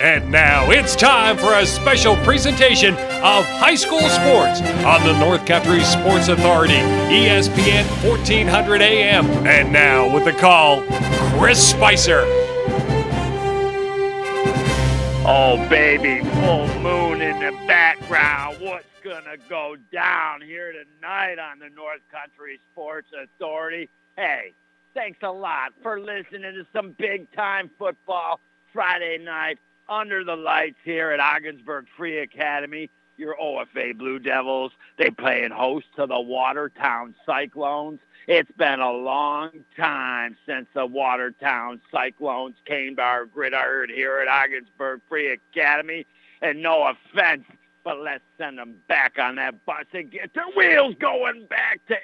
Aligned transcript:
And 0.00 0.30
now 0.30 0.70
it's 0.70 0.94
time 0.94 1.36
for 1.36 1.54
a 1.54 1.66
special 1.66 2.14
presentation 2.18 2.94
of 2.94 3.44
high 3.44 3.74
school 3.74 3.98
sports 3.98 4.60
on 4.84 5.04
the 5.04 5.18
North 5.18 5.44
Country 5.44 5.82
Sports 5.82 6.28
Authority, 6.28 6.78
ESPN 7.10 7.84
1400 8.08 8.80
AM. 8.80 9.26
And 9.44 9.72
now 9.72 10.14
with 10.14 10.24
the 10.24 10.34
call, 10.34 10.84
Chris 11.36 11.70
Spicer. 11.70 12.22
Oh, 15.26 15.66
baby, 15.68 16.22
full 16.42 16.68
moon 16.80 17.20
in 17.20 17.40
the 17.40 17.50
background. 17.66 18.58
What's 18.60 18.86
going 19.02 19.24
to 19.24 19.36
go 19.48 19.74
down 19.90 20.42
here 20.42 20.72
tonight 20.72 21.40
on 21.40 21.58
the 21.58 21.70
North 21.70 22.02
Country 22.12 22.60
Sports 22.72 23.08
Authority? 23.20 23.90
Hey, 24.14 24.52
thanks 24.94 25.18
a 25.22 25.32
lot 25.32 25.72
for 25.82 25.98
listening 25.98 26.54
to 26.54 26.64
some 26.72 26.92
big 26.92 27.28
time 27.32 27.68
football 27.80 28.38
Friday 28.72 29.18
night 29.18 29.58
under 29.88 30.24
the 30.24 30.36
lights 30.36 30.78
here 30.84 31.10
at 31.10 31.20
Ogdensburg 31.20 31.86
Free 31.96 32.18
Academy. 32.18 32.90
Your 33.16 33.34
OFA 33.36 33.98
Blue 33.98 34.20
Devils, 34.20 34.70
they 34.96 35.10
playing 35.10 35.50
host 35.50 35.86
to 35.96 36.06
the 36.06 36.20
Watertown 36.20 37.16
Cyclones. 37.26 37.98
It's 38.28 38.52
been 38.52 38.78
a 38.78 38.92
long 38.92 39.50
time 39.76 40.36
since 40.46 40.68
the 40.72 40.86
Watertown 40.86 41.80
Cyclones 41.90 42.54
came 42.64 42.94
to 42.94 43.02
our 43.02 43.24
gridiron 43.26 43.88
here 43.88 44.18
at 44.18 44.28
Ogdensburg 44.28 45.00
Free 45.08 45.32
Academy. 45.32 46.06
And 46.40 46.62
no 46.62 46.86
offense, 46.86 47.42
but 47.82 47.98
let's 47.98 48.22
send 48.38 48.58
them 48.58 48.76
back 48.86 49.18
on 49.18 49.34
that 49.36 49.64
bus 49.66 49.86
and 49.92 50.12
get 50.12 50.32
their 50.34 50.46
wheels 50.56 50.94
going 51.00 51.46
back 51.46 51.80
to 51.88 51.96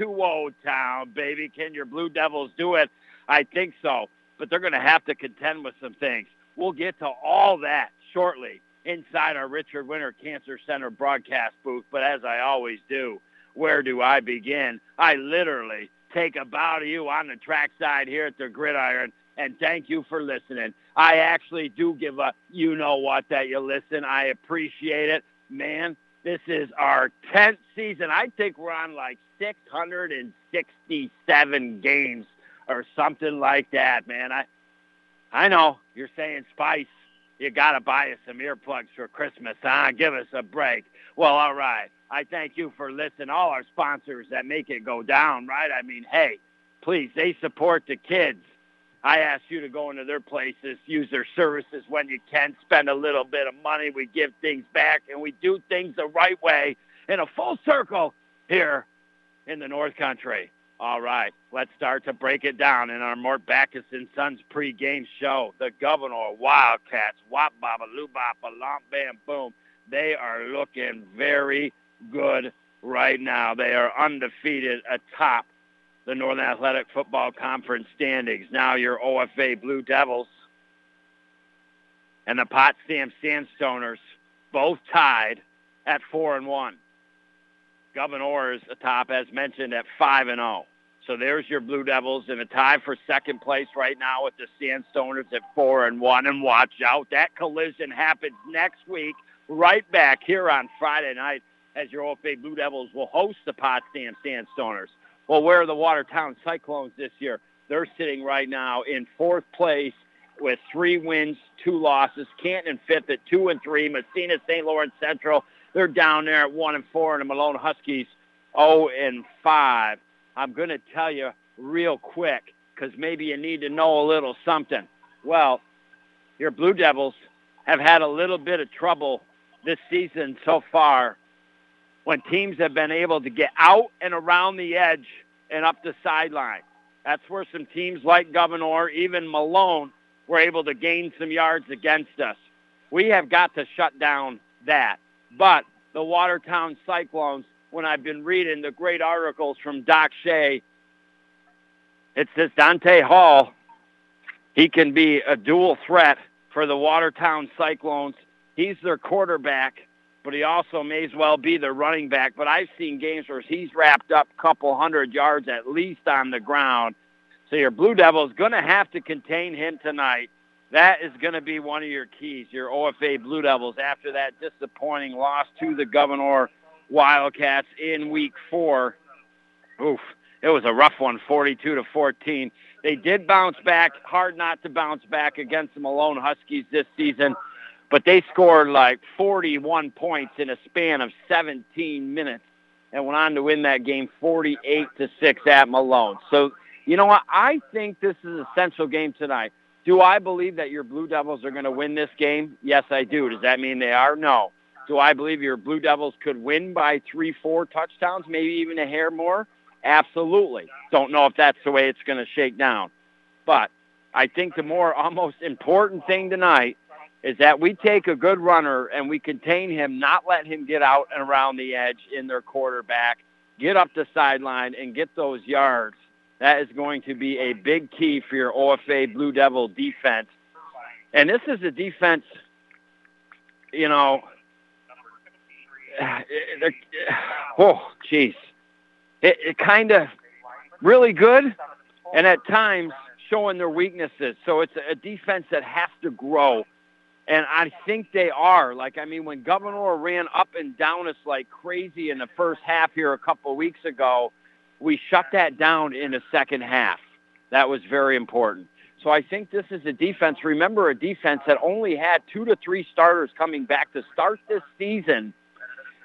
H2O 0.00 0.52
Town, 0.64 1.10
baby. 1.14 1.48
Can 1.48 1.74
your 1.74 1.86
Blue 1.86 2.08
Devils 2.08 2.50
do 2.58 2.74
it? 2.74 2.90
I 3.28 3.44
think 3.44 3.74
so, 3.82 4.06
but 4.36 4.50
they're 4.50 4.58
going 4.58 4.72
to 4.72 4.80
have 4.80 5.04
to 5.04 5.14
contend 5.14 5.64
with 5.64 5.74
some 5.80 5.94
things. 5.94 6.26
We'll 6.56 6.72
get 6.72 6.98
to 7.00 7.06
all 7.06 7.58
that 7.58 7.90
shortly 8.12 8.62
inside 8.84 9.36
our 9.36 9.48
Richard 9.48 9.86
Winter 9.86 10.12
Cancer 10.12 10.58
Center 10.66 10.90
broadcast 10.90 11.54
booth. 11.64 11.84
But 11.90 12.02
as 12.02 12.24
I 12.24 12.40
always 12.40 12.78
do, 12.88 13.20
where 13.54 13.82
do 13.82 14.02
I 14.02 14.20
begin? 14.20 14.80
I 14.98 15.14
literally 15.14 15.90
take 16.12 16.36
a 16.36 16.44
bow 16.44 16.78
to 16.78 16.86
you 16.86 17.08
on 17.08 17.28
the 17.28 17.36
trackside 17.36 18.08
here 18.08 18.26
at 18.26 18.38
the 18.38 18.48
gridiron 18.48 19.12
and 19.36 19.58
thank 19.58 19.88
you 19.88 20.04
for 20.08 20.22
listening. 20.22 20.72
I 20.96 21.16
actually 21.18 21.68
do 21.68 21.94
give 21.94 22.18
a 22.18 22.32
you 22.50 22.74
know 22.76 22.96
what 22.96 23.26
that 23.28 23.46
you 23.48 23.60
listen. 23.60 24.04
I 24.04 24.24
appreciate 24.26 25.08
it. 25.10 25.24
Man, 25.50 25.96
this 26.24 26.40
is 26.46 26.70
our 26.78 27.10
10th 27.34 27.58
season. 27.74 28.10
I 28.10 28.28
think 28.36 28.56
we're 28.58 28.72
on 28.72 28.94
like 28.94 29.18
667 29.38 31.80
games 31.80 32.26
or 32.68 32.84
something 32.96 33.38
like 33.38 33.70
that, 33.72 34.08
man. 34.08 34.32
I 34.32 34.46
I 35.36 35.48
know 35.48 35.78
you're 35.94 36.08
saying 36.16 36.46
Spice, 36.50 36.86
you 37.38 37.50
got 37.50 37.72
to 37.72 37.80
buy 37.80 38.12
us 38.12 38.18
some 38.26 38.38
earplugs 38.38 38.88
for 38.96 39.06
Christmas, 39.06 39.54
huh? 39.62 39.92
Give 39.92 40.14
us 40.14 40.26
a 40.32 40.42
break. 40.42 40.86
Well, 41.14 41.34
all 41.34 41.54
right. 41.54 41.90
I 42.10 42.24
thank 42.24 42.56
you 42.56 42.72
for 42.76 42.90
listening. 42.90 43.28
All 43.28 43.50
our 43.50 43.64
sponsors 43.64 44.26
that 44.30 44.46
make 44.46 44.70
it 44.70 44.82
go 44.82 45.02
down, 45.02 45.46
right? 45.46 45.68
I 45.70 45.82
mean, 45.82 46.06
hey, 46.10 46.38
please, 46.80 47.10
they 47.14 47.36
support 47.42 47.84
the 47.86 47.96
kids. 47.96 48.42
I 49.04 49.18
ask 49.18 49.42
you 49.50 49.60
to 49.60 49.68
go 49.68 49.90
into 49.90 50.04
their 50.04 50.20
places, 50.20 50.78
use 50.86 51.10
their 51.10 51.26
services 51.36 51.84
when 51.86 52.08
you 52.08 52.18
can, 52.30 52.56
spend 52.62 52.88
a 52.88 52.94
little 52.94 53.24
bit 53.24 53.46
of 53.46 53.54
money. 53.62 53.90
We 53.90 54.06
give 54.06 54.32
things 54.40 54.64
back, 54.72 55.02
and 55.10 55.20
we 55.20 55.32
do 55.42 55.60
things 55.68 55.96
the 55.96 56.06
right 56.06 56.42
way 56.42 56.76
in 57.10 57.20
a 57.20 57.26
full 57.26 57.58
circle 57.66 58.14
here 58.48 58.86
in 59.46 59.58
the 59.58 59.68
North 59.68 59.96
Country. 59.96 60.50
All 60.78 61.00
right, 61.00 61.32
let's 61.52 61.70
start 61.74 62.04
to 62.04 62.12
break 62.12 62.44
it 62.44 62.58
down 62.58 62.90
in 62.90 63.00
our 63.00 63.16
Mort 63.16 63.46
Backus 63.46 63.84
and 63.92 64.08
Sons 64.14 64.40
pregame 64.52 65.06
show. 65.18 65.54
The 65.58 65.70
Gouverneur 65.80 66.34
Wildcats, 66.38 67.16
wop 67.30 67.54
baba 67.60 67.84
loo 67.94 68.08
bop 68.08 68.36
a 68.44 68.48
lomp 68.48 68.80
bam 68.90 69.18
boom. 69.26 69.54
They 69.90 70.14
are 70.14 70.44
looking 70.44 71.06
very 71.16 71.72
good 72.10 72.52
right 72.82 73.18
now. 73.18 73.54
They 73.54 73.74
are 73.74 73.90
undefeated 73.98 74.82
atop 74.90 75.46
the 76.04 76.14
Northern 76.14 76.44
Athletic 76.44 76.88
Football 76.92 77.32
Conference 77.32 77.86
standings. 77.94 78.46
Now 78.50 78.74
your 78.74 78.98
OFA 78.98 79.60
Blue 79.60 79.80
Devils 79.80 80.28
and 82.26 82.38
the 82.38 82.44
Potsdam 82.44 83.12
Sandstoners 83.22 83.98
both 84.52 84.78
tied 84.92 85.40
at 85.86 86.02
four 86.10 86.36
and 86.36 86.46
one. 86.46 86.76
Gouverneur 87.96 88.52
is 88.52 88.60
atop, 88.70 89.10
as 89.10 89.26
mentioned, 89.32 89.72
at 89.72 89.86
5 89.98 90.28
and 90.28 90.38
0. 90.38 90.66
So 91.06 91.16
there's 91.16 91.48
your 91.48 91.60
Blue 91.60 91.82
Devils 91.82 92.24
in 92.28 92.38
a 92.40 92.44
tie 92.44 92.76
for 92.84 92.94
second 93.06 93.40
place 93.40 93.68
right 93.74 93.96
now 93.98 94.24
with 94.24 94.34
the 94.36 94.46
Sandstoners 94.60 95.32
at 95.32 95.40
4 95.54 95.86
and 95.86 95.98
1. 95.98 96.26
And 96.26 96.42
watch 96.42 96.72
out, 96.86 97.08
that 97.10 97.34
collision 97.36 97.90
happens 97.90 98.34
next 98.50 98.86
week, 98.86 99.14
right 99.48 99.90
back 99.90 100.20
here 100.26 100.50
on 100.50 100.68
Friday 100.78 101.14
night 101.14 101.42
as 101.74 101.90
your 101.90 102.02
OFA 102.02 102.40
Blue 102.40 102.54
Devils 102.54 102.90
will 102.92 103.06
host 103.06 103.38
the 103.46 103.54
Potsdam 103.54 104.14
Sandstoners. 104.24 104.88
Well, 105.26 105.42
where 105.42 105.62
are 105.62 105.66
the 105.66 105.74
Watertown 105.74 106.36
Cyclones 106.44 106.92
this 106.98 107.12
year? 107.18 107.40
They're 107.68 107.86
sitting 107.96 108.22
right 108.22 108.48
now 108.48 108.82
in 108.82 109.06
fourth 109.16 109.44
place 109.54 109.94
with 110.38 110.58
three 110.70 110.98
wins, 110.98 111.38
two 111.64 111.78
losses. 111.78 112.26
Canton 112.42 112.78
fifth 112.86 113.08
at 113.08 113.24
two 113.24 113.48
and 113.48 113.60
three. 113.62 113.88
Massena 113.88 114.36
St. 114.46 114.66
Lawrence 114.66 114.92
Central 115.00 115.44
they're 115.76 115.86
down 115.86 116.24
there 116.24 116.40
at 116.40 116.52
one 116.52 116.74
and 116.74 116.84
four, 116.90 117.12
and 117.14 117.20
the 117.20 117.26
Malone 117.26 117.54
Huskies 117.54 118.06
0 118.58 118.88
and 118.88 119.26
five. 119.42 119.98
I'm 120.34 120.54
going 120.54 120.70
to 120.70 120.78
tell 120.94 121.10
you 121.10 121.32
real 121.58 121.98
quick 121.98 122.54
because 122.74 122.96
maybe 122.96 123.26
you 123.26 123.36
need 123.36 123.60
to 123.60 123.68
know 123.68 124.00
a 124.00 124.04
little 124.06 124.36
something. 124.42 124.88
Well, 125.22 125.60
your 126.38 126.50
Blue 126.50 126.72
Devils 126.72 127.12
have 127.66 127.78
had 127.78 128.00
a 128.00 128.06
little 128.08 128.38
bit 128.38 128.60
of 128.60 128.72
trouble 128.72 129.20
this 129.66 129.76
season 129.90 130.38
so 130.46 130.62
far 130.72 131.18
when 132.04 132.22
teams 132.22 132.56
have 132.56 132.72
been 132.72 132.90
able 132.90 133.20
to 133.20 133.28
get 133.28 133.50
out 133.58 133.90
and 134.00 134.14
around 134.14 134.56
the 134.56 134.76
edge 134.76 135.06
and 135.50 135.66
up 135.66 135.82
the 135.84 135.94
sideline. 136.02 136.62
That's 137.04 137.28
where 137.28 137.44
some 137.52 137.66
teams 137.66 138.02
like 138.02 138.32
Gouverneur, 138.32 138.88
even 138.88 139.30
Malone, 139.30 139.92
were 140.26 140.38
able 140.38 140.64
to 140.64 140.72
gain 140.72 141.12
some 141.18 141.30
yards 141.30 141.66
against 141.68 142.18
us. 142.18 142.36
We 142.90 143.08
have 143.08 143.28
got 143.28 143.54
to 143.56 143.66
shut 143.76 143.98
down 143.98 144.40
that. 144.64 145.00
But 145.30 145.64
the 145.92 146.02
Watertown 146.02 146.76
Cyclones, 146.86 147.44
when 147.70 147.84
I've 147.84 148.02
been 148.02 148.24
reading 148.24 148.62
the 148.62 148.70
great 148.70 149.02
articles 149.02 149.56
from 149.62 149.82
Doc 149.82 150.10
Shea, 150.22 150.62
it's 152.14 152.30
this 152.36 152.50
Dante 152.56 153.02
Hall, 153.02 153.52
he 154.54 154.68
can 154.68 154.92
be 154.92 155.20
a 155.20 155.36
dual 155.36 155.76
threat 155.86 156.18
for 156.52 156.66
the 156.66 156.76
Watertown 156.76 157.50
Cyclones. 157.58 158.14
He's 158.54 158.76
their 158.82 158.96
quarterback, 158.96 159.86
but 160.24 160.32
he 160.32 160.42
also 160.42 160.82
may 160.82 161.04
as 161.04 161.14
well 161.14 161.36
be 161.36 161.58
their 161.58 161.74
running 161.74 162.08
back. 162.08 162.32
But 162.34 162.48
I've 162.48 162.68
seen 162.78 162.98
games 162.98 163.28
where 163.28 163.42
he's 163.42 163.74
wrapped 163.74 164.10
up 164.12 164.28
a 164.36 164.42
couple 164.42 164.74
hundred 164.76 165.12
yards 165.12 165.48
at 165.48 165.68
least 165.68 166.08
on 166.08 166.30
the 166.30 166.40
ground. 166.40 166.94
So 167.50 167.56
your 167.56 167.70
Blue 167.70 167.94
Devils 167.94 168.32
going 168.34 168.52
to 168.52 168.62
have 168.62 168.90
to 168.92 169.00
contain 169.00 169.54
him 169.54 169.78
tonight. 169.82 170.30
That 170.76 170.98
is 171.02 171.10
going 171.22 171.32
to 171.32 171.40
be 171.40 171.58
one 171.58 171.82
of 171.82 171.88
your 171.88 172.04
keys, 172.04 172.48
your 172.50 172.68
OFA 172.68 173.22
Blue 173.22 173.40
Devils, 173.40 173.76
after 173.82 174.12
that 174.12 174.34
disappointing 174.42 175.12
loss 175.12 175.46
to 175.58 175.74
the 175.74 175.86
Gouverneur 175.86 176.50
Wildcats 176.90 177.66
in 177.82 178.10
week 178.10 178.34
four. 178.50 178.94
Oof, 179.80 180.00
it 180.42 180.50
was 180.50 180.66
a 180.66 180.74
rough 180.74 180.92
one, 180.98 181.18
42 181.26 181.76
to 181.76 181.82
14. 181.94 182.50
They 182.82 182.94
did 182.94 183.26
bounce 183.26 183.56
back, 183.64 183.92
hard 184.04 184.36
not 184.36 184.62
to 184.64 184.68
bounce 184.68 185.02
back 185.06 185.38
against 185.38 185.72
the 185.72 185.80
Malone 185.80 186.18
Huskies 186.18 186.66
this 186.70 186.84
season, 186.94 187.34
but 187.90 188.04
they 188.04 188.22
scored 188.30 188.68
like 188.68 189.00
41 189.16 189.92
points 189.92 190.34
in 190.36 190.50
a 190.50 190.58
span 190.66 191.00
of 191.00 191.10
17 191.26 192.12
minutes 192.12 192.44
and 192.92 193.06
went 193.06 193.16
on 193.16 193.34
to 193.36 193.42
win 193.42 193.62
that 193.62 193.82
game 193.84 194.10
48 194.20 194.88
to 194.98 195.08
6 195.20 195.40
at 195.46 195.70
Malone. 195.70 196.18
So, 196.30 196.52
you 196.84 196.98
know 196.98 197.06
what? 197.06 197.22
I 197.30 197.62
think 197.72 197.98
this 198.00 198.16
is 198.22 198.40
a 198.40 198.48
central 198.54 198.88
game 198.88 199.14
tonight. 199.14 199.54
Do 199.86 200.00
I 200.00 200.18
believe 200.18 200.56
that 200.56 200.70
your 200.70 200.82
Blue 200.82 201.06
Devils 201.06 201.44
are 201.44 201.52
going 201.52 201.64
to 201.64 201.70
win 201.70 201.94
this 201.94 202.10
game? 202.18 202.58
Yes, 202.60 202.82
I 202.90 203.04
do. 203.04 203.30
Does 203.30 203.40
that 203.42 203.60
mean 203.60 203.78
they 203.78 203.92
are? 203.92 204.16
No. 204.16 204.50
Do 204.88 204.98
I 204.98 205.12
believe 205.12 205.40
your 205.42 205.56
Blue 205.56 205.78
Devils 205.78 206.14
could 206.20 206.36
win 206.36 206.74
by 206.74 207.00
three, 207.10 207.32
four 207.40 207.66
touchdowns, 207.66 208.26
maybe 208.28 208.48
even 208.54 208.80
a 208.80 208.86
hair 208.86 209.12
more? 209.12 209.46
Absolutely. 209.84 210.66
Don't 210.90 211.12
know 211.12 211.26
if 211.26 211.34
that's 211.36 211.58
the 211.64 211.70
way 211.70 211.88
it's 211.88 212.02
going 212.04 212.18
to 212.18 212.26
shake 212.34 212.58
down. 212.58 212.90
But 213.46 213.70
I 214.12 214.26
think 214.26 214.56
the 214.56 214.64
more 214.64 214.92
almost 215.02 215.36
important 215.40 216.04
thing 216.08 216.30
tonight 216.30 216.76
is 217.22 217.38
that 217.38 217.60
we 217.60 217.74
take 217.74 218.08
a 218.08 218.16
good 218.16 218.40
runner 218.40 218.86
and 218.86 219.08
we 219.08 219.20
contain 219.20 219.70
him, 219.70 220.00
not 220.00 220.24
let 220.28 220.46
him 220.46 220.66
get 220.66 220.82
out 220.82 221.08
and 221.14 221.28
around 221.28 221.56
the 221.56 221.76
edge 221.76 222.00
in 222.16 222.26
their 222.26 222.42
quarterback, 222.42 223.18
get 223.60 223.76
up 223.76 223.90
the 223.94 224.06
sideline 224.12 224.74
and 224.74 224.96
get 224.96 225.14
those 225.14 225.40
yards 225.44 225.96
that 226.38 226.60
is 226.60 226.68
going 226.74 227.02
to 227.02 227.14
be 227.14 227.38
a 227.38 227.52
big 227.54 227.90
key 227.90 228.20
for 228.20 228.36
your 228.36 228.52
OFA 228.52 229.12
Blue 229.12 229.32
Devil 229.32 229.68
defense. 229.68 230.28
And 231.12 231.30
this 231.30 231.40
is 231.46 231.62
a 231.62 231.70
defense, 231.70 232.24
you 233.72 233.88
know, 233.88 234.22
oh, 237.58 237.80
jeez. 238.10 238.34
It, 239.22 239.38
it 239.44 239.58
kind 239.58 239.92
of 239.92 240.08
really 240.82 241.12
good 241.12 241.54
and 242.14 242.26
at 242.26 242.46
times 242.46 242.92
showing 243.30 243.58
their 243.58 243.70
weaknesses. 243.70 244.36
So 244.44 244.60
it's 244.60 244.74
a 244.88 244.94
defense 244.94 245.46
that 245.50 245.64
has 245.64 245.88
to 246.02 246.10
grow. 246.10 246.64
And 247.28 247.44
I 247.48 247.72
think 247.86 248.12
they 248.12 248.30
are. 248.30 248.74
Like, 248.74 248.98
I 248.98 249.04
mean, 249.04 249.24
when 249.24 249.42
Gouverneur 249.42 249.96
ran 249.96 250.26
up 250.34 250.50
and 250.56 250.76
down 250.76 251.08
us 251.08 251.16
like 251.24 251.48
crazy 251.50 252.10
in 252.10 252.18
the 252.18 252.28
first 252.36 252.60
half 252.64 252.92
here 252.94 253.12
a 253.14 253.18
couple 253.18 253.50
of 253.50 253.56
weeks 253.56 253.80
ago, 253.84 254.32
we 254.80 255.00
shut 255.10 255.26
that 255.32 255.58
down 255.58 255.94
in 255.94 256.10
the 256.12 256.22
second 256.30 256.62
half. 256.62 256.98
That 257.50 257.68
was 257.68 257.80
very 257.88 258.16
important. 258.16 258.68
So 259.02 259.10
I 259.10 259.22
think 259.22 259.50
this 259.50 259.66
is 259.70 259.84
a 259.86 259.92
defense. 259.92 260.38
Remember, 260.42 260.90
a 260.90 260.94
defense 260.94 261.40
that 261.46 261.58
only 261.62 261.96
had 261.96 262.22
two 262.32 262.44
to 262.46 262.56
three 262.64 262.86
starters 262.92 263.30
coming 263.36 263.64
back 263.64 263.92
to 263.92 264.02
start 264.12 264.40
this 264.48 264.62
season, 264.78 265.32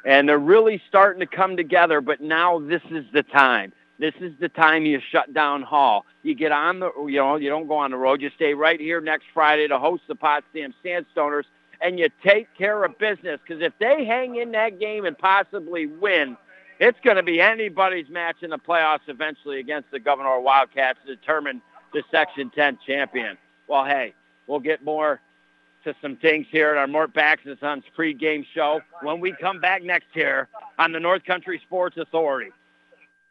and 0.05 0.29
they're 0.29 0.37
really 0.37 0.81
starting 0.87 1.19
to 1.19 1.25
come 1.25 1.57
together. 1.57 2.01
But 2.01 2.21
now 2.21 2.59
this 2.59 2.81
is 2.91 3.05
the 3.13 3.23
time. 3.23 3.73
This 3.97 4.13
is 4.19 4.33
the 4.39 4.49
time 4.49 4.85
you 4.85 4.99
shut 5.11 5.33
down 5.33 5.61
Hall. 5.61 6.05
You 6.23 6.35
get 6.35 6.51
on 6.51 6.79
the, 6.79 6.91
you 7.07 7.17
know, 7.17 7.35
you 7.35 7.49
don't 7.49 7.67
go 7.67 7.75
on 7.75 7.91
the 7.91 7.97
road. 7.97 8.21
You 8.21 8.31
stay 8.35 8.53
right 8.53 8.79
here 8.79 8.99
next 8.99 9.25
Friday 9.33 9.67
to 9.67 9.77
host 9.79 10.03
the 10.07 10.15
Potsdam 10.15 10.73
Sandstoners, 10.83 11.43
and 11.81 11.99
you 11.99 12.09
take 12.23 12.47
care 12.57 12.83
of 12.83 12.97
business. 12.97 13.39
Because 13.45 13.61
if 13.63 13.73
they 13.79 14.05
hang 14.05 14.35
in 14.35 14.51
that 14.51 14.79
game 14.79 15.05
and 15.05 15.17
possibly 15.17 15.85
win, 15.85 16.35
it's 16.81 16.99
going 17.01 17.15
to 17.15 17.23
be 17.23 17.39
anybody's 17.39 18.09
match 18.09 18.37
in 18.41 18.49
the 18.49 18.57
playoffs 18.57 19.07
eventually 19.07 19.59
against 19.59 19.91
the 19.91 19.99
Gouverneur 19.99 20.39
Wildcats 20.39 20.99
to 21.05 21.15
determine 21.15 21.61
the 21.93 22.03
Section 22.09 22.49
10 22.49 22.79
champion. 22.85 23.37
Well, 23.67 23.85
hey, 23.85 24.15
we'll 24.47 24.59
get 24.59 24.83
more 24.83 25.21
to 25.83 25.93
some 26.01 26.15
things 26.17 26.47
here 26.49 26.71
at 26.71 26.77
our 26.77 26.87
Mort 26.87 27.13
Backus 27.13 27.59
Sons 27.59 27.83
pregame 27.95 28.45
show 28.53 28.81
when 29.03 29.19
we 29.19 29.31
come 29.31 29.61
back 29.61 29.83
next 29.83 30.07
year 30.15 30.47
on 30.79 30.91
the 30.91 30.99
North 30.99 31.23
Country 31.23 31.61
Sports 31.63 31.97
Authority. 31.97 32.51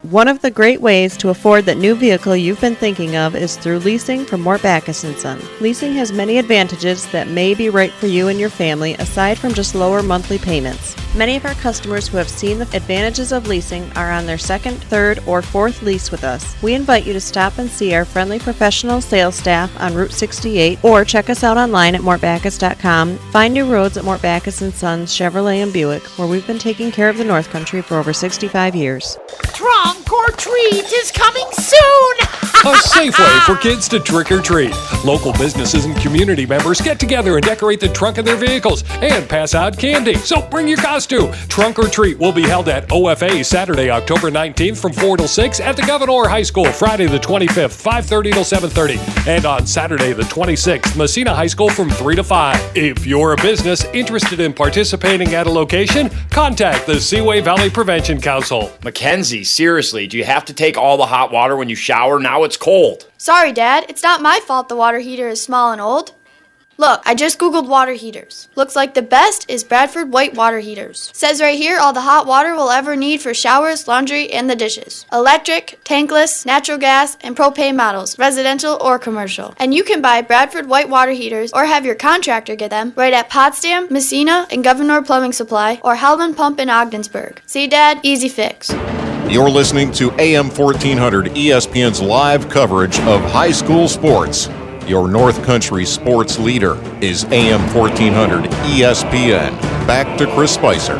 One 0.02 0.28
of 0.28 0.40
the 0.40 0.50
great 0.50 0.80
ways 0.80 1.16
to 1.18 1.28
afford 1.28 1.66
that 1.66 1.76
new 1.76 1.94
vehicle 1.94 2.34
you've 2.34 2.60
been 2.60 2.74
thinking 2.74 3.16
of 3.16 3.36
is 3.36 3.56
through 3.56 3.80
leasing 3.80 4.24
from 4.24 4.40
Mort 4.40 4.62
Backus 4.62 5.04
& 5.16 5.18
Son. 5.18 5.38
Leasing 5.60 5.92
has 5.92 6.10
many 6.10 6.38
advantages 6.38 7.06
that 7.10 7.28
may 7.28 7.52
be 7.52 7.68
right 7.68 7.92
for 7.92 8.06
you 8.06 8.28
and 8.28 8.40
your 8.40 8.48
family 8.48 8.94
aside 8.94 9.38
from 9.38 9.52
just 9.52 9.74
lower 9.74 10.02
monthly 10.02 10.38
payments. 10.38 10.96
Many 11.16 11.34
of 11.34 11.44
our 11.44 11.54
customers 11.54 12.06
who 12.06 12.18
have 12.18 12.28
seen 12.28 12.60
the 12.60 12.76
advantages 12.76 13.32
of 13.32 13.48
leasing 13.48 13.90
are 13.96 14.12
on 14.12 14.26
their 14.26 14.38
second, 14.38 14.76
third, 14.76 15.20
or 15.26 15.42
fourth 15.42 15.82
lease 15.82 16.12
with 16.12 16.22
us. 16.22 16.54
We 16.62 16.74
invite 16.74 17.04
you 17.04 17.12
to 17.12 17.20
stop 17.20 17.58
and 17.58 17.68
see 17.68 17.92
our 17.94 18.04
friendly 18.04 18.38
professional 18.38 19.00
sales 19.00 19.34
staff 19.34 19.76
on 19.80 19.94
Route 19.94 20.12
68 20.12 20.84
or 20.84 21.04
check 21.04 21.28
us 21.28 21.42
out 21.42 21.56
online 21.56 21.96
at 21.96 22.02
mortbackus.com. 22.02 23.18
Find 23.32 23.52
new 23.52 23.70
roads 23.70 23.96
at 23.96 24.04
Mort 24.04 24.22
Backus 24.22 24.58
& 24.58 24.72
Sons 24.74 25.12
Chevrolet 25.12 25.64
and 25.64 25.72
Buick, 25.72 26.04
where 26.16 26.28
we've 26.28 26.46
been 26.46 26.60
taking 26.60 26.92
care 26.92 27.08
of 27.08 27.18
the 27.18 27.24
North 27.24 27.50
Country 27.50 27.82
for 27.82 27.96
over 27.96 28.12
65 28.12 28.76
years. 28.76 29.18
Trunk 29.52 30.12
or 30.12 30.28
treat 30.28 30.92
is 30.92 31.10
coming 31.10 31.46
soon! 31.54 32.40
A 32.66 32.76
safe 32.76 33.18
way 33.18 33.38
for 33.46 33.56
kids 33.56 33.88
to 33.88 33.98
trick 33.98 34.30
or 34.30 34.42
treat. 34.42 34.74
Local 35.02 35.32
businesses 35.32 35.86
and 35.86 35.96
community 35.96 36.44
members 36.44 36.78
get 36.78 37.00
together 37.00 37.36
and 37.36 37.42
decorate 37.42 37.80
the 37.80 37.88
trunk 37.88 38.18
of 38.18 38.26
their 38.26 38.36
vehicles 38.36 38.84
and 39.00 39.26
pass 39.26 39.54
out 39.54 39.78
candy. 39.78 40.14
So 40.16 40.42
bring 40.42 40.68
your 40.68 40.76
costume. 40.76 40.99
Trunk 41.06 41.78
or 41.78 41.88
treat 41.88 42.18
will 42.18 42.32
be 42.32 42.42
held 42.42 42.68
at 42.68 42.88
OFA 42.88 43.44
Saturday, 43.44 43.90
October 43.90 44.30
19th 44.30 44.78
from 44.78 44.92
4 44.92 45.16
till 45.16 45.28
6 45.28 45.60
at 45.60 45.76
the 45.76 45.82
Gouverneur 45.82 46.28
High 46.28 46.42
School, 46.42 46.66
Friday 46.66 47.06
the 47.06 47.18
25th, 47.18 47.72
5:30 47.72 48.32
till 48.32 48.44
7:30, 48.44 48.98
and 49.26 49.44
on 49.44 49.66
Saturday 49.66 50.12
the 50.12 50.24
26th, 50.24 50.96
Massena 50.96 51.34
High 51.34 51.46
School 51.46 51.68
from 51.68 51.90
3 51.90 52.16
to 52.16 52.24
5. 52.24 52.76
If 52.76 53.06
you're 53.06 53.32
a 53.32 53.36
business 53.36 53.84
interested 53.92 54.40
in 54.40 54.52
participating 54.52 55.34
at 55.34 55.46
a 55.46 55.50
location, 55.50 56.10
contact 56.30 56.86
the 56.86 57.00
Seaway 57.00 57.40
Valley 57.40 57.70
Prevention 57.70 58.20
Council. 58.20 58.70
Mackenzie, 58.84 59.44
seriously, 59.44 60.06
do 60.06 60.16
you 60.16 60.24
have 60.24 60.44
to 60.44 60.52
take 60.52 60.76
all 60.76 60.96
the 60.96 61.06
hot 61.06 61.32
water 61.32 61.56
when 61.56 61.68
you 61.68 61.76
shower? 61.76 62.18
Now 62.18 62.44
it's 62.44 62.56
cold. 62.56 63.06
Sorry, 63.18 63.52
Dad. 63.52 63.86
It's 63.88 64.02
not 64.02 64.22
my 64.22 64.40
fault 64.40 64.68
the 64.68 64.76
water 64.76 64.98
heater 64.98 65.28
is 65.28 65.42
small 65.42 65.72
and 65.72 65.80
old. 65.80 66.12
Look, 66.80 67.02
I 67.04 67.14
just 67.14 67.38
googled 67.38 67.68
water 67.68 67.92
heaters. 67.92 68.48
Looks 68.54 68.74
like 68.74 68.94
the 68.94 69.02
best 69.02 69.44
is 69.50 69.62
Bradford 69.62 70.14
White 70.14 70.34
water 70.34 70.60
heaters. 70.60 71.10
Says 71.12 71.38
right 71.38 71.58
here 71.58 71.78
all 71.78 71.92
the 71.92 72.00
hot 72.00 72.26
water 72.26 72.54
we'll 72.54 72.70
ever 72.70 72.96
need 72.96 73.20
for 73.20 73.34
showers, 73.34 73.86
laundry, 73.86 74.32
and 74.32 74.48
the 74.48 74.56
dishes. 74.56 75.04
Electric, 75.12 75.78
tankless, 75.84 76.46
natural 76.46 76.78
gas, 76.78 77.18
and 77.20 77.36
propane 77.36 77.76
models, 77.76 78.18
residential 78.18 78.78
or 78.80 78.98
commercial. 78.98 79.52
And 79.58 79.74
you 79.74 79.84
can 79.84 80.00
buy 80.00 80.22
Bradford 80.22 80.70
White 80.70 80.88
water 80.88 81.12
heaters 81.12 81.52
or 81.52 81.66
have 81.66 81.84
your 81.84 81.96
contractor 81.96 82.56
get 82.56 82.70
them 82.70 82.94
right 82.96 83.12
at 83.12 83.28
Potsdam, 83.28 83.88
Massena, 83.90 84.46
and 84.50 84.64
Gouverneur 84.64 85.02
Plumbing 85.02 85.34
Supply 85.34 85.82
or 85.84 85.96
Howland 85.96 86.38
Pump 86.38 86.58
in 86.58 86.70
Ogdensburg. 86.70 87.42
See, 87.44 87.66
Dad? 87.66 88.00
Easy 88.02 88.30
fix. 88.30 88.70
You're 89.28 89.50
listening 89.50 89.92
to 89.92 90.12
AM 90.18 90.48
1400 90.48 91.26
ESPN's 91.26 92.00
live 92.00 92.48
coverage 92.48 92.98
of 93.00 93.20
high 93.20 93.52
school 93.52 93.86
sports. 93.86 94.48
Your 94.86 95.08
North 95.08 95.44
Country 95.44 95.84
sports 95.84 96.38
leader 96.38 96.76
is 97.00 97.24
AM 97.24 97.60
1400 97.74 98.44
ESPN. 98.44 99.50
Back 99.86 100.18
to 100.18 100.26
Chris 100.34 100.54
Spicer. 100.54 100.96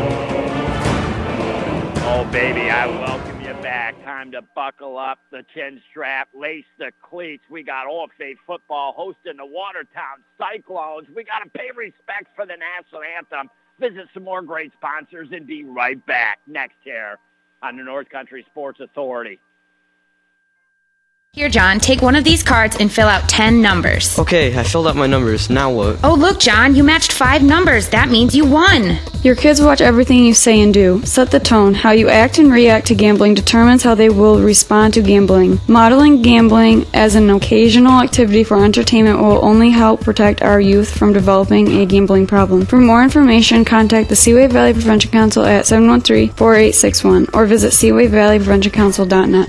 Oh, 2.03 2.29
baby, 2.31 2.71
I 2.71 2.87
welcome 2.87 3.41
you 3.41 3.55
back. 3.62 4.00
Time 4.05 4.31
to 4.32 4.43
buckle 4.55 4.99
up 4.99 5.19
the 5.32 5.44
chin 5.55 5.81
strap, 5.91 6.29
lace 6.35 6.65
the 6.79 6.93
cleats. 7.03 7.44
We 7.50 7.62
got 7.62 7.87
All 7.87 8.09
state 8.15 8.37
football 8.47 8.93
hosting 8.97 9.38
the 9.38 9.47
Watertown 9.47 10.23
Cyclones. 10.38 11.09
We 11.15 11.25
got 11.25 11.41
to 11.41 11.50
pay 11.50 11.71
respect 11.75 12.35
for 12.37 12.47
the 12.47 12.56
national 12.56 13.03
anthem. 13.03 13.49
Visit 13.81 14.09
some 14.12 14.25
more 14.25 14.43
great 14.43 14.73
sponsors 14.75 15.29
and 15.33 15.47
be 15.47 15.65
right 15.65 16.05
back 16.06 16.38
next 16.47 16.76
here 16.85 17.19
on 17.62 17.76
the 17.76 17.83
North 17.83 18.09
Country 18.09 18.44
Sports 18.50 18.81
Authority. 18.81 19.41
Here, 21.32 21.49
John, 21.49 21.79
take 21.79 22.03
one 22.03 22.17
of 22.17 22.25
these 22.25 22.43
cards 22.43 22.77
and 22.81 22.91
fill 22.91 23.06
out 23.06 23.29
10 23.29 23.62
numbers. 23.62 24.19
Okay, 24.19 24.59
I 24.59 24.65
filled 24.65 24.88
out 24.88 24.97
my 24.97 25.06
numbers. 25.06 25.49
Now 25.49 25.71
what? 25.71 26.00
Oh, 26.03 26.15
look, 26.15 26.41
John, 26.41 26.75
you 26.75 26.82
matched 26.82 27.12
five 27.12 27.41
numbers. 27.41 27.88
That 27.91 28.09
means 28.09 28.35
you 28.35 28.44
won. 28.44 28.99
Your 29.23 29.37
kids 29.37 29.62
watch 29.62 29.81
everything 29.81 30.25
you 30.25 30.35
say 30.35 30.61
and 30.61 30.75
do. 30.75 31.00
Set 31.05 31.31
the 31.31 31.38
tone. 31.38 31.73
How 31.73 31.93
you 31.93 32.09
act 32.09 32.38
and 32.38 32.50
react 32.50 32.88
to 32.88 32.97
gambling 32.97 33.35
determines 33.35 33.85
how 33.85 33.94
they 33.94 34.09
will 34.09 34.43
respond 34.43 34.94
to 34.94 35.03
gambling. 35.03 35.61
Modeling 35.69 36.21
gambling 36.21 36.85
as 36.94 37.15
an 37.15 37.31
occasional 37.31 38.00
activity 38.00 38.43
for 38.43 38.65
entertainment 38.65 39.21
will 39.21 39.44
only 39.44 39.71
help 39.71 40.00
protect 40.00 40.43
our 40.43 40.61
youth 40.61 40.99
from 40.99 41.12
developing 41.12 41.69
a 41.81 41.87
gambling 41.87 42.26
problem. 42.26 42.67
For 42.67 42.79
more 42.79 43.05
information, 43.05 43.65
contact 43.65 44.09
the 44.09 44.17
Seaway 44.17 44.49
Valley 44.49 44.73
Prevention 44.73 45.12
Council 45.12 45.44
at 45.47 45.67
713-4861 45.67 47.33
or 47.33 47.47
visit 47.47 47.73
seawayvalleypreventioncouncil.net. 47.73 49.49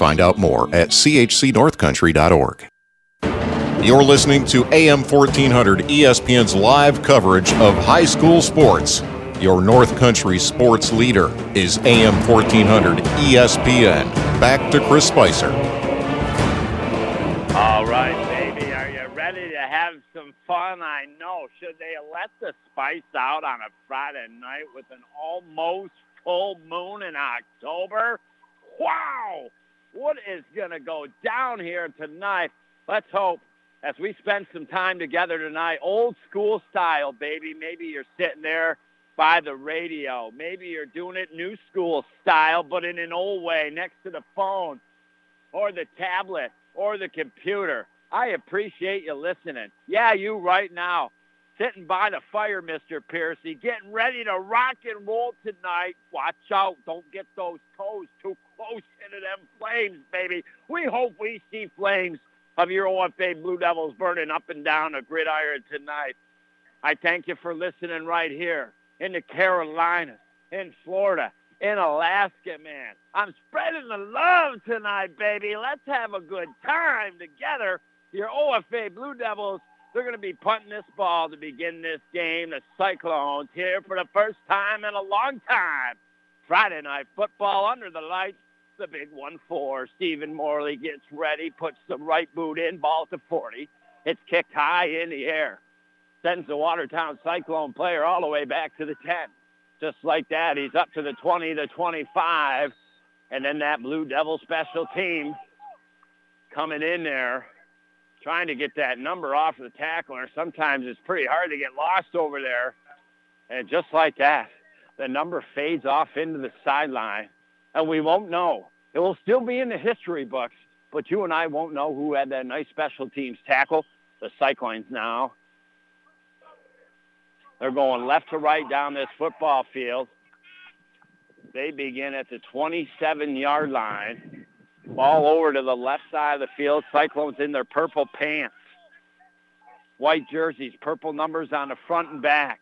Find 0.00 0.18
out 0.18 0.38
more 0.38 0.74
at 0.74 0.88
chcnorthcountry.org. 0.88 2.66
You're 3.84 4.02
listening 4.02 4.46
to 4.46 4.64
AM 4.72 5.02
1400 5.04 5.80
ESPN's 5.80 6.54
live 6.54 7.02
coverage 7.02 7.52
of 7.52 7.76
high 7.84 8.06
school 8.06 8.40
sports. 8.40 9.02
Your 9.42 9.60
North 9.60 9.98
Country 9.98 10.38
sports 10.38 10.90
leader 10.90 11.28
is 11.54 11.76
AM 11.84 12.14
1400 12.26 13.04
ESPN. 13.26 14.10
Back 14.40 14.72
to 14.72 14.80
Chris 14.88 15.06
Spicer. 15.06 15.52
All 17.54 17.84
right, 17.84 18.16
baby. 18.56 18.72
Are 18.72 18.88
you 18.88 19.06
ready 19.14 19.50
to 19.50 19.60
have 19.60 19.96
some 20.14 20.32
fun? 20.46 20.80
I 20.80 21.04
know. 21.18 21.46
Should 21.60 21.78
they 21.78 21.96
let 22.10 22.30
the 22.40 22.54
spice 22.72 23.02
out 23.14 23.44
on 23.44 23.60
a 23.60 23.68
Friday 23.86 24.28
night 24.40 24.64
with 24.74 24.86
an 24.92 25.02
almost 25.22 25.92
full 26.24 26.58
moon 26.66 27.02
in 27.02 27.16
October? 27.16 28.18
Wow! 28.78 29.50
What 29.92 30.16
is 30.28 30.44
going 30.54 30.70
to 30.70 30.80
go 30.80 31.06
down 31.24 31.60
here 31.60 31.88
tonight. 31.98 32.50
Let's 32.88 33.10
hope 33.12 33.40
as 33.82 33.94
we 33.98 34.14
spend 34.18 34.46
some 34.52 34.66
time 34.66 34.98
together 34.98 35.38
tonight, 35.38 35.78
old 35.82 36.16
school 36.28 36.62
style, 36.70 37.12
baby. 37.12 37.54
Maybe 37.54 37.86
you're 37.86 38.04
sitting 38.18 38.42
there 38.42 38.76
by 39.16 39.40
the 39.40 39.54
radio. 39.54 40.30
Maybe 40.36 40.68
you're 40.68 40.86
doing 40.86 41.16
it 41.16 41.34
new 41.34 41.56
school 41.70 42.04
style, 42.22 42.62
but 42.62 42.84
in 42.84 42.98
an 42.98 43.12
old 43.12 43.42
way 43.42 43.70
next 43.72 43.94
to 44.04 44.10
the 44.10 44.22
phone 44.34 44.80
or 45.52 45.72
the 45.72 45.86
tablet 45.98 46.52
or 46.74 46.98
the 46.98 47.08
computer. 47.08 47.86
I 48.12 48.28
appreciate 48.28 49.04
you 49.04 49.14
listening. 49.14 49.68
Yeah, 49.86 50.12
you 50.14 50.36
right 50.38 50.72
now 50.72 51.10
sitting 51.60 51.84
by 51.84 52.08
the 52.10 52.20
fire, 52.32 52.62
Mr. 52.62 53.00
Piercy, 53.06 53.54
getting 53.54 53.92
ready 53.92 54.24
to 54.24 54.32
rock 54.38 54.76
and 54.84 55.06
roll 55.06 55.34
tonight. 55.44 55.96
Watch 56.10 56.34
out. 56.52 56.76
Don't 56.86 57.10
get 57.12 57.26
those 57.36 57.58
toes 57.76 58.06
too 58.22 58.36
close 58.56 58.82
into 59.04 59.20
them 59.20 59.46
flames, 59.58 59.98
baby. 60.10 60.44
We 60.68 60.84
hope 60.84 61.14
we 61.20 61.42
see 61.50 61.70
flames 61.76 62.18
of 62.56 62.70
your 62.70 62.86
OFA 62.86 63.40
Blue 63.40 63.58
Devils 63.58 63.94
burning 63.98 64.30
up 64.30 64.48
and 64.48 64.64
down 64.64 64.94
a 64.94 65.02
gridiron 65.02 65.62
tonight. 65.70 66.16
I 66.82 66.94
thank 66.94 67.28
you 67.28 67.36
for 67.42 67.54
listening 67.54 68.06
right 68.06 68.30
here 68.30 68.72
in 68.98 69.12
the 69.12 69.20
Carolinas, 69.20 70.18
in 70.50 70.72
Florida, 70.84 71.30
in 71.60 71.76
Alaska, 71.76 72.56
man. 72.62 72.94
I'm 73.12 73.34
spreading 73.48 73.88
the 73.88 73.98
love 73.98 74.64
tonight, 74.64 75.18
baby. 75.18 75.56
Let's 75.56 75.80
have 75.86 76.14
a 76.14 76.20
good 76.20 76.48
time 76.64 77.18
together. 77.18 77.80
Your 78.12 78.28
OFA 78.28 78.94
Blue 78.94 79.14
Devils, 79.14 79.60
they're 79.92 80.02
going 80.02 80.14
to 80.14 80.18
be 80.18 80.32
punting 80.32 80.70
this 80.70 80.84
ball 80.96 81.28
to 81.28 81.36
begin 81.36 81.82
this 81.82 82.00
game. 82.12 82.50
The 82.50 82.60
Cyclones 82.78 83.48
here 83.54 83.80
for 83.82 83.96
the 83.96 84.08
first 84.12 84.38
time 84.48 84.84
in 84.84 84.94
a 84.94 85.02
long 85.02 85.40
time. 85.48 85.96
Friday 86.46 86.80
night 86.82 87.06
football 87.16 87.66
under 87.66 87.90
the 87.90 88.00
lights. 88.00 88.38
The 88.78 88.88
big 88.88 89.08
one 89.12 89.38
four. 89.46 89.88
Stephen 89.96 90.34
Morley 90.34 90.76
gets 90.76 91.02
ready, 91.12 91.50
puts 91.50 91.76
the 91.86 91.98
right 91.98 92.32
boot 92.34 92.58
in, 92.58 92.78
ball 92.78 93.06
to 93.10 93.18
40. 93.28 93.68
It's 94.06 94.20
kicked 94.28 94.54
high 94.54 94.86
in 94.86 95.10
the 95.10 95.26
air. 95.26 95.60
Sends 96.22 96.46
the 96.46 96.56
Watertown 96.56 97.18
Cyclone 97.22 97.74
player 97.74 98.04
all 98.04 98.22
the 98.22 98.26
way 98.26 98.44
back 98.46 98.76
to 98.78 98.86
the 98.86 98.94
10 99.04 99.14
just 99.80 99.96
like 100.02 100.28
that. 100.28 100.56
He's 100.56 100.74
up 100.74 100.92
to 100.92 101.02
the 101.02 101.14
20 101.14 101.54
to 101.54 101.66
25. 101.68 102.72
And 103.30 103.44
then 103.44 103.60
that 103.60 103.82
Blue 103.82 104.04
Devil 104.04 104.38
special 104.42 104.86
team 104.94 105.34
coming 106.54 106.82
in 106.82 107.02
there, 107.02 107.46
trying 108.22 108.46
to 108.48 108.54
get 108.54 108.74
that 108.76 108.98
number 108.98 109.34
off 109.34 109.58
of 109.58 109.64
the 109.64 109.78
tackler. 109.78 110.28
Sometimes 110.34 110.86
it's 110.86 111.00
pretty 111.04 111.26
hard 111.26 111.50
to 111.50 111.56
get 111.56 111.74
lost 111.76 112.14
over 112.14 112.40
there. 112.40 112.74
And 113.48 113.68
just 113.68 113.88
like 113.92 114.16
that, 114.18 114.48
the 114.96 115.08
number 115.08 115.44
fades 115.54 115.86
off 115.86 116.08
into 116.16 116.38
the 116.38 116.52
sideline. 116.64 117.28
And 117.74 117.88
we 117.88 118.00
won't 118.00 118.30
know. 118.30 118.68
It 118.92 118.98
will 118.98 119.16
still 119.22 119.40
be 119.40 119.58
in 119.60 119.68
the 119.68 119.78
history 119.78 120.24
books, 120.24 120.54
but 120.92 121.10
you 121.10 121.24
and 121.24 121.32
I 121.32 121.46
won't 121.46 121.72
know 121.72 121.94
who 121.94 122.14
had 122.14 122.30
that 122.30 122.46
nice 122.46 122.66
special 122.70 123.08
teams 123.08 123.38
tackle. 123.46 123.84
The 124.20 124.30
Cyclones 124.38 124.86
now 124.90 125.32
they're 127.60 127.70
going 127.70 128.06
left 128.06 128.30
to 128.30 128.38
right 128.38 128.68
down 128.68 128.94
this 128.94 129.08
football 129.18 129.64
field. 129.72 130.08
They 131.52 131.70
begin 131.70 132.14
at 132.14 132.28
the 132.30 132.40
27-yard 132.52 133.70
line. 133.70 134.46
Ball 134.86 135.26
over 135.26 135.52
to 135.52 135.62
the 135.62 135.76
left 135.76 136.02
side 136.10 136.34
of 136.34 136.40
the 136.40 136.48
field. 136.56 136.84
Cyclones 136.92 137.36
in 137.38 137.52
their 137.52 137.64
purple 137.64 138.06
pants. 138.12 138.54
White 139.98 140.24
jerseys, 140.32 140.72
purple 140.80 141.12
numbers 141.12 141.50
on 141.52 141.68
the 141.68 141.76
front 141.86 142.10
and 142.10 142.22
back. 142.22 142.60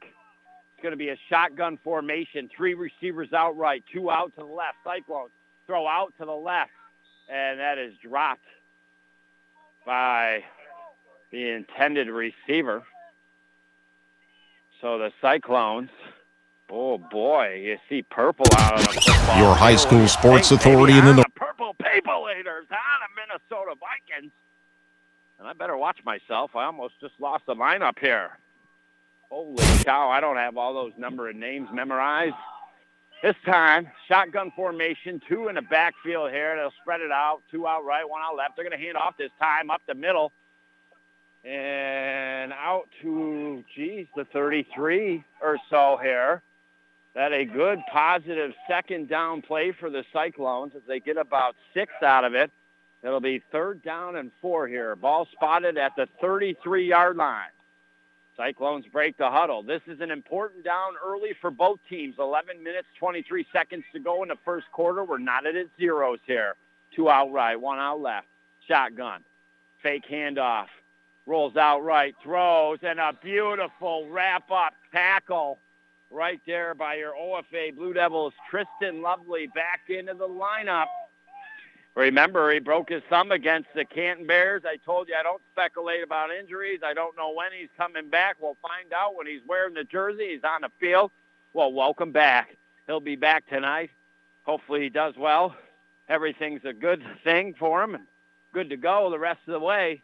It's 0.75 0.83
going 0.83 0.93
to 0.93 0.97
be 0.97 1.09
a 1.11 1.17
shotgun 1.29 1.79
formation. 1.83 2.51
Three 2.57 2.75
receivers 2.75 3.33
out 3.33 3.57
right, 3.57 3.83
two 3.93 4.11
out 4.11 4.33
to 4.37 4.41
the 4.41 4.53
left. 4.53 4.77
Cyclones 4.85 5.31
throw 5.67 5.87
out 5.87 6.13
to 6.19 6.25
the 6.25 6.33
left, 6.33 6.71
and 7.29 7.61
that 7.61 7.79
is 7.79 7.95
dropped 8.03 8.45
by 9.87 10.43
the 11.31 11.49
intended 11.51 12.09
receiver. 12.09 12.83
So 14.81 14.99
the 14.99 15.13
Cyclones, 15.21 15.91
oh 16.71 16.99
boy, 16.99 17.63
you 17.65 17.79
see 17.89 18.03
purple 18.03 18.47
out 18.59 18.75
on 18.75 18.95
the 18.95 19.01
football. 19.01 19.39
Your 19.39 19.55
high 19.55 19.77
school 19.77 20.07
sports 20.09 20.51
authority 20.51 20.97
in 20.97 21.05
the 21.05 21.15
North. 21.15 21.35
Purple 21.35 21.75
People 21.75 22.29
Eaters 22.39 22.67
on 22.71 22.99
the 23.03 23.21
Minnesota 23.21 23.75
Vikings. 23.79 24.33
And 25.39 25.47
I 25.47 25.53
better 25.53 25.77
watch 25.77 25.99
myself. 26.05 26.57
I 26.57 26.65
almost 26.65 26.95
just 27.01 27.15
lost 27.21 27.47
the 27.47 27.55
lineup 27.55 27.99
here. 28.01 28.31
Holy 29.31 29.65
cow, 29.85 30.09
I 30.09 30.21
don't 30.21 30.37
have 30.37 30.57
all 30.57 30.75
those 30.75 30.93
number 30.97 31.29
and 31.29 31.39
names 31.39 31.69
memorized. 31.73 32.35
This 33.23 33.37
time, 33.45 33.91
shotgun 34.07 34.53
formation, 34.55 35.21
two 35.29 35.49
in 35.49 35.57
the 35.57 35.63
backfield 35.63 36.31
here. 36.31 36.57
They'll 36.57 36.73
spread 36.81 37.01
it 37.01 37.11
out, 37.11 37.43
two 37.51 37.67
out 37.67 37.85
right, 37.85 38.09
one 38.09 38.23
out 38.23 38.37
left. 38.37 38.57
They're 38.57 38.65
going 38.65 38.79
to 38.79 38.85
hand 38.85 38.97
off 38.97 39.17
this 39.17 39.31
time 39.41 39.71
up 39.71 39.83
the 39.87 39.95
middle 39.95 40.33
and 41.45 42.53
out 42.53 42.89
to, 43.03 43.65
geez, 43.75 44.07
the 44.17 44.25
33 44.27 45.25
or 45.43 45.59
so 45.69 45.99
here. 46.01 46.43
That 47.19 47.33
a 47.33 47.45
good 47.45 47.81
positive 47.91 48.53
second 48.69 49.09
down 49.09 49.43
play 49.43 49.73
for 49.73 49.91
the 49.91 50.05
Cyclones 50.13 50.75
as 50.77 50.83
they 50.87 51.01
get 51.01 51.17
about 51.17 51.57
six 51.75 51.93
out 52.01 52.23
of 52.25 52.37
it. 52.37 52.49
It'll 53.03 53.19
be 53.19 53.43
third 53.51 53.83
down 53.83 54.15
and 54.15 54.31
four 54.41 54.69
here. 54.69 54.95
Ball 54.95 55.27
spotted 55.33 55.77
at 55.79 55.97
the 55.97 56.07
33-yard 56.23 57.17
line. 57.17 57.51
Cyclones 58.37 58.85
break 58.93 59.17
the 59.17 59.29
huddle. 59.29 59.65
This 59.65 59.83
is 59.89 60.01
an 60.01 60.13
important 60.13 60.63
down 60.63 60.93
early 61.05 61.31
for 61.41 61.51
both 61.51 61.81
teams. 61.91 62.15
11 62.21 62.63
minutes, 62.63 62.87
23 63.01 63.45
seconds 63.53 63.83
to 63.93 63.99
go 63.99 64.23
in 64.23 64.29
the 64.29 64.39
first 64.45 64.71
quarter. 64.71 65.03
We're 65.03 65.19
not 65.19 65.45
at 65.45 65.57
zeros 65.77 66.21
here. 66.25 66.55
Two 66.95 67.11
out 67.11 67.33
right, 67.33 67.61
one 67.61 67.81
out 67.81 68.01
left. 68.01 68.29
Shotgun. 68.69 69.25
Fake 69.83 70.05
handoff 70.09 70.67
rolls 71.27 71.57
out 71.57 71.83
right, 71.83 72.15
throws, 72.23 72.79
and 72.83 73.01
a 73.01 73.13
beautiful 73.13 74.09
wrap-up 74.09 74.75
tackle 74.93 75.59
right 76.11 76.41
there 76.47 76.75
by 76.75 76.95
your 76.95 77.13
OFA 77.15 77.75
Blue 77.77 77.93
Devils, 77.93 78.33
Tristan 78.51 79.03
Lovely, 79.03 79.49
back 79.55 79.83
into 79.89 80.15
the 80.15 80.29
lineup. 80.29 80.87
Remember, 81.95 82.53
he 82.53 82.61
broke 82.61 82.91
his 82.91 83.03
thumb 83.11 83.33
against 83.33 83.69
the 83.75 83.85
Canton 83.85 84.27
Bears. 84.27 84.63
I 84.65 84.77
told 84.77 85.09
you 85.09 85.17
I 85.19 85.23
don't 85.23 85.43
speculate 85.53 86.05
about 86.05 86.31
injuries. 86.31 86.81
I 86.85 86.95
don't 86.95 87.17
know 87.17 87.33
when 87.35 87.49
he's 87.59 87.71
coming 87.77 88.09
back. 88.09 88.37
We'll 88.41 88.57
find 88.63 88.93
out 88.93 89.17
when 89.17 89.27
he's 89.27 89.41
wearing 89.49 89.75
the 89.75 89.85
jersey. 89.85 90.31
He's 90.35 90.45
on 90.45 90.61
the 90.61 90.71
field. 90.79 91.11
Well, 91.53 91.73
welcome 91.73 92.13
back. 92.13 92.57
He'll 92.87 93.01
be 93.01 93.17
back 93.17 93.49
tonight. 93.49 93.91
Hopefully 94.45 94.83
he 94.83 94.89
does 94.91 95.15
well. 95.19 95.57
Everything's 96.09 96.65
a 96.65 96.73
good 96.73 97.03
thing 97.25 97.55
for 97.59 97.83
him 97.83 97.97
and 97.97 98.07
good 98.53 98.71
to 98.71 98.77
go 98.77 99.11
the 99.11 99.19
rest 99.19 99.41
of 99.47 99.53
the 99.53 99.61
way. 99.61 100.03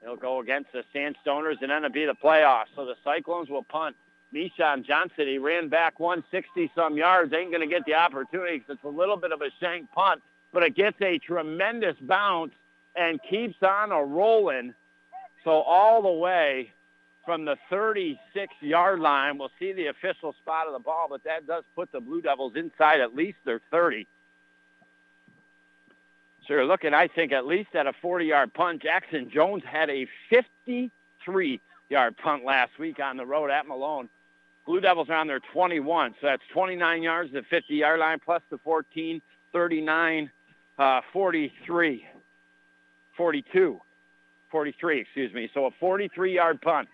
He'll 0.00 0.16
go 0.16 0.40
against 0.40 0.70
the 0.72 0.84
Sandstoners 0.94 1.60
and 1.60 1.70
then 1.70 1.78
it'll 1.78 1.90
be 1.90 2.06
the 2.06 2.14
playoffs. 2.14 2.66
So 2.74 2.86
the 2.86 2.94
Cyclones 3.04 3.50
will 3.50 3.64
punt. 3.64 3.96
Mishan 4.34 4.84
Johnson, 4.84 5.26
he 5.26 5.38
ran 5.38 5.68
back 5.68 5.98
160-some 5.98 6.96
yards. 6.96 7.32
Ain't 7.32 7.50
going 7.50 7.60
to 7.60 7.66
get 7.66 7.84
the 7.84 7.94
opportunity 7.94 8.58
because 8.58 8.76
it's 8.76 8.84
a 8.84 8.88
little 8.88 9.16
bit 9.16 9.32
of 9.32 9.42
a 9.42 9.50
shank 9.60 9.90
punt, 9.92 10.22
but 10.52 10.62
it 10.62 10.74
gets 10.74 11.00
a 11.02 11.18
tremendous 11.18 11.96
bounce 12.00 12.52
and 12.96 13.20
keeps 13.28 13.62
on 13.62 13.92
a 13.92 14.02
rolling. 14.02 14.74
So 15.44 15.50
all 15.50 16.02
the 16.02 16.12
way 16.12 16.72
from 17.24 17.44
the 17.44 17.56
36-yard 17.70 19.00
line, 19.00 19.38
we'll 19.38 19.50
see 19.58 19.72
the 19.72 19.86
official 19.86 20.34
spot 20.34 20.66
of 20.66 20.72
the 20.72 20.78
ball, 20.78 21.06
but 21.08 21.22
that 21.24 21.46
does 21.46 21.64
put 21.74 21.92
the 21.92 22.00
Blue 22.00 22.20
Devils 22.22 22.54
inside 22.56 23.00
at 23.00 23.14
least 23.14 23.38
their 23.44 23.60
30. 23.70 24.06
So 26.46 26.54
you're 26.54 26.64
looking, 26.64 26.94
I 26.94 27.06
think, 27.06 27.30
at 27.32 27.46
least 27.46 27.74
at 27.74 27.86
a 27.86 27.92
40-yard 28.02 28.52
punt. 28.54 28.82
Jackson 28.82 29.30
Jones 29.30 29.62
had 29.64 29.90
a 29.90 30.08
53-yard 30.32 32.16
punt 32.16 32.44
last 32.44 32.78
week 32.80 32.98
on 32.98 33.16
the 33.16 33.24
road 33.24 33.50
at 33.50 33.68
Malone. 33.68 34.08
Blue 34.66 34.80
Devils 34.80 35.08
are 35.10 35.16
on 35.16 35.26
their 35.26 35.40
21, 35.52 36.14
so 36.20 36.26
that's 36.28 36.42
29 36.52 37.02
yards 37.02 37.32
to 37.32 37.40
the 37.40 37.56
50-yard 37.56 37.98
line 37.98 38.18
plus 38.24 38.42
the 38.50 38.58
14, 38.58 39.20
39, 39.52 40.30
uh, 40.78 41.00
43, 41.12 42.06
42, 43.16 43.80
43, 44.50 45.00
excuse 45.00 45.34
me. 45.34 45.50
So 45.52 45.66
a 45.66 45.70
43-yard 45.84 46.60
punt. 46.60 46.88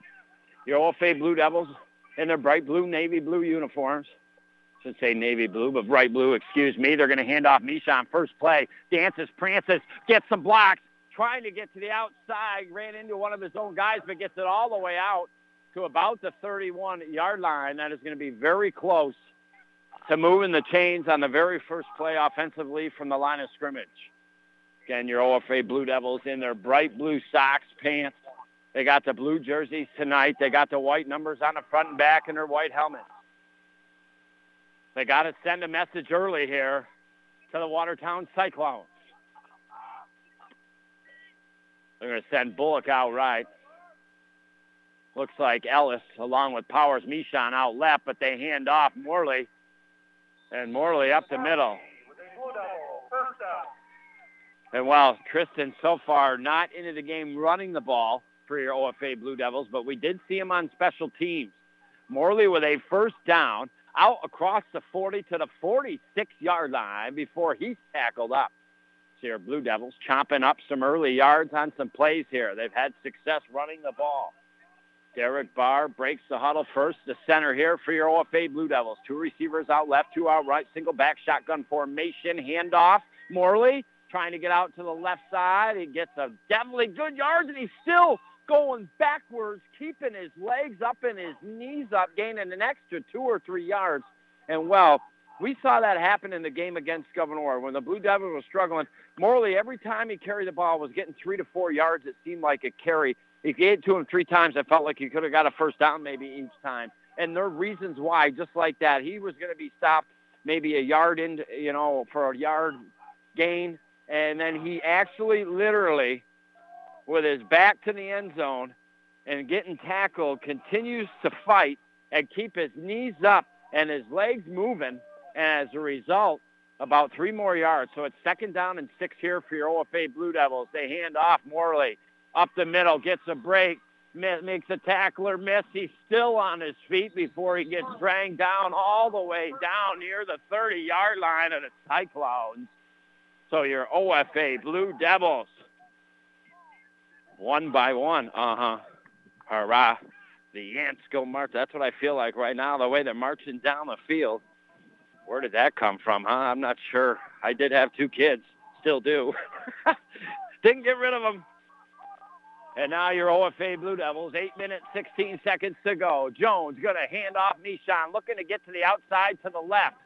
Your 0.66 0.92
OFA 0.92 1.18
Blue 1.18 1.34
Devils 1.34 1.68
in 2.16 2.28
their 2.28 2.38
bright 2.38 2.66
blue, 2.66 2.86
navy 2.86 3.20
blue 3.20 3.42
uniforms 3.42 4.06
should 4.82 4.96
say 5.00 5.12
navy 5.14 5.46
blue, 5.46 5.72
but 5.72 5.86
bright 5.86 6.12
blue, 6.12 6.34
excuse 6.34 6.76
me. 6.76 6.94
They're 6.94 7.08
going 7.08 7.18
to 7.18 7.24
hand 7.24 7.46
off 7.46 7.62
Misha 7.62 7.90
on 7.90 8.06
first 8.06 8.38
play. 8.38 8.68
Dances, 8.90 9.28
prances, 9.36 9.80
gets 10.06 10.24
some 10.28 10.42
blocks, 10.42 10.80
trying 11.12 11.42
to 11.42 11.50
get 11.50 11.72
to 11.74 11.80
the 11.80 11.90
outside, 11.90 12.66
ran 12.70 12.94
into 12.94 13.16
one 13.16 13.32
of 13.32 13.40
his 13.40 13.52
own 13.56 13.74
guys, 13.74 13.98
but 14.06 14.18
gets 14.18 14.36
it 14.36 14.44
all 14.44 14.70
the 14.70 14.78
way 14.78 14.96
out 14.96 15.28
to 15.78 15.84
about 15.84 16.20
the 16.20 16.32
31-yard 16.42 17.40
line. 17.40 17.76
That 17.76 17.92
is 17.92 18.00
going 18.00 18.12
to 18.12 18.18
be 18.18 18.30
very 18.30 18.72
close 18.72 19.14
to 20.08 20.16
moving 20.16 20.50
the 20.50 20.62
chains 20.72 21.06
on 21.08 21.20
the 21.20 21.28
very 21.28 21.60
first 21.68 21.86
play 21.96 22.16
offensively 22.20 22.90
from 22.96 23.08
the 23.08 23.16
line 23.16 23.40
of 23.40 23.48
scrimmage. 23.54 23.86
Again, 24.84 25.06
your 25.06 25.20
OFA 25.20 25.66
Blue 25.66 25.84
Devils 25.84 26.22
in 26.24 26.40
their 26.40 26.54
bright 26.54 26.98
blue 26.98 27.20
socks, 27.30 27.66
pants. 27.80 28.16
They 28.74 28.84
got 28.84 29.04
the 29.04 29.12
blue 29.12 29.38
jerseys 29.38 29.86
tonight. 29.96 30.36
They 30.40 30.50
got 30.50 30.70
the 30.70 30.80
white 30.80 31.06
numbers 31.06 31.38
on 31.42 31.54
the 31.54 31.62
front 31.70 31.90
and 31.90 31.98
back 31.98 32.24
and 32.26 32.36
their 32.36 32.46
white 32.46 32.72
helmets. 32.72 33.04
They 34.94 35.04
got 35.04 35.24
to 35.24 35.34
send 35.44 35.62
a 35.62 35.68
message 35.68 36.10
early 36.10 36.46
here 36.46 36.88
to 37.52 37.58
the 37.58 37.68
Watertown 37.68 38.26
Cyclones. 38.34 38.86
They're 42.00 42.08
going 42.08 42.22
to 42.22 42.28
send 42.30 42.56
Bullock 42.56 42.88
out 42.88 43.12
right. 43.12 43.46
Looks 45.18 45.34
like 45.40 45.66
Ellis, 45.66 46.00
along 46.20 46.52
with 46.52 46.68
Powers 46.68 47.02
Michon, 47.04 47.52
out 47.52 47.76
left, 47.76 48.04
but 48.06 48.18
they 48.20 48.38
hand 48.38 48.68
off 48.68 48.92
Morley. 48.94 49.48
And 50.52 50.72
Morley 50.72 51.10
up 51.10 51.24
the 51.28 51.38
middle. 51.38 51.76
And 54.72 54.86
while 54.86 55.18
Tristan 55.30 55.74
so 55.82 55.98
far 56.06 56.38
not 56.38 56.72
into 56.72 56.92
the 56.92 57.02
game 57.02 57.36
running 57.36 57.72
the 57.72 57.80
ball 57.80 58.22
for 58.46 58.60
your 58.60 58.74
OFA 58.74 59.18
Blue 59.18 59.34
Devils, 59.34 59.66
but 59.72 59.84
we 59.84 59.96
did 59.96 60.20
see 60.28 60.38
him 60.38 60.52
on 60.52 60.70
special 60.72 61.10
teams. 61.18 61.50
Morley 62.08 62.46
with 62.46 62.62
a 62.62 62.76
first 62.88 63.16
down 63.26 63.68
out 63.96 64.18
across 64.22 64.62
the 64.72 64.82
40 64.92 65.24
to 65.24 65.38
the 65.38 65.48
46-yard 65.60 66.70
line 66.70 67.16
before 67.16 67.56
he's 67.56 67.76
tackled 67.92 68.30
up. 68.30 68.52
Your 69.20 69.40
Blue 69.40 69.62
Devils 69.62 69.94
chomping 70.08 70.44
up 70.44 70.58
some 70.68 70.84
early 70.84 71.12
yards 71.12 71.52
on 71.52 71.72
some 71.76 71.90
plays 71.90 72.24
here. 72.30 72.54
They've 72.54 72.72
had 72.72 72.92
success 73.02 73.40
running 73.52 73.82
the 73.82 73.90
ball. 73.90 74.32
Derek 75.18 75.52
Barr 75.52 75.88
breaks 75.88 76.22
the 76.30 76.38
huddle 76.38 76.64
first. 76.72 76.98
The 77.04 77.16
center 77.26 77.52
here 77.52 77.76
for 77.84 77.90
your 77.90 78.06
OFA 78.06 78.52
Blue 78.52 78.68
Devils. 78.68 78.98
Two 79.04 79.18
receivers 79.18 79.68
out 79.68 79.88
left, 79.88 80.14
two 80.14 80.28
out 80.28 80.46
right. 80.46 80.64
Single 80.72 80.92
back 80.92 81.16
shotgun 81.26 81.64
formation. 81.68 82.38
Handoff. 82.38 83.00
Morley 83.28 83.84
trying 84.12 84.30
to 84.30 84.38
get 84.38 84.52
out 84.52 84.72
to 84.76 84.84
the 84.84 84.92
left 84.92 85.22
side. 85.28 85.76
He 85.76 85.86
gets 85.86 86.12
a 86.18 86.28
definitely 86.48 86.86
good 86.86 87.16
yards, 87.16 87.48
and 87.48 87.58
he's 87.58 87.68
still 87.82 88.20
going 88.48 88.88
backwards, 89.00 89.60
keeping 89.76 90.14
his 90.14 90.30
legs 90.40 90.80
up 90.82 90.98
and 91.02 91.18
his 91.18 91.34
knees 91.42 91.88
up, 91.92 92.10
gaining 92.16 92.52
an 92.52 92.62
extra 92.62 93.00
two 93.12 93.22
or 93.22 93.40
three 93.40 93.64
yards. 93.64 94.04
And, 94.48 94.68
well, 94.68 95.02
we 95.40 95.56
saw 95.60 95.80
that 95.80 95.98
happen 95.98 96.32
in 96.32 96.42
the 96.42 96.50
game 96.50 96.76
against 96.76 97.08
Gouverneur 97.14 97.58
when 97.58 97.74
the 97.74 97.80
Blue 97.80 97.98
Devils 97.98 98.32
were 98.34 98.42
struggling. 98.48 98.86
Morley, 99.18 99.56
every 99.56 99.78
time 99.78 100.10
he 100.10 100.16
carried 100.16 100.46
the 100.46 100.52
ball, 100.52 100.78
was 100.78 100.92
getting 100.92 101.14
three 101.20 101.36
to 101.36 101.44
four 101.52 101.72
yards. 101.72 102.06
It 102.06 102.14
seemed 102.24 102.42
like 102.42 102.62
a 102.62 102.70
carry. 102.70 103.16
He 103.42 103.52
gave 103.52 103.78
it 103.78 103.84
to 103.84 103.96
him 103.96 104.06
three 104.06 104.24
times. 104.24 104.56
I 104.56 104.62
felt 104.64 104.84
like 104.84 104.98
he 104.98 105.08
could 105.08 105.22
have 105.22 105.32
got 105.32 105.46
a 105.46 105.50
first 105.52 105.78
down 105.78 106.02
maybe 106.02 106.26
each 106.26 106.62
time. 106.62 106.90
And 107.18 107.36
there 107.36 107.44
are 107.44 107.50
reasons 107.50 107.98
why, 107.98 108.30
just 108.30 108.50
like 108.54 108.78
that. 108.80 109.02
He 109.02 109.18
was 109.18 109.34
going 109.38 109.52
to 109.52 109.56
be 109.56 109.72
stopped 109.78 110.08
maybe 110.44 110.76
a 110.76 110.80
yard 110.80 111.20
in, 111.20 111.40
you 111.56 111.72
know, 111.72 112.06
for 112.12 112.30
a 112.30 112.36
yard 112.36 112.74
gain. 113.36 113.78
And 114.08 114.40
then 114.40 114.60
he 114.64 114.80
actually 114.82 115.44
literally, 115.44 116.24
with 117.06 117.24
his 117.24 117.42
back 117.44 117.82
to 117.84 117.92
the 117.92 118.10
end 118.10 118.32
zone 118.36 118.74
and 119.26 119.48
getting 119.48 119.76
tackled, 119.78 120.40
continues 120.42 121.08
to 121.22 121.30
fight 121.44 121.78
and 122.12 122.28
keep 122.30 122.56
his 122.56 122.70
knees 122.76 123.14
up 123.26 123.46
and 123.72 123.90
his 123.90 124.04
legs 124.10 124.44
moving. 124.48 125.00
And 125.34 125.68
as 125.68 125.74
a 125.74 125.80
result, 125.80 126.40
about 126.80 127.12
three 127.12 127.32
more 127.32 127.56
yards. 127.56 127.90
So 127.94 128.04
it's 128.04 128.16
second 128.22 128.54
down 128.54 128.78
and 128.78 128.88
six 128.98 129.16
here 129.20 129.40
for 129.40 129.56
your 129.56 129.68
OFA 129.68 130.14
Blue 130.14 130.32
Devils. 130.32 130.68
They 130.72 130.88
hand 130.88 131.16
off 131.16 131.40
Morley 131.48 131.98
up 132.34 132.50
the 132.56 132.64
middle, 132.64 132.98
gets 132.98 133.22
a 133.26 133.34
break, 133.34 133.78
makes 134.14 134.68
a 134.70 134.76
tackler 134.78 135.38
miss. 135.38 135.64
He's 135.72 135.90
still 136.06 136.36
on 136.36 136.60
his 136.60 136.74
feet 136.88 137.14
before 137.14 137.56
he 137.56 137.64
gets 137.64 137.86
dragged 137.98 138.38
down 138.38 138.72
all 138.74 139.10
the 139.10 139.20
way 139.20 139.52
down 139.60 139.98
near 140.00 140.24
the 140.24 140.38
30-yard 140.52 141.18
line 141.18 141.52
of 141.52 141.62
the 141.62 141.68
Cyclones. 141.86 142.68
So 143.50 143.62
your 143.62 143.86
OFA 143.94 144.62
Blue 144.62 144.94
Devils, 145.00 145.48
one 147.38 147.70
by 147.70 147.94
one, 147.94 148.28
uh-huh, 148.34 148.78
hurrah. 149.46 149.96
The 150.52 150.74
Yants 150.74 151.02
go 151.10 151.24
march. 151.24 151.50
That's 151.52 151.72
what 151.72 151.82
I 151.82 151.90
feel 152.00 152.16
like 152.16 152.36
right 152.36 152.56
now, 152.56 152.78
the 152.78 152.88
way 152.88 153.02
they're 153.02 153.14
marching 153.14 153.58
down 153.58 153.86
the 153.86 153.96
field. 154.06 154.42
Where 155.26 155.40
did 155.40 155.52
that 155.52 155.76
come 155.76 155.98
from, 156.02 156.24
huh? 156.24 156.34
I'm 156.34 156.60
not 156.60 156.78
sure. 156.90 157.18
I 157.42 157.52
did 157.52 157.70
have 157.70 157.92
two 157.92 158.08
kids, 158.08 158.42
still 158.80 159.00
do. 159.00 159.34
Didn't 160.62 160.84
get 160.84 160.96
rid 160.96 161.12
of 161.12 161.22
them. 161.22 161.44
And 162.78 162.92
now 162.92 163.10
your 163.10 163.26
OFA 163.26 163.76
Blue 163.80 163.96
Devils, 163.96 164.34
8 164.36 164.56
minutes, 164.56 164.84
16 164.92 165.40
seconds 165.42 165.74
to 165.84 165.96
go. 165.96 166.30
Jones 166.32 166.78
going 166.80 166.94
to 166.94 167.12
hand 167.12 167.36
off 167.36 167.56
Nishan, 167.60 168.12
looking 168.14 168.36
to 168.36 168.44
get 168.44 168.64
to 168.66 168.72
the 168.72 168.84
outside 168.84 169.36
to 169.44 169.50
the 169.50 169.58
left. 169.58 169.96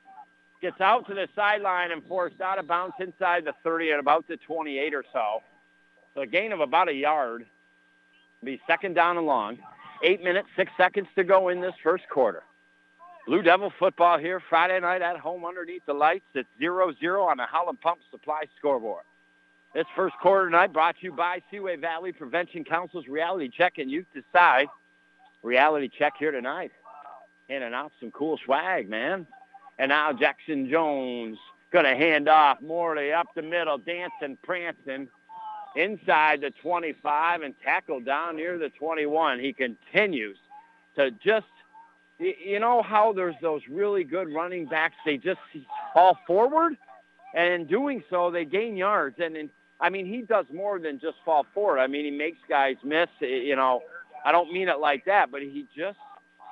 Gets 0.62 0.81
out 0.81 1.07
to 1.09 1.14
the 1.14 1.29
sideline 1.37 1.91
and 1.91 2.02
forced 2.07 2.41
out 2.41 2.59
of 2.59 2.67
bounds 2.67 2.95
inside 2.99 3.45
the 3.45 3.52
30 3.62 3.93
at 3.93 4.00
about 4.00 4.26
the 4.26 4.38
28 4.38 4.95
or 4.95 5.05
so. 5.12 5.43
So 6.14 6.23
a 6.23 6.26
gain 6.26 6.50
of 6.50 6.61
about 6.61 6.88
a 6.88 6.95
yard. 6.95 7.45
Be 8.43 8.59
second 8.67 8.95
down 8.95 9.19
and 9.19 9.26
long. 9.26 9.59
8 10.02 10.23
minutes, 10.23 10.49
6 10.57 10.73
seconds 10.79 11.09
to 11.14 11.25
go 11.25 11.50
in 11.50 11.61
this 11.61 11.75
first 11.83 12.09
quarter. 12.09 12.43
Blue 13.26 13.43
Devil 13.43 13.71
football 13.79 14.19
here 14.19 14.41
Friday 14.49 14.81
night 14.81 15.02
at 15.02 15.19
home 15.19 15.45
underneath 15.45 15.85
the 15.85 15.93
lights. 15.93 16.25
It's 16.35 16.49
0-0 16.59 16.97
on 17.23 17.37
the 17.37 17.45
Howland 17.45 17.83
Pump 17.83 18.00
Supply 18.11 18.45
scoreboard. 18.59 19.05
This 19.75 19.87
first 19.97 20.14
quarter 20.21 20.50
night 20.50 20.71
brought 20.75 20.99
to 20.99 21.05
you 21.05 21.12
by 21.12 21.41
Seaway 21.50 21.76
Valley 21.76 22.12
Prevention 22.12 22.62
Council's 22.62 23.09
Reality 23.09 23.49
Check 23.49 23.79
and 23.79 23.91
Youth 23.91 24.05
Decide. 24.12 24.69
Reality 25.43 25.88
Check 25.88 26.12
here 26.19 26.31
tonight. 26.31 26.73
Handing 27.49 27.73
out 27.73 27.91
some 27.99 28.11
cool 28.11 28.38
swag, 28.45 28.91
man. 28.91 29.26
And 29.79 29.88
now 29.88 30.12
Jackson 30.12 30.69
Jones 30.69 31.38
going 31.73 31.87
to 31.87 31.97
hand 31.97 32.29
off 32.29 32.61
Morley 32.61 33.14
up 33.14 33.29
the 33.35 33.40
middle, 33.40 33.79
dancing, 33.79 34.37
prancing 34.42 35.09
inside 35.75 36.42
the 36.42 36.51
25 36.51 37.40
and 37.40 37.55
tackled 37.64 38.05
down 38.05 38.37
near 38.37 38.59
the 38.59 38.68
21. 38.68 39.40
He 39.40 39.55
continues 39.55 40.37
to 40.96 41.12
just, 41.12 41.46
you 42.18 42.61
know 42.61 42.83
how 42.83 43.14
there's 43.14 43.37
those 43.40 43.62
really 43.70 44.05
good 44.05 44.29
running 44.35 44.66
backs, 44.66 44.96
they 45.07 45.16
just 45.16 45.40
fall 45.94 46.18
forward? 46.27 46.77
And 47.35 47.55
in 47.55 47.66
doing 47.66 48.05
so, 48.11 48.31
they 48.31 48.44
gain 48.44 48.77
yards. 48.77 49.16
And 49.18 49.35
in 49.35 49.49
I 49.83 49.90
mean, 49.90 50.07
he 50.07 50.23
does 50.23 50.47
more 50.53 50.79
than 50.79 51.01
just 51.01 51.16
fall 51.25 51.45
forward. 51.53 51.81
I 51.81 51.88
mean, 51.88 52.05
he 52.05 52.12
makes 52.12 52.38
guys 52.49 52.77
miss. 52.85 53.09
Eh, 53.21 53.27
you 53.27 53.57
know, 53.57 53.83
I 54.25 54.31
don't 54.31 54.53
mean 54.53 54.68
it 54.68 54.79
like 54.79 55.05
that, 55.07 55.33
but 55.33 55.42
he 55.42 55.66
just 55.77 55.99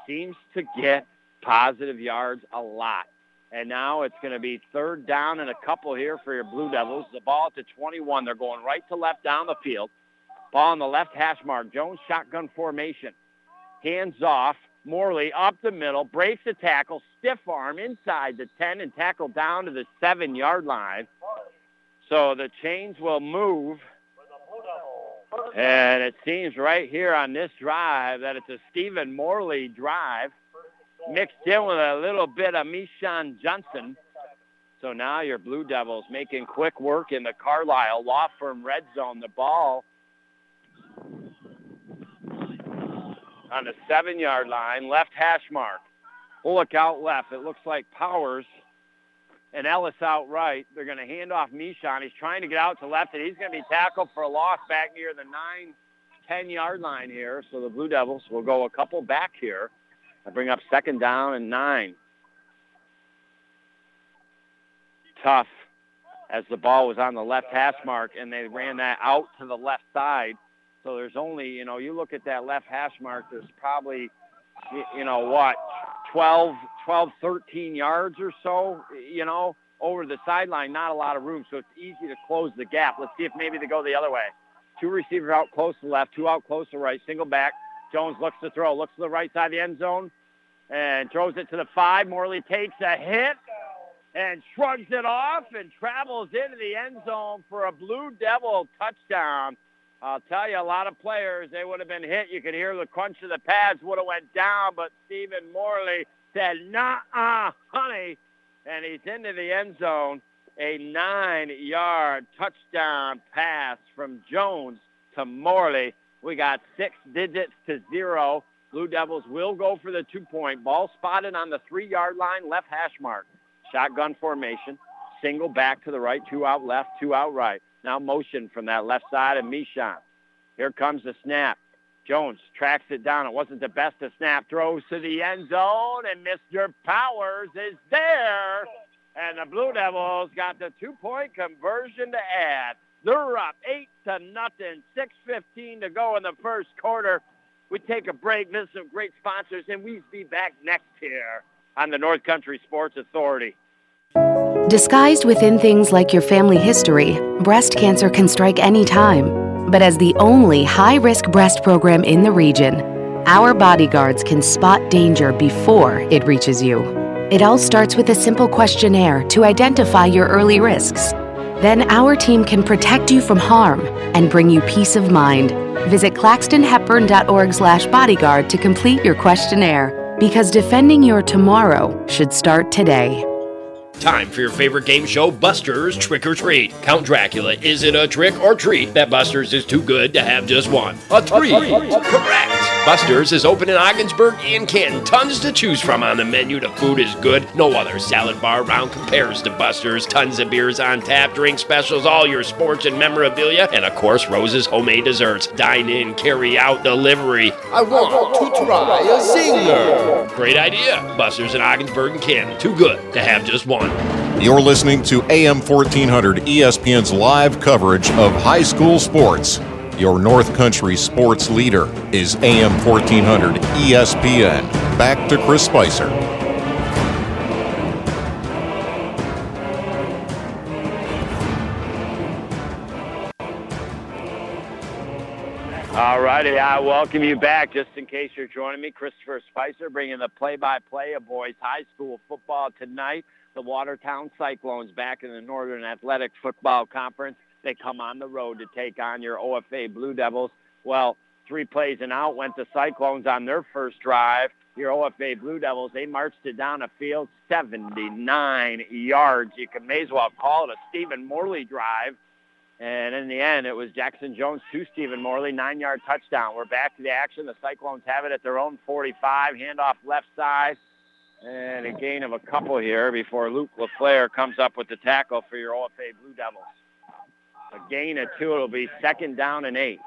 seems 0.07 0.35
to 0.55 0.65
get 0.81 1.07
positive 1.41 2.01
yards 2.01 2.45
a 2.53 2.61
lot. 2.61 3.07
And 3.53 3.69
now 3.69 4.03
it's 4.03 4.15
going 4.21 4.33
to 4.33 4.41
be 4.41 4.61
third 4.73 5.07
down 5.07 5.41
and 5.41 5.49
a 5.49 5.55
couple 5.65 5.95
here 5.95 6.19
for 6.25 6.35
your 6.35 6.45
Blue 6.45 6.71
Devils. 6.71 7.07
The 7.13 7.21
ball 7.21 7.53
the 7.55 7.65
21. 7.77 8.25
They're 8.25 8.35
going 8.35 8.65
right 8.65 8.83
to 8.89 8.97
left 8.97 9.23
down 9.23 9.47
the 9.47 9.57
field. 9.63 9.91
Ball 10.53 10.73
on 10.73 10.79
the 10.81 10.87
left 10.87 11.15
hash 11.15 11.39
mark. 11.45 11.73
Jones 11.73 12.01
shotgun 12.09 12.49
formation. 12.55 13.13
Hands 13.83 14.15
off. 14.23 14.57
Morley 14.85 15.33
up 15.33 15.57
the 15.63 15.71
middle. 15.71 16.05
Breaks 16.05 16.43
the 16.45 16.55
tackle. 16.55 17.03
Stiff 17.19 17.41
arm 17.47 17.79
inside 17.79 18.39
the 18.39 18.49
10 18.59 18.81
and 18.81 18.95
tackle 18.95 19.29
down 19.29 19.67
to 19.67 19.71
the 19.71 19.85
7-yard 20.03 20.65
line. 20.65 21.07
So 22.11 22.35
the 22.35 22.51
chains 22.61 22.99
will 22.99 23.21
move. 23.21 23.79
And 25.57 26.03
it 26.03 26.17
seems 26.25 26.57
right 26.57 26.91
here 26.91 27.15
on 27.15 27.33
this 27.33 27.53
drive 27.59 28.21
that 28.21 28.35
it's 28.35 28.49
a 28.49 28.59
Stephen 28.71 29.15
Morley 29.15 29.69
drive 29.69 30.31
mixed 31.09 31.37
in 31.47 31.65
with 31.65 31.79
a 31.79 32.01
little 32.03 32.27
bit 32.27 32.57
of 32.57 32.67
Mishan 32.67 33.41
Johnson. 33.41 33.97
So 34.81 34.93
now 34.93 35.21
your 35.21 35.39
Blue 35.39 35.63
Devils 35.63 36.05
making 36.11 36.47
quick 36.47 36.81
work 36.81 37.13
in 37.13 37.23
the 37.23 37.33
Carlisle 37.33 38.05
Law 38.05 38.27
Firm 38.41 38.67
red 38.67 38.83
zone. 38.97 39.21
The 39.21 39.29
ball 39.29 39.85
on 43.53 43.65
the 43.65 43.75
seven-yard 43.89 44.49
line, 44.49 44.89
left 44.89 45.11
hash 45.15 45.43
mark. 45.53 45.81
Bullock 46.43 46.75
out 46.75 47.03
left. 47.03 47.33
It 47.33 47.43
looks 47.45 47.61
like 47.65 47.89
Powers– 47.93 48.47
and 49.53 49.67
Ellis 49.67 49.95
out 50.01 50.29
right. 50.29 50.67
They're 50.75 50.85
going 50.85 50.99
to 50.99 51.07
hand 51.07 51.33
off 51.33 51.51
Mishon. 51.51 52.03
He's 52.03 52.13
trying 52.19 52.43
to 52.43 52.49
get 52.49 52.59
out 52.59 52.79
to 52.81 52.87
left, 52.87 53.15
and 53.15 53.23
he's 53.23 53.37
going 53.37 53.51
to 53.51 53.59
be 53.59 53.65
tackled 53.71 54.09
for 54.15 54.23
a 54.23 54.29
loss 54.29 54.59
back 54.69 54.91
near 54.95 55.13
the 55.13 55.25
9, 55.25 55.75
10-yard 56.31 56.81
line 56.81 57.11
here. 57.11 57.43
So 57.51 57.61
the 57.61 57.69
Blue 57.69 57.89
Devils 57.89 58.23
will 58.31 58.43
go 58.43 58.65
a 58.65 58.71
couple 58.71 59.03
back 59.03 59.33
here 59.41 59.71
and 60.25 60.35
bring 60.35 60.49
up 60.49 60.61
second 60.71 61.01
down 61.01 61.35
and 61.35 61.51
nine. 61.51 61.95
Tough 65.23 65.49
as 66.31 66.45
the 66.49 66.57
ball 66.57 66.87
was 66.87 66.99
on 66.99 67.15
the 67.15 67.23
left 67.23 67.49
hash 67.51 67.75
mark, 67.85 68.13
and 68.19 68.33
they 68.33 68.47
ran 68.47 68.77
that 68.77 68.99
out 69.03 69.29
to 69.41 69.47
the 69.47 69.57
left 69.57 69.83
side. 69.93 70.35
So 70.85 70.97
there's 70.97 71.17
only, 71.17 71.49
you 71.49 71.65
know, 71.65 71.79
you 71.79 71.93
look 71.95 72.13
at 72.13 72.25
that 72.25 72.45
left 72.45 72.67
hash 72.67 72.93
mark, 73.01 73.25
there's 73.31 73.45
probably, 73.59 74.09
you 74.97 75.05
know, 75.05 75.19
what, 75.21 75.57
12, 76.13 76.57
12, 76.85 77.09
13 77.21 77.75
yards 77.75 78.17
or 78.21 78.33
so, 78.43 78.83
you 79.11 79.25
know, 79.25 79.57
over 79.81 80.07
the 80.07 80.19
sideline. 80.27 80.73
Not 80.73 80.91
a 80.91 80.95
lot 80.95 81.17
of 81.17 81.23
room, 81.23 81.45
so 81.51 81.59
it's 81.59 81.69
easy 81.77 82.09
to 82.09 82.17
close 82.27 82.51
the 82.57 82.65
gap. 82.65 82.97
Let's 82.99 83.13
see 83.19 83.25
if 83.25 83.33
maybe 83.37 83.59
they 83.59 83.67
go 83.67 83.83
the 83.83 83.95
other 83.95 84.11
way. 84.11 84.25
Two 84.81 84.89
receivers 84.89 85.31
out 85.31 85.51
close 85.53 85.75
to 85.83 85.89
left, 85.89 86.15
two 86.15 86.29
out 86.29 86.45
close 86.47 86.69
to 86.71 86.79
right, 86.79 87.01
single 87.07 87.27
back. 87.27 87.53
Jones 87.93 88.17
looks 88.21 88.37
to 88.43 88.51
throw, 88.51 88.75
looks 88.77 88.95
to 88.97 89.03
the 89.03 89.09
right 89.09 89.33
side 89.33 89.47
of 89.47 89.53
the 89.53 89.61
end 89.61 89.79
zone, 89.79 90.11
and 90.71 91.11
throws 91.11 91.35
it 91.37 91.51
to 91.51 91.57
the 91.57 91.67
five. 91.75 92.09
Morley 92.09 92.41
takes 92.43 92.75
a 92.81 92.97
hit 92.97 93.37
and 94.15 94.43
shrugs 94.55 94.87
it 94.91 95.05
off 95.05 95.45
and 95.57 95.71
travels 95.79 96.29
into 96.33 96.57
the 96.59 96.75
end 96.75 96.97
zone 97.05 97.45
for 97.49 97.67
a 97.67 97.73
Blue 97.73 98.11
Devil 98.19 98.69
touchdown. 98.79 99.57
I'll 100.03 100.21
tell 100.21 100.49
you, 100.49 100.59
a 100.59 100.63
lot 100.63 100.87
of 100.87 100.99
players, 100.99 101.51
they 101.51 101.65
would 101.65 101.79
have 101.81 101.89
been 101.89 102.03
hit. 102.03 102.29
You 102.31 102.41
could 102.41 102.55
hear 102.55 102.75
the 102.75 102.87
crunch 102.87 103.23
of 103.23 103.29
the 103.29 103.39
pads 103.39 103.83
would 103.83 103.99
have 103.99 104.07
went 104.07 104.33
down, 104.33 104.73
but 104.75 104.93
Stephen 105.07 105.53
Morley 105.53 106.07
said, 106.33 106.57
nah, 106.71 106.99
honey, 107.13 108.17
and 108.65 108.85
he's 108.85 109.01
into 109.05 109.33
the 109.33 109.53
end 109.53 109.77
zone. 109.79 110.23
A 110.59 110.79
nine-yard 110.79 112.27
touchdown 112.37 113.21
pass 113.35 113.79
from 113.95 114.23
Jones 114.31 114.79
to 115.15 115.25
Morley. 115.25 115.95
We 116.23 116.35
got 116.35 116.61
six 116.77 116.95
digits 117.13 117.53
to 117.67 117.81
zero. 117.91 118.45
Blue 118.73 118.87
Devils 118.87 119.25
will 119.29 119.55
go 119.55 119.79
for 119.83 119.91
the 119.91 120.03
two-point. 120.03 120.63
Ball 120.63 120.91
spotted 120.99 121.35
on 121.35 121.51
the 121.51 121.61
three-yard 121.69 122.17
line, 122.17 122.49
left 122.49 122.69
hash 122.71 122.93
mark. 123.01 123.27
Shotgun 123.73 124.15
formation. 124.21 124.79
Single 125.23 125.49
back 125.49 125.85
to 125.85 125.91
the 125.91 126.01
right, 126.01 126.23
two 126.31 126.47
out 126.47 126.65
left, 126.65 126.91
two 127.01 127.15
out 127.15 127.35
right. 127.35 127.63
Now 127.85 127.99
motion 127.99 128.51
from 128.53 128.67
that 128.67 128.85
left 128.85 129.05
side 129.11 129.37
of 129.37 129.45
Michon. 129.45 129.97
Here 130.57 130.73
comes 130.73 131.03
the 131.05 131.15
snap. 131.25 131.59
Jones 132.07 132.39
tracks 132.55 132.85
it 132.91 133.05
down. 133.05 133.27
It 133.27 133.33
wasn't 133.33 133.61
the 133.61 133.69
best 133.69 134.03
of 134.03 134.13
snap. 134.19 134.49
Throws 134.49 134.83
to 134.91 134.99
the 134.99 135.23
end 135.23 135.49
zone, 135.49 136.03
and 136.11 136.27
Mr. 136.27 136.73
Powers 136.85 137.49
is 137.55 137.79
there. 137.91 138.65
And 139.17 139.39
the 139.39 139.51
Blue 139.51 139.73
Devils 139.73 140.31
got 140.35 140.59
the 140.59 140.73
two-point 140.81 141.35
conversion 141.35 142.13
to 142.13 142.19
add. 142.19 142.77
They're 143.05 143.39
up 143.39 143.57
8 143.67 143.89
to 144.05 144.19
nothing. 144.19 144.83
6.15 144.97 145.81
to 145.83 145.91
go 145.91 146.17
in 146.17 146.23
the 146.23 146.33
first 146.43 146.69
quarter. 146.81 147.23
We 147.71 147.79
take 147.79 148.09
a 148.09 148.13
break, 148.13 148.51
visit 148.51 148.71
some 148.75 148.89
great 148.89 149.13
sponsors, 149.19 149.65
and 149.69 149.83
we'll 149.83 150.03
be 150.11 150.25
back 150.25 150.55
next 150.63 150.91
here 151.01 151.43
on 151.77 151.91
the 151.91 151.99
North 151.99 152.25
Country 152.25 152.61
Sports 152.65 152.97
Authority. 152.97 153.57
Disguised 154.15 155.25
within 155.25 155.59
things 155.59 155.91
like 155.93 156.13
your 156.13 156.23
family 156.23 156.57
history, 156.57 157.19
breast 157.41 157.75
cancer 157.77 158.09
can 158.09 158.29
strike 158.29 158.61
any 158.61 158.85
time. 158.85 159.71
But 159.71 159.83
as 159.83 159.99
the 159.99 160.15
only 160.15 160.65
high 160.65 160.95
risk 160.97 161.31
breast 161.31 161.63
program 161.63 162.03
in 162.05 162.23
the 162.23 162.33
region, 162.33 162.81
our 163.27 163.53
bodyguards 163.53 164.23
can 164.23 164.41
spot 164.43 164.91
danger 164.91 165.33
before 165.33 166.01
it 166.11 166.25
reaches 166.25 166.63
you. 166.63 166.81
It 167.31 167.43
all 167.43 167.59
starts 167.59 167.97
with 167.97 168.09
a 168.11 168.15
simple 168.15 168.49
questionnaire 168.49 169.25
to 169.29 169.45
identify 169.45 170.07
your 170.07 170.29
early 170.29 170.61
risks. 170.61 171.13
Then 171.63 171.91
our 171.91 172.17
team 172.17 172.45
can 172.45 172.63
protect 172.63 173.11
you 173.11 173.21
from 173.21 173.39
harm 173.39 173.81
and 174.15 174.31
bring 174.31 174.49
you 174.51 174.61
peace 174.63 174.97
of 174.97 175.11
mind. 175.11 175.51
Visit 175.91 176.15
claxtonhepburn.org/bodyguard 176.15 178.51
to 178.51 178.59
complete 178.59 179.05
your 179.05 179.15
questionnaire 179.15 180.17
because 180.19 180.51
defending 180.51 181.03
your 181.03 181.23
tomorrow 181.23 181.95
should 182.07 182.33
start 182.33 182.73
today. 182.73 183.25
Time 184.01 184.31
for 184.31 184.41
your 184.41 184.51
favorite 184.51 184.87
game 184.87 185.05
show, 185.05 185.31
Buster's 185.31 185.95
Trick 185.95 186.25
or 186.25 186.35
Treat. 186.35 186.73
Count 186.81 187.05
Dracula, 187.05 187.53
is 187.53 187.83
it 187.83 187.95
a 187.95 188.09
trick 188.09 188.35
or 188.41 188.55
treat 188.55 188.95
that 188.95 189.11
Buster's 189.11 189.53
is 189.53 189.67
too 189.67 189.83
good 189.83 190.15
to 190.15 190.23
have 190.23 190.47
just 190.47 190.71
one? 190.71 190.97
A 191.11 191.21
treat. 191.21 191.53
Correct. 191.53 192.70
Buster's 192.87 193.31
is 193.33 193.45
open 193.45 193.69
in 193.69 193.77
Ogdensburg 193.77 194.35
and 194.41 194.67
Canton. 194.67 195.05
Tons 195.05 195.39
to 195.41 195.53
choose 195.53 195.81
from 195.81 196.03
on 196.03 196.17
the 196.17 196.25
menu. 196.25 196.59
The 196.59 196.71
food 196.71 196.99
is 196.99 197.15
good. 197.17 197.47
No 197.55 197.73
other 197.73 197.99
salad 197.99 198.41
bar 198.41 198.63
around 198.63 198.91
compares 198.91 199.43
to 199.43 199.51
Buster's. 199.51 200.07
Tons 200.07 200.39
of 200.39 200.51
beers 200.51 200.81
on 200.81 201.01
tap, 201.01 201.35
drink 201.35 201.59
specials, 201.59 202.07
all 202.07 202.27
your 202.27 202.43
sports 202.43 202.87
and 202.87 202.99
memorabilia, 202.99 203.69
and 203.73 203.85
of 203.85 203.95
course, 203.95 204.29
Rose's 204.29 204.67
homemade 204.67 205.05
desserts. 205.05 205.47
Dine 205.49 205.89
in, 205.91 206.15
carry 206.15 206.59
out, 206.59 206.83
delivery. 206.83 207.53
I 207.71 207.83
want 207.83 208.35
to 208.35 208.65
try 208.65 209.01
a 209.01 209.21
zinger. 209.21 210.35
Great 210.35 210.57
idea. 210.57 211.03
Buster's 211.17 211.55
in 211.55 211.61
Ogdensburg 211.61 212.13
and 212.13 212.23
Canton. 212.23 212.59
Too 212.59 212.75
good 212.75 213.13
to 213.13 213.23
have 213.23 213.45
just 213.45 213.67
one. 213.67 213.91
You're 214.41 214.61
listening 214.61 215.03
to 215.05 215.23
AM 215.31 215.61
1400 215.61 216.39
ESPN's 216.39 217.13
live 217.13 217.61
coverage 217.61 218.11
of 218.13 218.33
high 218.43 218.63
school 218.63 218.99
sports. 218.99 219.61
Your 220.01 220.19
North 220.19 220.55
Country 220.55 220.97
sports 220.97 221.51
leader 221.51 221.85
is 222.11 222.35
AM 222.37 222.73
1400 222.87 223.61
ESPN. 223.83 224.63
Back 224.97 225.29
to 225.29 225.37
Chris 225.45 225.67
Spicer. 225.67 226.09
All 235.95 236.23
righty, 236.23 236.59
I 236.59 236.81
welcome 236.81 237.23
you 237.23 237.37
back. 237.37 237.71
Just 237.71 237.91
in 237.97 238.07
case 238.07 238.31
you're 238.35 238.47
joining 238.47 238.81
me, 238.81 238.91
Christopher 238.91 239.43
Spicer 239.51 239.91
bringing 239.91 240.19
the 240.19 240.31
play-by-play 240.31 241.13
of 241.13 241.29
boys 241.29 241.53
high 241.61 241.85
school 241.95 242.23
football 242.27 242.71
tonight. 242.79 243.27
The 243.55 243.61
Watertown 243.61 244.31
Cyclones 244.39 244.93
back 244.93 245.25
in 245.25 245.31
the 245.31 245.43
Northern 245.43 245.85
Athletic 245.85 246.33
Football 246.41 246.87
Conference. 246.87 247.37
They 247.63 247.75
come 247.75 248.01
on 248.01 248.19
the 248.19 248.27
road 248.27 248.59
to 248.59 248.67
take 248.75 248.99
on 248.99 249.23
your 249.23 249.39
OFA 249.39 249.93
Blue 249.93 250.15
Devils. 250.15 250.51
Well, 250.85 251.17
three 251.47 251.65
plays 251.65 251.99
and 252.01 252.13
out 252.13 252.37
went 252.37 252.57
the 252.57 252.67
Cyclones 252.73 253.27
on 253.27 253.45
their 253.45 253.65
first 253.73 254.01
drive. 254.01 254.51
Your 254.77 254.93
OFA 254.93 255.39
Blue 255.39 255.59
Devils, 255.59 255.91
they 255.93 256.07
marched 256.07 256.45
it 256.45 256.57
down 256.57 256.83
a 256.83 256.89
field 256.99 257.29
79 257.49 258.85
yards. 258.91 259.53
You 259.57 259.69
can 259.69 259.87
may 259.87 260.03
as 260.03 260.11
well 260.11 260.29
call 260.41 260.65
it 260.65 260.71
a 260.71 260.77
Stephen 260.89 261.27
Morley 261.27 261.65
drive. 261.65 262.17
And 262.79 263.15
in 263.15 263.29
the 263.29 263.39
end, 263.39 263.67
it 263.67 263.77
was 263.77 263.91
Jackson 263.91 264.35
Jones 264.35 264.63
to 264.73 264.87
Stephen 264.93 265.23
Morley, 265.23 265.53
nine-yard 265.53 266.01
touchdown. 266.07 266.57
We're 266.57 266.65
back 266.65 266.97
to 266.97 267.03
the 267.03 267.11
action. 267.11 267.45
The 267.45 267.55
Cyclones 267.61 268.03
have 268.07 268.25
it 268.25 268.33
at 268.33 268.43
their 268.43 268.59
own 268.59 268.79
45. 268.87 269.55
Handoff 269.55 269.97
left 270.03 270.29
side. 270.35 270.79
And 271.47 271.85
a 271.85 271.93
gain 271.93 272.23
of 272.23 272.33
a 272.33 272.39
couple 272.39 272.79
here 272.79 273.13
before 273.13 273.51
Luke 273.51 273.71
LaFleur 273.79 274.31
comes 274.31 274.59
up 274.59 274.79
with 274.79 274.89
the 274.89 274.97
tackle 274.97 275.43
for 275.51 275.59
your 275.59 275.75
OFA 275.75 276.13
Blue 276.23 276.33
Devils. 276.35 276.65
A 277.73 277.91
gain 277.91 278.19
of 278.19 278.29
two. 278.39 278.53
It'll 278.53 278.69
be 278.69 278.89
second 279.01 279.37
down 279.37 279.65
and 279.65 279.77
eight. 279.77 280.01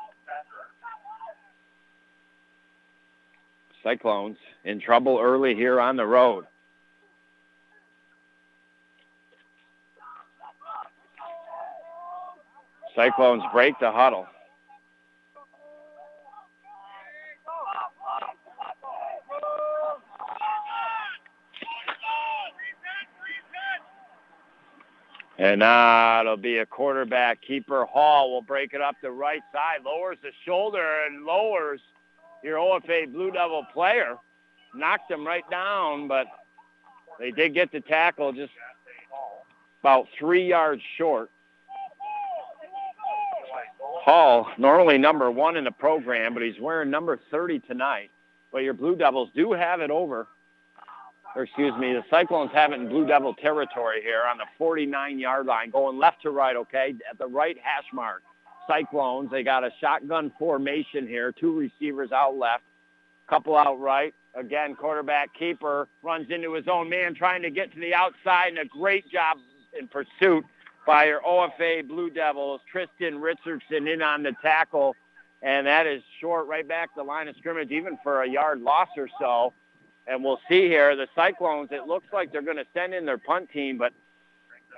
Cyclones 3.84 4.38
in 4.64 4.80
trouble 4.80 5.20
early 5.22 5.56
here 5.56 5.80
on 5.80 5.98
the 5.98 6.06
road. 6.06 6.46
Cyclones 12.96 13.44
break 13.52 13.78
the 13.80 13.92
huddle. 13.92 14.28
And 25.38 25.60
now 25.60 26.22
it'll 26.22 26.38
be 26.38 26.60
a 26.60 26.66
quarterback 26.66 27.42
keeper. 27.42 27.86
Hall 27.86 28.32
will 28.32 28.42
break 28.42 28.74
it 28.74 28.82
up 28.82 28.96
the 29.02 29.12
right 29.12 29.42
side, 29.52 29.84
lowers 29.84 30.18
the 30.22 30.32
shoulder 30.46 31.06
and 31.08 31.26
lowers 31.26 31.82
your 32.44 32.58
OFA 32.58 33.12
Blue 33.12 33.32
Devil 33.32 33.66
player. 33.74 34.16
Knocked 34.76 35.10
him 35.10 35.26
right 35.26 35.48
down, 35.50 36.08
but 36.08 36.28
they 37.20 37.32
did 37.32 37.54
get 37.54 37.72
the 37.72 37.82
tackle 37.82 38.32
just 38.32 38.52
about 39.82 40.08
three 40.18 40.48
yards 40.48 40.82
short. 40.98 41.30
Hall, 43.80 44.48
normally 44.58 44.98
number 44.98 45.32
one 45.32 45.56
in 45.56 45.64
the 45.64 45.72
program, 45.72 46.34
but 46.34 46.44
he's 46.44 46.60
wearing 46.60 46.90
number 46.90 47.20
30 47.32 47.60
tonight. 47.60 48.12
But 48.52 48.60
your 48.60 48.74
Blue 48.74 48.96
Devils 48.96 49.30
do 49.34 49.54
have 49.54 49.80
it 49.80 49.90
over 49.90 50.28
or 51.36 51.44
excuse 51.44 51.74
me, 51.78 51.94
the 51.94 52.04
Cyclones 52.10 52.52
have 52.54 52.72
it 52.72 52.80
in 52.80 52.90
Blue 52.90 53.08
Devil 53.08 53.34
territory 53.34 54.02
here 54.02 54.24
on 54.30 54.38
the 54.38 54.46
49-yard 54.64 55.46
line, 55.46 55.72
going 55.72 55.98
left 55.98 56.22
to 56.24 56.32
right, 56.32 56.56
okay, 56.56 56.96
at 57.10 57.18
the 57.18 57.28
right 57.28 57.58
hash 57.62 57.86
mark. 57.92 58.22
Cyclones, 58.68 59.32
they 59.32 59.44
got 59.44 59.64
a 59.64 59.72
shotgun 59.82 60.32
formation 60.38 61.08
here, 61.08 61.32
two 61.32 61.58
receivers 61.58 62.12
out 62.12 62.38
left, 62.38 62.64
couple 63.28 63.58
out 63.58 63.80
right. 63.80 64.14
Again, 64.36 64.76
quarterback 64.76 65.34
keeper 65.38 65.88
runs 66.02 66.30
into 66.30 66.54
his 66.54 66.68
own 66.68 66.90
man 66.90 67.14
trying 67.14 67.42
to 67.42 67.50
get 67.50 67.74
to 67.74 67.80
the 67.80 67.94
outside, 67.94 68.50
and 68.50 68.60
a 68.60 68.66
great 68.66 69.10
job 69.10 69.38
in 69.78 69.88
pursuit 69.88 70.46
by 70.86 71.06
your 71.06 71.22
OFA 71.22 71.88
Blue 71.88 72.10
Devils. 72.10 72.62
Tristan 72.72 73.20
Richardson 73.20 73.88
in 73.88 74.02
on 74.02 74.24
the 74.24 74.34
tackle, 74.42 74.96
and 75.42 75.68
that 75.68 75.88
is 75.88 76.02
short 76.20 76.48
right 76.48 76.68
back 76.68 76.90
the 76.96 77.04
line 77.04 77.28
of 77.28 77.36
scrimmage, 77.38 77.72
even 77.72 77.98
for 78.04 78.24
a 78.24 78.30
yard 78.30 78.62
loss 78.62 78.90
or 78.98 79.10
so. 79.20 79.54
And 80.06 80.24
we'll 80.24 80.40
see 80.50 80.68
here, 80.68 80.96
the 80.96 81.08
Cyclones, 81.16 81.70
it 81.72 81.88
looks 81.88 82.08
like 82.12 82.32
they're 82.32 82.42
going 82.42 82.58
to 82.58 82.66
send 82.74 82.94
in 82.94 83.06
their 83.06 83.18
punt 83.18 83.50
team, 83.52 83.78
but 83.78 83.94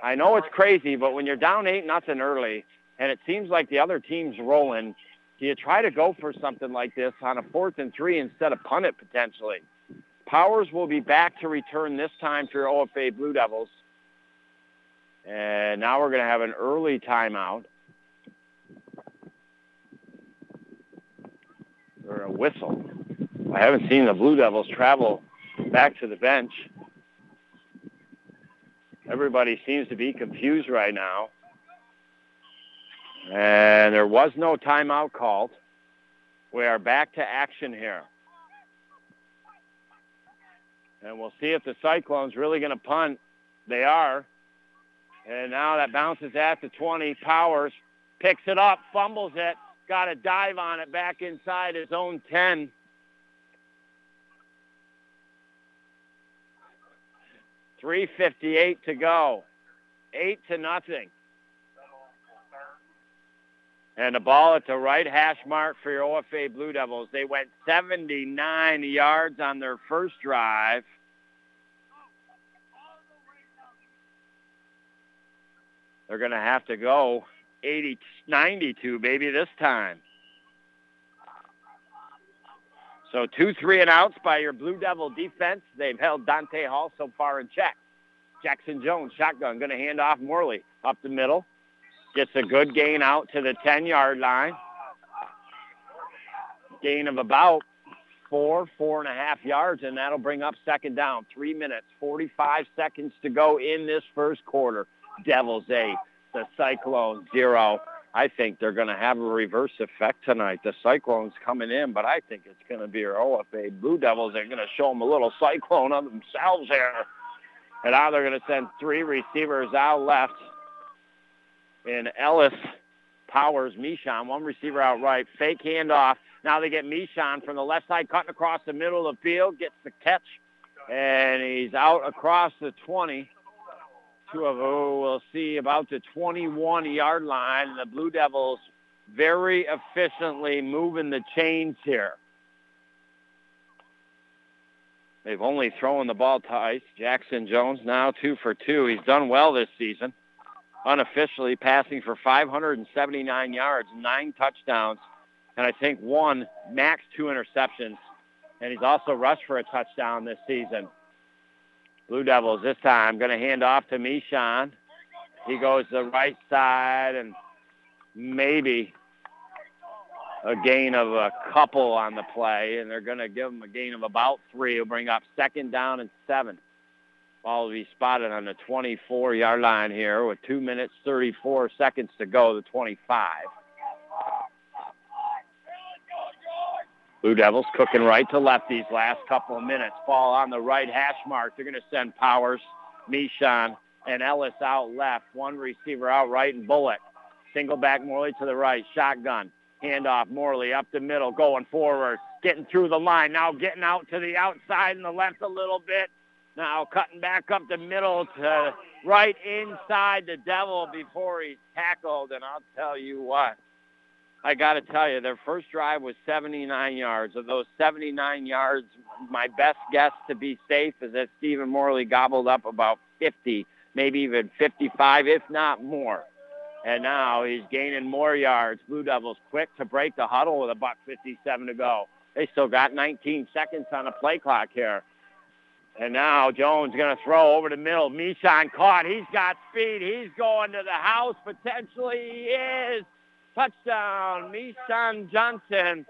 I 0.02 0.14
know 0.14 0.36
it's 0.36 0.46
crazy, 0.52 0.96
but 0.96 1.14
when 1.14 1.26
you're 1.26 1.36
down 1.36 1.66
8 1.66 1.86
nothing 1.86 2.20
early 2.20 2.64
and 2.98 3.10
it 3.10 3.18
seems 3.26 3.50
like 3.50 3.68
the 3.68 3.78
other 3.78 3.98
team's 3.98 4.38
rolling, 4.38 4.94
do 5.38 5.46
you 5.46 5.54
try 5.54 5.82
to 5.82 5.90
go 5.90 6.14
for 6.20 6.32
something 6.32 6.72
like 6.72 6.94
this 6.94 7.12
on 7.22 7.38
a 7.38 7.42
fourth 7.42 7.78
and 7.78 7.92
three 7.92 8.18
instead 8.18 8.52
of 8.52 8.62
punt 8.62 8.86
it 8.86 8.96
potentially? 8.96 9.58
Powers 10.26 10.72
will 10.72 10.86
be 10.86 11.00
back 11.00 11.40
to 11.40 11.48
return 11.48 11.96
this 11.96 12.10
time 12.20 12.46
for 12.46 12.58
your 12.58 12.68
OFA 12.68 13.16
Blue 13.16 13.32
Devils. 13.32 13.68
And 15.24 15.80
now 15.80 16.00
we're 16.00 16.10
going 16.10 16.22
to 16.22 16.28
have 16.28 16.40
an 16.40 16.52
early 16.52 16.98
timeout. 17.00 17.64
Or 22.08 22.22
a 22.22 22.30
whistle. 22.30 22.95
I 23.56 23.60
haven't 23.60 23.88
seen 23.88 24.04
the 24.04 24.12
Blue 24.12 24.36
Devils 24.36 24.68
travel 24.68 25.22
back 25.72 25.98
to 26.00 26.06
the 26.06 26.16
bench. 26.16 26.52
Everybody 29.10 29.58
seems 29.64 29.88
to 29.88 29.96
be 29.96 30.12
confused 30.12 30.68
right 30.68 30.92
now. 30.92 31.30
And 33.32 33.94
there 33.94 34.06
was 34.06 34.32
no 34.36 34.56
timeout 34.56 35.12
called. 35.12 35.52
We 36.52 36.66
are 36.66 36.78
back 36.78 37.14
to 37.14 37.22
action 37.22 37.72
here. 37.72 38.02
And 41.02 41.18
we'll 41.18 41.32
see 41.40 41.52
if 41.52 41.64
the 41.64 41.76
Cyclones 41.80 42.36
really 42.36 42.60
going 42.60 42.72
to 42.72 42.76
punt. 42.76 43.18
They 43.66 43.84
are. 43.84 44.26
And 45.26 45.50
now 45.50 45.78
that 45.78 45.94
bounces 45.94 46.36
at 46.36 46.60
the 46.60 46.68
20. 46.68 47.14
Powers 47.22 47.72
picks 48.18 48.42
it 48.46 48.58
up, 48.58 48.80
fumbles 48.92 49.32
it, 49.34 49.56
got 49.88 50.08
a 50.08 50.14
dive 50.14 50.58
on 50.58 50.78
it 50.78 50.92
back 50.92 51.22
inside 51.22 51.74
his 51.74 51.90
own 51.90 52.20
10. 52.30 52.70
Three 57.86 58.08
fifty-eight 58.16 58.84
to 58.86 58.96
go, 58.96 59.44
eight 60.12 60.40
to 60.48 60.58
nothing. 60.58 61.08
And 63.96 64.16
the 64.16 64.18
ball 64.18 64.56
at 64.56 64.66
the 64.66 64.76
right 64.76 65.06
hash 65.06 65.36
mark 65.46 65.76
for 65.84 65.92
your 65.92 66.02
OFA 66.02 66.52
Blue 66.52 66.72
Devils. 66.72 67.08
They 67.12 67.24
went 67.24 67.48
79 67.64 68.82
yards 68.82 69.38
on 69.38 69.60
their 69.60 69.76
first 69.88 70.16
drive. 70.20 70.82
They're 76.08 76.18
going 76.18 76.32
to 76.32 76.38
have 76.38 76.64
to 76.64 76.76
go 76.76 77.24
80, 77.62 78.00
92, 78.26 78.98
baby, 78.98 79.30
this 79.30 79.48
time. 79.60 80.00
So 83.12 83.26
two 83.26 83.54
three 83.54 83.80
and 83.80 83.90
outs 83.90 84.16
by 84.24 84.38
your 84.38 84.52
Blue 84.52 84.78
Devil 84.78 85.10
defense. 85.10 85.62
They've 85.76 85.98
held 85.98 86.26
Dante 86.26 86.66
Hall 86.66 86.92
so 86.98 87.10
far 87.16 87.40
in 87.40 87.48
check. 87.54 87.76
Jackson 88.42 88.82
Jones, 88.82 89.12
shotgun, 89.16 89.58
going 89.58 89.70
to 89.70 89.76
hand 89.76 90.00
off 90.00 90.20
Morley 90.20 90.62
up 90.84 90.98
the 91.02 91.08
middle. 91.08 91.46
Gets 92.14 92.30
a 92.34 92.42
good 92.42 92.74
gain 92.74 93.02
out 93.02 93.28
to 93.32 93.40
the 93.40 93.54
10-yard 93.64 94.18
line. 94.18 94.52
Gain 96.82 97.08
of 97.08 97.18
about 97.18 97.62
four, 98.28 98.66
four 98.76 99.00
and 99.00 99.08
a 99.08 99.14
half 99.14 99.44
yards, 99.44 99.82
and 99.82 99.96
that'll 99.96 100.18
bring 100.18 100.42
up 100.42 100.54
second 100.64 100.94
down. 100.94 101.26
Three 101.32 101.54
minutes, 101.54 101.86
45 102.00 102.66
seconds 102.76 103.12
to 103.22 103.30
go 103.30 103.58
in 103.58 103.86
this 103.86 104.02
first 104.14 104.44
quarter. 104.44 104.86
Devils 105.24 105.64
eight, 105.70 105.96
the 106.34 106.44
Cyclones 106.56 107.26
zero. 107.32 107.80
I 108.16 108.28
think 108.28 108.58
they're 108.58 108.72
going 108.72 108.88
to 108.88 108.96
have 108.96 109.18
a 109.18 109.20
reverse 109.20 109.72
effect 109.78 110.24
tonight. 110.24 110.60
The 110.64 110.72
Cyclones 110.82 111.34
coming 111.44 111.70
in, 111.70 111.92
but 111.92 112.06
I 112.06 112.20
think 112.26 112.44
it's 112.46 112.62
going 112.66 112.80
to 112.80 112.88
be 112.88 113.04
our 113.04 113.12
OFA 113.12 113.78
Blue 113.78 113.98
Devils. 113.98 114.32
They're 114.32 114.46
going 114.46 114.56
to 114.56 114.64
show 114.74 114.88
them 114.88 115.02
a 115.02 115.04
little 115.04 115.34
cyclone 115.38 115.92
of 115.92 116.04
themselves 116.04 116.66
here. 116.70 116.94
And 117.84 117.92
now 117.92 118.10
they're 118.10 118.26
going 118.26 118.40
to 118.40 118.46
send 118.46 118.68
three 118.80 119.02
receivers 119.02 119.74
out 119.74 120.00
left 120.00 120.32
in 121.84 122.08
Ellis, 122.18 122.54
Powers, 123.28 123.74
Mishon. 123.74 124.28
One 124.28 124.42
receiver 124.42 124.80
out 124.80 125.02
right. 125.02 125.26
Fake 125.38 125.60
handoff. 125.62 126.14
Now 126.42 126.58
they 126.58 126.70
get 126.70 126.86
Mishon 126.86 127.44
from 127.44 127.56
the 127.56 127.64
left 127.64 127.86
side, 127.86 128.08
cutting 128.08 128.30
across 128.30 128.62
the 128.64 128.72
middle 128.72 129.06
of 129.06 129.16
the 129.16 129.22
field, 129.22 129.58
gets 129.58 129.74
the 129.84 129.90
catch, 130.02 130.22
and 130.90 131.42
he's 131.42 131.74
out 131.74 132.00
across 132.08 132.52
the 132.62 132.72
20 132.86 133.28
to 134.32 134.46
a, 134.46 134.50
oh, 134.50 135.00
we'll 135.00 135.22
see 135.32 135.56
about 135.56 135.88
the 135.90 136.00
21-yard 136.14 137.22
line. 137.22 137.76
The 137.76 137.86
Blue 137.86 138.10
Devils 138.10 138.58
very 139.14 139.66
efficiently 139.66 140.60
moving 140.60 141.10
the 141.10 141.22
chains 141.34 141.76
here. 141.84 142.14
They've 145.24 145.42
only 145.42 145.74
thrown 145.78 146.06
the 146.06 146.14
ball 146.14 146.40
twice. 146.40 146.82
Jackson 146.96 147.48
Jones 147.48 147.80
now 147.84 148.12
two 148.12 148.36
for 148.42 148.54
two. 148.54 148.86
He's 148.86 149.04
done 149.06 149.28
well 149.28 149.52
this 149.52 149.68
season. 149.76 150.12
Unofficially 150.84 151.56
passing 151.56 152.00
for 152.00 152.14
579 152.22 153.52
yards, 153.52 153.88
nine 153.96 154.32
touchdowns, 154.32 155.00
and 155.56 155.66
I 155.66 155.72
think 155.72 155.98
one, 156.00 156.46
max 156.70 157.02
two 157.16 157.24
interceptions. 157.24 157.98
And 158.60 158.70
he's 158.70 158.82
also 158.82 159.12
rushed 159.12 159.42
for 159.48 159.58
a 159.58 159.64
touchdown 159.64 160.24
this 160.24 160.38
season. 160.46 160.86
Blue 162.08 162.22
Devils 162.22 162.62
this 162.62 162.76
time 162.82 163.18
going 163.18 163.30
to 163.30 163.38
hand 163.38 163.62
off 163.62 163.88
to 163.88 163.98
Mishon. 163.98 164.72
He 165.46 165.58
goes 165.58 165.84
the 165.90 166.04
right 166.04 166.36
side 166.48 167.14
and 167.14 167.34
maybe 168.14 168.94
a 170.44 170.54
gain 170.56 170.94
of 170.94 171.12
a 171.12 171.32
couple 171.52 171.92
on 171.92 172.14
the 172.14 172.22
play, 172.34 172.78
and 172.78 172.90
they're 172.90 173.00
going 173.00 173.18
to 173.18 173.28
give 173.28 173.48
him 173.48 173.62
a 173.62 173.68
gain 173.68 173.94
of 173.94 174.02
about 174.02 174.40
three. 174.52 174.74
He'll 174.74 174.84
bring 174.84 175.08
up 175.08 175.22
second 175.34 175.72
down 175.72 176.00
and 176.00 176.10
seven. 176.26 176.58
Ball 177.42 177.64
will 177.64 177.72
be 177.72 177.88
spotted 177.92 178.30
on 178.30 178.44
the 178.44 178.54
24-yard 178.68 179.60
line 179.60 179.90
here 179.90 180.24
with 180.24 180.40
2 180.42 180.60
minutes, 180.60 180.92
34 181.04 181.70
seconds 181.76 182.10
to 182.18 182.26
go, 182.26 182.54
the 182.54 182.62
25. 182.62 183.28
Blue 187.26 187.34
Devils 187.34 187.66
cooking 187.74 188.02
right 188.02 188.30
to 188.30 188.38
left 188.38 188.68
these 188.68 188.84
last 188.92 189.18
couple 189.28 189.56
of 189.56 189.64
minutes. 189.64 189.96
Ball 190.06 190.32
on 190.32 190.48
the 190.48 190.60
right 190.60 190.88
hash 190.88 191.16
mark. 191.26 191.56
They're 191.56 191.64
going 191.64 191.74
to 191.74 191.80
send 191.90 192.14
Powers, 192.14 192.60
Mishon, 193.10 193.76
and 194.06 194.22
Ellis 194.22 194.54
out 194.62 194.94
left. 194.94 195.24
One 195.32 195.56
receiver 195.56 196.08
out 196.08 196.30
right 196.30 196.54
and 196.54 196.68
Bullock. 196.68 197.00
Single 197.52 197.78
back 197.78 198.04
Morley 198.04 198.30
to 198.38 198.46
the 198.46 198.54
right. 198.54 198.84
Shotgun. 198.94 199.50
Handoff 199.82 200.30
Morley 200.30 200.72
up 200.72 200.86
the 200.92 201.00
middle, 201.00 201.32
going 201.32 201.66
forward, 201.68 202.20
getting 202.44 202.64
through 202.66 202.90
the 202.90 203.00
line. 203.00 203.32
Now 203.32 203.50
getting 203.50 203.82
out 203.82 204.06
to 204.12 204.20
the 204.20 204.36
outside 204.36 204.94
and 204.94 205.04
the 205.04 205.10
left 205.10 205.42
a 205.42 205.48
little 205.48 205.80
bit. 205.80 206.10
Now 206.56 206.84
cutting 206.84 207.18
back 207.18 207.50
up 207.50 207.62
the 207.68 207.76
middle 207.76 208.26
to 208.36 208.72
right 209.04 209.34
inside 209.44 210.26
the 210.26 210.36
Devil 210.36 210.88
before 210.92 211.42
he's 211.42 211.58
tackled. 211.74 212.30
And 212.30 212.44
I'll 212.44 212.62
tell 212.76 212.96
you 212.96 213.20
what, 213.20 213.56
I 214.46 214.54
got 214.54 214.74
to 214.74 214.80
tell 214.80 215.10
you, 215.10 215.20
their 215.20 215.40
first 215.44 215.72
drive 215.72 216.02
was 216.02 216.14
79 216.24 216.96
yards. 216.96 217.34
Of 217.34 217.46
those 217.46 217.66
79 217.78 218.46
yards, 218.46 218.86
my 219.28 219.48
best 219.48 219.78
guess 219.90 220.12
to 220.28 220.36
be 220.36 220.56
safe 220.68 220.94
is 221.00 221.14
that 221.14 221.30
Stephen 221.38 221.68
Morley 221.68 222.04
gobbled 222.04 222.46
up 222.46 222.64
about 222.64 223.00
50, 223.18 223.66
maybe 223.96 224.20
even 224.20 224.48
55, 224.56 225.26
if 225.26 225.42
not 225.50 225.82
more. 225.82 226.22
And 226.86 227.02
now 227.02 227.42
he's 227.42 227.64
gaining 227.72 228.08
more 228.08 228.36
yards. 228.36 228.80
Blue 228.88 229.02
Devils 229.02 229.36
quick 229.50 229.68
to 229.78 229.84
break 229.84 230.14
the 230.14 230.28
huddle 230.28 230.60
with 230.60 230.70
a 230.70 230.76
buck 230.76 230.98
57 231.06 231.66
to 231.66 231.74
go. 231.74 232.08
They 232.36 232.48
still 232.52 232.68
got 232.68 232.94
19 232.94 233.48
seconds 233.52 233.86
on 233.90 234.04
the 234.04 234.12
play 234.12 234.38
clock 234.38 234.68
here. 234.72 235.02
And 235.98 236.12
now 236.12 236.52
Jones 236.52 236.94
going 236.94 237.16
to 237.16 237.22
throw 237.24 237.56
over 237.56 237.68
the 237.68 237.76
middle. 237.76 238.10
Mishon 238.12 238.70
caught. 238.70 239.06
He's 239.06 239.26
got 239.32 239.56
speed. 239.72 240.02
He's 240.02 240.30
going 240.38 240.70
to 240.70 240.82
the 240.84 240.92
house. 240.92 241.34
Potentially 241.44 242.30
he 242.30 242.42
is. 242.44 243.04
Touchdown, 243.56 244.52
Mishon 244.52 245.32
Johnson. 245.32 246.06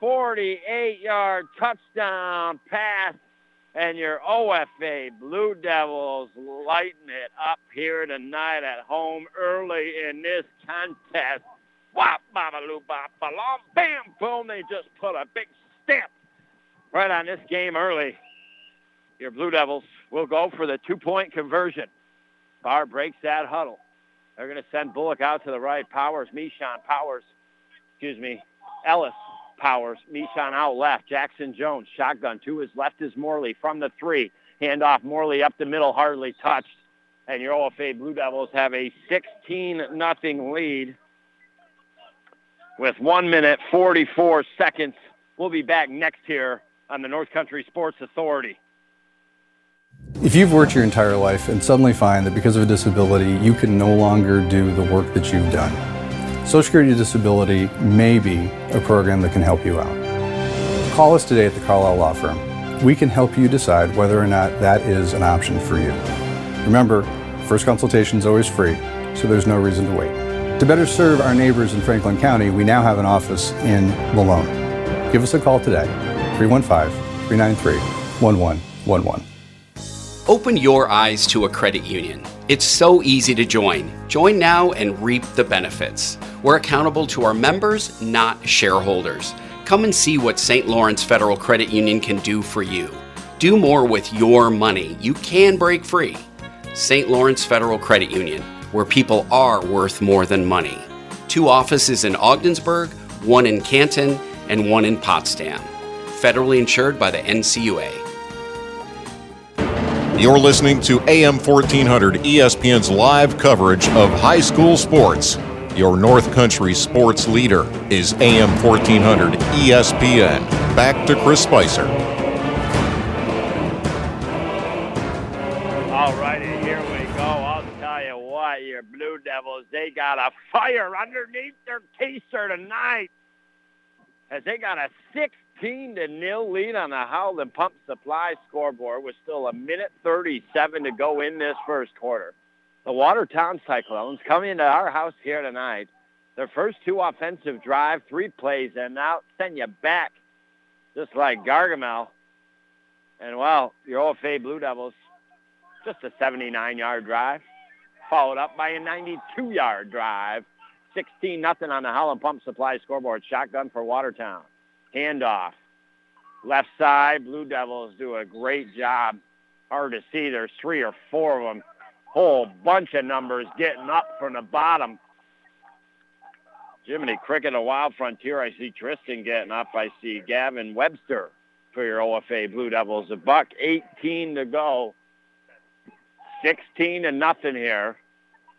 48-yard 0.00 1.46
touchdown 1.58 2.60
pass. 2.70 3.14
And 3.74 3.98
your 3.98 4.20
OFA 4.20 5.10
Blue 5.18 5.56
Devils 5.56 6.30
lighting 6.36 7.08
it 7.08 7.32
up 7.44 7.58
here 7.74 8.06
tonight 8.06 8.62
at 8.62 8.84
home 8.86 9.26
early 9.36 9.94
in 10.08 10.22
this 10.22 10.44
contest. 10.64 11.42
Wop, 11.92 12.20
babaloo, 12.34 12.86
bop, 12.86 13.10
balom, 13.20 13.60
bam, 13.74 14.02
boom. 14.20 14.46
They 14.46 14.62
just 14.70 14.88
put 15.00 15.16
a 15.16 15.24
big 15.34 15.48
stamp 15.82 16.10
right 16.92 17.10
on 17.10 17.26
this 17.26 17.40
game 17.50 17.74
early. 17.76 18.16
Your 19.18 19.32
Blue 19.32 19.50
Devils 19.50 19.84
will 20.12 20.26
go 20.26 20.52
for 20.56 20.66
the 20.66 20.78
two-point 20.86 21.32
conversion. 21.32 21.86
Bar 22.62 22.86
breaks 22.86 23.16
that 23.24 23.46
huddle. 23.46 23.80
They're 24.36 24.48
going 24.48 24.62
to 24.62 24.68
send 24.72 24.94
Bullock 24.94 25.20
out 25.20 25.44
to 25.44 25.50
the 25.50 25.60
right. 25.60 25.88
Powers, 25.88 26.28
Mishon, 26.34 26.82
Powers, 26.86 27.22
excuse 27.92 28.18
me, 28.18 28.42
Ellis, 28.84 29.12
Powers, 29.58 29.98
Mishon 30.12 30.52
out 30.52 30.76
left. 30.76 31.06
Jackson 31.08 31.54
Jones, 31.54 31.86
shotgun. 31.96 32.40
To 32.44 32.58
his 32.58 32.70
left 32.74 33.00
is 33.00 33.16
Morley 33.16 33.54
from 33.60 33.78
the 33.78 33.90
three. 33.98 34.32
Hand 34.60 34.82
off 34.82 35.02
Morley 35.02 35.42
up 35.42 35.54
the 35.58 35.66
middle, 35.66 35.92
hardly 35.92 36.34
touched. 36.42 36.68
And 37.26 37.40
your 37.40 37.54
OFA 37.54 37.96
Blue 37.96 38.12
Devils 38.12 38.50
have 38.52 38.74
a 38.74 38.92
16-nothing 39.10 40.52
lead 40.52 40.96
with 42.78 42.98
1 42.98 43.30
minute 43.30 43.60
44 43.70 44.44
seconds. 44.58 44.94
We'll 45.36 45.50
be 45.50 45.62
back 45.62 45.88
next 45.88 46.20
here 46.26 46.62
on 46.90 47.02
the 47.02 47.08
North 47.08 47.30
Country 47.30 47.64
Sports 47.66 47.96
Authority. 48.00 48.58
If 50.24 50.34
you've 50.34 50.54
worked 50.54 50.74
your 50.74 50.84
entire 50.84 51.18
life 51.18 51.50
and 51.50 51.62
suddenly 51.62 51.92
find 51.92 52.26
that 52.26 52.34
because 52.34 52.56
of 52.56 52.62
a 52.62 52.66
disability 52.66 53.32
you 53.44 53.52
can 53.52 53.76
no 53.76 53.94
longer 53.94 54.40
do 54.48 54.74
the 54.74 54.82
work 54.84 55.12
that 55.12 55.30
you've 55.30 55.52
done, 55.52 55.70
Social 56.46 56.62
Security 56.62 56.94
Disability 56.94 57.68
may 57.80 58.18
be 58.18 58.46
a 58.70 58.80
program 58.80 59.20
that 59.20 59.34
can 59.34 59.42
help 59.42 59.66
you 59.66 59.78
out. 59.78 60.92
Call 60.94 61.14
us 61.14 61.26
today 61.26 61.44
at 61.44 61.52
the 61.52 61.60
Carlisle 61.66 61.96
Law 61.96 62.14
Firm. 62.14 62.82
We 62.82 62.96
can 62.96 63.10
help 63.10 63.36
you 63.36 63.48
decide 63.48 63.94
whether 63.96 64.18
or 64.18 64.26
not 64.26 64.58
that 64.60 64.80
is 64.80 65.12
an 65.12 65.22
option 65.22 65.60
for 65.60 65.78
you. 65.78 65.90
Remember, 66.64 67.02
first 67.46 67.66
consultation 67.66 68.18
is 68.18 68.24
always 68.24 68.48
free, 68.48 68.76
so 69.14 69.28
there's 69.28 69.46
no 69.46 69.60
reason 69.60 69.84
to 69.84 69.94
wait. 69.94 70.58
To 70.58 70.64
better 70.64 70.86
serve 70.86 71.20
our 71.20 71.34
neighbors 71.34 71.74
in 71.74 71.82
Franklin 71.82 72.18
County, 72.18 72.48
we 72.48 72.64
now 72.64 72.80
have 72.80 72.98
an 72.98 73.04
office 73.04 73.52
in 73.62 73.88
Malone. 74.16 74.46
Give 75.12 75.22
us 75.22 75.34
a 75.34 75.38
call 75.38 75.60
today, 75.60 75.84
315 76.38 76.90
393 77.28 77.76
1111. 78.20 79.33
Open 80.26 80.56
your 80.56 80.88
eyes 80.88 81.26
to 81.26 81.44
a 81.44 81.50
credit 81.50 81.84
union. 81.84 82.22
It's 82.48 82.64
so 82.64 83.02
easy 83.02 83.34
to 83.34 83.44
join. 83.44 83.92
Join 84.08 84.38
now 84.38 84.72
and 84.72 84.98
reap 85.02 85.22
the 85.34 85.44
benefits. 85.44 86.16
We're 86.42 86.56
accountable 86.56 87.06
to 87.08 87.24
our 87.24 87.34
members, 87.34 88.00
not 88.00 88.48
shareholders. 88.48 89.34
Come 89.66 89.84
and 89.84 89.94
see 89.94 90.16
what 90.16 90.38
St. 90.38 90.66
Lawrence 90.66 91.04
Federal 91.04 91.36
Credit 91.36 91.68
Union 91.68 92.00
can 92.00 92.16
do 92.20 92.40
for 92.40 92.62
you. 92.62 92.90
Do 93.38 93.58
more 93.58 93.86
with 93.86 94.10
your 94.14 94.48
money. 94.48 94.96
You 94.98 95.12
can 95.12 95.58
break 95.58 95.84
free. 95.84 96.16
St. 96.72 97.10
Lawrence 97.10 97.44
Federal 97.44 97.78
Credit 97.78 98.10
Union, 98.10 98.40
where 98.72 98.86
people 98.86 99.26
are 99.30 99.62
worth 99.62 100.00
more 100.00 100.24
than 100.24 100.46
money. 100.46 100.78
Two 101.28 101.48
offices 101.48 102.04
in 102.04 102.16
Ogdensburg, 102.16 102.88
one 103.24 103.44
in 103.44 103.60
Canton, 103.60 104.18
and 104.48 104.70
one 104.70 104.86
in 104.86 104.96
Potsdam. 104.96 105.60
Federally 106.22 106.58
insured 106.58 106.98
by 106.98 107.10
the 107.10 107.18
NCUA. 107.18 108.13
You're 110.18 110.38
listening 110.38 110.80
to 110.82 111.00
AM 111.10 111.38
1400 111.38 112.20
ESPN's 112.20 112.88
live 112.88 113.36
coverage 113.36 113.88
of 113.88 114.08
high 114.10 114.38
school 114.38 114.76
sports. 114.76 115.36
Your 115.74 115.96
North 115.96 116.32
Country 116.32 116.72
sports 116.72 117.26
leader 117.26 117.64
is 117.90 118.12
AM 118.14 118.48
1400 118.62 119.32
ESPN. 119.32 120.48
Back 120.76 121.04
to 121.08 121.16
Chris 121.16 121.42
Spicer. 121.42 121.82
All 125.92 126.14
righty, 126.14 126.46
here 126.64 126.80
we 126.80 127.04
go. 127.14 127.22
I'll 127.22 127.64
tell 127.80 128.04
you 128.04 128.16
what, 128.16 128.62
your 128.62 128.82
Blue 128.82 129.18
Devils, 129.18 129.64
they 129.72 129.90
got 129.90 130.18
a 130.18 130.30
fire 130.52 130.96
underneath 130.96 131.54
their 131.66 131.80
keister 132.00 132.54
tonight 132.54 133.10
as 134.30 134.44
they 134.44 134.58
got 134.58 134.78
a 134.78 134.88
14 135.64 135.94
to 135.94 136.08
nil 136.08 136.52
lead 136.52 136.74
on 136.74 136.90
the 136.90 136.96
Howland 136.96 137.54
Pump 137.54 137.72
Supply 137.86 138.34
scoreboard 138.46 139.02
with 139.02 139.14
still 139.22 139.48
a 139.48 139.52
minute 139.54 139.92
37 140.02 140.84
to 140.84 140.92
go 140.92 141.22
in 141.22 141.38
this 141.38 141.56
first 141.66 141.92
quarter. 141.98 142.34
The 142.84 142.92
Watertown 142.92 143.62
Cyclones 143.66 144.18
coming 144.28 144.50
into 144.50 144.62
our 144.62 144.90
house 144.90 145.14
here 145.22 145.40
tonight. 145.40 145.88
Their 146.36 146.48
first 146.48 146.76
two 146.84 147.00
offensive 147.00 147.62
drive, 147.62 148.02
three 148.10 148.28
plays, 148.28 148.72
and 148.76 148.94
now 148.94 149.20
send 149.38 149.56
you 149.56 149.66
back 149.66 150.12
just 150.94 151.16
like 151.16 151.46
Gargamel. 151.46 152.08
And 153.18 153.38
well, 153.38 153.72
your 153.86 154.14
OFA 154.14 154.42
Blue 154.42 154.60
Devils, 154.60 154.92
just 155.86 156.04
a 156.04 156.10
79-yard 156.22 157.06
drive, 157.06 157.40
followed 158.10 158.36
up 158.36 158.54
by 158.54 158.68
a 158.68 158.80
92-yard 158.80 159.90
drive. 159.90 160.44
16 160.92 161.40
nothing 161.40 161.70
on 161.70 161.84
the 161.84 161.88
Howland 161.88 162.20
Pump 162.20 162.42
Supply 162.44 162.76
scoreboard. 162.82 163.22
Shotgun 163.26 163.70
for 163.70 163.82
Watertown. 163.82 164.42
Handoff. 164.94 165.52
Left 166.44 166.68
side, 166.78 167.24
Blue 167.24 167.44
Devils 167.44 167.94
do 167.98 168.16
a 168.16 168.24
great 168.24 168.74
job. 168.76 169.16
Hard 169.70 169.92
to 169.92 170.00
see. 170.12 170.28
There's 170.28 170.50
three 170.60 170.82
or 170.82 170.92
four 171.10 171.40
of 171.40 171.54
them. 171.54 171.62
Whole 172.04 172.46
bunch 172.46 172.94
of 172.94 173.04
numbers 173.04 173.46
getting 173.58 173.90
up 173.90 174.06
from 174.20 174.34
the 174.34 174.42
bottom. 174.42 174.98
Jiminy 176.84 177.18
Cricket, 177.24 177.54
a 177.54 177.60
Wild 177.60 177.94
Frontier. 177.96 178.40
I 178.40 178.50
see 178.52 178.70
Tristan 178.70 179.24
getting 179.24 179.50
up. 179.50 179.68
I 179.74 179.88
see 180.02 180.22
Gavin 180.26 180.74
Webster 180.74 181.30
for 181.72 181.84
your 181.84 182.00
OFA 182.00 182.52
Blue 182.52 182.70
Devils. 182.70 183.10
A 183.10 183.16
buck 183.16 183.48
18 183.58 184.34
to 184.34 184.44
go. 184.44 184.94
16 186.44 187.04
to 187.04 187.12
nothing 187.12 187.56
here. 187.56 187.96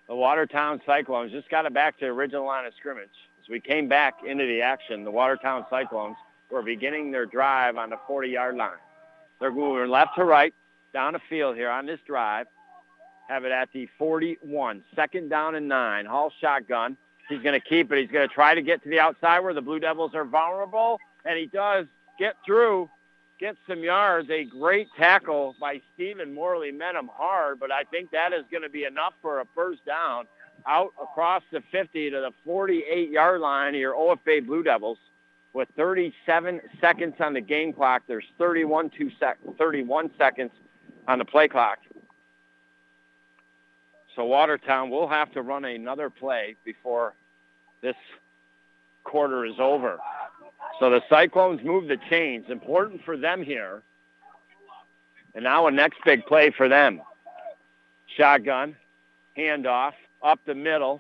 The 0.08 0.16
Watertown 0.16 0.82
Cyclones 0.86 1.32
just 1.32 1.50
got 1.50 1.66
it 1.66 1.74
back 1.74 2.00
to 2.00 2.06
the 2.06 2.12
original 2.12 2.46
line 2.46 2.66
of 2.66 2.74
scrimmage. 2.78 3.10
As 3.42 3.48
we 3.50 3.60
came 3.60 3.88
back 3.88 4.16
into 4.26 4.46
the 4.46 4.62
action, 4.62 5.04
the 5.04 5.12
Watertown 5.12 5.66
Cyclones 5.70 6.18
were 6.50 6.62
beginning 6.62 7.12
their 7.12 7.26
drive 7.26 7.78
on 7.78 7.90
the 7.90 7.98
40-yard 8.10 8.56
line. 8.56 8.72
They're 9.40 9.52
moving 9.52 9.90
left 9.90 10.16
to 10.16 10.24
right 10.24 10.54
down 10.94 11.14
the 11.14 11.20
field 11.30 11.56
here 11.56 11.70
on 11.70 11.86
this 11.86 12.00
drive. 12.06 12.48
Have 13.28 13.44
it 13.44 13.52
at 13.52 13.70
the 13.74 13.90
41. 13.98 14.84
Second 14.96 15.30
down 15.30 15.56
and 15.56 15.68
nine. 15.68 16.06
Hall 16.06 16.32
shotgun. 16.40 16.96
He's 17.28 17.42
going 17.42 17.60
to 17.60 17.66
keep 17.68 17.92
it. 17.92 18.00
He's 18.00 18.12
going 18.12 18.28
to 18.28 18.34
try 18.34 18.54
to 18.54 18.62
get 18.62 18.84
to 18.84 18.90
the 18.90 19.00
outside 19.00 19.40
where 19.40 19.54
the 19.54 19.62
Blue 19.62 19.80
Devils 19.80 20.14
are 20.14 20.26
vulnerable, 20.26 21.00
and 21.26 21.38
he 21.38 21.48
does 21.48 21.88
get 22.20 22.36
through, 22.46 22.88
get 23.40 23.58
some 23.68 23.84
yards. 23.84 24.30
A 24.30 24.44
great 24.46 24.88
tackle 24.96 25.56
by 25.60 25.82
Stephen 25.96 26.36
Morley 26.36 26.72
met 26.72 26.94
him 26.94 27.10
hard, 27.12 27.60
but 27.60 27.72
I 27.72 27.84
think 27.84 28.12
that 28.12 28.32
is 28.32 28.44
going 28.52 28.62
to 28.62 28.70
be 28.70 28.84
enough 28.84 29.14
for 29.24 29.40
a 29.40 29.46
first 29.56 29.84
down 29.86 30.26
out 30.68 30.94
across 31.02 31.44
the 31.52 31.62
50 31.72 32.12
to 32.12 32.22
the 32.22 32.32
48-yard 32.50 33.42
line 33.42 33.76
of 33.76 33.82
your 33.82 33.94
OFA 33.94 34.46
Blue 34.46 34.64
Devils 34.64 35.00
with 35.56 35.70
37 35.78 36.60
seconds 36.82 37.16
on 37.22 37.34
the 37.34 37.40
game 37.40 37.72
clock. 37.72 38.04
There's 38.08 38.26
31, 38.38 38.90
two 38.90 39.10
sec- 39.18 39.38
31 39.58 40.12
seconds 40.18 40.52
on 41.08 41.18
the 41.18 41.24
play 41.24 41.48
clock. 41.48 41.80
So 44.16 44.26
Watertown 44.26 44.90
will 44.90 45.08
have 45.08 45.32
to 45.32 45.42
run 45.42 45.64
another 45.64 46.10
play 46.10 46.58
before 46.66 47.14
this 47.82 47.96
quarter 49.06 49.46
is 49.46 49.56
over. 49.58 49.98
So 50.80 50.90
the 50.90 51.02
Cyclones 51.10 51.62
move 51.64 51.88
the 51.88 51.98
chains. 52.10 52.46
Important 52.50 53.02
for 53.06 53.16
them 53.16 53.42
here. 53.42 53.82
And 55.36 55.46
now 55.46 55.68
a 55.68 55.72
next 55.72 56.00
big 56.04 56.26
play 56.26 56.52
for 56.52 56.68
them. 56.68 57.02
Shotgun, 58.18 58.76
handoff, 59.38 59.94
up 60.22 60.40
the 60.46 60.56
middle, 60.56 61.00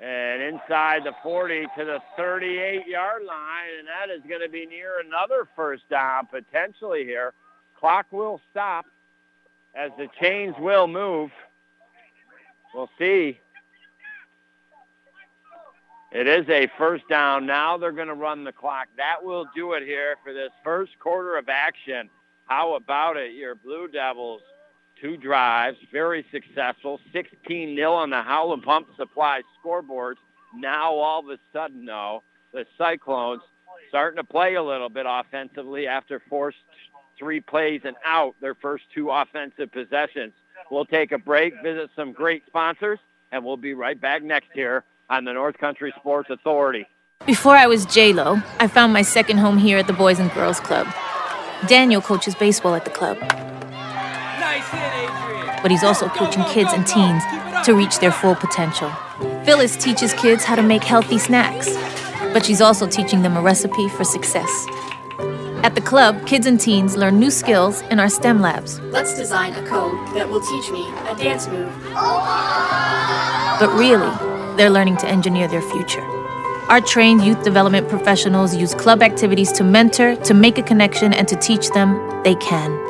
and 0.00 0.42
inside 0.42 1.04
the 1.04 1.12
40 1.22 1.66
to 1.76 1.84
the 1.84 1.98
38-yard 2.18 3.22
line, 3.22 3.68
and 3.78 3.86
that 3.86 4.14
is 4.14 4.22
going 4.26 4.40
to 4.40 4.48
be 4.48 4.64
near 4.64 5.00
another 5.00 5.46
first 5.54 5.88
down 5.90 6.26
potentially 6.26 7.04
here. 7.04 7.34
Clock 7.78 8.06
will 8.10 8.40
stop 8.50 8.86
as 9.74 9.90
the 9.98 10.08
chains 10.20 10.54
will 10.58 10.86
move. 10.86 11.30
We'll 12.74 12.90
see. 12.98 13.40
It 16.12 16.26
is 16.26 16.48
a 16.48 16.68
first 16.76 17.08
down. 17.08 17.46
Now 17.46 17.76
they're 17.78 17.92
going 17.92 18.08
to 18.08 18.14
run 18.14 18.42
the 18.42 18.52
clock. 18.52 18.88
That 18.96 19.22
will 19.22 19.46
do 19.54 19.74
it 19.74 19.84
here 19.84 20.16
for 20.24 20.32
this 20.32 20.50
first 20.64 20.98
quarter 20.98 21.36
of 21.36 21.48
action. 21.48 22.10
How 22.46 22.74
about 22.74 23.16
it? 23.16 23.34
Your 23.34 23.54
Blue 23.54 23.86
Devils, 23.86 24.42
two 25.00 25.16
drives, 25.16 25.78
very 25.92 26.24
successful. 26.30 27.00
16-0 27.14 27.90
on 27.90 28.10
the 28.10 28.22
Howland 28.22 28.62
Pump 28.62 28.88
Supply 28.96 29.42
scoreboard. 29.58 30.18
Now 30.54 30.94
all 30.94 31.20
of 31.20 31.28
a 31.28 31.38
sudden, 31.52 31.84
though, 31.84 32.22
the 32.52 32.66
Cyclones 32.76 33.42
starting 33.88 34.16
to 34.16 34.24
play 34.24 34.54
a 34.54 34.62
little 34.62 34.88
bit 34.88 35.06
offensively 35.08 35.86
after 35.86 36.20
forced 36.28 36.58
three 37.18 37.40
plays 37.40 37.82
and 37.84 37.96
out 38.04 38.34
their 38.40 38.54
first 38.54 38.84
two 38.94 39.10
offensive 39.10 39.70
possessions. 39.72 40.32
We'll 40.70 40.84
take 40.84 41.12
a 41.12 41.18
break, 41.18 41.54
visit 41.62 41.90
some 41.96 42.12
great 42.12 42.44
sponsors, 42.46 42.98
and 43.32 43.44
we'll 43.44 43.56
be 43.56 43.74
right 43.74 44.00
back 44.00 44.22
next 44.22 44.48
here 44.54 44.84
on 45.08 45.24
the 45.24 45.32
North 45.32 45.58
Country 45.58 45.92
Sports 45.98 46.30
Authority. 46.30 46.86
Before 47.26 47.56
I 47.56 47.66
was 47.66 47.84
J-Lo, 47.84 48.40
I 48.58 48.66
found 48.68 48.92
my 48.92 49.02
second 49.02 49.38
home 49.38 49.58
here 49.58 49.78
at 49.78 49.86
the 49.86 49.92
Boys 49.92 50.18
and 50.18 50.32
Girls 50.32 50.60
Club. 50.60 50.86
Daniel 51.66 52.00
coaches 52.00 52.34
baseball 52.34 52.74
at 52.74 52.84
the 52.84 52.90
club. 52.90 53.18
But 55.62 55.70
he's 55.70 55.84
also 55.84 56.08
coaching 56.08 56.44
kids 56.44 56.72
and 56.72 56.86
teens 56.86 57.22
to 57.64 57.74
reach 57.74 57.98
their 57.98 58.12
full 58.12 58.34
potential. 58.34 58.90
Phyllis 59.44 59.76
teaches 59.76 60.12
kids 60.14 60.44
how 60.44 60.54
to 60.56 60.62
make 60.62 60.84
healthy 60.84 61.18
snacks, 61.18 61.74
but 62.32 62.44
she's 62.46 62.60
also 62.60 62.86
teaching 62.86 63.22
them 63.22 63.36
a 63.36 63.42
recipe 63.42 63.88
for 63.88 64.04
success. 64.04 64.66
At 65.62 65.74
the 65.74 65.82
club, 65.82 66.26
kids 66.26 66.46
and 66.46 66.58
teens 66.58 66.96
learn 66.96 67.18
new 67.18 67.30
skills 67.30 67.82
in 67.90 68.00
our 68.00 68.08
STEM 68.08 68.40
labs. 68.40 68.80
Let's 68.80 69.14
design 69.14 69.52
a 69.54 69.66
code 69.66 70.14
that 70.14 70.28
will 70.28 70.40
teach 70.40 70.70
me 70.70 70.88
a 71.08 71.14
dance 71.14 71.48
move. 71.48 71.70
But 73.60 73.68
really, 73.76 74.10
they're 74.56 74.70
learning 74.70 74.96
to 74.98 75.06
engineer 75.06 75.48
their 75.48 75.60
future. 75.60 76.02
Our 76.70 76.80
trained 76.80 77.22
youth 77.24 77.42
development 77.42 77.88
professionals 77.88 78.56
use 78.56 78.74
club 78.74 79.02
activities 79.02 79.52
to 79.52 79.64
mentor, 79.64 80.16
to 80.16 80.32
make 80.32 80.56
a 80.56 80.62
connection, 80.62 81.12
and 81.12 81.28
to 81.28 81.36
teach 81.36 81.68
them 81.70 82.22
they 82.22 82.36
can. 82.36 82.89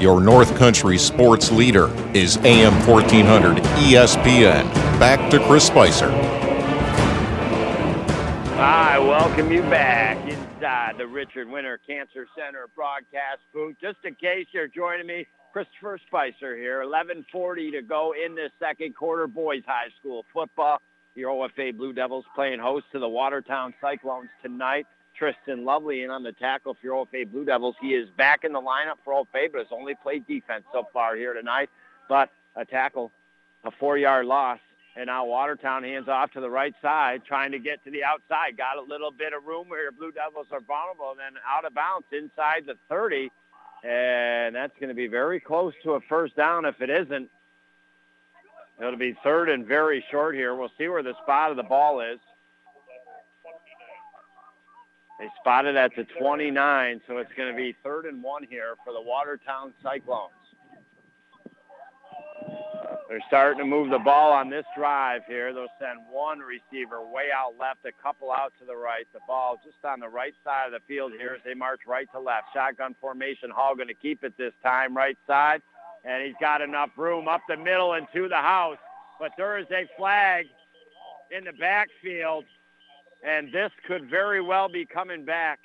Your 0.00 0.20
North 0.20 0.56
Country 0.56 0.96
sports 0.96 1.50
leader 1.50 1.88
is 2.14 2.36
AM 2.38 2.72
1400 2.86 3.56
ESPN. 3.56 4.64
Back 5.00 5.28
to 5.32 5.40
Chris 5.40 5.66
Spicer. 5.66 6.08
I 8.60 9.00
welcome 9.00 9.50
you 9.50 9.62
back 9.62 10.16
inside 10.28 10.98
the 10.98 11.06
Richard 11.08 11.48
Winter 11.48 11.80
Cancer 11.84 12.28
Center 12.36 12.68
broadcast 12.76 13.40
booth. 13.52 13.74
Just 13.80 13.98
in 14.04 14.14
case 14.14 14.46
you're 14.52 14.68
joining 14.68 15.08
me, 15.08 15.26
Christopher 15.52 15.98
Spicer 16.06 16.56
here. 16.56 16.82
11:40 16.82 17.72
to 17.72 17.82
go 17.82 18.14
in 18.14 18.36
this 18.36 18.52
second 18.60 18.94
quarter. 18.94 19.26
Boys 19.26 19.64
High 19.66 19.88
School 19.98 20.24
football. 20.32 20.80
Your 21.16 21.30
OFA 21.30 21.76
Blue 21.76 21.92
Devils 21.92 22.24
playing 22.36 22.60
host 22.60 22.86
to 22.92 23.00
the 23.00 23.08
Watertown 23.08 23.74
Cyclones 23.80 24.30
tonight. 24.42 24.86
Tristan 25.18 25.64
Lovely 25.64 26.02
in 26.02 26.10
on 26.10 26.22
the 26.22 26.32
tackle 26.32 26.74
for 26.74 26.80
your 26.82 27.06
OFA 27.06 27.30
Blue 27.30 27.44
Devils. 27.44 27.74
He 27.80 27.94
is 27.94 28.08
back 28.10 28.44
in 28.44 28.52
the 28.52 28.60
lineup 28.60 28.98
for 29.04 29.12
OFA, 29.12 29.50
but 29.50 29.58
has 29.58 29.66
only 29.70 29.94
played 29.94 30.26
defense 30.26 30.64
so 30.72 30.86
far 30.92 31.16
here 31.16 31.34
tonight. 31.34 31.70
But 32.08 32.30
a 32.54 32.64
tackle, 32.64 33.10
a 33.64 33.70
four-yard 33.70 34.26
loss. 34.26 34.60
And 34.96 35.06
now 35.06 35.26
Watertown 35.26 35.84
hands 35.84 36.08
off 36.08 36.32
to 36.32 36.40
the 36.40 36.50
right 36.50 36.74
side, 36.82 37.22
trying 37.24 37.52
to 37.52 37.58
get 37.58 37.84
to 37.84 37.90
the 37.90 38.04
outside. 38.04 38.56
Got 38.56 38.78
a 38.78 38.82
little 38.82 39.10
bit 39.10 39.32
of 39.32 39.44
room 39.44 39.68
where 39.68 39.82
your 39.82 39.92
Blue 39.92 40.12
Devils 40.12 40.46
are 40.50 40.60
vulnerable, 40.60 41.10
and 41.10 41.20
then 41.20 41.40
out 41.46 41.64
of 41.64 41.74
bounds 41.74 42.06
inside 42.12 42.64
the 42.66 42.74
30. 42.88 43.30
And 43.84 44.56
that's 44.56 44.72
going 44.80 44.88
to 44.88 44.94
be 44.94 45.06
very 45.06 45.38
close 45.38 45.72
to 45.84 45.92
a 45.92 46.00
first 46.00 46.36
down 46.36 46.64
if 46.64 46.80
it 46.80 46.90
isn't. 46.90 47.30
It'll 48.80 48.96
be 48.96 49.16
third 49.24 49.48
and 49.48 49.66
very 49.66 50.04
short 50.10 50.34
here. 50.34 50.54
We'll 50.54 50.72
see 50.78 50.88
where 50.88 51.02
the 51.02 51.14
spot 51.22 51.50
of 51.50 51.56
the 51.56 51.64
ball 51.64 52.00
is. 52.00 52.18
They 55.18 55.26
spotted 55.40 55.76
at 55.76 55.90
the 55.96 56.04
29, 56.20 57.00
so 57.06 57.18
it's 57.18 57.32
going 57.36 57.50
to 57.50 57.56
be 57.56 57.74
third 57.82 58.06
and 58.06 58.22
one 58.22 58.44
here 58.48 58.74
for 58.84 58.92
the 58.92 59.00
Watertown 59.00 59.72
Cyclones. 59.82 60.32
They're 63.08 63.24
starting 63.26 63.58
to 63.58 63.64
move 63.64 63.90
the 63.90 63.98
ball 63.98 64.32
on 64.32 64.50
this 64.50 64.66
drive 64.76 65.22
here. 65.26 65.54
They'll 65.54 65.66
send 65.80 66.00
one 66.10 66.40
receiver 66.40 67.00
way 67.00 67.28
out 67.34 67.54
left, 67.58 67.86
a 67.86 68.02
couple 68.02 68.30
out 68.30 68.52
to 68.60 68.66
the 68.66 68.76
right. 68.76 69.06
The 69.14 69.20
ball 69.26 69.58
just 69.64 69.82
on 69.82 69.98
the 69.98 70.08
right 70.08 70.34
side 70.44 70.66
of 70.66 70.72
the 70.72 70.86
field 70.86 71.12
here 71.18 71.34
as 71.34 71.40
they 71.42 71.54
march 71.54 71.80
right 71.86 72.06
to 72.12 72.20
left. 72.20 72.48
Shotgun 72.52 72.94
formation. 73.00 73.50
Hall 73.50 73.74
going 73.74 73.88
to 73.88 73.94
keep 73.94 74.24
it 74.24 74.36
this 74.36 74.52
time, 74.62 74.94
right 74.94 75.16
side. 75.26 75.62
And 76.04 76.22
he's 76.24 76.36
got 76.38 76.60
enough 76.60 76.90
room 76.96 77.28
up 77.28 77.40
the 77.48 77.56
middle 77.56 77.94
and 77.94 78.06
to 78.14 78.28
the 78.28 78.36
house. 78.36 78.78
But 79.18 79.32
there 79.38 79.58
is 79.58 79.66
a 79.70 79.88
flag 79.96 80.46
in 81.30 81.44
the 81.44 81.52
backfield, 81.52 82.44
and 83.22 83.52
this 83.52 83.70
could 83.86 84.08
very 84.08 84.40
well 84.40 84.68
be 84.68 84.86
coming 84.86 85.24
back. 85.24 85.60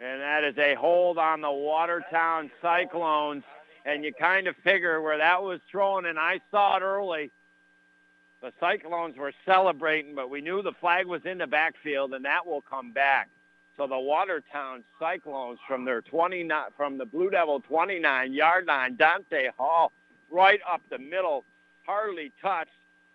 And 0.00 0.20
that 0.20 0.44
is 0.44 0.58
a 0.58 0.74
hold 0.74 1.18
on 1.18 1.40
the 1.40 1.50
Watertown 1.50 2.50
Cyclones 2.60 3.44
and 3.84 4.04
you 4.04 4.12
kind 4.12 4.46
of 4.46 4.56
figure 4.56 5.00
where 5.00 5.18
that 5.18 5.42
was 5.42 5.60
thrown, 5.70 6.06
and 6.06 6.18
I 6.18 6.40
saw 6.50 6.76
it 6.76 6.82
early. 6.82 7.30
The 8.40 8.52
Cyclones 8.60 9.16
were 9.16 9.32
celebrating, 9.44 10.14
but 10.14 10.30
we 10.30 10.40
knew 10.40 10.62
the 10.62 10.72
flag 10.80 11.06
was 11.06 11.22
in 11.24 11.38
the 11.38 11.46
backfield, 11.46 12.12
and 12.14 12.24
that 12.24 12.46
will 12.46 12.62
come 12.62 12.92
back. 12.92 13.28
So 13.76 13.86
the 13.86 13.98
Watertown 13.98 14.84
Cyclones 14.98 15.58
from 15.66 15.84
their 15.84 16.02
29, 16.02 16.64
from 16.76 16.98
the 16.98 17.06
Blue 17.06 17.30
Devil 17.30 17.60
29 17.60 18.32
yard 18.32 18.66
line, 18.66 18.96
Dante 18.96 19.48
Hall, 19.56 19.92
right 20.30 20.60
up 20.70 20.82
the 20.90 20.98
middle, 20.98 21.44
hardly 21.86 22.32
touched. 22.42 22.70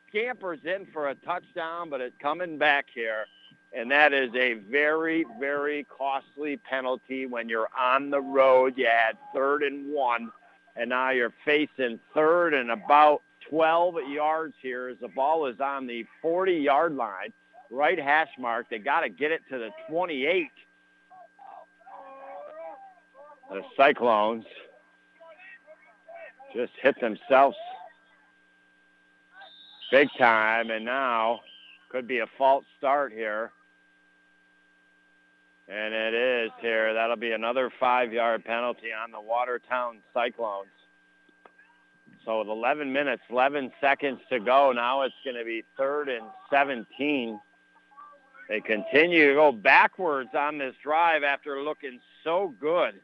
Scampers 0.09 0.59
in 0.63 0.87
for 0.93 1.09
a 1.09 1.15
touchdown, 1.15 1.89
but 1.89 2.01
it's 2.01 2.15
coming 2.19 2.57
back 2.57 2.85
here. 2.93 3.25
And 3.73 3.91
that 3.91 4.13
is 4.13 4.33
a 4.33 4.53
very, 4.53 5.25
very 5.39 5.85
costly 5.85 6.57
penalty 6.57 7.25
when 7.25 7.49
you're 7.49 7.69
on 7.77 8.09
the 8.09 8.21
road. 8.21 8.75
You 8.77 8.87
had 8.87 9.17
third 9.33 9.63
and 9.63 9.93
one 9.93 10.31
and 10.77 10.89
now 10.89 11.09
you're 11.09 11.33
facing 11.43 11.99
third 12.13 12.53
and 12.53 12.71
about 12.71 13.21
12 13.49 13.95
yards 14.09 14.53
here 14.61 14.89
as 14.89 14.97
the 14.99 15.07
ball 15.07 15.47
is 15.47 15.59
on 15.59 15.87
the 15.87 16.05
40-yard 16.23 16.95
line, 16.95 17.33
right 17.71 17.99
hash 17.99 18.29
mark. 18.37 18.67
They 18.69 18.77
got 18.77 19.01
to 19.01 19.09
get 19.09 19.31
it 19.31 19.41
to 19.49 19.57
the 19.57 19.69
28. 19.89 20.47
The 23.49 23.61
Cyclones 23.75 24.45
just 26.53 26.73
hit 26.81 26.99
themselves 26.99 27.57
big 29.91 30.09
time, 30.17 30.69
and 30.69 30.85
now 30.85 31.41
could 31.89 32.07
be 32.07 32.19
a 32.19 32.27
false 32.37 32.65
start 32.77 33.11
here. 33.11 33.51
And 35.67 35.93
it 35.93 36.13
is 36.13 36.51
here. 36.61 36.93
That'll 36.93 37.17
be 37.17 37.31
another 37.31 37.71
five-yard 37.79 38.45
penalty 38.45 38.93
on 38.93 39.11
the 39.11 39.19
Watertown 39.19 39.99
Cyclones. 40.13 40.69
So 42.23 42.39
with 42.39 42.47
11 42.49 42.91
minutes, 42.91 43.23
11 43.29 43.71
seconds 43.79 44.19
to 44.29 44.39
go, 44.39 44.73
now 44.73 45.03
it's 45.03 45.15
going 45.23 45.37
to 45.37 45.45
be 45.45 45.63
third 45.77 46.09
and 46.09 46.25
17. 46.49 47.39
They 48.49 48.59
continue 48.61 49.29
to 49.29 49.33
go 49.33 49.51
backwards 49.51 50.29
on 50.37 50.57
this 50.57 50.75
drive 50.81 51.23
after 51.23 51.61
looking 51.61 51.99
so 52.23 52.53
good. 52.59 52.95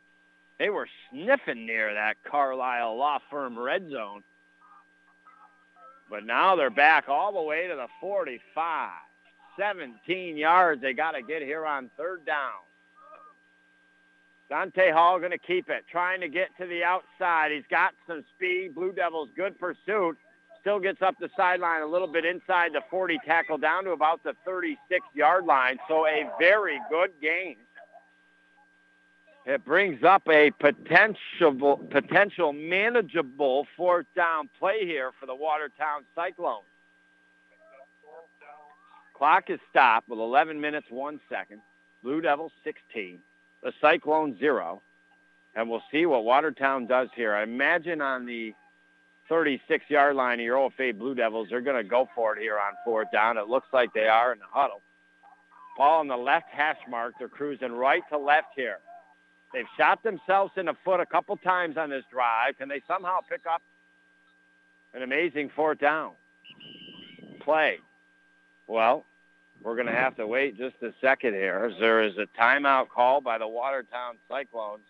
They 0.59 0.69
were 0.69 0.87
sniffing 1.09 1.65
near 1.65 1.93
that 1.93 2.15
Carlisle 2.29 2.97
Law 2.97 3.19
Firm 3.29 3.57
red 3.57 3.89
zone. 3.89 4.23
But 6.09 6.25
now 6.25 6.55
they're 6.55 6.69
back 6.69 7.09
all 7.09 7.33
the 7.33 7.41
way 7.41 7.67
to 7.67 7.75
the 7.75 7.87
45. 7.99 8.89
17 9.57 10.37
yards 10.37 10.81
they 10.81 10.93
got 10.93 11.11
to 11.11 11.21
get 11.21 11.41
here 11.41 11.65
on 11.65 11.89
third 11.97 12.25
down. 12.25 12.51
Dante 14.49 14.91
Hall 14.91 15.19
going 15.19 15.31
to 15.31 15.37
keep 15.37 15.69
it, 15.69 15.83
trying 15.89 16.21
to 16.21 16.27
get 16.27 16.49
to 16.59 16.67
the 16.67 16.83
outside. 16.83 17.51
He's 17.51 17.63
got 17.69 17.93
some 18.07 18.23
speed. 18.35 18.75
Blue 18.75 18.91
Devils, 18.91 19.29
good 19.35 19.57
pursuit. 19.59 20.17
Still 20.61 20.79
gets 20.79 21.01
up 21.01 21.15
the 21.19 21.29
sideline 21.35 21.81
a 21.81 21.87
little 21.87 22.07
bit 22.07 22.23
inside 22.23 22.71
the 22.73 22.81
40 22.89 23.19
tackle 23.25 23.57
down 23.57 23.83
to 23.85 23.91
about 23.91 24.23
the 24.23 24.33
36-yard 24.47 25.45
line. 25.45 25.77
So 25.87 26.05
a 26.05 26.29
very 26.39 26.79
good 26.89 27.11
game. 27.21 27.57
It 29.45 29.65
brings 29.65 30.03
up 30.03 30.27
a 30.29 30.51
potential, 30.51 31.77
potential 31.89 32.53
manageable 32.53 33.67
fourth 33.75 34.05
down 34.15 34.49
play 34.57 34.85
here 34.85 35.11
for 35.19 35.25
the 35.25 35.35
Watertown 35.35 36.05
Cyclones. 36.15 36.63
Clock 39.13 39.49
is 39.49 39.59
stopped 39.69 40.07
with 40.07 40.19
11 40.19 40.59
minutes, 40.59 40.87
one 40.89 41.19
second. 41.29 41.61
Blue 42.03 42.21
Devils 42.21 42.51
16, 42.63 43.19
the 43.61 43.73
Cyclone 43.81 44.37
zero. 44.39 44.81
And 45.55 45.69
we'll 45.69 45.83
see 45.91 46.05
what 46.05 46.23
Watertown 46.23 46.87
does 46.87 47.09
here. 47.15 47.33
I 47.33 47.43
imagine 47.43 48.01
on 48.01 48.25
the 48.25 48.53
36-yard 49.29 50.15
line 50.15 50.39
of 50.39 50.45
your 50.45 50.57
OFA 50.57 50.97
Blue 50.97 51.15
Devils, 51.15 51.47
they're 51.49 51.61
going 51.61 51.81
to 51.81 51.87
go 51.87 52.09
for 52.15 52.35
it 52.35 52.41
here 52.41 52.57
on 52.57 52.73
fourth 52.83 53.11
down. 53.11 53.37
It 53.37 53.47
looks 53.47 53.67
like 53.71 53.93
they 53.93 54.07
are 54.07 54.33
in 54.33 54.39
the 54.39 54.45
huddle. 54.49 54.81
Ball 55.77 55.99
on 55.99 56.07
the 56.07 56.17
left 56.17 56.49
hash 56.49 56.79
mark. 56.89 57.13
They're 57.19 57.27
cruising 57.27 57.71
right 57.71 58.03
to 58.09 58.17
left 58.17 58.47
here. 58.55 58.79
They've 59.53 59.65
shot 59.77 60.01
themselves 60.03 60.51
in 60.57 60.65
the 60.65 60.73
foot 60.83 60.99
a 60.99 61.05
couple 61.05 61.37
times 61.37 61.77
on 61.77 61.91
this 61.91 62.03
drive. 62.11 62.57
Can 62.57 62.69
they 62.69 62.81
somehow 62.87 63.19
pick 63.29 63.41
up 63.45 63.61
an 64.93 65.03
amazing 65.03 65.51
fourth 65.55 65.79
down 65.79 66.13
play? 67.41 67.77
Well, 68.67 69.05
we're 69.61 69.75
going 69.75 69.87
to 69.87 69.93
have 69.93 70.15
to 70.17 70.27
wait 70.27 70.57
just 70.57 70.75
a 70.81 70.91
second 71.01 71.33
here 71.33 71.71
there 71.79 72.03
is 72.03 72.17
a 72.17 72.27
timeout 72.39 72.89
call 72.89 73.21
by 73.21 73.37
the 73.37 73.47
Watertown 73.47 74.15
Cyclones, 74.27 74.83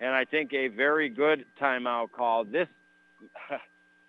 and 0.00 0.10
I 0.10 0.24
think 0.24 0.52
a 0.54 0.68
very 0.68 1.08
good 1.08 1.44
timeout 1.60 2.12
call. 2.12 2.44
This, 2.44 2.68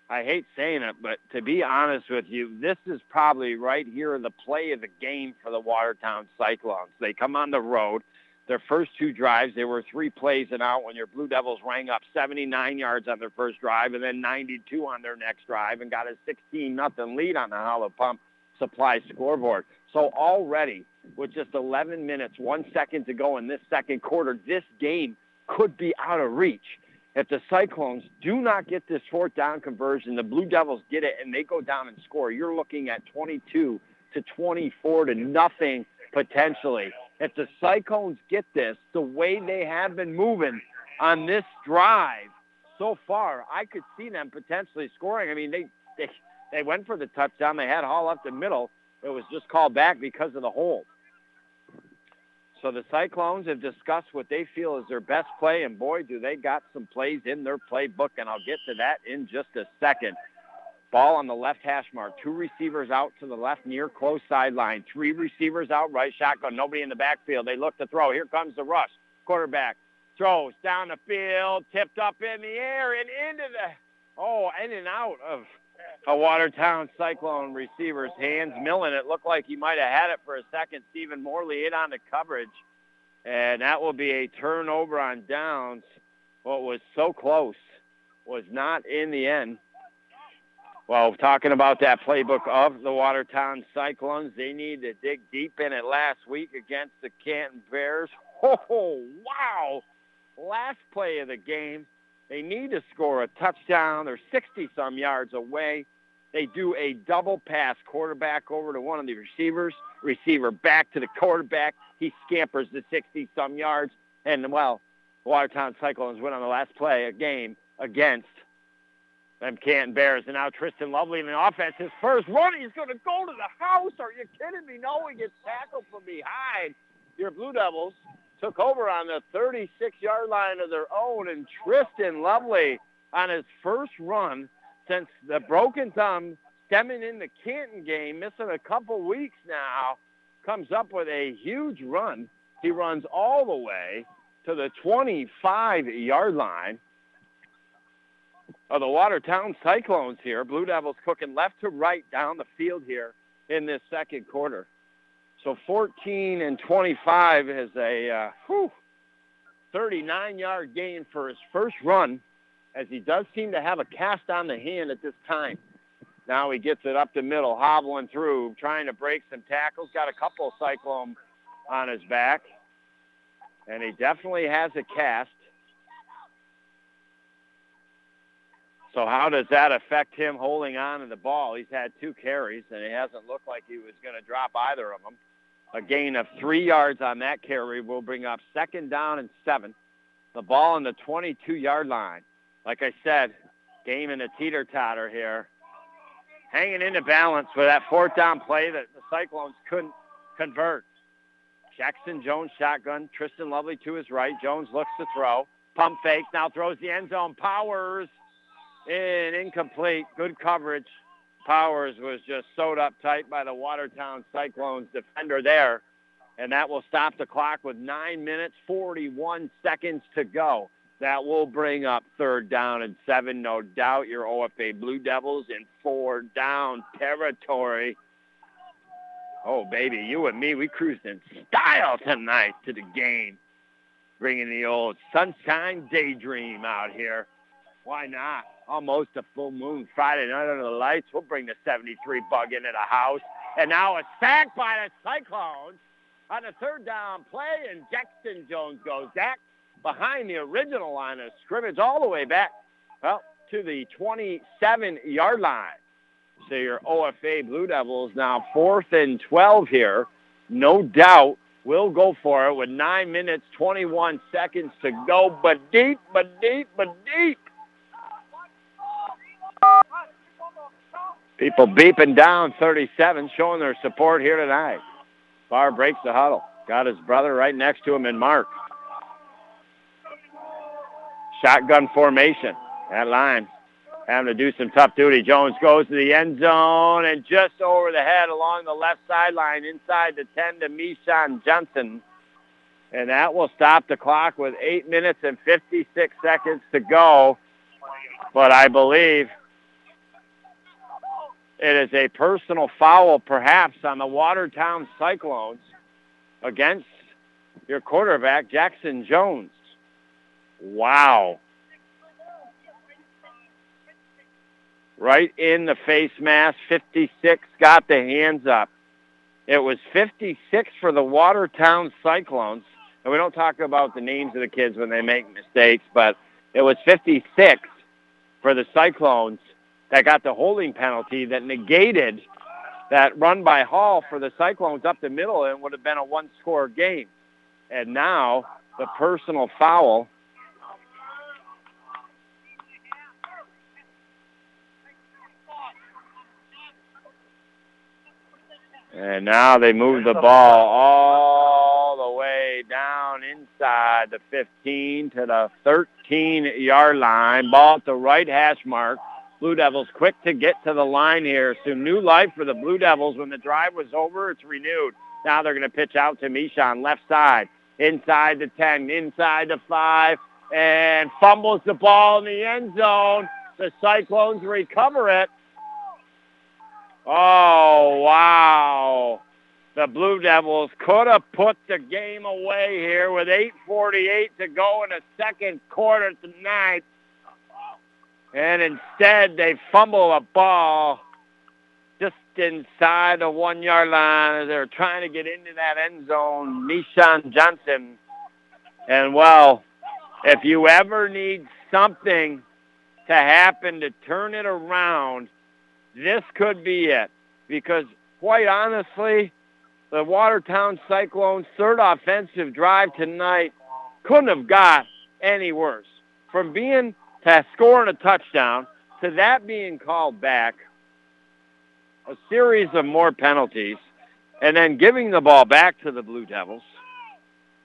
I 0.08 0.22
hate 0.22 0.46
saying 0.54 0.82
it, 0.82 0.96
but 1.02 1.18
to 1.32 1.42
be 1.42 1.62
honest 1.62 2.08
with 2.08 2.26
you, 2.28 2.58
this 2.60 2.76
is 2.86 3.00
probably 3.08 3.56
right 3.56 3.86
here 3.86 4.16
the 4.22 4.30
play 4.30 4.70
of 4.70 4.80
the 4.80 4.88
game 5.00 5.34
for 5.42 5.50
the 5.50 5.60
Watertown 5.60 6.28
Cyclones. 6.38 6.90
They 7.00 7.12
come 7.12 7.34
on 7.34 7.50
the 7.50 7.60
road. 7.60 8.02
Their 8.48 8.62
first 8.68 8.92
two 8.96 9.12
drives, 9.12 9.54
they 9.56 9.64
were 9.64 9.82
three 9.90 10.08
plays 10.08 10.48
and 10.52 10.62
out 10.62 10.84
when 10.84 10.94
your 10.94 11.08
Blue 11.08 11.26
Devils 11.26 11.58
rang 11.66 11.90
up 11.90 12.02
79 12.14 12.78
yards 12.78 13.08
on 13.08 13.18
their 13.18 13.30
first 13.30 13.60
drive 13.60 13.94
and 13.94 14.02
then 14.02 14.20
92 14.20 14.86
on 14.86 15.02
their 15.02 15.16
next 15.16 15.46
drive 15.46 15.80
and 15.80 15.90
got 15.90 16.06
a 16.06 16.16
16 16.26 16.74
nothing 16.74 17.16
lead 17.16 17.36
on 17.36 17.50
the 17.50 17.56
Howland 17.56 17.96
Pump 17.96 18.20
Supply 18.58 19.00
scoreboard. 19.12 19.64
So 19.92 20.10
already, 20.16 20.86
with 21.16 21.34
just 21.34 21.54
11 21.54 22.06
minutes, 22.06 22.34
one 22.38 22.64
second 22.72 23.06
to 23.06 23.14
go 23.14 23.36
in 23.36 23.48
this 23.48 23.60
second 23.68 24.02
quarter, 24.02 24.38
this 24.46 24.62
game 24.80 25.16
could 25.46 25.76
be 25.76 25.92
out 25.98 26.20
of 26.20 26.32
reach. 26.32 26.78
If 27.14 27.28
the 27.28 27.40
Cyclones 27.48 28.04
do 28.20 28.36
not 28.36 28.68
get 28.68 28.86
this 28.86 29.02
fourth 29.10 29.34
down 29.34 29.60
conversion, 29.60 30.16
the 30.16 30.22
Blue 30.22 30.44
Devils 30.44 30.82
get 30.90 31.02
it 31.02 31.16
and 31.22 31.32
they 31.34 31.42
go 31.42 31.60
down 31.60 31.88
and 31.88 31.96
score. 32.04 32.30
You're 32.30 32.54
looking 32.54 32.90
at 32.90 33.02
22 33.06 33.80
to 34.14 34.22
24 34.36 35.06
to 35.06 35.14
nothing 35.14 35.86
potentially. 36.12 36.92
If 37.18 37.34
the 37.34 37.48
Cyclones 37.60 38.18
get 38.28 38.44
this 38.54 38.76
the 38.92 39.00
way 39.00 39.40
they 39.40 39.64
have 39.64 39.96
been 39.96 40.14
moving 40.14 40.60
on 41.00 41.26
this 41.26 41.44
drive 41.64 42.28
so 42.78 42.98
far, 43.06 43.44
I 43.52 43.64
could 43.64 43.82
see 43.98 44.08
them 44.08 44.30
potentially 44.30 44.90
scoring. 44.94 45.30
I 45.30 45.34
mean, 45.34 45.50
they 45.50 45.68
they 45.96 46.10
they 46.52 46.62
went 46.62 46.86
for 46.86 46.96
the 46.96 47.06
touchdown. 47.08 47.56
They 47.56 47.66
had 47.66 47.84
Hall 47.84 48.08
up 48.08 48.22
the 48.24 48.30
middle. 48.30 48.70
It 49.02 49.08
was 49.08 49.24
just 49.30 49.48
called 49.48 49.74
back 49.74 50.00
because 50.00 50.34
of 50.34 50.42
the 50.42 50.50
hold. 50.50 50.86
So 52.62 52.70
the 52.70 52.84
Cyclones 52.90 53.46
have 53.46 53.60
discussed 53.60 54.08
what 54.12 54.28
they 54.28 54.46
feel 54.54 54.78
is 54.78 54.84
their 54.88 55.00
best 55.00 55.28
play, 55.38 55.62
and 55.64 55.78
boy, 55.78 56.02
do 56.02 56.18
they 56.18 56.36
got 56.36 56.62
some 56.72 56.88
plays 56.90 57.20
in 57.24 57.44
their 57.44 57.58
playbook, 57.58 58.10
and 58.18 58.28
I'll 58.28 58.44
get 58.44 58.58
to 58.66 58.74
that 58.74 58.96
in 59.06 59.28
just 59.28 59.48
a 59.56 59.64
second. 59.78 60.16
Ball 60.92 61.16
on 61.16 61.26
the 61.26 61.34
left 61.34 61.60
hash 61.62 61.86
mark. 61.92 62.14
Two 62.22 62.30
receivers 62.30 62.90
out 62.90 63.12
to 63.20 63.26
the 63.26 63.34
left 63.34 63.66
near 63.66 63.88
close 63.88 64.20
sideline. 64.28 64.84
Three 64.92 65.12
receivers 65.12 65.70
out 65.70 65.92
right 65.92 66.12
shotgun. 66.16 66.54
Nobody 66.54 66.82
in 66.82 66.88
the 66.88 66.96
backfield. 66.96 67.46
They 67.46 67.56
look 67.56 67.76
to 67.78 67.86
throw. 67.86 68.12
Here 68.12 68.26
comes 68.26 68.54
the 68.56 68.64
rush. 68.64 68.90
Quarterback 69.24 69.76
throws 70.16 70.52
down 70.62 70.88
the 70.88 70.98
field, 71.06 71.64
tipped 71.72 71.98
up 71.98 72.16
in 72.22 72.40
the 72.40 72.48
air 72.48 72.94
and 72.98 73.08
into 73.30 73.44
the 73.52 73.74
oh, 74.16 74.50
in 74.64 74.72
and 74.72 74.86
out 74.86 75.16
of 75.26 75.44
a 76.06 76.16
Watertown 76.16 76.88
Cyclone 76.96 77.52
receiver's 77.52 78.12
hands. 78.18 78.52
Millen, 78.62 78.94
it 78.94 79.06
looked 79.06 79.26
like 79.26 79.44
he 79.46 79.56
might 79.56 79.78
have 79.78 79.90
had 79.90 80.10
it 80.10 80.20
for 80.24 80.36
a 80.36 80.42
second. 80.50 80.82
Stephen 80.90 81.22
Morley 81.22 81.66
in 81.66 81.74
on 81.74 81.90
the 81.90 81.98
coverage. 82.10 82.48
And 83.24 83.60
that 83.62 83.82
will 83.82 83.92
be 83.92 84.10
a 84.12 84.28
turnover 84.28 85.00
on 85.00 85.24
downs. 85.28 85.82
What 86.44 86.62
was 86.62 86.80
so 86.94 87.12
close 87.12 87.56
was 88.24 88.44
not 88.50 88.86
in 88.86 89.10
the 89.10 89.26
end. 89.26 89.58
Well, 90.88 91.14
talking 91.14 91.50
about 91.50 91.80
that 91.80 92.00
playbook 92.02 92.46
of 92.46 92.82
the 92.82 92.92
Watertown 92.92 93.64
Cyclones, 93.74 94.32
they 94.36 94.52
need 94.52 94.82
to 94.82 94.94
dig 94.94 95.20
deep 95.32 95.58
in 95.58 95.72
it 95.72 95.84
last 95.84 96.20
week 96.28 96.50
against 96.54 96.92
the 97.02 97.10
Canton 97.24 97.62
Bears. 97.70 98.10
Oh, 98.42 99.02
wow. 99.24 99.82
Last 100.36 100.76
play 100.92 101.20
of 101.20 101.28
the 101.28 101.38
game. 101.38 101.86
They 102.28 102.42
need 102.42 102.70
to 102.72 102.82
score 102.92 103.22
a 103.22 103.28
touchdown. 103.28 104.04
They're 104.04 104.20
60-some 104.30 104.98
yards 104.98 105.32
away. 105.32 105.86
They 106.34 106.44
do 106.44 106.74
a 106.76 106.92
double 106.92 107.40
pass, 107.46 107.76
quarterback 107.86 108.50
over 108.50 108.74
to 108.74 108.80
one 108.82 109.00
of 109.00 109.06
the 109.06 109.14
receivers, 109.14 109.72
receiver 110.02 110.50
back 110.50 110.92
to 110.92 111.00
the 111.00 111.06
quarterback. 111.18 111.76
He 111.98 112.12
scampers 112.26 112.68
the 112.70 112.84
60-some 112.92 113.56
yards. 113.56 113.92
And, 114.26 114.52
well, 114.52 114.82
Watertown 115.24 115.74
Cyclones 115.80 116.20
win 116.20 116.34
on 116.34 116.42
the 116.42 116.46
last 116.46 116.76
play 116.76 117.06
of 117.06 117.14
a 117.14 117.18
game 117.18 117.56
against 117.78 118.28
them 119.40 119.56
Canton 119.56 119.94
Bears. 119.94 120.24
And 120.26 120.34
now 120.34 120.50
Tristan 120.50 120.90
Lovely 120.90 121.20
in 121.20 121.26
the 121.26 121.38
offense. 121.38 121.74
His 121.78 121.90
first 122.00 122.28
run, 122.28 122.52
he's 122.58 122.72
going 122.74 122.88
to 122.88 123.00
go 123.04 123.24
to 123.26 123.32
the 123.32 123.64
house. 123.64 123.92
Are 123.98 124.12
you 124.12 124.24
kidding 124.38 124.66
me? 124.66 124.78
No, 124.80 125.06
he 125.08 125.16
gets 125.16 125.32
tackled 125.44 125.84
from 125.90 126.02
behind. 126.04 126.74
Your 127.16 127.30
Blue 127.30 127.52
Devils 127.52 127.94
took 128.40 128.58
over 128.58 128.88
on 128.88 129.06
the 129.06 129.22
36-yard 129.34 130.28
line 130.28 130.60
of 130.60 130.70
their 130.70 130.86
own, 130.94 131.28
and 131.28 131.46
Tristan 131.64 132.22
Lovely 132.22 132.78
on 133.12 133.30
his 133.30 133.44
first 133.62 133.92
run 133.98 134.48
since 134.88 135.06
the 135.26 135.40
broken 135.40 135.90
thumb 135.90 136.36
stemming 136.66 137.02
in 137.02 137.18
the 137.18 137.28
Canton 137.42 137.84
game, 137.84 138.18
missing 138.18 138.50
a 138.50 138.58
couple 138.58 139.00
weeks 139.02 139.36
now, 139.48 139.96
comes 140.44 140.70
up 140.70 140.92
with 140.92 141.08
a 141.08 141.34
huge 141.42 141.82
run. 141.82 142.28
He 142.62 142.70
runs 142.70 143.04
all 143.12 143.46
the 143.46 143.56
way 143.56 144.04
to 144.44 144.54
the 144.54 144.70
25-yard 144.84 146.34
line 146.34 146.78
of 148.70 148.80
the 148.80 148.88
Watertown 148.88 149.54
Cyclones 149.62 150.18
here. 150.22 150.44
Blue 150.44 150.66
Devils 150.66 150.96
cooking 151.04 151.34
left 151.34 151.60
to 151.60 151.68
right 151.68 152.04
down 152.10 152.36
the 152.36 152.44
field 152.56 152.82
here 152.86 153.14
in 153.48 153.66
this 153.66 153.80
second 153.90 154.26
quarter. 154.28 154.66
So 155.44 155.56
14 155.66 156.42
and 156.42 156.58
25 156.58 157.48
is 157.48 157.70
a 157.76 158.10
uh, 158.10 158.30
39-yard 159.74 160.74
gain 160.74 161.06
for 161.12 161.28
his 161.28 161.38
first 161.52 161.76
run, 161.84 162.20
as 162.74 162.86
he 162.88 162.98
does 162.98 163.26
seem 163.34 163.52
to 163.52 163.60
have 163.60 163.78
a 163.78 163.84
cast 163.84 164.28
on 164.28 164.46
the 164.46 164.58
hand 164.58 164.90
at 164.90 165.02
this 165.02 165.14
time. 165.28 165.58
Now 166.26 166.50
he 166.50 166.58
gets 166.58 166.80
it 166.84 166.96
up 166.96 167.14
the 167.14 167.22
middle, 167.22 167.56
hobbling 167.56 168.08
through, 168.08 168.56
trying 168.58 168.86
to 168.86 168.92
break 168.92 169.22
some 169.30 169.42
tackles. 169.48 169.90
Got 169.94 170.08
a 170.08 170.12
couple 170.12 170.48
of 170.48 170.54
Cyclone 170.58 171.14
on 171.70 171.88
his 171.88 172.02
back, 172.08 172.42
and 173.68 173.82
he 173.82 173.92
definitely 173.92 174.46
has 174.48 174.72
a 174.74 174.82
cast. 174.96 175.30
So 178.96 179.04
how 179.04 179.28
does 179.28 179.44
that 179.50 179.72
affect 179.72 180.14
him 180.14 180.36
holding 180.36 180.78
on 180.78 181.00
to 181.00 181.06
the 181.06 181.16
ball? 181.16 181.54
He's 181.54 181.66
had 181.70 181.92
two 182.00 182.14
carries, 182.14 182.64
and 182.70 182.80
it 182.80 182.90
hasn't 182.90 183.26
looked 183.26 183.46
like 183.46 183.62
he 183.68 183.76
was 183.76 183.92
going 184.02 184.14
to 184.14 184.26
drop 184.26 184.52
either 184.70 184.90
of 184.90 185.02
them. 185.02 185.16
A 185.74 185.82
gain 185.82 186.16
of 186.16 186.26
three 186.40 186.64
yards 186.64 187.02
on 187.02 187.18
that 187.18 187.42
carry 187.42 187.82
will 187.82 188.00
bring 188.00 188.24
up 188.24 188.40
second 188.54 188.88
down 188.88 189.18
and 189.18 189.28
seven. 189.44 189.74
The 190.34 190.40
ball 190.40 190.76
on 190.76 190.82
the 190.82 190.94
22-yard 191.06 191.88
line. 191.88 192.22
Like 192.64 192.82
I 192.82 192.94
said, 193.04 193.34
game 193.84 194.08
in 194.08 194.22
a 194.22 194.28
teeter-totter 194.38 195.10
here. 195.10 195.48
Hanging 196.50 196.80
into 196.80 197.02
balance 197.02 197.48
with 197.54 197.66
that 197.66 197.82
fourth 197.90 198.16
down 198.16 198.40
play 198.40 198.70
that 198.70 198.86
the 198.94 199.02
Cyclones 199.10 199.56
couldn't 199.68 199.92
convert. 200.38 200.86
Jackson 201.76 202.22
Jones 202.22 202.50
shotgun. 202.58 203.10
Tristan 203.14 203.50
Lovely 203.50 203.76
to 203.84 203.92
his 203.92 204.10
right. 204.10 204.32
Jones 204.42 204.68
looks 204.72 204.88
to 204.98 205.04
throw. 205.14 205.46
Pump 205.74 205.98
fake. 206.02 206.24
Now 206.32 206.48
throws 206.48 206.78
the 206.80 206.88
end 206.88 207.10
zone. 207.10 207.34
Powers 207.34 208.08
in 208.88 209.34
incomplete. 209.34 210.06
Good 210.16 210.38
coverage. 210.38 210.86
Powers 211.46 211.94
was 212.00 212.20
just 212.26 212.46
sewed 212.56 212.78
up 212.78 212.94
tight 213.00 213.30
by 213.30 213.44
the 213.44 213.54
Watertown 213.54 214.24
Cyclones 214.32 214.88
defender 214.92 215.42
there. 215.42 215.82
And 216.38 216.52
that 216.52 216.68
will 216.68 216.82
stop 216.88 217.16
the 217.16 217.26
clock 217.26 217.60
with 217.62 217.76
9 217.76 218.24
minutes, 218.24 218.54
41 218.66 219.50
seconds 219.62 220.02
to 220.14 220.24
go. 220.24 220.70
That 221.00 221.24
will 221.24 221.46
bring 221.46 221.84
up 221.84 222.04
third 222.16 222.48
down 222.48 222.82
and 222.82 222.96
seven, 223.04 223.42
no 223.42 223.60
doubt. 223.60 224.08
Your 224.08 224.24
OFA 224.24 224.78
Blue 224.78 224.98
Devils 224.98 225.46
in 225.50 225.66
four 225.82 226.22
down 226.22 226.82
territory. 226.98 227.96
Oh, 229.44 229.64
baby, 229.64 229.98
you 229.98 230.26
and 230.26 230.40
me, 230.40 230.54
we 230.54 230.68
cruised 230.68 231.04
in 231.04 231.20
style 231.48 231.98
tonight 231.98 232.54
to 232.64 232.72
the 232.72 232.82
game. 232.94 233.38
Bringing 234.18 234.48
the 234.48 234.64
old 234.64 234.96
sunshine 235.12 235.88
daydream 235.92 236.64
out 236.64 236.90
here. 236.90 237.26
Why 237.84 238.06
not? 238.06 238.44
Almost 238.68 239.10
a 239.16 239.22
full 239.34 239.52
moon 239.52 239.88
Friday 239.94 240.26
night 240.28 240.50
under 240.50 240.64
the 240.64 240.70
lights. 240.70 241.06
We'll 241.12 241.22
bring 241.22 241.46
the 241.46 241.54
73 241.64 242.22
bug 242.30 242.52
into 242.52 242.70
the 242.72 242.78
house. 242.78 243.20
And 243.56 243.70
now 243.70 243.96
a 243.96 244.02
sack 244.18 244.54
by 244.56 244.86
the 244.86 244.90
Cyclones 245.08 245.78
on 246.30 246.42
the 246.42 246.52
third 246.60 246.84
down 246.84 247.24
play, 247.30 247.70
and 247.70 247.82
Jackson 247.90 248.44
Jones 248.50 248.80
goes 248.84 249.08
back 249.14 249.38
behind 249.82 250.28
the 250.28 250.36
original 250.36 250.92
line 250.92 251.20
of 251.20 251.30
scrimmage 251.44 251.78
all 251.78 252.00
the 252.00 252.08
way 252.08 252.24
back, 252.24 252.50
well, 253.02 253.22
to 253.52 253.62
the 253.62 253.86
27-yard 253.98 255.40
line. 255.40 255.68
So 256.48 256.56
your 256.56 256.80
OFA 256.80 257.46
Blue 257.46 257.68
Devils 257.68 258.12
now 258.16 258.46
fourth 258.52 258.92
and 258.92 259.20
12 259.20 259.68
here. 259.68 260.06
No 260.48 260.82
doubt 260.82 261.38
we'll 261.64 261.90
go 261.90 262.16
for 262.22 262.48
it 262.48 262.54
with 262.54 262.68
9 262.68 263.12
minutes, 263.12 263.44
21 263.56 264.20
seconds 264.32 264.72
to 264.82 264.90
go, 265.06 265.38
but 265.42 265.70
deep, 265.70 266.00
but 266.12 266.40
deep, 266.40 266.68
but 266.76 266.96
deep. 267.04 267.38
People 271.38 271.66
beeping 271.66 272.16
down 272.16 272.54
37, 272.58 273.30
showing 273.36 273.60
their 273.60 273.76
support 273.82 274.22
here 274.22 274.36
tonight. 274.38 274.80
Barr 275.50 275.70
breaks 275.70 275.98
the 276.04 276.12
huddle. 276.12 276.42
Got 276.66 276.86
his 276.86 276.96
brother 277.06 277.34
right 277.34 277.54
next 277.54 277.84
to 277.84 277.94
him 277.94 278.06
in 278.06 278.18
Mark. 278.18 278.48
Shotgun 281.42 281.88
formation. 281.94 282.56
That 282.90 283.06
line 283.06 283.48
having 284.06 284.26
to 284.26 284.34
do 284.34 284.56
some 284.56 284.70
tough 284.70 284.94
duty. 284.96 285.22
Jones 285.22 285.54
goes 285.60 285.86
to 285.88 285.94
the 285.94 286.14
end 286.14 286.40
zone 286.40 287.04
and 287.04 287.24
just 287.24 287.60
over 287.60 287.92
the 287.92 288.00
head 288.00 288.28
along 288.28 288.64
the 288.64 288.72
left 288.72 289.00
sideline 289.08 289.64
inside 289.64 290.16
the 290.16 290.26
10 290.34 290.60
to 290.60 290.68
Mishan 290.68 291.44
Johnson. 291.44 292.00
And 292.92 293.10
that 293.10 293.34
will 293.34 293.50
stop 293.56 293.88
the 293.88 293.96
clock 293.96 294.38
with 294.38 294.54
8 294.60 294.88
minutes 294.88 295.18
and 295.22 295.36
56 295.44 296.16
seconds 296.22 296.62
to 296.72 296.80
go. 296.80 297.36
But 298.32 298.52
I 298.52 298.68
believe 298.68 299.28
it 301.58 301.90
is 301.90 301.94
a 301.94 302.08
personal 302.08 302.70
foul 302.78 303.18
perhaps 303.18 303.78
on 303.84 303.98
the 303.98 304.06
Watertown 304.06 304.86
Cyclones 304.98 305.60
against 306.42 306.86
your 307.66 307.80
quarterback, 307.80 308.50
Jackson 308.50 309.06
Jones. 309.06 309.50
Wow. 310.60 311.40
Right 314.98 315.32
in 315.36 315.66
the 315.66 315.76
face 315.86 316.12
mask, 316.18 316.56
56 316.68 317.46
got 317.58 317.86
the 317.88 317.96
hands 317.96 318.46
up. 318.46 318.70
It 319.46 319.58
was 319.58 319.78
56 319.92 320.70
for 320.80 320.92
the 320.92 321.02
Watertown 321.02 321.92
Cyclones. 322.02 322.64
And 323.04 323.12
we 323.12 323.18
don't 323.18 323.32
talk 323.32 323.60
about 323.60 323.94
the 323.94 324.00
names 324.00 324.34
of 324.34 324.40
the 324.40 324.48
kids 324.48 324.76
when 324.76 324.88
they 324.88 325.02
make 325.02 325.32
mistakes, 325.32 325.84
but 325.94 326.16
it 326.54 326.62
was 326.62 326.76
56 326.84 327.60
for 328.42 328.54
the 328.54 328.66
Cyclones 328.74 329.38
that 329.90 330.04
got 330.04 330.22
the 330.22 330.34
holding 330.34 330.72
penalty 330.72 331.26
that 331.26 331.42
negated 331.42 332.22
that 332.90 333.18
run 333.18 333.42
by 333.42 333.64
Hall 333.64 334.04
for 334.08 334.18
the 334.18 334.32
Cyclones 334.38 334.84
up 334.84 335.00
the 335.00 335.10
middle 335.10 335.44
and 335.44 335.60
would 335.62 335.72
have 335.72 335.82
been 335.82 335.98
a 335.98 336.04
one-score 336.04 336.68
game. 336.68 337.08
And 337.70 337.92
now 337.92 338.44
the 338.78 338.86
personal 338.96 339.50
foul 339.58 340.08
And 348.98 349.26
now 349.26 349.58
they 349.58 349.74
move 349.74 350.04
the 350.04 350.14
ball 350.14 350.68
all 350.68 351.96
the 351.98 352.16
way 352.16 352.64
down 352.66 353.22
inside 353.24 354.10
the 354.10 354.20
15 354.30 355.10
to 355.10 355.26
the 355.26 355.50
13-yard 355.66 356.96
line. 356.96 357.50
Ball 357.50 357.76
at 357.76 357.84
the 357.84 357.94
right 357.94 358.26
hash 358.26 358.64
mark. 358.64 358.98
Blue 359.40 359.54
Devils 359.54 359.88
quick 359.92 360.14
to 360.24 360.32
get 360.32 360.62
to 360.64 360.72
the 360.72 360.84
line 360.84 361.24
here. 361.24 361.56
So 361.64 361.74
new 361.74 362.00
life 362.00 362.30
for 362.34 362.44
the 362.44 362.54
Blue 362.54 362.78
Devils. 362.78 363.16
When 363.16 363.28
the 363.28 363.38
drive 363.38 363.74
was 363.74 363.88
over, 363.92 364.30
it's 364.30 364.44
renewed. 364.44 364.94
Now 365.24 365.42
they're 365.42 365.54
going 365.54 365.62
to 365.62 365.68
pitch 365.68 365.96
out 365.96 366.20
to 366.20 366.28
Mishan, 366.28 366.82
left 366.82 367.02
side, 367.08 367.48
inside 367.78 368.38
the 368.38 368.48
10, 368.56 368.88
inside 368.90 369.48
the 369.48 369.60
5, 369.68 370.18
and 370.54 371.10
fumbles 371.20 371.60
the 371.66 371.74
ball 371.74 372.20
in 372.20 372.24
the 372.24 372.44
end 372.44 372.76
zone. 372.76 373.28
The 373.58 373.72
Cyclones 373.80 374.42
recover 374.42 375.10
it. 375.10 375.28
Oh, 377.06 378.00
wow. 378.02 379.22
The 379.74 379.86
Blue 379.86 380.20
Devils 380.20 380.70
could 380.78 381.06
have 381.06 381.22
put 381.32 381.56
the 381.68 381.78
game 381.78 382.24
away 382.24 382.78
here 382.78 383.12
with 383.12 383.28
8.48 383.28 384.30
to 384.38 384.48
go 384.48 384.84
in 384.84 384.90
the 384.90 385.00
second 385.16 385.60
quarter 385.68 386.12
tonight. 386.22 386.84
And 388.36 388.60
instead, 388.60 389.38
they 389.38 389.54
fumble 389.72 390.12
a 390.12 390.20
ball 390.20 391.00
just 391.98 392.14
inside 392.36 393.20
the 393.20 393.30
one-yard 393.30 393.88
line 393.88 394.42
as 394.42 394.48
they're 394.48 394.66
trying 394.66 395.00
to 395.00 395.08
get 395.08 395.26
into 395.26 395.54
that 395.54 395.76
end 395.82 396.06
zone. 396.06 396.68
Mishan 396.68 397.32
Johnson. 397.32 397.96
And, 398.88 399.14
well, 399.14 399.64
if 400.24 400.44
you 400.44 400.68
ever 400.68 401.08
need 401.08 401.46
something 401.70 402.42
to 403.06 403.14
happen 403.14 403.80
to 403.80 403.90
turn 404.06 404.34
it 404.34 404.44
around, 404.44 405.28
this 405.94 406.22
could 406.34 406.62
be 406.62 406.86
it. 406.86 407.10
Because, 407.48 407.86
quite 408.20 408.48
honestly, 408.48 409.32
the 409.90 410.04
Watertown 410.04 410.78
Cyclones' 410.86 411.46
third 411.56 411.78
offensive 411.80 412.52
drive 412.52 412.92
tonight 412.96 413.54
couldn't 414.02 414.28
have 414.28 414.46
got 414.46 414.84
any 415.22 415.52
worse. 415.52 415.86
From 416.30 416.52
being 416.52 416.94
to 417.26 417.44
scoring 417.54 417.88
a 417.88 417.92
touchdown 417.92 418.68
to 419.02 419.10
that 419.10 419.46
being 419.46 419.80
called 419.80 420.20
back, 420.20 420.54
a 422.08 422.16
series 422.28 422.68
of 422.72 422.84
more 422.84 423.10
penalties, 423.10 423.78
and 424.40 424.56
then 424.56 424.76
giving 424.78 425.10
the 425.10 425.20
ball 425.20 425.44
back 425.44 425.80
to 425.82 425.90
the 425.90 426.02
Blue 426.02 426.24
Devils. 426.24 426.62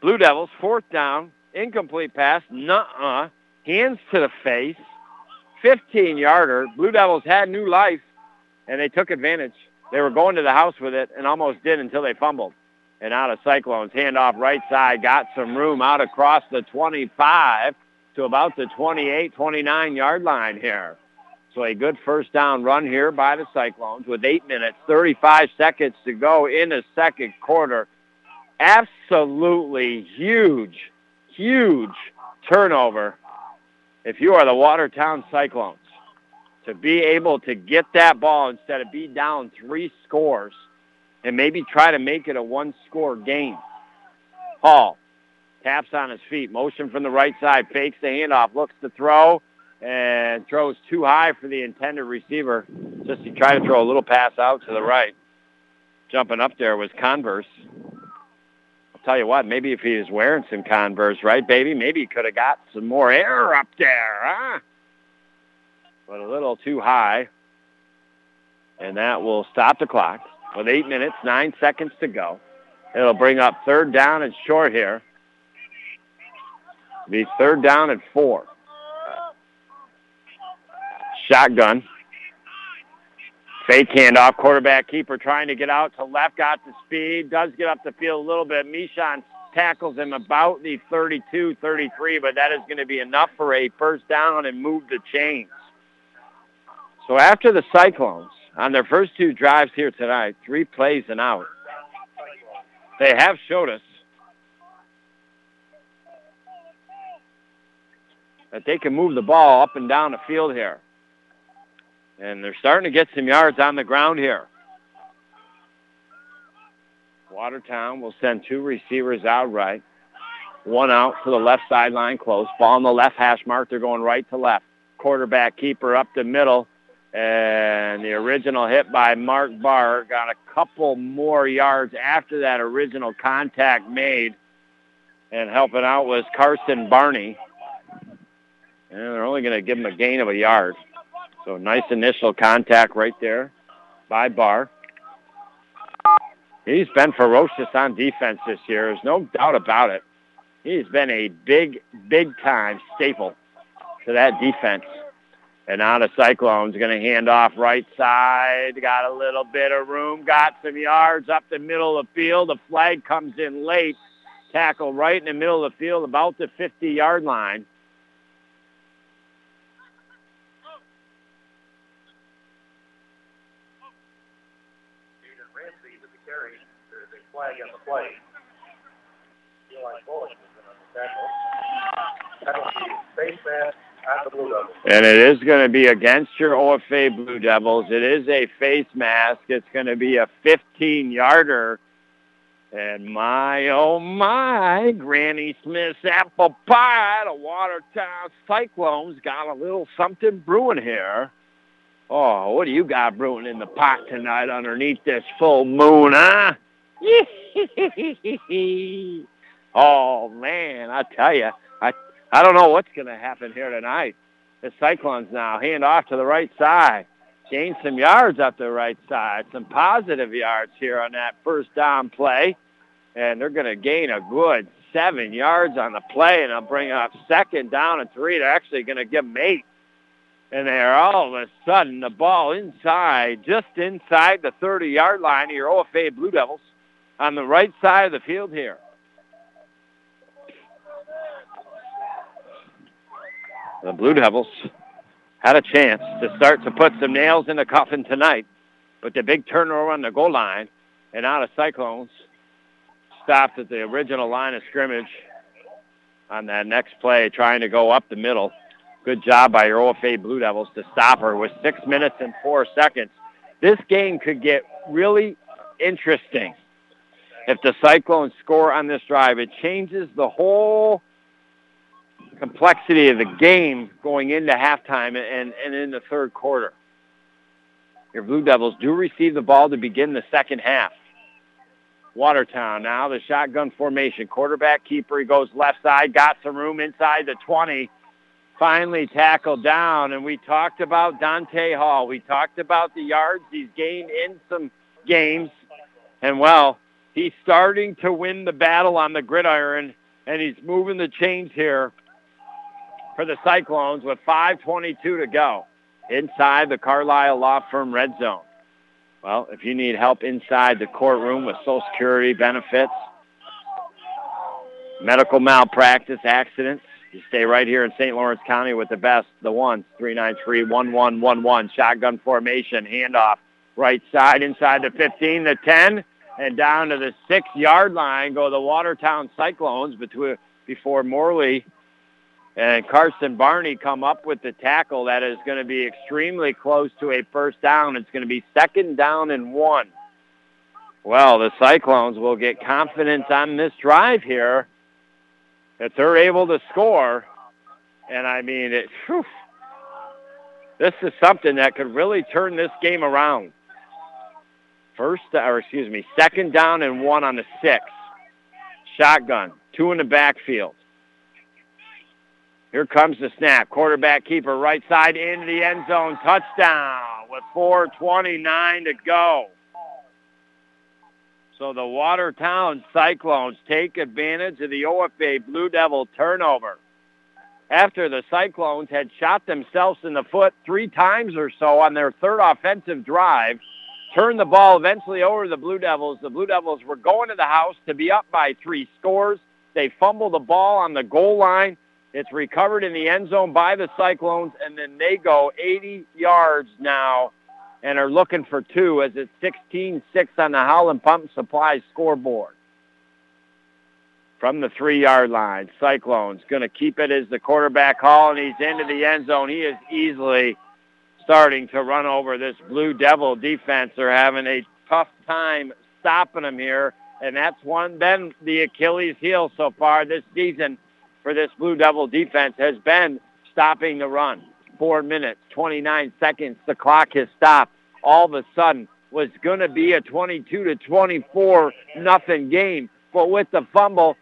Blue 0.01 0.17
Devils, 0.17 0.49
fourth 0.59 0.83
down, 0.91 1.31
incomplete 1.53 2.13
pass, 2.15 2.41
nuh-uh, 2.49 3.29
hands 3.63 3.99
to 4.11 4.19
the 4.19 4.29
face, 4.43 4.77
15-yarder. 5.63 6.65
Blue 6.75 6.91
Devils 6.91 7.21
had 7.23 7.47
new 7.47 7.69
life, 7.69 8.01
and 8.67 8.81
they 8.81 8.89
took 8.89 9.11
advantage. 9.11 9.53
They 9.91 10.01
were 10.01 10.09
going 10.09 10.37
to 10.37 10.41
the 10.41 10.51
house 10.51 10.79
with 10.81 10.95
it 10.95 11.11
and 11.15 11.27
almost 11.27 11.63
did 11.63 11.79
until 11.79 12.01
they 12.01 12.15
fumbled. 12.15 12.53
And 12.99 13.13
out 13.13 13.29
of 13.29 13.37
Cyclones, 13.43 13.91
handoff 13.91 14.37
right 14.37 14.61
side, 14.71 15.03
got 15.03 15.27
some 15.35 15.55
room 15.55 15.83
out 15.83 16.01
across 16.01 16.43
the 16.49 16.63
25 16.63 17.75
to 18.15 18.23
about 18.23 18.55
the 18.55 18.67
28, 18.75 19.33
29 19.33 19.95
yard 19.95 20.23
line 20.23 20.59
here. 20.59 20.97
So 21.53 21.63
a 21.63 21.73
good 21.73 21.97
first 22.05 22.31
down 22.31 22.63
run 22.63 22.85
here 22.85 23.11
by 23.11 23.35
the 23.35 23.45
Cyclones 23.53 24.07
with 24.07 24.23
8 24.23 24.47
minutes, 24.47 24.77
35 24.87 25.49
seconds 25.57 25.95
to 26.05 26.13
go 26.13 26.45
in 26.47 26.69
the 26.69 26.83
second 26.95 27.33
quarter. 27.41 27.87
Absolutely 28.59 30.03
huge, 30.15 30.77
huge 31.35 31.95
turnover 32.49 33.15
if 34.05 34.21
you 34.21 34.35
are 34.35 34.45
the 34.45 34.53
Watertown 34.53 35.23
Cyclones. 35.29 35.77
To 36.65 36.75
be 36.75 36.99
able 36.99 37.39
to 37.39 37.55
get 37.55 37.85
that 37.95 38.19
ball 38.19 38.49
instead 38.49 38.81
of 38.81 38.91
be 38.91 39.07
down 39.07 39.51
three 39.59 39.91
scores 40.05 40.53
and 41.23 41.35
maybe 41.35 41.63
try 41.63 41.91
to 41.91 41.99
make 41.99 42.27
it 42.27 42.35
a 42.35 42.43
one-score 42.43 43.15
game. 43.15 43.57
Hall 44.61 44.97
taps 45.63 45.89
on 45.93 46.09
his 46.09 46.19
feet, 46.29 46.51
motion 46.51 46.89
from 46.89 47.03
the 47.03 47.09
right 47.09 47.35
side, 47.39 47.67
fakes 47.71 47.97
the 48.01 48.07
handoff, 48.07 48.53
looks 48.53 48.73
to 48.81 48.89
throw, 48.89 49.41
and 49.81 50.47
throws 50.47 50.75
too 50.89 51.03
high 51.03 51.33
for 51.39 51.47
the 51.47 51.63
intended 51.63 52.03
receiver 52.03 52.65
just 53.05 53.23
to 53.23 53.31
try 53.31 53.57
to 53.57 53.65
throw 53.65 53.81
a 53.81 53.87
little 53.87 54.03
pass 54.03 54.37
out 54.37 54.61
to 54.67 54.73
the 54.73 54.81
right. 54.81 55.15
Jumping 56.09 56.39
up 56.39 56.57
there 56.57 56.77
was 56.77 56.89
Converse. 56.99 57.45
I'll 57.75 59.01
tell 59.05 59.17
you 59.17 59.25
what, 59.25 59.45
maybe 59.45 59.71
if 59.71 59.79
he 59.79 59.95
was 59.95 60.09
wearing 60.11 60.43
some 60.49 60.63
Converse, 60.63 61.17
right, 61.23 61.45
baby, 61.47 61.73
maybe 61.73 62.01
he 62.01 62.07
could 62.07 62.25
have 62.25 62.35
got 62.35 62.59
some 62.73 62.87
more 62.87 63.11
air 63.11 63.53
up 63.55 63.67
there, 63.77 64.19
huh? 64.21 64.59
But 66.07 66.19
a 66.19 66.27
little 66.29 66.57
too 66.57 66.79
high. 66.79 67.29
And 68.79 68.97
that 68.97 69.21
will 69.21 69.45
stop 69.51 69.79
the 69.79 69.87
clock 69.87 70.21
with 70.55 70.67
eight 70.67 70.87
minutes, 70.87 71.15
nine 71.23 71.53
seconds 71.59 71.91
to 71.99 72.07
go. 72.07 72.39
It'll 72.93 73.13
bring 73.13 73.39
up 73.39 73.61
third 73.65 73.93
down 73.93 74.21
and 74.21 74.33
short 74.45 74.73
here. 74.73 75.01
Be 77.11 77.25
third 77.37 77.61
down 77.61 77.89
at 77.89 77.99
four. 78.13 78.45
Shotgun. 81.29 81.83
Fake 83.67 83.89
handoff. 83.89 84.37
Quarterback 84.37 84.87
keeper 84.87 85.17
trying 85.17 85.49
to 85.49 85.55
get 85.55 85.69
out 85.69 85.93
to 85.97 86.05
left. 86.05 86.37
Got 86.37 86.59
the 86.65 86.71
speed. 86.85 87.29
Does 87.29 87.51
get 87.57 87.67
up 87.67 87.83
the 87.83 87.91
field 87.91 88.25
a 88.25 88.27
little 88.27 88.45
bit. 88.45 88.65
Mishan 88.65 89.23
tackles 89.53 89.97
him 89.97 90.13
about 90.13 90.63
the 90.63 90.79
32, 90.89 91.55
33, 91.61 92.19
but 92.19 92.35
that 92.35 92.53
is 92.53 92.59
going 92.67 92.77
to 92.77 92.85
be 92.85 93.01
enough 93.01 93.29
for 93.35 93.53
a 93.53 93.69
first 93.77 94.07
down 94.07 94.45
and 94.45 94.61
move 94.61 94.83
the 94.89 94.99
chains. 95.13 95.49
So 97.07 97.19
after 97.19 97.51
the 97.51 97.63
Cyclones, 97.75 98.31
on 98.55 98.71
their 98.71 98.85
first 98.85 99.17
two 99.17 99.33
drives 99.33 99.71
here 99.75 99.91
tonight, 99.91 100.37
three 100.45 100.63
plays 100.63 101.03
and 101.09 101.19
out, 101.19 101.45
they 102.99 103.13
have 103.17 103.35
showed 103.49 103.67
us 103.67 103.81
that 108.51 108.65
they 108.65 108.77
can 108.77 108.93
move 108.93 109.15
the 109.15 109.21
ball 109.21 109.63
up 109.63 109.75
and 109.75 109.89
down 109.89 110.11
the 110.11 110.19
field 110.27 110.53
here. 110.53 110.79
And 112.19 112.43
they're 112.43 112.55
starting 112.59 112.91
to 112.91 112.93
get 112.93 113.07
some 113.15 113.27
yards 113.27 113.59
on 113.59 113.75
the 113.75 113.83
ground 113.83 114.19
here. 114.19 114.45
Watertown 117.31 118.01
will 118.01 118.13
send 118.21 118.45
two 118.47 118.61
receivers 118.61 119.23
out 119.25 119.51
right. 119.51 119.81
One 120.63 120.91
out 120.91 121.15
to 121.23 121.31
the 121.31 121.37
left 121.37 121.63
sideline 121.69 122.17
close. 122.17 122.47
Ball 122.59 122.75
on 122.75 122.83
the 122.83 122.93
left 122.93 123.15
hash 123.15 123.39
mark. 123.47 123.69
They're 123.69 123.79
going 123.79 124.01
right 124.01 124.29
to 124.29 124.37
left. 124.37 124.65
Quarterback 124.97 125.57
keeper 125.57 125.95
up 125.95 126.07
the 126.13 126.23
middle. 126.23 126.67
And 127.13 128.03
the 128.03 128.13
original 128.13 128.67
hit 128.67 128.91
by 128.91 129.15
Mark 129.15 129.51
Barr 129.59 130.03
got 130.03 130.29
a 130.29 130.35
couple 130.53 130.95
more 130.95 131.47
yards 131.47 131.93
after 132.01 132.41
that 132.41 132.61
original 132.61 133.13
contact 133.13 133.89
made. 133.89 134.35
And 135.31 135.49
helping 135.49 135.83
out 135.83 136.03
was 136.03 136.25
Carson 136.35 136.89
Barney. 136.89 137.37
And 138.91 138.99
they're 138.99 139.23
only 139.23 139.41
going 139.41 139.53
to 139.53 139.61
give 139.61 139.77
him 139.77 139.85
a 139.85 139.95
gain 139.95 140.19
of 140.19 140.27
a 140.27 140.35
yard. 140.35 140.75
So 141.45 141.57
nice 141.57 141.83
initial 141.89 142.33
contact 142.33 142.95
right 142.95 143.13
there 143.21 143.51
by 144.09 144.29
Barr. 144.29 144.69
He's 146.65 146.87
been 146.93 147.11
ferocious 147.13 147.67
on 147.73 147.95
defense 147.95 148.39
this 148.45 148.59
year. 148.67 148.87
There's 148.87 149.03
no 149.03 149.21
doubt 149.33 149.55
about 149.55 149.89
it. 149.89 150.03
He's 150.63 150.87
been 150.87 151.09
a 151.09 151.29
big, 151.29 151.81
big 152.07 152.37
time 152.43 152.79
staple 152.95 153.33
to 154.05 154.13
that 154.13 154.39
defense. 154.39 154.83
And 155.67 155.79
now 155.79 155.99
the 155.99 156.09
Cyclones 156.15 156.75
going 156.75 156.91
to 156.91 157.07
hand 157.07 157.29
off 157.29 157.53
right 157.55 157.85
side. 157.95 158.79
Got 158.79 159.05
a 159.05 159.13
little 159.13 159.45
bit 159.45 159.71
of 159.71 159.87
room. 159.87 160.23
Got 160.23 160.57
some 160.63 160.77
yards 160.77 161.29
up 161.29 161.43
the 161.49 161.59
middle 161.59 161.97
of 161.97 162.07
the 162.07 162.13
field. 162.13 162.49
The 162.49 162.57
flag 162.69 163.05
comes 163.05 163.39
in 163.39 163.65
late. 163.65 163.95
Tackle 164.51 164.93
right 164.93 165.17
in 165.17 165.25
the 165.25 165.33
middle 165.33 165.63
of 165.63 165.71
the 165.71 165.77
field 165.77 166.03
about 166.03 166.37
the 166.37 166.49
50-yard 166.59 167.23
line. 167.23 167.65
Flag 177.41 177.55
the 177.57 177.79
play. 177.89 178.09
Eli 179.71 179.99
Bullock 180.05 180.29
is 180.31 180.37
tackle. 180.93 181.29
And 184.85 185.05
it 185.05 185.17
is 185.17 185.39
going 185.39 185.63
to 185.63 185.69
be 185.69 185.87
against 185.87 186.31
your 186.39 186.51
OFA 186.51 187.15
Blue 187.15 187.39
Devils. 187.39 187.85
It 187.89 188.03
is 188.03 188.27
a 188.27 188.47
face 188.59 188.87
mask. 188.93 189.41
It's 189.47 189.65
going 189.73 189.85
to 189.87 189.95
be 189.95 190.17
a 190.17 190.27
15-yarder. 190.45 191.79
And 192.73 193.05
my, 193.05 193.69
oh 193.69 193.99
my, 193.99 194.91
Granny 194.91 195.55
Smith's 195.63 195.99
apple 196.03 196.55
pie, 196.67 197.23
the 197.25 197.33
Watertown 197.33 198.29
Cyclones 198.47 199.19
got 199.23 199.47
a 199.47 199.53
little 199.53 199.87
something 199.97 200.39
brewing 200.39 200.81
here. 200.81 201.31
Oh, 202.09 202.51
what 202.51 202.65
do 202.65 202.71
you 202.71 202.83
got 202.83 203.17
brewing 203.17 203.45
in 203.45 203.59
the 203.59 203.65
pot 203.65 203.99
tonight 204.09 204.49
underneath 204.49 205.03
this 205.05 205.23
full 205.37 205.65
moon, 205.65 206.13
huh? 206.13 206.53
oh 209.75 210.29
man, 210.29 210.91
I 210.91 211.03
tell 211.15 211.33
you, 211.33 211.49
I 211.81 211.93
I 212.31 212.43
don't 212.43 212.55
know 212.55 212.69
what's 212.69 212.87
going 212.95 213.07
to 213.07 213.17
happen 213.17 213.51
here 213.53 213.69
tonight. 213.69 214.15
The 214.61 214.71
Cyclones 214.79 215.27
now 215.31 215.59
hand 215.59 215.83
off 215.83 216.07
to 216.07 216.15
the 216.15 216.25
right 216.25 216.51
side, 216.57 217.07
gain 217.49 217.75
some 217.83 217.97
yards 217.97 218.39
up 218.39 218.57
the 218.57 218.69
right 218.69 218.97
side, 219.09 219.45
some 219.51 219.65
positive 219.65 220.33
yards 220.33 220.71
here 220.79 221.01
on 221.01 221.13
that 221.13 221.35
first 221.43 221.73
down 221.75 222.09
play, 222.09 222.55
and 223.15 223.41
they're 223.41 223.49
going 223.49 223.65
to 223.65 223.75
gain 223.75 224.11
a 224.11 224.21
good 224.21 224.67
seven 224.93 225.33
yards 225.33 225.77
on 225.77 225.93
the 225.93 226.01
play, 226.11 226.43
and 226.43 226.51
they'll 226.51 226.61
bring 226.61 226.91
up 226.91 227.11
second 227.27 227.71
down 227.71 227.99
and 227.99 228.11
three. 228.13 228.37
They're 228.37 228.53
actually 228.53 228.83
going 228.83 228.97
to 228.97 229.05
give 229.05 229.25
them 229.25 229.37
eight. 229.37 229.65
And 230.53 230.67
they're 230.67 230.93
all 230.93 231.33
of 231.33 231.41
a 231.41 231.45
sudden 231.65 232.01
the 232.01 232.09
ball 232.09 232.51
inside, 232.51 233.45
just 233.45 233.67
inside 233.77 234.41
the 234.41 234.51
30-yard 234.61 235.21
line 235.21 235.49
of 235.49 235.55
your 235.55 235.69
OFA 235.69 236.13
Blue 236.13 236.29
Devils 236.29 236.59
on 237.21 237.35
the 237.35 237.45
right 237.45 237.71
side 237.81 238.05
of 238.05 238.11
the 238.11 238.19
field 238.19 238.51
here. 238.51 238.79
The 243.83 243.93
Blue 243.93 244.15
Devils 244.15 244.47
had 245.37 245.55
a 245.55 245.61
chance 245.61 246.01
to 246.21 246.35
start 246.37 246.63
to 246.63 246.71
put 246.71 246.93
some 246.99 247.13
nails 247.13 247.47
in 247.47 247.57
the 247.57 247.65
coffin 247.65 248.03
tonight, 248.03 248.47
but 249.01 249.13
the 249.13 249.21
big 249.21 249.45
turnover 249.45 249.91
on 249.91 250.01
the 250.01 250.09
goal 250.09 250.31
line 250.31 250.67
and 251.13 251.23
out 251.23 251.43
of 251.43 251.51
Cyclones 251.55 252.09
stopped 253.23 253.59
at 253.59 253.69
the 253.69 253.81
original 253.81 254.27
line 254.27 254.55
of 254.55 254.63
scrimmage 254.69 255.09
on 256.31 256.47
that 256.47 256.65
next 256.65 256.95
play, 257.01 257.29
trying 257.29 257.61
to 257.61 257.69
go 257.69 257.91
up 257.91 258.03
the 258.09 258.15
middle. 258.15 258.51
Good 259.05 259.23
job 259.23 259.51
by 259.51 259.67
your 259.67 259.79
OFA 259.79 260.19
Blue 260.19 260.39
Devils 260.39 260.69
to 260.73 260.83
stop 260.91 261.19
her 261.19 261.37
with 261.37 261.51
six 261.61 261.79
minutes 261.85 262.15
and 262.19 262.33
four 262.41 262.65
seconds. 262.73 263.11
This 263.61 263.77
game 263.89 264.17
could 264.17 264.41
get 264.41 264.63
really 264.89 265.37
interesting 265.79 266.55
if 267.51 267.61
the 267.61 267.75
Cyclones 267.83 268.33
score 268.43 268.71
on 268.73 268.87
this 268.87 269.01
drive. 269.07 269.39
It 269.39 269.49
changes 269.61 270.09
the 270.15 270.29
whole 270.29 271.01
complexity 272.39 273.09
of 273.09 273.17
the 273.17 273.25
game 273.25 273.91
going 274.01 274.31
into 274.31 274.53
halftime 274.53 275.15
and, 275.15 275.53
and 275.63 275.75
in 275.75 275.91
the 275.91 276.01
third 276.09 276.33
quarter. 276.33 276.73
Your 278.13 278.23
Blue 278.23 278.41
Devils 278.41 278.75
do 278.81 278.91
receive 278.93 279.33
the 279.33 279.41
ball 279.41 279.69
to 279.69 279.77
begin 279.77 280.13
the 280.13 280.23
second 280.31 280.59
half. 280.59 280.91
Watertown 282.13 282.83
now, 282.83 283.07
the 283.07 283.19
shotgun 283.21 283.71
formation. 283.71 284.27
Quarterback 284.27 284.83
keeper, 284.83 285.19
he 285.19 285.25
goes 285.25 285.49
left 285.53 285.81
side, 285.81 286.13
got 286.13 286.37
some 286.43 286.57
room 286.57 286.79
inside 286.79 287.25
the 287.25 287.35
20 287.45 287.89
finally 288.59 289.07
tackled 289.07 289.63
down. 289.63 290.11
And 290.13 290.23
we 290.23 290.37
talked 290.37 290.81
about 290.81 291.19
Dante 291.19 291.73
Hall. 291.73 292.07
We 292.07 292.19
talked 292.19 292.59
about 292.59 292.93
the 292.93 293.01
yards 293.01 293.43
he's 293.49 293.69
gained 293.75 294.11
in 294.11 294.39
some 294.49 294.69
games. 295.07 295.49
And, 296.21 296.39
well, 296.39 296.77
he's 297.13 297.33
starting 297.43 297.95
to 297.97 298.11
win 298.11 298.45
the 298.45 298.53
battle 298.53 298.97
on 298.97 299.13
the 299.13 299.21
gridiron, 299.21 299.93
and 300.27 300.41
he's 300.41 300.55
moving 300.63 300.97
the 300.97 301.07
chains 301.07 301.51
here 301.53 301.91
for 303.15 303.25
the 303.25 303.37
Cyclones 303.43 304.03
with 304.03 304.19
5.22 304.27 305.01
to 305.01 305.27
go 305.27 305.65
inside 306.09 306.69
the 306.69 306.77
Carlisle 306.77 307.37
Law 307.37 307.63
Firm 307.69 307.93
red 307.93 308.13
zone. 308.19 308.41
Well, 309.23 309.47
if 309.51 309.63
you 309.63 309.75
need 309.75 309.95
help 309.95 310.23
inside 310.23 310.79
the 310.79 310.87
courtroom 310.87 311.45
with 311.45 311.55
Social 311.57 311.83
Security 311.91 312.33
benefits, 312.33 312.91
medical 315.01 315.39
malpractice, 315.39 316.19
accidents, 316.23 316.83
you 317.11 317.21
stay 317.27 317.43
right 317.43 317.67
here 317.67 317.83
in 317.83 317.91
St. 317.97 318.15
Lawrence 318.15 318.41
County 318.47 318.73
with 318.73 318.89
the 318.89 318.97
best, 318.97 319.27
the 319.41 319.51
ones, 319.51 319.83
393-1111, 319.99 321.71
shotgun 321.73 322.19
formation, 322.23 322.85
handoff, 322.85 323.35
right 323.75 324.01
side 324.11 324.41
inside 324.41 324.81
the 324.81 324.91
15, 324.91 325.43
the 325.43 325.57
10, 325.63 326.03
and 326.39 326.57
down 326.57 326.89
to 326.89 326.97
the 326.97 327.13
six-yard 327.27 327.93
line 327.93 328.33
go 328.33 328.49
the 328.49 328.59
Watertown 328.59 329.29
Cyclones 329.35 329.95
between, 329.95 330.37
before 330.65 331.03
Morley 331.03 331.65
and 332.55 332.87
Carson 332.87 333.37
Barney 333.37 333.75
come 333.75 334.03
up 334.03 334.25
with 334.25 334.41
the 334.41 334.51
tackle 334.51 335.05
that 335.05 335.23
is 335.23 335.37
going 335.45 335.57
to 335.57 335.63
be 335.63 335.85
extremely 335.85 336.53
close 336.53 336.91
to 336.99 337.11
a 337.11 337.23
first 337.31 337.61
down. 337.61 337.95
It's 337.95 338.09
going 338.11 338.23
to 338.23 338.27
be 338.27 338.43
second 338.53 338.97
down 338.97 339.31
and 339.31 339.53
one. 339.53 339.89
Well, 341.03 341.39
the 341.39 341.51
Cyclones 341.57 342.17
will 342.17 342.35
get 342.35 342.63
confidence 342.63 343.25
on 343.29 343.57
this 343.57 343.73
drive 343.81 344.21
here 344.21 344.67
that 345.79 345.93
they're 345.95 346.17
able 346.17 346.47
to 346.47 346.59
score. 346.69 347.25
And 348.09 348.27
I 348.27 348.41
mean, 348.41 348.73
it, 348.73 348.87
whew, 349.07 349.25
this 350.77 350.93
is 351.01 351.13
something 351.23 351.55
that 351.55 351.75
could 351.75 351.95
really 351.95 352.23
turn 352.23 352.55
this 352.55 352.71
game 352.81 353.03
around. 353.03 353.53
First, 354.97 355.23
or 355.33 355.59
excuse 355.59 355.91
me, 355.91 356.05
second 356.19 356.53
down 356.53 356.81
and 356.81 357.01
one 357.01 357.23
on 357.23 357.35
the 357.35 357.45
six. 357.61 357.83
Shotgun, 358.97 359.53
two 359.73 359.91
in 359.91 359.97
the 359.97 360.03
backfield. 360.03 360.75
Here 362.71 362.85
comes 362.85 363.17
the 363.19 363.29
snap. 363.37 363.69
Quarterback 363.69 364.25
keeper 364.25 364.57
right 364.57 364.83
side 364.87 365.17
into 365.17 365.45
the 365.45 365.63
end 365.63 365.85
zone. 365.87 366.17
Touchdown 366.23 367.27
with 367.29 367.43
4.29 367.53 368.85
to 368.85 368.93
go. 369.05 369.47
So 371.57 371.73
the 371.73 371.85
Watertown 371.85 372.83
Cyclones 372.93 373.57
take 373.67 373.97
advantage 373.97 374.59
of 374.61 374.69
the 374.69 374.83
OFA 374.83 375.45
Blue 375.45 375.69
Devil 375.69 376.07
turnover. 376.17 376.79
After 377.69 378.09
the 378.09 378.23
Cyclones 378.29 378.89
had 378.89 379.11
shot 379.19 379.45
themselves 379.45 379.99
in 380.03 380.13
the 380.13 380.23
foot 380.23 380.53
three 380.65 380.87
times 380.87 381.35
or 381.35 381.51
so 381.59 381.79
on 381.79 381.93
their 381.93 382.11
third 382.13 382.39
offensive 382.39 383.05
drive, 383.05 383.59
turned 384.13 384.39
the 384.39 384.45
ball 384.45 384.77
eventually 384.77 385.23
over 385.23 385.43
to 385.43 385.49
the 385.49 385.57
Blue 385.57 385.79
Devils. 385.79 386.19
The 386.21 386.29
Blue 386.29 386.45
Devils 386.45 386.83
were 386.83 386.95
going 386.95 387.29
to 387.29 387.35
the 387.35 387.43
house 387.43 387.75
to 387.87 387.93
be 387.93 388.11
up 388.11 388.25
by 388.31 388.55
three 388.61 388.89
scores. 388.99 389.39
They 389.73 389.89
fumble 389.99 390.29
the 390.29 390.39
ball 390.39 390.79
on 390.79 390.93
the 390.93 391.03
goal 391.03 391.37
line. 391.37 391.77
It's 392.13 392.31
recovered 392.33 392.83
in 392.83 392.93
the 392.93 393.07
end 393.07 393.29
zone 393.29 393.53
by 393.53 393.77
the 393.77 393.89
Cyclones, 393.95 394.51
and 394.65 394.77
then 394.77 394.97
they 394.97 395.15
go 395.15 395.51
80 395.57 396.03
yards 396.15 396.69
now 396.77 397.31
and 397.83 397.97
are 397.97 398.11
looking 398.11 398.43
for 398.43 398.61
two 398.61 399.01
as 399.01 399.13
it's 399.15 399.31
16-6 399.41 400.01
on 400.37 400.51
the 400.51 400.57
Howland 400.57 401.01
Pump 401.01 401.29
Supply 401.33 401.81
scoreboard. 401.91 402.53
From 404.39 404.59
the 404.59 404.69
three-yard 404.69 405.29
line, 405.29 405.69
Cyclones 405.79 406.41
going 406.49 406.63
to 406.63 406.69
keep 406.69 406.99
it 406.99 407.11
as 407.11 407.29
the 407.29 407.39
quarterback 407.39 408.01
Hall, 408.01 408.31
and 408.31 408.39
he's 408.39 408.55
into 408.59 408.85
the 408.85 409.05
end 409.05 409.27
zone. 409.27 409.49
He 409.49 409.61
is 409.61 409.75
easily 409.91 410.57
starting 411.31 411.65
to 411.69 411.81
run 411.81 412.05
over 412.05 412.37
this 412.37 412.57
Blue 412.67 412.93
Devil 412.93 413.37
defense. 413.37 413.93
They're 413.95 414.13
having 414.13 414.47
a 414.47 414.67
tough 414.89 415.07
time 415.25 415.71
stopping 416.01 416.41
them 416.41 416.59
here, 416.59 416.93
and 417.21 417.37
that's 417.37 417.55
one 417.63 417.97
been 417.97 418.33
the 418.41 418.63
Achilles 418.63 419.15
heel 419.21 419.49
so 419.55 419.73
far 419.79 420.03
this 420.03 420.23
season 420.35 420.77
for 421.23 421.33
this 421.33 421.49
Blue 421.57 421.77
Devil 421.77 422.07
defense 422.07 422.55
has 422.57 422.75
been 422.79 423.17
stopping 423.49 423.99
the 423.99 424.09
run. 424.09 424.43
Four 424.77 425.03
minutes, 425.03 425.39
29 425.51 426.11
seconds. 426.19 426.57
The 426.67 426.75
clock 426.75 427.13
has 427.13 427.29
stopped. 427.37 427.71
All 428.03 428.25
of 428.25 428.33
a 428.33 428.43
sudden 428.53 428.89
was 429.11 429.29
going 429.41 429.59
to 429.59 429.69
be 429.69 429.93
a 429.93 430.01
22 430.01 430.65
to 430.65 430.75
24 430.75 431.71
nothing 431.95 432.49
game. 432.49 432.89
But 433.13 433.31
with 433.31 433.47
the 433.51 433.65
fumble, 433.71 434.17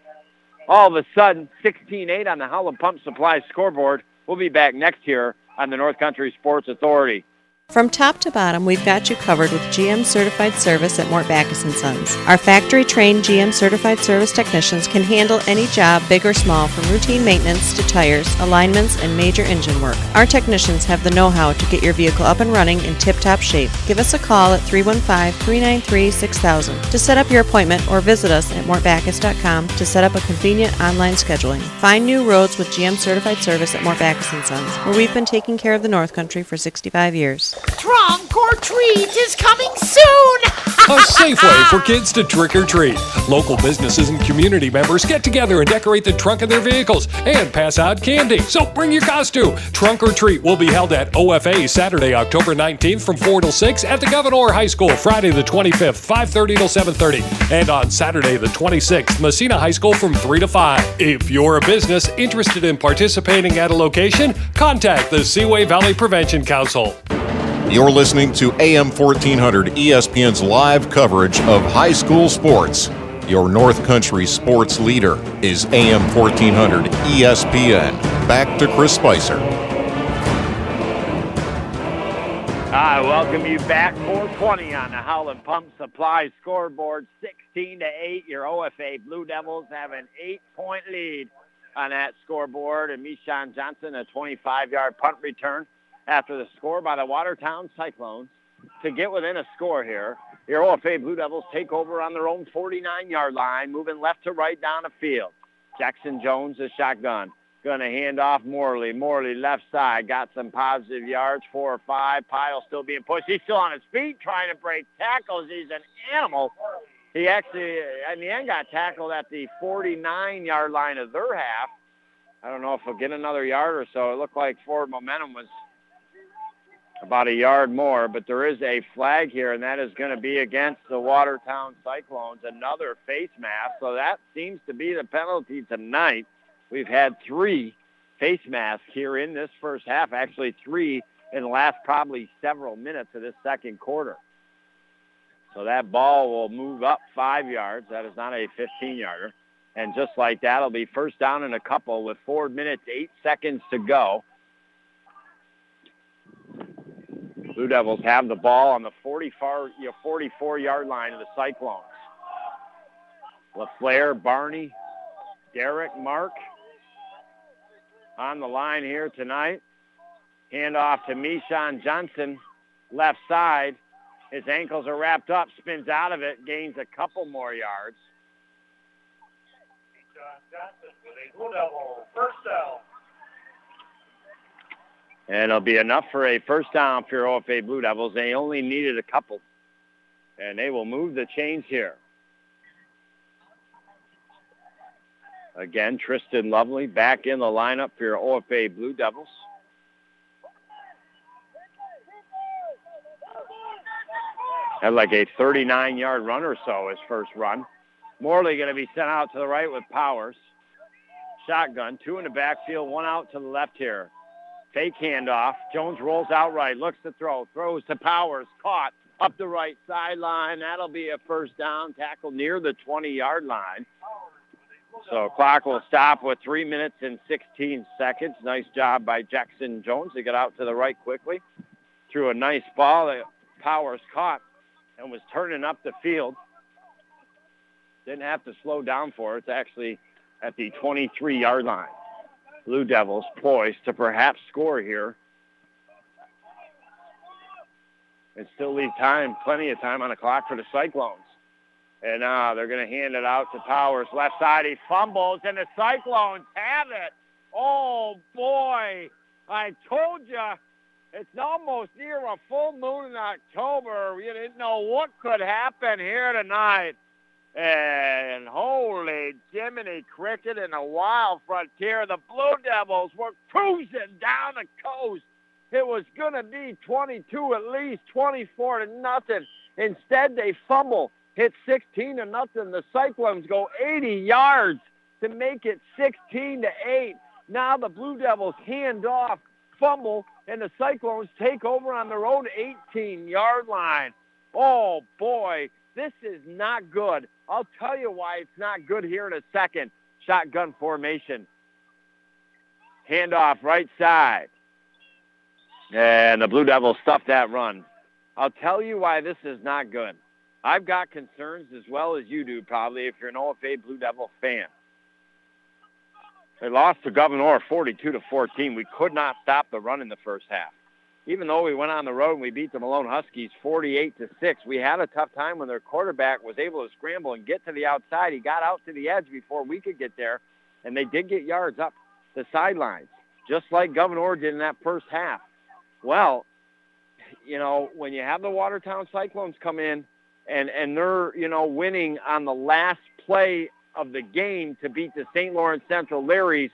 all 0.68 0.96
of 0.96 0.96
a 0.96 1.08
sudden, 1.16 1.50
16-8 1.66 2.28
on 2.28 2.38
the 2.38 2.48
Howland 2.48 2.78
Pump 2.78 3.04
Supply 3.04 3.42
scoreboard. 3.50 4.04
We'll 4.28 4.38
be 4.38 4.50
back 4.50 4.76
next 4.76 5.08
year 5.08 5.34
on 5.60 5.70
the 5.70 5.78
North 5.78 6.00
Country 6.00 6.34
Sports 6.40 6.70
Authority. 6.70 7.26
From 7.70 7.88
top 7.88 8.18
to 8.22 8.32
bottom, 8.32 8.66
we've 8.66 8.84
got 8.84 9.12
you 9.12 9.16
covered 9.16 9.52
with 9.52 9.62
GM 9.66 10.04
certified 10.04 10.56
service 10.56 10.98
at 10.98 11.08
Mort 11.12 11.28
Backus 11.28 11.62
& 11.76 11.80
Sons. 11.80 12.16
Our 12.26 12.40
factory-trained 12.40 13.24
GM 13.24 13.54
certified 13.54 14.00
service 14.00 14.32
technicians 14.32 14.88
can 14.88 15.04
handle 15.04 15.40
any 15.46 15.68
job, 15.68 16.02
big 16.10 16.26
or 16.26 16.34
small, 16.34 16.68
from 16.68 16.92
routine 16.92 17.24
maintenance 17.24 17.76
to 17.76 17.84
tires, 17.84 18.28
alignments, 18.40 19.00
and 19.04 19.16
major 19.16 19.44
engine 19.44 19.80
work. 19.84 19.96
Our 20.16 20.26
technicians 20.26 20.84
have 20.86 21.04
the 21.04 21.12
know-how 21.12 21.54
to 21.54 21.66
get 21.68 21.84
your 21.84 21.94
vehicle 21.94 22.26
up 22.26 22.40
and 22.40 22.52
running 22.52 22.84
in 22.86 22.96
tip-top 22.96 23.40
shape. 23.40 23.70
Give 23.86 24.00
us 24.00 24.16
a 24.16 24.20
call 24.20 24.56
at 24.56 24.62
315-393-6000 24.62 26.90
to 26.90 26.98
set 26.98 27.20
up 27.20 27.30
your 27.30 27.42
appointment 27.42 27.88
or 27.92 28.02
visit 28.02 28.32
us 28.32 28.52
at 28.52 28.66
mortbackus.com 28.66 29.68
to 29.68 29.86
set 29.86 30.04
up 30.04 30.16
a 30.16 30.22
convenient 30.22 30.74
online 30.82 31.14
scheduling. 31.14 31.62
Find 31.80 32.04
new 32.04 32.28
roads 32.28 32.58
with 32.58 32.70
GM 32.70 32.96
certified 32.96 33.38
service 33.38 33.76
at 33.76 33.84
Mort 33.84 34.00
Backus 34.00 34.26
& 34.26 34.48
Sons, 34.48 34.76
where 34.78 34.98
we've 34.98 35.14
been 35.14 35.26
taking 35.26 35.60
care 35.60 35.76
of 35.76 35.84
the 35.84 35.88
North 35.88 36.14
Country 36.14 36.42
for 36.42 36.58
65 36.58 37.14
years. 37.14 37.59
Trunk 37.78 38.36
or 38.36 38.52
treat 38.56 39.16
is 39.16 39.36
coming 39.36 39.72
soon! 39.78 40.70
A 40.90 41.00
safe 41.04 41.42
way 41.44 41.64
for 41.70 41.80
kids 41.80 42.12
to 42.14 42.24
trick 42.24 42.56
or 42.56 42.66
treat. 42.66 42.98
Local 43.28 43.56
businesses 43.58 44.10
and 44.10 44.20
community 44.22 44.70
members 44.70 45.06
get 45.06 45.24
together 45.24 45.60
and 45.60 45.70
decorate 45.70 46.04
the 46.04 46.14
trunk 46.14 46.42
of 46.42 46.50
their 46.50 46.60
vehicles 46.60 47.08
and 47.26 47.54
pass 47.54 47.78
out 47.78 48.02
candy. 48.02 48.40
So 48.40 48.66
bring 48.66 48.92
your 48.92 49.02
costume. 49.02 49.56
Trunk 49.72 50.02
or 50.04 50.12
treat 50.12 50.42
will 50.42 50.56
be 50.56 50.68
held 50.68 50.94
at 50.94 51.12
OFA 51.14 51.70
Saturday, 51.70 52.14
October 52.14 52.56
19th 52.56 53.02
from 53.02 53.18
4 53.18 53.42
till 53.42 53.52
6 53.52 53.84
at 53.84 54.00
the 54.00 54.08
Gouverneur 54.08 54.52
High 54.52 54.68
School, 54.68 54.90
Friday 54.90 55.30
the 55.32 55.44
25th, 55.44 55.98
5:30 55.98 56.56
till 56.58 56.68
7:30, 56.68 57.24
and 57.52 57.70
on 57.70 57.92
Saturday 57.92 58.38
the 58.38 58.48
26th, 58.48 59.20
Massena 59.20 59.58
High 59.60 59.72
School 59.72 59.94
from 59.94 60.14
3 60.14 60.40
to 60.40 60.48
5. 60.48 60.96
If 61.00 61.30
you're 61.30 61.58
a 61.58 61.62
business 61.62 62.10
interested 62.18 62.64
in 62.64 62.78
participating 62.78 63.60
at 63.60 63.72
a 63.72 63.76
location, 63.76 64.34
contact 64.56 65.12
the 65.12 65.24
Seaway 65.24 65.66
Valley 65.66 65.94
Prevention 65.94 66.44
Council. 66.44 66.96
You're 67.72 67.92
listening 67.92 68.34
to 68.34 68.52
AM 68.54 68.90
1400 68.90 69.68
ESPN's 69.68 70.42
live 70.42 70.90
coverage 70.90 71.40
of 71.42 71.62
high 71.72 71.92
school 71.92 72.28
sports. 72.28 72.90
Your 73.28 73.48
North 73.48 73.86
Country 73.86 74.26
sports 74.26 74.80
leader 74.80 75.20
is 75.44 75.66
AM 75.66 76.02
1400 76.16 76.86
ESPN. 76.86 77.92
Back 78.28 78.58
to 78.58 78.68
Chris 78.74 78.96
Spicer. 78.96 79.38
I 82.74 83.02
welcome 83.02 83.46
you 83.46 83.60
back. 83.60 83.96
420 83.98 84.74
on 84.74 84.90
the 84.90 84.98
Howland 84.98 85.44
Pump 85.44 85.68
Supply 85.78 86.32
scoreboard. 86.42 87.06
16 87.22 87.82
to 87.82 87.86
8. 87.86 88.26
Your 88.26 88.46
OFA 88.46 89.06
Blue 89.06 89.26
Devils 89.26 89.66
have 89.70 89.92
an 89.92 90.08
eight-point 90.20 90.86
lead 90.92 91.30
on 91.76 91.92
that 91.92 92.16
scoreboard. 92.24 92.90
And 92.90 93.06
Mishan 93.06 93.54
Johnson, 93.54 93.94
a 93.94 94.06
25-yard 94.06 94.98
punt 94.98 95.18
return 95.22 95.68
after 96.10 96.38
the 96.38 96.48
score 96.58 96.82
by 96.82 96.96
the 96.96 97.06
Watertown 97.06 97.70
Cyclones 97.78 98.30
to 98.84 98.92
get 98.92 99.12
within 99.12 99.38
a 99.38 99.44
score 99.56 99.84
here. 99.84 100.18
The 100.48 100.54
OFA 100.54 101.02
Blue 101.02 101.16
Devils 101.16 101.44
take 101.54 101.72
over 101.72 102.02
on 102.02 102.14
their 102.14 102.28
own 102.28 102.46
49-yard 102.54 103.34
line, 103.34 103.72
moving 103.72 104.00
left 104.00 104.24
to 104.24 104.32
right 104.32 104.60
down 104.60 104.84
the 104.84 104.90
field. 105.00 105.32
Jackson 105.78 106.20
Jones, 106.22 106.58
the 106.58 106.70
shotgun. 106.76 107.32
Going 107.64 107.82
to 107.82 107.86
hand 107.86 108.20
off 108.20 108.44
Morley. 108.46 108.94
Morley 108.94 109.36
left 109.36 109.64
side. 109.72 110.08
Got 110.08 110.30
some 110.34 110.50
positive 110.50 111.04
yards, 111.08 111.44
four 111.52 111.74
or 111.74 111.82
five. 111.86 112.28
Pyle 112.28 112.64
still 112.66 112.84
being 112.84 113.04
pushed. 113.04 113.26
He's 113.28 113.42
still 113.44 113.58
on 113.58 113.74
his 113.74 113.82
feet 113.92 114.20
trying 114.22 114.50
to 114.50 114.56
break 114.56 114.88
tackles. 114.98 115.50
He's 115.50 115.70
an 115.70 115.82
animal. 116.16 116.54
He 117.14 117.28
actually, 117.28 117.80
in 118.14 118.22
the 118.22 118.30
end, 118.30 118.48
got 118.48 118.70
tackled 118.72 119.12
at 119.12 119.30
the 119.30 119.48
49-yard 119.62 120.72
line 120.72 120.98
of 120.98 121.12
their 121.12 121.36
half. 121.36 121.70
I 122.42 122.50
don't 122.50 122.62
know 122.62 122.74
if 122.76 122.82
he'll 122.86 122.94
get 122.98 123.12
another 123.12 123.44
yard 123.44 123.76
or 123.76 123.86
so. 123.92 124.14
It 124.14 124.18
looked 124.18 124.38
like 124.38 124.58
forward 124.66 124.90
momentum 124.90 125.34
was 125.34 125.48
about 127.02 127.28
a 127.28 127.34
yard 127.34 127.72
more, 127.72 128.08
but 128.08 128.28
there 128.28 128.46
is 128.46 128.62
a 128.62 128.82
flag 128.94 129.32
here, 129.32 129.54
and 129.54 129.64
that 129.64 129.80
is 129.80 129.94
going 129.94 130.12
to 130.12 130.18
be 130.18 130.40
against 130.40 130.82
the 130.90 131.00
Watertown 131.00 131.76
Cyclones, 131.84 132.42
another 132.44 132.98
face 133.06 133.30
mask. 133.40 133.76
So 133.80 133.94
that 133.94 134.20
seems 134.34 134.60
to 134.68 134.74
be 134.74 134.94
the 134.94 135.04
penalty 135.04 135.62
tonight. 135.64 136.28
We've 136.70 136.88
had 136.88 137.16
three 137.26 137.76
face 138.20 138.42
masks 138.48 138.86
here 138.94 139.18
in 139.18 139.34
this 139.34 139.50
first 139.62 139.88
half, 139.88 140.14
actually 140.14 140.56
three 140.64 141.02
in 141.32 141.44
the 141.44 141.50
last 141.50 141.78
probably 141.86 142.30
several 142.42 142.76
minutes 142.76 143.10
of 143.14 143.22
this 143.22 143.36
second 143.44 143.80
quarter. 143.80 144.18
So 145.54 145.64
that 145.64 145.92
ball 145.92 146.30
will 146.30 146.50
move 146.50 146.84
up 146.84 147.00
five 147.16 147.50
yards. 147.50 147.88
That 147.90 148.06
is 148.06 148.16
not 148.16 148.34
a 148.34 148.48
15-yarder. 148.60 149.34
And 149.76 149.96
just 149.96 150.12
like 150.18 150.42
that, 150.42 150.58
it'll 150.58 150.70
be 150.70 150.86
first 150.86 151.18
down 151.20 151.44
and 151.44 151.56
a 151.56 151.60
couple 151.60 152.04
with 152.04 152.18
four 152.26 152.50
minutes, 152.50 152.84
eight 152.94 153.12
seconds 153.24 153.62
to 153.72 153.80
go. 153.80 154.24
Blue 157.60 157.68
Devils 157.68 158.00
have 158.06 158.30
the 158.30 158.38
ball 158.38 158.72
on 158.72 158.84
the 158.84 158.92
44, 159.04 159.72
you 159.82 159.88
know, 159.88 159.92
44 160.02 160.60
yard 160.60 160.88
line 160.88 161.12
of 161.12 161.20
the 161.20 161.26
Cyclones. 161.36 161.84
LaFleur, 163.54 164.24
Barney, 164.24 164.74
Derek, 165.54 165.92
Mark 166.00 166.32
on 168.18 168.40
the 168.40 168.48
line 168.48 168.84
here 168.86 169.10
tonight. 169.10 169.62
Hand 170.54 170.78
off 170.78 171.02
to 171.08 171.16
Mishan 171.16 171.84
Johnson, 171.84 172.40
left 172.94 173.18
side. 173.28 173.76
His 174.32 174.48
ankles 174.48 174.88
are 174.88 174.96
wrapped 174.96 175.30
up, 175.30 175.50
spins 175.58 175.90
out 175.90 176.14
of 176.14 176.22
it, 176.22 176.46
gains 176.46 176.76
a 176.80 176.86
couple 176.96 177.26
more 177.26 177.54
yards. 177.54 177.98
Johnson 180.50 180.96
with 181.04 181.14
a 181.28 181.38
Blue 181.38 181.52
Devil 181.52 182.08
first 182.16 182.38
down. 182.46 182.80
And 185.30 185.44
it'll 185.44 185.62
be 185.62 185.78
enough 185.78 186.06
for 186.12 186.26
a 186.26 186.40
first 186.40 186.74
down 186.74 187.06
for 187.08 187.18
OFA 187.24 187.64
Blue 187.64 187.82
Devils. 187.82 188.16
They 188.16 188.34
only 188.34 188.64
needed 188.64 188.98
a 188.98 189.04
couple. 189.04 189.42
And 190.40 190.58
they 190.58 190.72
will 190.72 190.86
move 190.86 191.14
the 191.14 191.28
chains 191.36 191.64
here. 191.68 191.96
Again, 195.56 196.00
Tristan 196.00 196.50
Lovely 196.50 196.88
back 196.88 197.28
in 197.28 197.40
the 197.40 197.46
lineup 197.46 197.92
for 197.96 198.06
your 198.06 198.18
OFA 198.18 198.76
Blue 198.76 198.94
Devils. 198.94 199.28
Had 204.82 204.94
like 204.94 205.12
a 205.12 205.28
39-yard 205.38 206.26
run 206.26 206.44
or 206.44 206.58
so 206.66 206.88
his 206.90 206.98
first 207.08 207.30
run. 207.36 207.66
Morley 208.20 208.58
going 208.58 208.70
to 208.70 208.74
be 208.74 208.88
sent 208.96 209.10
out 209.10 209.32
to 209.34 209.40
the 209.40 209.48
right 209.48 209.72
with 209.72 209.84
Powers. 209.92 210.38
Shotgun, 211.46 212.00
two 212.04 212.18
in 212.18 212.24
the 212.24 212.30
backfield, 212.30 212.90
one 212.90 213.06
out 213.06 213.32
to 213.34 213.40
the 213.40 213.46
left 213.46 213.76
here. 213.76 214.10
Fake 214.74 214.94
handoff. 215.02 215.56
Jones 215.74 216.00
rolls 216.00 216.28
out 216.32 216.54
right, 216.54 216.78
looks 216.78 216.98
to 217.04 217.12
throw, 217.14 217.48
throws 217.54 217.84
to 217.86 217.96
Powers, 217.96 218.48
caught 218.62 218.94
up 219.20 219.38
the 219.38 219.48
right 219.48 219.78
sideline. 219.88 220.60
That'll 220.60 220.88
be 220.88 221.10
a 221.10 221.18
first 221.28 221.58
down 221.58 221.94
tackle 221.94 222.32
near 222.32 222.60
the 222.60 222.76
20-yard 222.88 223.46
line. 223.46 223.86
So 225.10 225.30
clock 225.36 225.66
will 225.66 225.82
stop 225.88 226.24
with 226.24 226.40
three 226.44 226.66
minutes 226.66 226.96
and 227.02 227.20
16 227.28 227.86
seconds. 227.98 228.36
Nice 228.44 228.66
job 228.76 229.06
by 229.06 229.22
Jackson 229.22 229.82
Jones 229.82 230.12
to 230.14 230.24
get 230.24 230.36
out 230.36 230.58
to 230.58 230.66
the 230.66 230.76
right 230.76 230.98
quickly. 231.04 231.42
Threw 232.12 232.30
a 232.30 232.34
nice 232.34 232.64
ball 232.76 233.08
that 233.08 233.24
Powers 233.62 234.02
caught 234.14 234.42
and 234.98 235.12
was 235.12 235.22
turning 235.32 235.64
up 235.64 235.82
the 235.84 235.92
field. 236.04 236.36
Didn't 238.06 238.22
have 238.22 238.44
to 238.46 238.54
slow 238.64 238.82
down 238.82 239.14
for 239.16 239.36
it. 239.36 239.40
It's 239.40 239.50
actually 239.50 240.00
at 240.42 240.56
the 240.56 240.72
23-yard 240.82 241.66
line. 241.66 241.88
Blue 242.70 242.86
Devils 242.86 243.26
poised 243.42 243.84
to 243.86 243.94
perhaps 243.94 244.40
score 244.48 244.80
here. 244.80 245.16
And 248.36 248.46
still 248.54 248.76
leave 248.76 248.92
time, 249.00 249.36
plenty 249.44 249.72
of 249.72 249.82
time 249.82 250.04
on 250.04 250.12
the 250.12 250.16
clock 250.16 250.48
for 250.48 250.56
the 250.56 250.64
Cyclones. 250.72 251.24
And 252.04 252.20
now 252.20 252.52
uh, 252.52 252.54
they're 252.54 252.68
going 252.68 252.88
to 252.88 252.96
hand 252.96 253.16
it 253.16 253.26
out 253.26 253.48
to 253.54 253.60
Powers. 253.62 254.06
Left 254.14 254.36
side, 254.40 254.66
he 254.66 254.76
fumbles, 254.88 255.40
and 255.44 255.58
the 255.58 255.66
Cyclones 255.76 256.46
have 256.54 256.88
it. 256.92 257.12
Oh, 257.52 258.20
boy. 258.36 259.10
I 259.50 259.76
told 259.90 260.28
you 260.28 260.40
it's 261.12 261.38
almost 261.40 261.90
near 261.98 262.20
a 262.20 262.36
full 262.48 262.74
moon 262.74 263.08
in 263.08 263.18
October. 263.18 264.22
You 264.22 264.32
didn't 264.32 264.60
know 264.60 264.78
what 264.78 265.10
could 265.20 265.42
happen 265.42 265.98
here 265.98 266.34
tonight. 266.34 266.94
And 267.60 268.48
holy 268.48 269.34
Jiminy 269.52 270.06
Cricket 270.16 270.58
in 270.58 270.72
the 270.72 270.82
wild 270.82 271.42
frontier, 271.46 272.06
the 272.06 272.16
Blue 272.30 272.56
Devils 272.64 273.12
were 273.18 273.32
cruising 273.50 274.16
down 274.22 274.54
the 274.56 274.64
coast. 274.82 275.24
It 275.74 275.86
was 275.86 276.06
going 276.16 276.36
to 276.36 276.44
be 276.44 276.78
22 276.86 277.56
at 277.56 277.64
least, 277.64 278.00
24 278.14 278.86
to 278.86 279.02
nothing. 279.02 279.46
Instead, 279.76 280.38
they 280.38 280.56
fumble, 280.70 281.12
hit 281.34 281.52
16 281.66 282.16
to 282.16 282.26
nothing. 282.26 282.72
The 282.72 282.86
Cyclones 282.94 283.46
go 283.46 283.70
80 283.86 284.08
yards 284.08 284.80
to 285.20 285.28
make 285.28 285.66
it 285.66 285.82
16 285.98 286.62
to 286.62 286.70
8. 286.90 287.16
Now 287.50 287.76
the 287.76 287.90
Blue 287.90 288.18
Devils 288.18 288.56
hand 288.66 289.06
off, 289.06 289.40
fumble, 289.78 290.26
and 290.48 290.62
the 290.62 290.72
Cyclones 290.78 291.28
take 291.38 291.66
over 291.66 291.92
on 291.92 292.08
their 292.08 292.26
own 292.26 292.46
18-yard 292.96 293.68
line. 293.68 294.14
Oh, 294.54 295.02
boy, 295.20 295.70
this 295.96 296.12
is 296.22 296.42
not 296.46 296.90
good. 296.90 297.28
I'll 297.48 297.68
tell 297.80 297.98
you 297.98 298.12
why 298.12 298.38
it's 298.42 298.58
not 298.58 298.86
good 298.86 299.04
here 299.04 299.28
in 299.28 299.34
a 299.34 299.42
second. 299.52 299.92
Shotgun 300.26 300.74
formation. 300.80 301.48
Handoff 303.10 303.64
right 303.64 303.90
side. 303.98 304.50
And 305.94 306.42
the 306.42 306.48
Blue 306.48 306.64
Devils 306.64 306.98
stuffed 307.02 307.28
that 307.28 307.50
run. 307.50 307.84
I'll 308.38 308.52
tell 308.52 308.82
you 308.82 308.98
why 309.00 309.22
this 309.22 309.38
is 309.44 309.60
not 309.64 309.90
good. 309.92 310.16
I've 310.64 310.86
got 310.86 311.10
concerns 311.10 311.68
as 311.76 311.84
well 311.90 312.16
as 312.16 312.26
you 312.28 312.44
do 312.44 312.62
probably 312.62 313.08
if 313.08 313.16
you're 313.20 313.30
an 313.30 313.36
OFA 313.36 313.82
Blue 313.82 313.98
Devil 313.98 314.30
fan. 314.42 314.66
They 316.62 316.70
lost 316.70 317.02
to 317.04 317.12
Gouverneur 317.12 317.62
42 317.68 318.12
to 318.12 318.20
14. 318.30 318.76
We 318.76 318.86
could 318.98 319.14
not 319.14 319.38
stop 319.44 319.72
the 319.72 319.80
run 319.80 320.02
in 320.02 320.10
the 320.10 320.18
first 320.24 320.46
half. 320.50 320.74
Even 321.30 321.48
though 321.48 321.62
we 321.62 321.76
went 321.76 321.92
on 321.92 322.06
the 322.06 322.12
road 322.12 322.32
and 322.32 322.42
we 322.42 322.50
beat 322.50 322.72
the 322.72 322.80
Malone 322.80 323.06
Huskies 323.06 323.52
48 323.62 324.18
to 324.18 324.30
6, 324.40 324.62
we 324.66 324.78
had 324.78 325.00
a 325.00 325.06
tough 325.06 325.30
time 325.36 325.60
when 325.60 325.68
their 325.68 325.80
quarterback 325.80 326.44
was 326.44 326.58
able 326.58 326.84
to 326.84 326.92
scramble 326.98 327.36
and 327.36 327.46
get 327.46 327.64
to 327.68 327.72
the 327.72 327.86
outside. 327.86 328.34
He 328.34 328.40
got 328.40 328.64
out 328.64 328.82
to 328.88 328.94
the 328.94 329.10
edge 329.10 329.28
before 329.32 329.64
we 329.64 329.80
could 329.80 330.00
get 330.00 330.18
there, 330.18 330.40
and 330.84 330.98
they 330.98 331.06
did 331.06 331.30
get 331.30 331.44
yards 331.44 331.78
up 331.78 331.94
the 332.34 332.48
sidelines, 332.52 333.10
just 333.48 333.66
like 333.70 333.94
Gouverneur 333.94 334.38
did 334.38 334.54
in 334.54 334.58
that 334.58 334.78
first 334.82 335.06
half. 335.12 335.40
Well, 336.02 336.48
you 337.46 337.60
know, 337.60 337.92
when 337.96 338.12
you 338.12 338.24
have 338.24 338.42
the 338.42 338.50
Watertown 338.50 339.08
Cyclones 339.12 339.54
come 339.60 339.78
in 339.78 340.06
and 340.48 340.72
and 340.72 340.98
they're, 340.98 341.38
you 341.38 341.48
know, 341.48 341.68
winning 341.68 342.18
on 342.28 342.46
the 342.46 342.56
last 342.56 343.02
play 343.24 343.70
of 343.94 344.14
the 344.14 344.24
game 344.24 344.78
to 344.82 344.90
beat 344.90 345.12
the 345.16 345.26
St. 345.36 345.54
Lawrence 345.54 345.84
Central 345.88 346.24
Larrys, 346.24 346.72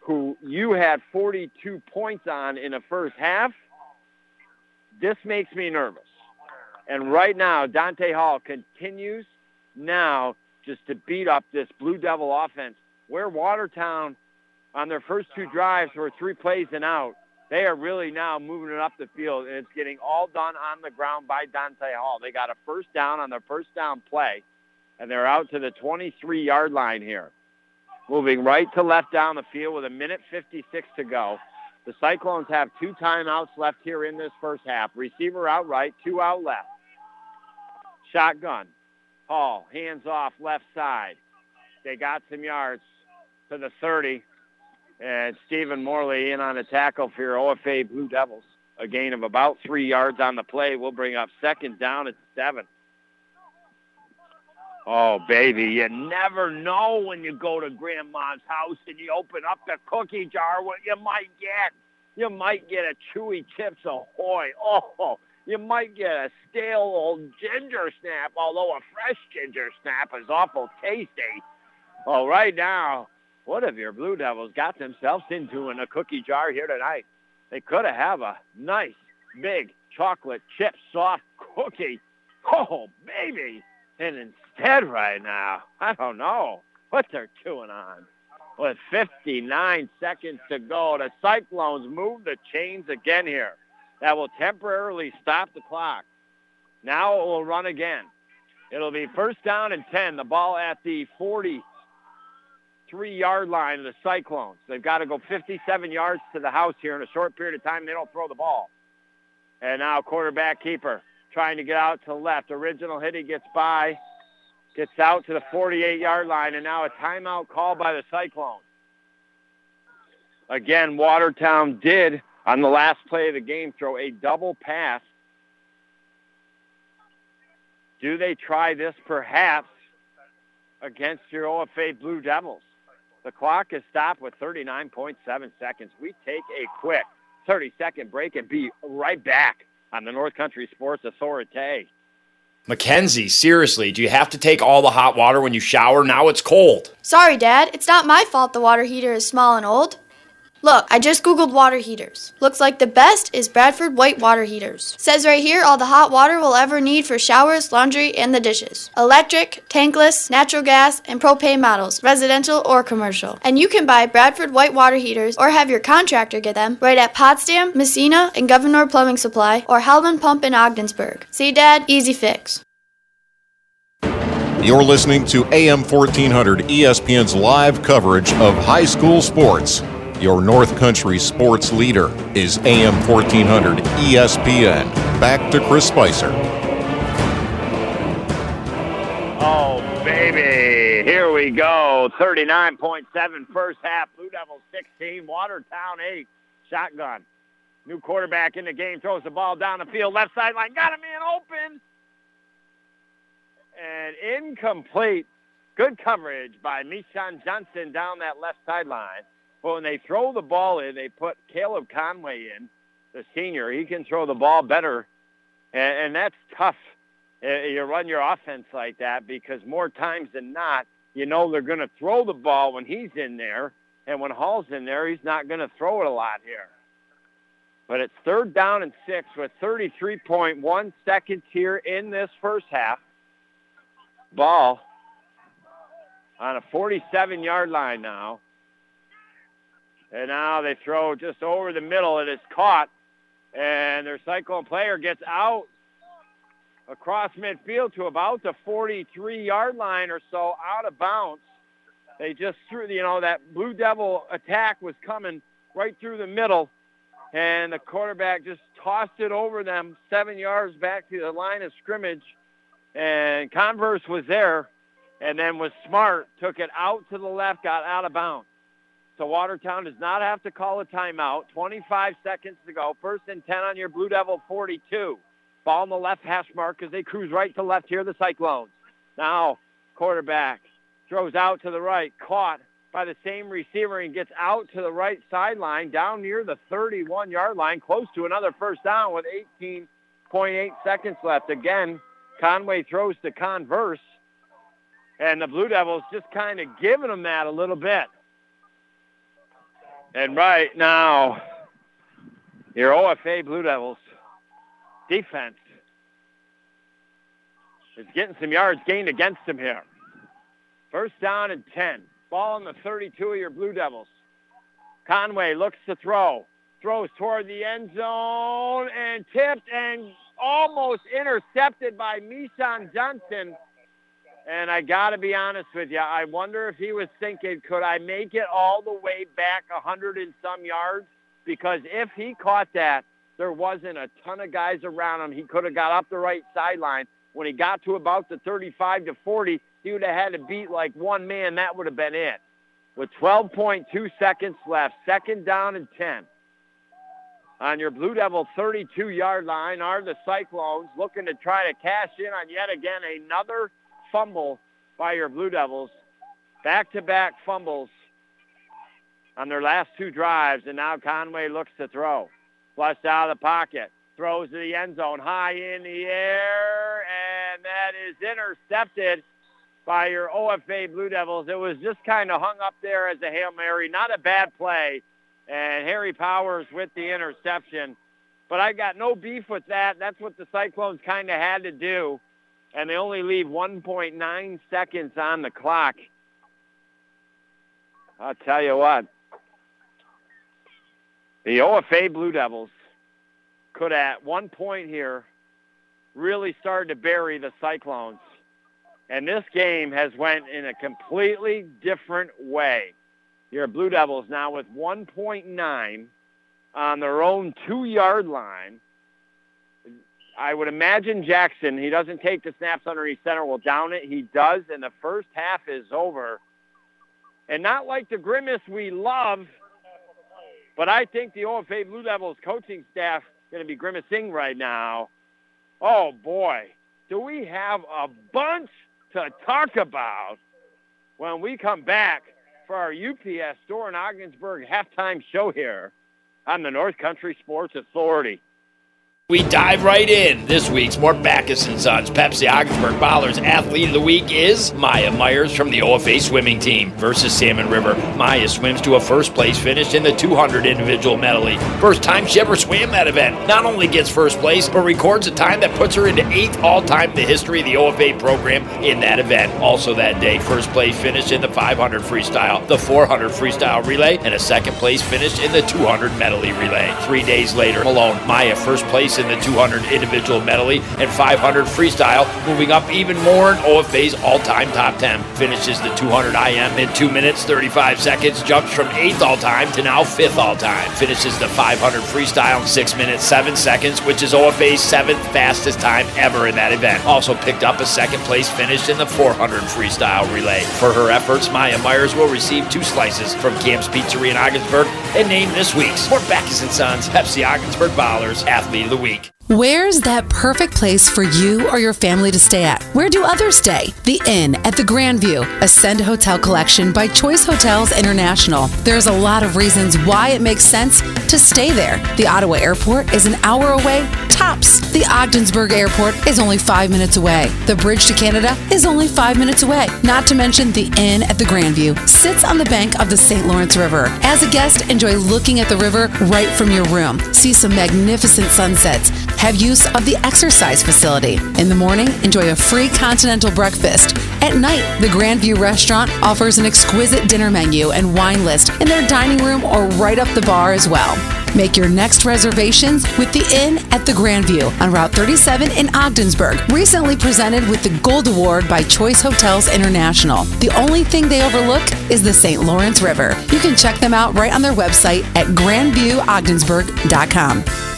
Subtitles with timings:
[0.00, 3.52] who you had 42 points on in the first half,
[5.02, 6.02] this makes me nervous.
[6.88, 9.26] And right now, Dante Hall continues
[9.76, 12.76] now just to beat up this Blue Devil offense.
[13.08, 14.16] Where Watertown
[14.74, 17.12] on their first two drives were three plays and out,
[17.50, 20.78] they are really now moving it up the field, and it's getting all done on
[20.82, 22.18] the ground by Dante Hall.
[22.22, 24.42] They got a first down on their first down play
[25.02, 27.32] and they're out to the 23-yard line here.
[28.08, 31.38] Moving right to left down the field with a minute 56 to go.
[31.84, 34.92] The Cyclones have two timeouts left here in this first half.
[34.94, 36.68] Receiver out right, two out left.
[38.12, 38.68] Shotgun.
[39.28, 41.16] Hall, hands off left side.
[41.84, 42.82] They got some yards
[43.50, 44.22] to the 30.
[45.00, 48.44] And Stephen Morley in on a tackle for your OFA Blue Devils.
[48.78, 50.76] A gain of about three yards on the play.
[50.76, 52.66] We'll bring up second down at seven.
[54.84, 59.60] Oh, baby, you never know when you go to grandma's house and you open up
[59.66, 61.72] the cookie jar what you might get.
[62.16, 64.48] You might get a chewy Chips Ahoy.
[64.60, 70.28] Oh, you might get a stale old ginger snap, although a fresh ginger snap is
[70.28, 71.42] awful tasty.
[72.06, 73.08] Well, right now,
[73.44, 77.06] what have your Blue Devils got themselves into in a cookie jar here tonight?
[77.50, 78.94] They could have a nice,
[79.40, 81.22] big chocolate chip soft
[81.54, 82.00] cookie.
[82.52, 83.62] Oh, baby.
[84.02, 88.04] And instead right now, I don't know what they're chewing on.
[88.58, 93.52] With 59 seconds to go, the Cyclones move the chains again here.
[94.00, 96.04] That will temporarily stop the clock.
[96.82, 98.06] Now it will run again.
[98.72, 100.16] It'll be first down and 10.
[100.16, 104.58] The ball at the 43-yard line of the Cyclones.
[104.68, 107.62] They've got to go 57 yards to the house here in a short period of
[107.62, 107.86] time.
[107.86, 108.68] They don't throw the ball.
[109.60, 111.02] And now quarterback keeper
[111.32, 112.50] trying to get out to left.
[112.50, 113.98] Original hit, he gets by,
[114.76, 118.62] gets out to the 48-yard line, and now a timeout called by the Cyclones.
[120.48, 125.00] Again, Watertown did, on the last play of the game, throw a double pass.
[128.00, 129.68] Do they try this perhaps
[130.82, 132.62] against your OFA Blue Devils?
[133.24, 135.14] The clock is stopped with 39.7
[135.58, 135.90] seconds.
[136.00, 137.04] We take a quick
[137.48, 141.88] 30-second break and be right back on the North Country Sports Authority.
[142.66, 146.04] Mackenzie, seriously, do you have to take all the hot water when you shower?
[146.04, 146.94] Now it's cold.
[147.02, 147.70] Sorry, Dad.
[147.74, 149.98] It's not my fault the water heater is small and old.
[150.64, 152.32] Look, I just googled water heaters.
[152.38, 154.94] Looks like the best is Bradford White water heaters.
[154.96, 158.38] Says right here all the hot water we'll ever need for showers, laundry, and the
[158.38, 158.88] dishes.
[158.96, 163.40] Electric, tankless, natural gas, and propane models, residential or commercial.
[163.42, 166.96] And you can buy Bradford White water heaters or have your contractor get them right
[166.96, 171.26] at Potsdam, Massena, and Gouverneur Plumbing Supply or Howland Pump in Ogdensburg.
[171.32, 171.84] See, Dad?
[171.88, 172.62] Easy fix.
[174.62, 179.82] You're listening to AM 1400 ESPN's live coverage of high school sports.
[180.22, 184.84] Your North Country sports leader is AM 1400 ESPN.
[185.18, 186.30] Back to Chris Spicer.
[189.40, 191.10] Oh, baby.
[191.10, 192.08] Here we go.
[192.20, 194.10] 39.7 first half.
[194.16, 196.28] Blue Devils 16, Watertown 8.
[196.70, 197.24] Shotgun.
[197.84, 200.72] New quarterback in the game throws the ball down the field, left sideline.
[200.72, 201.80] Got a man open.
[203.76, 205.26] And incomplete.
[205.74, 209.24] Good coverage by Mishan Johnson down that left sideline.
[209.62, 212.68] But when they throw the ball in, they put Caleb Conway in,
[213.12, 213.70] the senior.
[213.70, 215.06] He can throw the ball better,
[215.72, 216.76] and, and that's tough.
[217.44, 221.60] Uh, you run your offense like that because more times than not, you know they're
[221.60, 223.72] going to throw the ball when he's in there,
[224.06, 226.68] and when Hall's in there, he's not going to throw it a lot here.
[227.88, 232.98] But it's third down and six with 33.1 seconds here in this first half.
[234.32, 234.80] Ball
[236.40, 238.40] on a 47-yard line now.
[240.12, 242.18] And now they throw just over the middle.
[242.18, 242.90] and It is caught.
[243.54, 245.66] And their Cyclone player gets out
[246.88, 251.42] across midfield to about the 43-yard line or so out of bounds.
[252.18, 255.42] They just threw, you know, that Blue Devil attack was coming
[255.74, 256.70] right through the middle.
[257.32, 261.72] And the quarterback just tossed it over them seven yards back to the line of
[261.82, 262.22] scrimmage.
[262.94, 264.68] And Converse was there
[265.20, 268.46] and then was smart, took it out to the left, got out of bounds.
[269.18, 271.48] So Watertown does not have to call a timeout.
[271.52, 272.96] 25 seconds to go.
[273.00, 275.18] First and 10 on your Blue Devil 42.
[275.64, 278.70] Ball in the left hash mark because they cruise right to left here, the Cyclones.
[279.16, 279.58] Now,
[279.94, 280.62] quarterback
[281.08, 282.60] throws out to the right, caught
[282.92, 287.56] by the same receiver and gets out to the right sideline down near the 31-yard
[287.56, 289.24] line, close to another first down with
[289.62, 291.50] 18.8 seconds left.
[291.50, 292.00] Again,
[292.40, 294.00] Conway throws to Converse,
[295.20, 298.06] and the Blue Devils just kind of giving them that a little bit.
[300.14, 301.42] And right now,
[302.74, 303.98] your OFA Blue Devils
[305.08, 305.56] defense
[307.96, 309.82] is getting some yards gained against them here.
[310.90, 312.02] First down and 10.
[312.30, 314.08] Ball in the 32 of your Blue Devils.
[315.06, 316.46] Conway looks to throw.
[316.80, 323.54] Throws toward the end zone and tipped and almost intercepted by Mishan Johnson.
[324.50, 327.82] And I got to be honest with you, I wonder if he was thinking, could
[327.82, 331.06] I make it all the way back a 100 and some yards?
[331.44, 333.04] Because if he caught that,
[333.38, 335.32] there wasn't a ton of guys around him.
[335.32, 337.06] He could have got up the right sideline.
[337.32, 340.70] When he got to about the 35 to 40, he would have had to beat
[340.70, 341.54] like one man.
[341.54, 342.40] That would have been it.
[342.94, 346.24] With 12.2 seconds left, second down and 10.
[347.60, 352.26] On your Blue Devil 32-yard line are the Cyclones looking to try to cash in
[352.26, 353.70] on yet again another
[354.12, 354.60] fumble
[354.98, 355.90] by your Blue Devils.
[356.62, 357.88] Back-to-back fumbles
[359.36, 362.28] on their last two drives, and now Conway looks to throw.
[362.76, 363.90] Flushed out of the pocket.
[364.16, 369.24] Throws to the end zone, high in the air, and that is intercepted
[369.84, 371.48] by your OFA Blue Devils.
[371.48, 373.88] It was just kind of hung up there as a Hail Mary.
[373.88, 375.02] Not a bad play.
[375.48, 377.96] And Harry Powers with the interception.
[378.48, 379.98] But I got no beef with that.
[379.98, 382.20] That's what the Cyclones kind of had to do
[382.74, 385.96] and they only leave 1.9 seconds on the clock.
[388.18, 389.06] I'll tell you what,
[391.44, 392.70] the OFA Blue Devils
[393.72, 395.24] could at one point here
[396.14, 398.18] really started to bury the Cyclones.
[399.08, 402.94] And this game has went in a completely different way.
[403.50, 406.06] Your Blue Devils now with 1.9
[406.74, 408.80] on their own two-yard line
[410.38, 414.04] I would imagine Jackson, he doesn't take the snaps underneath center, will down it.
[414.04, 416.40] He does, and the first half is over.
[417.48, 419.46] And not like the grimace we love,
[420.76, 424.56] but I think the OFA Blue Devils coaching staff is going to be grimacing right
[424.56, 425.10] now.
[425.80, 426.74] Oh, boy.
[427.10, 428.70] Do we have a bunch
[429.12, 430.38] to talk about
[431.18, 432.22] when we come back
[432.66, 435.92] for our UPS store in Ogdensburg halftime show here
[436.46, 438.40] on the North Country Sports Authority.
[439.32, 440.44] We dive right in.
[440.44, 445.10] This week's Mort Backus & Sons Pepsi Ogdensburg Ballers Athlete of the Week is Maya
[445.10, 447.94] Myers from the OFA swimming team versus Salmon River.
[448.14, 451.56] Maya swims to a first place finish in the 200 individual medley.
[451.80, 453.48] First time she ever swam that event.
[453.48, 456.82] Not only gets first place, but records a time that puts her into eighth all
[456.82, 459.50] time in the history of the OFA program in that event.
[459.62, 464.34] Also that day, first place finish in the 500 freestyle, the 400 freestyle relay, and
[464.34, 466.94] a second place finish in the 200 medley relay.
[467.06, 472.26] Three days later, Malone, Maya first place in the 200 individual medley and 500 freestyle,
[472.46, 475.22] moving up even more in OFA's all-time top 10.
[475.36, 480.02] Finishes the 200 IM in 2 minutes 35 seconds, jumps from 8th all-time to now
[480.02, 480.90] 5th all-time.
[480.96, 486.06] Finishes the 500 freestyle in 6 minutes 7 seconds, which is OFA's 7th fastest time
[486.16, 487.04] ever in that event.
[487.06, 490.60] Also picked up a second place finish in the 400 freestyle relay.
[490.80, 495.28] For her efforts, Maya Myers will receive two slices from Camp's Pizzeria in Ogdensburg and
[495.28, 499.11] named this week's Mort Backus & Sons Pepsi Ogdensburg Ballers Athlete of the Week.
[499.52, 502.82] Where's that perfect place for you or your family to stay at?
[502.94, 503.92] Where do others stay?
[504.04, 508.68] The Inn at the Grandview, Ascend Hotel Collection by Choice Hotels International.
[508.82, 511.98] There's a lot of reasons why it makes sense to stay there.
[512.16, 514.80] The Ottawa Airport is an hour away, tops.
[514.92, 517.48] The Ogdensburg Airport is only five minutes away.
[517.66, 519.86] The Bridge to Canada is only five minutes away.
[520.02, 523.46] Not to mention the Inn at the Grandview sits on the bank of the St.
[523.46, 524.06] Lawrence River.
[524.22, 527.20] As a guest, enjoy looking at the river right from your room.
[527.34, 529.10] See some magnificent sunsets
[529.42, 531.34] have use of the exercise facility.
[531.60, 534.16] In the morning, enjoy a free continental breakfast.
[534.40, 539.04] At night, the Grandview restaurant offers an exquisite dinner menu and wine list in their
[539.08, 541.16] dining room or right up the bar as well.
[541.56, 546.60] Make your next reservations with the Inn at the Grandview on Route 37 in Ogdensburg.
[546.70, 550.44] Recently presented with the Gold Award by Choice Hotels International.
[550.60, 552.62] The only thing they overlook is the St.
[552.62, 553.34] Lawrence River.
[553.50, 557.91] You can check them out right on their website at grandviewogdensburg.com.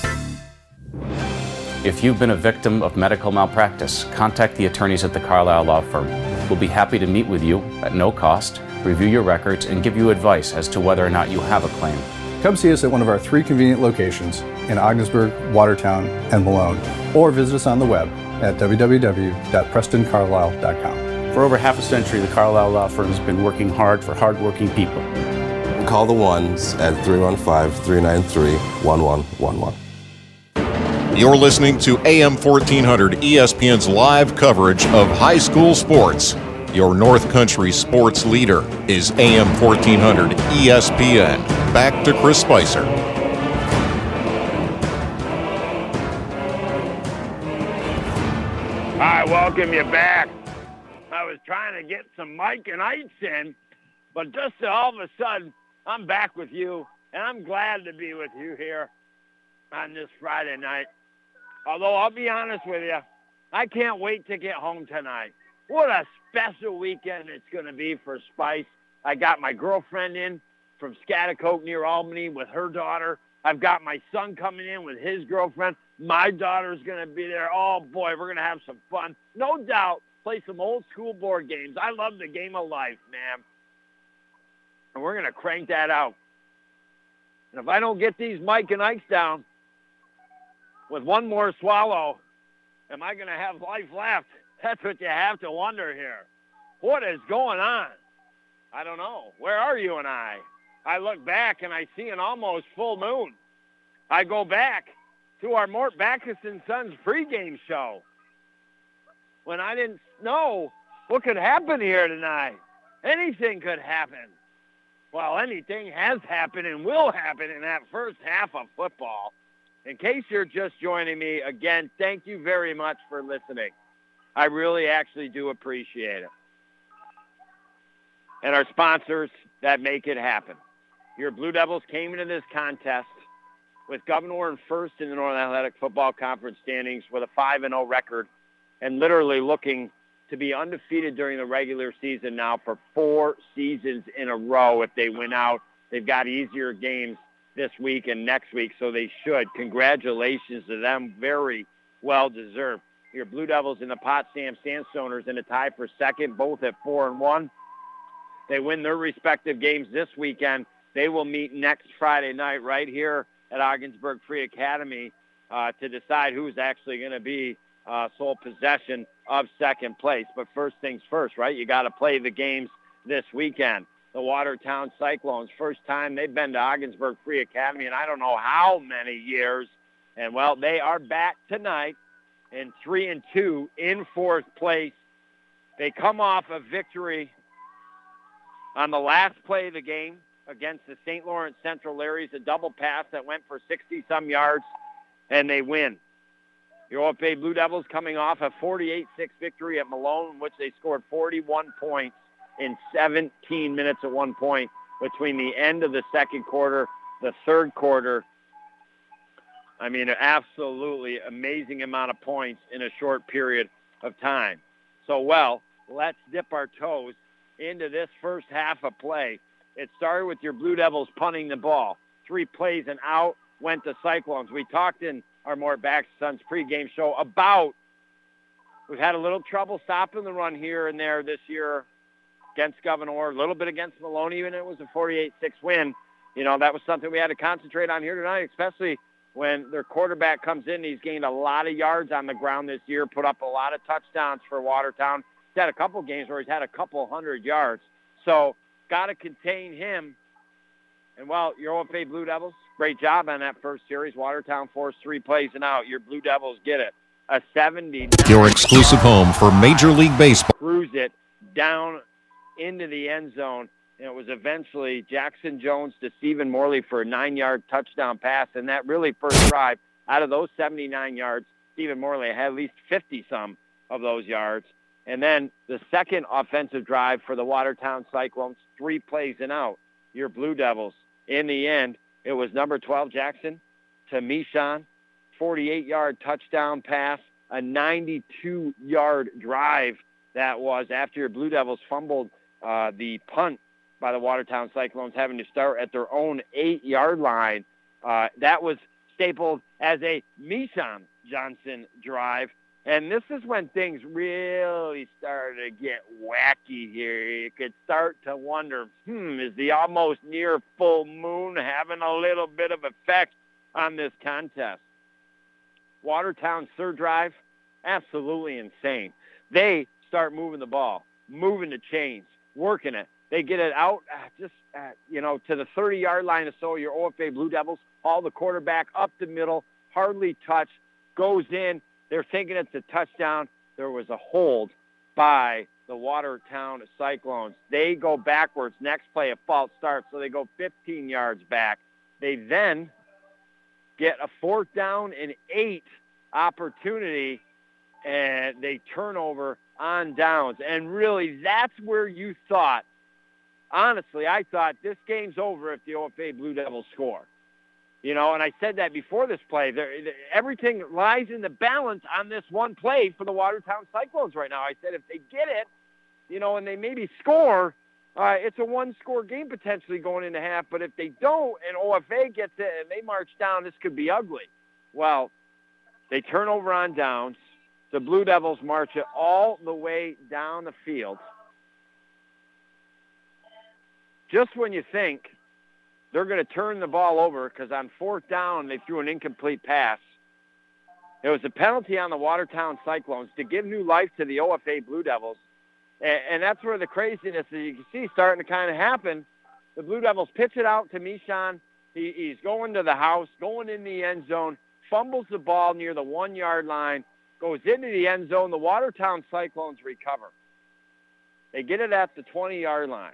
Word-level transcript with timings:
If 1.85 2.03
you've 2.03 2.19
been 2.19 2.31
a 2.31 2.37
victim 2.37 2.83
of 2.83 2.97
medical 2.97 3.31
malpractice, 3.31 4.05
contact 4.15 4.57
the 4.57 4.65
attorneys 4.65 5.05
at 5.05 5.13
the 5.13 5.21
Carlisle 5.21 5.65
Law 5.65 5.83
Firm. 5.83 6.09
We'll 6.49 6.59
be 6.59 6.67
happy 6.67 6.99
to 6.99 7.07
meet 7.07 7.27
with 7.27 7.43
you 7.43 7.59
at 7.83 7.95
no 7.95 8.11
cost, 8.11 8.63
review 8.85 9.07
your 9.07 9.21
records, 9.21 9.67
and 9.67 9.83
give 9.83 9.95
you 9.95 10.09
advice 10.09 10.55
as 10.55 10.67
to 10.69 10.81
whether 10.81 11.05
or 11.05 11.11
not 11.11 11.31
you 11.31 11.41
have 11.41 11.63
a 11.63 11.69
claim. 11.79 11.99
Come 12.41 12.57
see 12.57 12.73
us 12.73 12.85
at 12.85 12.91
one 12.91 13.03
of 13.03 13.11
our 13.11 13.19
three 13.19 13.43
convenient 13.43 13.83
locations 13.83 14.41
in 14.71 14.79
Ogdensburg, 14.79 15.31
Watertown, 15.53 16.07
and 16.33 16.43
Malone, 16.43 16.81
or 17.15 17.31
visit 17.31 17.55
us 17.55 17.67
on 17.67 17.79
the 17.79 17.85
web 17.85 18.09
at 18.43 18.57
www.prestoncarlisle.com. 18.57 21.35
For 21.35 21.43
over 21.43 21.59
half 21.59 21.79
a 21.79 21.83
century, 21.83 22.21
the 22.21 22.29
Carlisle 22.29 22.71
Law 22.71 22.89
Firm 22.89 23.09
has 23.09 23.21
been 23.21 23.45
working 23.45 23.69
hard 23.69 24.03
for 24.03 24.15
hardworking 24.15 24.71
people. 24.71 25.03
Call 25.87 26.07
the 26.07 26.15
ones 26.15 26.73
at 26.77 26.95
315 27.05 27.73
393 27.85 28.55
1111. 28.89 29.84
You're 31.17 31.37
listening 31.37 31.79
to 31.79 31.97
AM 31.99 32.35
1400 32.35 33.13
ESPN's 33.21 33.89
live 33.89 34.35
coverage 34.35 34.85
of 34.87 35.07
high 35.17 35.39
school 35.39 35.77
sports. 35.77 36.35
Your 36.73 36.93
North 36.93 37.31
Country 37.31 37.71
sports 37.71 38.27
leader 38.27 38.65
is 38.89 39.13
AM 39.13 39.47
1400 39.63 40.33
ESPN. 40.33 41.39
Back 41.73 42.05
to 42.05 42.13
Chris 42.21 42.41
Spicer. 42.41 42.83
I 49.01 49.25
welcome 49.27 49.73
you 49.73 49.85
back. 49.85 50.29
I 51.13 51.25
was 51.25 51.39
trying 51.47 51.81
to 51.81 51.89
get 51.89 52.07
some 52.17 52.35
Mike 52.35 52.67
and 52.67 52.83
Ike's 52.83 53.23
in, 53.23 53.55
but 54.15 54.33
just 54.33 54.55
all 54.65 54.89
of 54.89 54.99
a 54.99 55.09
sudden, 55.17 55.55
I'm 55.87 56.07
back 56.07 56.35
with 56.35 56.51
you, 56.51 56.89
and 57.13 57.23
I'm 57.23 57.45
glad 57.45 57.85
to 57.85 57.93
be 57.93 58.15
with 58.15 58.33
you 58.37 58.57
here 58.57 58.91
on 59.71 59.95
this 59.95 60.09
Friday 60.19 60.57
night. 60.57 60.87
Although 61.67 61.95
I'll 61.95 62.11
be 62.11 62.29
honest 62.29 62.67
with 62.67 62.83
you, 62.83 62.99
I 63.53 63.67
can't 63.67 63.99
wait 63.99 64.27
to 64.27 64.37
get 64.37 64.55
home 64.55 64.87
tonight. 64.87 65.33
What 65.69 65.89
a 65.89 66.05
special 66.31 66.79
weekend 66.79 67.29
it's 67.31 67.45
going 67.53 67.65
to 67.65 67.73
be 67.73 67.97
for 68.05 68.19
Spice. 68.33 68.67
I 69.05 69.15
got 69.15 69.41
my 69.41 69.53
girlfriend 69.53 70.17
in 70.17 70.41
from 70.79 70.97
Schaghticoke 71.09 71.65
near 71.65 71.85
Albany 71.85 72.29
with 72.29 72.49
her 72.49 72.69
daughter. 72.69 73.19
I've 73.45 73.61
got 73.61 73.83
my 73.83 74.01
son 74.13 74.37
coming 74.37 74.67
in 74.67 74.83
with 74.85 74.99
his 74.99 75.25
girlfriend. 75.25 75.77
My 75.99 76.31
daughter's 76.31 76.83
going 76.83 77.07
to 77.07 77.15
be 77.15 77.27
there. 77.27 77.49
Oh, 77.55 77.81
boy, 77.81 78.13
we're 78.19 78.27
going 78.27 78.37
to 78.37 78.43
have 78.43 78.61
some 78.67 78.79
fun. 78.91 79.15
No 79.35 79.57
doubt, 79.59 80.03
play 80.25 80.43
some 80.47 80.61
old 80.61 80.85
school 80.91 81.15
board 81.15 81.49
games. 81.49 81.77
I 81.81 81.91
love 81.91 82.19
the 82.19 82.27
game 82.27 82.57
of 82.57 82.69
life, 82.69 82.99
man. 83.11 83.45
And 84.95 85.03
we're 85.03 85.15
going 85.15 85.27
to 85.27 85.33
crank 85.33 85.69
that 85.69 85.91
out. 85.91 86.15
And 87.53 87.61
if 87.61 87.69
I 87.69 87.79
don't 87.81 87.99
get 87.99 88.19
these 88.19 88.41
Mike 88.41 88.71
and 88.71 88.83
Ike's 88.83 89.09
down, 89.09 89.45
with 90.91 91.03
one 91.03 91.29
more 91.29 91.53
swallow, 91.61 92.21
am 92.91 93.03
I 93.03 93.15
going 93.15 93.27
to 93.27 93.33
have 93.33 93.61
life 93.61 93.89
left? 93.95 94.27
That's 94.63 94.83
what 94.83 95.01
you 95.01 95.07
have 95.07 95.41
to 95.41 95.51
wonder 95.51 95.95
here. 95.95 96.27
What 96.81 97.03
is 97.03 97.21
going 97.29 97.61
on? 97.61 97.89
I 98.73 98.85
don't 98.85 98.99
know. 98.99 99.33
Where 99.39 99.59
are 99.59 99.79
you 99.79 99.97
and 99.97 100.07
I? 100.07 100.39
I 100.85 100.99
look 100.99 101.25
back 101.25 101.63
and 101.63 101.73
I 101.73 101.87
see 101.97 102.09
an 102.11 102.21
almost 102.21 102.67
full 102.75 102.99
moon. 102.99 103.35
I 104.11 104.25
go 104.25 104.45
back 104.45 104.89
to 105.41 105.53
our 105.53 105.67
Mort 105.67 105.97
Backus 105.97 106.37
and 106.43 106.61
Sons 106.67 106.93
pregame 107.05 107.59
show 107.67 108.03
when 109.45 109.61
I 109.61 109.75
didn't 109.75 110.01
know 110.23 110.73
what 111.09 111.23
could 111.23 111.37
happen 111.37 111.81
here 111.81 112.09
tonight. 112.09 112.57
Anything 113.03 113.61
could 113.61 113.79
happen. 113.79 114.31
Well, 115.13 115.39
anything 115.39 115.93
has 115.93 116.19
happened 116.27 116.67
and 116.67 116.85
will 116.85 117.13
happen 117.13 117.51
in 117.51 117.61
that 117.61 117.83
first 117.91 118.17
half 118.25 118.55
of 118.55 118.67
football. 118.77 119.33
In 119.87 119.99
case 119.99 120.25
you're 120.31 120.47
just 120.47 120.81
joining 120.81 121.19
me, 121.19 121.43
again, 121.43 121.91
thank 121.99 122.27
you 122.27 122.43
very 122.43 122.73
much 122.73 122.97
for 123.09 123.23
listening. 123.23 123.71
I 124.35 124.47
really 124.47 124.87
actually 124.87 125.29
do 125.29 125.51
appreciate 125.51 126.23
it. 126.23 126.31
And 128.43 128.55
our 128.55 128.67
sponsors 128.71 129.31
that 129.63 129.81
make 129.81 130.07
it 130.07 130.17
happen. 130.17 130.57
Your 131.19 131.31
Blue 131.31 131.53
Devils 131.53 131.83
came 131.91 132.13
into 132.13 132.25
this 132.25 132.43
contest 132.53 133.07
with 133.89 134.01
Gouverneur 134.07 134.51
in 134.51 134.59
first 134.69 134.95
in 135.01 135.11
the 135.11 135.17
Northern 135.17 135.41
Athletic 135.41 135.75
Football 135.79 136.13
Conference 136.13 136.57
standings 136.63 137.05
with 137.13 137.23
a 137.23 137.29
5-0 137.39 137.89
record 137.89 138.27
and 138.81 138.99
literally 138.99 139.41
looking 139.41 139.91
to 140.31 140.37
be 140.37 140.55
undefeated 140.55 141.15
during 141.15 141.37
the 141.37 141.45
regular 141.45 141.93
season 142.01 142.35
now 142.35 142.59
for 142.65 142.79
four 142.95 143.37
seasons 143.55 144.05
in 144.17 144.29
a 144.29 144.37
row 144.37 144.83
if 144.83 144.91
they 144.97 145.11
win 145.11 145.33
out. 145.33 145.61
They've 145.91 146.05
got 146.05 146.27
easier 146.27 146.73
games 146.73 147.19
this 147.57 147.71
week 147.79 148.07
and 148.09 148.25
next 148.27 148.53
week, 148.53 148.73
so 148.79 148.91
they 148.91 149.11
should. 149.25 149.47
Congratulations 149.55 150.65
to 150.69 150.81
them. 150.81 151.15
Very, 151.19 151.67
well 152.05 152.29
deserved. 152.29 152.83
Your 153.13 153.25
Blue 153.25 153.47
Devils 153.47 153.79
and 153.81 153.91
the 153.91 153.97
Potsdam 153.97 154.57
Sandstoners 154.65 155.27
in 155.27 155.39
a 155.39 155.43
tie 155.43 155.71
for 155.77 155.89
second, 155.99 156.37
both 156.37 156.63
at 156.63 156.75
four 156.85 157.09
and 157.09 157.19
one. 157.19 157.51
They 158.49 158.61
win 158.61 158.83
their 158.83 158.97
respective 158.97 159.59
games 159.59 159.89
this 159.93 160.09
weekend. 160.17 160.67
They 160.95 161.09
will 161.09 161.25
meet 161.25 161.55
next 161.55 161.89
Friday 161.99 162.33
night 162.33 162.63
right 162.63 162.87
here 162.87 163.27
at 163.51 163.61
Ogdensburg 163.61 164.21
Free 164.27 164.45
Academy 164.45 165.13
uh, 165.51 165.73
to 165.81 165.89
decide 165.89 166.35
who's 166.35 166.59
actually 166.59 166.99
going 166.99 167.13
to 167.13 167.21
be 167.21 167.57
uh, 167.87 168.09
sole 168.19 168.37
possession 168.37 169.07
of 169.29 169.47
second 169.59 169.99
place. 169.99 170.27
But 170.37 170.49
first 170.55 170.77
things 170.81 171.01
first, 171.09 171.39
right? 171.39 171.57
You 171.57 171.67
got 171.67 171.83
to 171.83 171.91
play 171.91 172.19
the 172.19 172.31
games 172.31 172.69
this 173.07 173.25
weekend. 173.33 173.87
The 174.15 174.21
Watertown 174.21 174.93
Cyclones, 174.97 175.51
first 175.59 175.81
time 175.89 176.15
they've 176.15 176.33
been 176.33 176.53
to 176.53 176.59
Ogdensburg 176.59 177.17
Free 177.25 177.41
Academy 177.41 177.87
in 177.87 177.93
I 177.93 178.07
don't 178.07 178.21
know 178.21 178.37
how 178.37 178.79
many 178.79 179.17
years. 179.17 179.67
And 180.17 180.33
well, 180.33 180.55
they 180.55 180.79
are 180.79 181.01
back 181.01 181.37
tonight 181.49 181.97
in 182.53 182.73
three 182.83 183.09
and 183.09 183.25
two 183.33 183.69
in 183.77 184.07
fourth 184.15 184.45
place. 184.57 184.93
They 185.81 185.91
come 185.91 186.21
off 186.21 186.45
a 186.49 186.61
victory 186.61 187.33
on 188.77 188.93
the 188.93 189.01
last 189.01 189.35
play 189.45 189.67
of 189.67 189.75
the 189.75 189.83
game 189.83 190.19
against 190.47 190.87
the 190.87 190.97
St. 191.05 191.27
Lawrence 191.27 191.57
Central 191.61 191.97
Larrys, 191.97 192.33
a 192.35 192.39
double 192.39 192.71
pass 192.71 193.07
that 193.11 193.25
went 193.25 193.43
for 193.49 193.61
60 193.67 194.05
some 194.09 194.31
yards, 194.31 194.65
and 195.29 195.51
they 195.51 195.61
win. 195.61 195.97
Your 196.89 197.13
OFA 197.13 197.41
Blue 197.41 197.55
Devils 197.55 197.87
coming 197.89 198.17
off 198.17 198.41
a 198.43 198.51
48-6 198.63 199.07
victory 199.41 199.81
at 199.81 199.89
Malone, 199.89 200.35
in 200.35 200.41
which 200.41 200.53
they 200.57 200.73
scored 200.79 201.03
41 201.11 201.73
points 201.81 202.15
in 202.59 202.77
17 202.95 203.75
minutes 203.75 204.01
at 204.03 204.11
one 204.11 204.35
point 204.35 204.71
between 205.01 205.37
the 205.37 205.53
end 205.57 205.83
of 205.83 205.93
the 205.93 206.03
second 206.13 206.45
quarter, 206.45 206.87
the 207.23 207.33
third 207.45 207.75
quarter. 207.75 208.25
I 209.81 209.89
mean, 209.89 210.09
an 210.09 210.17
absolutely 210.19 211.19
amazing 211.21 211.83
amount 211.83 212.11
of 212.11 212.21
points 212.21 212.63
in 212.73 212.83
a 212.83 212.89
short 212.99 213.27
period 213.27 213.69
of 214.03 214.19
time. 214.21 214.61
So, 215.07 215.21
well, 215.21 215.63
let's 215.89 216.19
dip 216.33 216.47
our 216.53 216.69
toes 216.79 217.15
into 217.59 217.89
this 217.89 218.09
first 218.21 218.47
half 218.51 218.83
of 218.85 218.97
play. 218.99 219.41
It 219.77 219.91
started 219.97 220.27
with 220.27 220.39
your 220.43 220.53
Blue 220.53 220.77
Devils 220.77 221.09
punting 221.17 221.49
the 221.49 221.57
ball. 221.57 221.99
Three 222.27 222.47
plays 222.47 222.85
and 222.89 222.99
out 223.05 223.37
went 223.61 223.85
the 223.85 223.95
Cyclones. 224.03 224.51
We 224.51 224.65
talked 224.71 225.03
in 225.03 225.23
our 225.45 225.57
More 225.57 225.77
Back 225.77 226.07
Sons 226.19 226.41
pregame 226.51 226.89
show 226.95 227.15
about 227.15 227.75
we've 228.89 228.99
had 228.99 229.15
a 229.15 229.19
little 229.19 229.43
trouble 229.43 229.81
stopping 229.85 230.25
the 230.25 230.33
run 230.33 230.55
here 230.55 230.89
and 230.89 230.99
there 230.99 231.23
this 231.23 231.41
year 231.47 231.85
against 232.55 232.83
Gouverneur, 232.83 233.31
a 233.31 233.35
little 233.35 233.55
bit 233.55 233.69
against 233.69 234.01
Maloney, 234.01 234.39
even 234.39 234.55
it 234.55 234.65
was 234.65 234.79
a 234.81 234.89
48-6 234.97 235.31
win. 235.63 235.95
You 236.35 236.45
know, 236.45 236.59
that 236.59 236.73
was 236.73 236.83
something 236.87 237.11
we 237.11 237.19
had 237.19 237.29
to 237.29 237.35
concentrate 237.35 237.91
on 237.91 238.03
here 238.03 238.17
tonight, 238.17 238.49
especially 238.51 238.99
when 239.35 239.71
their 239.71 239.85
quarterback 239.85 240.43
comes 240.43 240.67
in. 240.67 240.83
He's 240.83 241.01
gained 241.01 241.25
a 241.25 241.31
lot 241.31 241.67
of 241.67 241.75
yards 241.75 242.13
on 242.13 242.27
the 242.27 242.35
ground 242.35 242.69
this 242.69 242.81
year, 242.87 243.07
put 243.07 243.25
up 243.25 243.43
a 243.43 243.47
lot 243.47 243.75
of 243.75 243.85
touchdowns 243.87 244.41
for 244.49 244.61
Watertown. 244.61 245.23
He's 245.53 245.61
had 245.61 245.69
a 245.69 245.73
couple 245.73 246.03
games 246.03 246.29
where 246.29 246.41
he's 246.41 246.49
had 246.49 246.63
a 246.63 246.69
couple 246.69 247.07
hundred 247.07 247.45
yards. 247.45 247.83
So 248.25 248.57
got 248.89 249.07
to 249.07 249.15
contain 249.15 249.75
him. 249.75 250.17
And 251.17 251.29
well, 251.29 251.55
your 251.59 251.85
OFA 251.85 252.09
Blue 252.09 252.25
Devils, 252.25 252.55
great 252.77 252.99
job 253.01 253.29
on 253.29 253.41
that 253.41 253.61
first 253.63 253.85
series. 253.89 254.17
Watertown 254.17 254.69
forced 254.75 254.99
three 255.03 255.21
plays 255.21 255.51
and 255.55 255.63
out. 255.63 255.87
Your 255.87 256.01
Blue 256.01 256.21
Devils 256.21 256.59
get 256.65 256.81
it. 256.81 256.95
A 257.29 257.41
70. 257.55 258.11
Your 258.29 258.49
exclusive 258.49 258.99
home 258.99 259.33
for 259.33 259.51
Major 259.53 259.91
League 259.91 260.17
Baseball. 260.19 260.59
Cruise 260.59 260.91
it 260.93 261.13
down 261.55 262.01
into 262.59 262.87
the 262.87 263.09
end 263.09 263.35
zone. 263.35 263.69
And 263.99 264.09
it 264.09 264.15
was 264.15 264.27
eventually 264.29 265.07
Jackson 265.09 265.61
Jones 265.61 265.95
to 266.01 266.11
Stephen 266.19 266.51
Morley 266.51 266.81
for 266.81 267.03
a 267.03 267.05
nine-yard 267.05 267.63
touchdown 267.71 268.19
pass. 268.19 268.49
And 268.55 268.69
that 268.69 268.87
really 268.87 269.13
first 269.13 269.49
drive, 269.49 269.79
out 270.09 270.23
of 270.23 270.31
those 270.31 270.49
79 270.57 271.17
yards, 271.17 271.47
Stephen 271.75 272.01
Morley 272.01 272.29
had 272.29 272.47
at 272.47 272.55
least 272.55 272.75
50-some 272.91 273.57
of 273.91 274.01
those 274.01 274.27
yards. 274.27 274.67
And 275.07 275.23
then 275.23 275.51
the 275.69 275.81
second 275.91 276.27
offensive 276.31 276.85
drive 276.85 277.21
for 277.23 277.37
the 277.37 277.45
Watertown 277.45 278.05
Cyclones, 278.11 278.57
three 278.77 278.99
plays 278.99 279.37
and 279.41 279.53
out. 279.53 279.79
Your 280.13 280.29
Blue 280.29 280.55
Devils. 280.55 280.95
In 281.27 281.47
the 281.47 281.67
end, 281.67 281.97
it 282.25 282.33
was 282.33 282.53
number 282.53 282.79
12 282.79 283.11
Jackson 283.11 283.61
to 284.11 284.21
Mishan, 284.21 284.85
48-yard 285.41 286.19
touchdown 286.21 286.83
pass, 286.83 287.19
a 287.51 287.57
92-yard 287.57 289.31
drive 289.39 289.97
that 290.35 290.61
was 290.61 290.87
after 290.91 291.21
your 291.21 291.29
Blue 291.29 291.51
Devils 291.51 291.81
fumbled 291.89 292.31
uh, 292.65 292.93
the 292.97 293.19
punt 293.27 293.61
by 294.01 294.13
the 294.13 294.19
Watertown 294.19 294.71
Cyclones 294.75 295.13
having 295.15 295.39
to 295.39 295.45
start 295.45 295.81
at 295.81 295.93
their 295.93 296.13
own 296.13 296.43
eight-yard 296.53 297.19
line. 297.19 297.65
Uh, 298.03 298.29
that 298.39 298.63
was 298.63 298.77
stapled 299.15 299.63
as 299.81 300.03
a 300.03 300.23
Mishan 300.41 301.03
Johnson 301.25 301.87
drive. 302.03 302.51
And 302.87 303.11
this 303.11 303.23
is 303.31 303.43
when 303.47 303.69
things 303.69 304.03
really 304.05 305.09
started 305.19 305.65
to 305.65 305.71
get 305.71 306.03
wacky 306.23 306.93
here. 306.93 307.25
You 307.25 307.51
could 307.51 307.73
start 307.85 308.19
to 308.25 308.37
wonder, 308.37 308.89
hmm, 309.07 309.41
is 309.41 309.55
the 309.55 309.71
almost 309.71 310.23
near 310.23 310.61
full 310.77 311.07
moon 311.07 311.57
having 311.57 312.03
a 312.03 312.15
little 312.15 312.47
bit 312.47 312.73
of 312.73 312.85
effect 312.85 313.35
on 313.75 313.97
this 313.97 314.13
contest? 314.23 314.81
Watertown's 316.03 316.69
third 316.77 316.99
drive, 316.99 317.33
absolutely 317.85 318.59
insane. 318.59 319.15
They 319.51 319.87
start 320.07 320.35
moving 320.35 320.61
the 320.61 320.67
ball, 320.67 321.07
moving 321.31 321.71
the 321.71 321.81
chains, 321.91 322.27
working 322.55 322.95
it. 322.95 323.09
They 323.31 323.43
get 323.43 323.59
it 323.59 323.73
out 323.73 324.05
uh, 324.13 324.29
just, 324.39 324.53
uh, 324.77 324.91
you 325.09 325.21
know, 325.21 325.39
to 325.49 325.57
the 325.57 325.67
30-yard 325.77 326.25
line 326.25 326.47
or 326.47 326.53
so. 326.61 326.77
Your 326.77 326.93
OFA 326.93 327.33
Blue 327.33 327.51
Devils 327.51 327.79
haul 328.03 328.23
the 328.23 328.31
quarterback 328.31 328.89
up 328.95 329.11
the 329.19 329.27
middle, 329.27 329.65
hardly 329.93 330.37
touch, 330.47 330.69
goes 331.17 331.45
in. 331.51 331.81
They're 332.11 332.25
thinking 332.25 332.57
it's 332.57 332.75
a 332.75 332.83
touchdown. 332.93 333.49
There 333.77 333.91
was 333.91 334.09
a 334.11 334.17
hold 334.17 334.71
by 335.15 335.67
the 335.87 335.97
Watertown 335.97 336.83
Cyclones. 336.97 337.55
They 337.71 337.95
go 337.95 338.17
backwards. 338.17 338.75
Next 338.81 339.05
play, 339.13 339.31
a 339.31 339.37
false 339.47 339.71
start, 339.79 340.05
so 340.11 340.19
they 340.19 340.29
go 340.29 340.49
15 340.57 341.09
yards 341.09 341.43
back. 341.43 341.79
They 342.21 342.37
then 342.37 342.91
get 343.99 344.19
a 344.23 344.29
fourth 344.41 344.69
down 344.75 345.13
and 345.13 345.35
eight 345.51 345.85
opportunity, 346.33 347.41
and 348.05 348.63
they 348.63 348.81
turn 348.95 349.17
over 349.17 349.59
on 349.79 350.15
downs. 350.15 350.59
And 350.67 350.93
really, 350.93 351.41
that's 351.43 351.73
where 351.83 352.07
you 352.07 352.35
thought, 352.49 352.85
honestly, 353.71 354.27
I 354.27 354.45
thought 354.51 354.77
this 354.83 354.97
game's 355.07 355.39
over 355.39 355.73
if 355.73 355.85
the 355.85 355.93
OFA 355.93 356.37
Blue 356.37 356.55
Devils 356.55 356.87
score. 356.93 357.27
You 358.03 358.13
know, 358.13 358.35
and 358.35 358.43
I 358.43 358.53
said 358.61 358.77
that 358.77 358.93
before 358.93 359.27
this 359.27 359.41
play. 359.49 359.71
There, 359.71 359.91
everything 360.31 360.85
lies 360.93 361.29
in 361.31 361.41
the 361.41 361.49
balance 361.49 362.05
on 362.19 362.29
this 362.29 362.45
one 362.51 362.75
play 362.75 363.15
for 363.17 363.25
the 363.25 363.33
Watertown 363.33 363.87
Cyclones 363.93 364.35
right 364.35 364.51
now. 364.51 364.61
I 364.61 364.75
said 364.83 364.93
if 364.93 365.01
they 365.09 365.21
get 365.31 365.49
it, 365.49 365.67
you 366.29 366.39
know, 366.39 366.59
and 366.59 366.67
they 366.67 366.77
maybe 366.77 367.09
score, 367.19 367.75
uh, 368.17 368.35
it's 368.37 368.59
a 368.59 368.65
one-score 368.65 369.25
game 369.25 369.49
potentially 369.49 369.99
going 369.99 370.25
into 370.25 370.41
half. 370.41 370.67
But 370.71 370.83
if 370.83 370.95
they 370.97 371.09
don't 371.21 371.57
and 371.67 371.77
OFA 371.77 372.35
gets 372.35 372.53
it 372.59 372.71
and 372.81 372.91
they 372.91 373.01
march 373.01 373.31
down, 373.39 373.65
this 373.65 373.75
could 373.81 373.97
be 373.97 374.11
ugly. 374.11 374.51
Well, 374.93 375.31
they 376.11 376.21
turn 376.21 376.49
over 376.49 376.73
on 376.73 376.95
downs. 376.95 377.37
The 377.95 378.01
Blue 378.01 378.25
Devils 378.25 378.59
march 378.61 378.91
it 378.97 379.05
all 379.17 379.61
the 379.65 379.73
way 379.73 380.17
down 380.29 380.65
the 380.65 380.75
field. 380.85 381.17
Just 384.29 384.57
when 384.57 384.73
you 384.73 384.83
think 384.91 385.29
they're 386.13 386.25
going 386.25 386.45
to 386.45 386.53
turn 386.53 386.81
the 386.81 386.89
ball 386.89 387.21
over 387.21 387.49
because 387.49 387.71
on 387.71 387.93
fourth 387.97 388.29
down 388.29 388.67
they 388.67 388.79
threw 388.85 388.99
an 388.99 389.07
incomplete 389.07 389.63
pass. 389.63 390.01
It 391.23 391.29
was 391.29 391.39
a 391.45 391.51
penalty 391.51 391.97
on 391.97 392.11
the 392.11 392.17
Watertown 392.17 392.81
Cyclones 392.85 393.31
to 393.37 393.45
give 393.45 393.65
new 393.65 393.85
life 393.85 394.11
to 394.17 394.25
the 394.25 394.39
OFA 394.39 394.85
Blue 394.85 395.05
Devils. 395.05 395.37
And, 396.01 396.19
and 396.29 396.43
that's 396.43 396.65
where 396.65 396.79
the 396.79 396.89
craziness 396.89 397.47
that 397.49 397.59
you 397.61 397.75
can 397.75 397.87
see 397.93 398.09
starting 398.13 398.45
to 398.45 398.51
kind 398.51 398.73
of 398.73 398.77
happen. 398.77 399.25
The 399.77 399.85
Blue 399.85 400.01
Devils 400.01 400.31
pitch 400.35 400.57
it 400.57 400.67
out 400.67 400.91
to 400.91 400.99
Mishan. 400.99 401.61
He, 401.95 402.13
he's 402.17 402.39
going 402.43 402.75
to 402.75 402.83
the 402.83 402.97
house, 402.97 403.29
going 403.39 403.69
in 403.69 403.85
the 403.85 404.03
end 404.03 404.27
zone, 404.27 404.59
fumbles 404.91 405.27
the 405.31 405.39
ball 405.39 405.75
near 405.75 405.95
the 405.95 406.03
one-yard 406.03 406.67
line, 406.67 407.05
goes 407.41 407.61
into 407.65 407.89
the 407.89 408.07
end 408.07 408.31
zone. 408.31 408.51
The 408.51 408.59
Watertown 408.59 409.25
Cyclones 409.31 409.79
recover. 409.85 410.31
They 411.53 411.63
get 411.63 411.81
it 411.81 411.93
at 411.93 412.15
the 412.17 412.23
20-yard 412.35 412.89
line. 412.89 413.13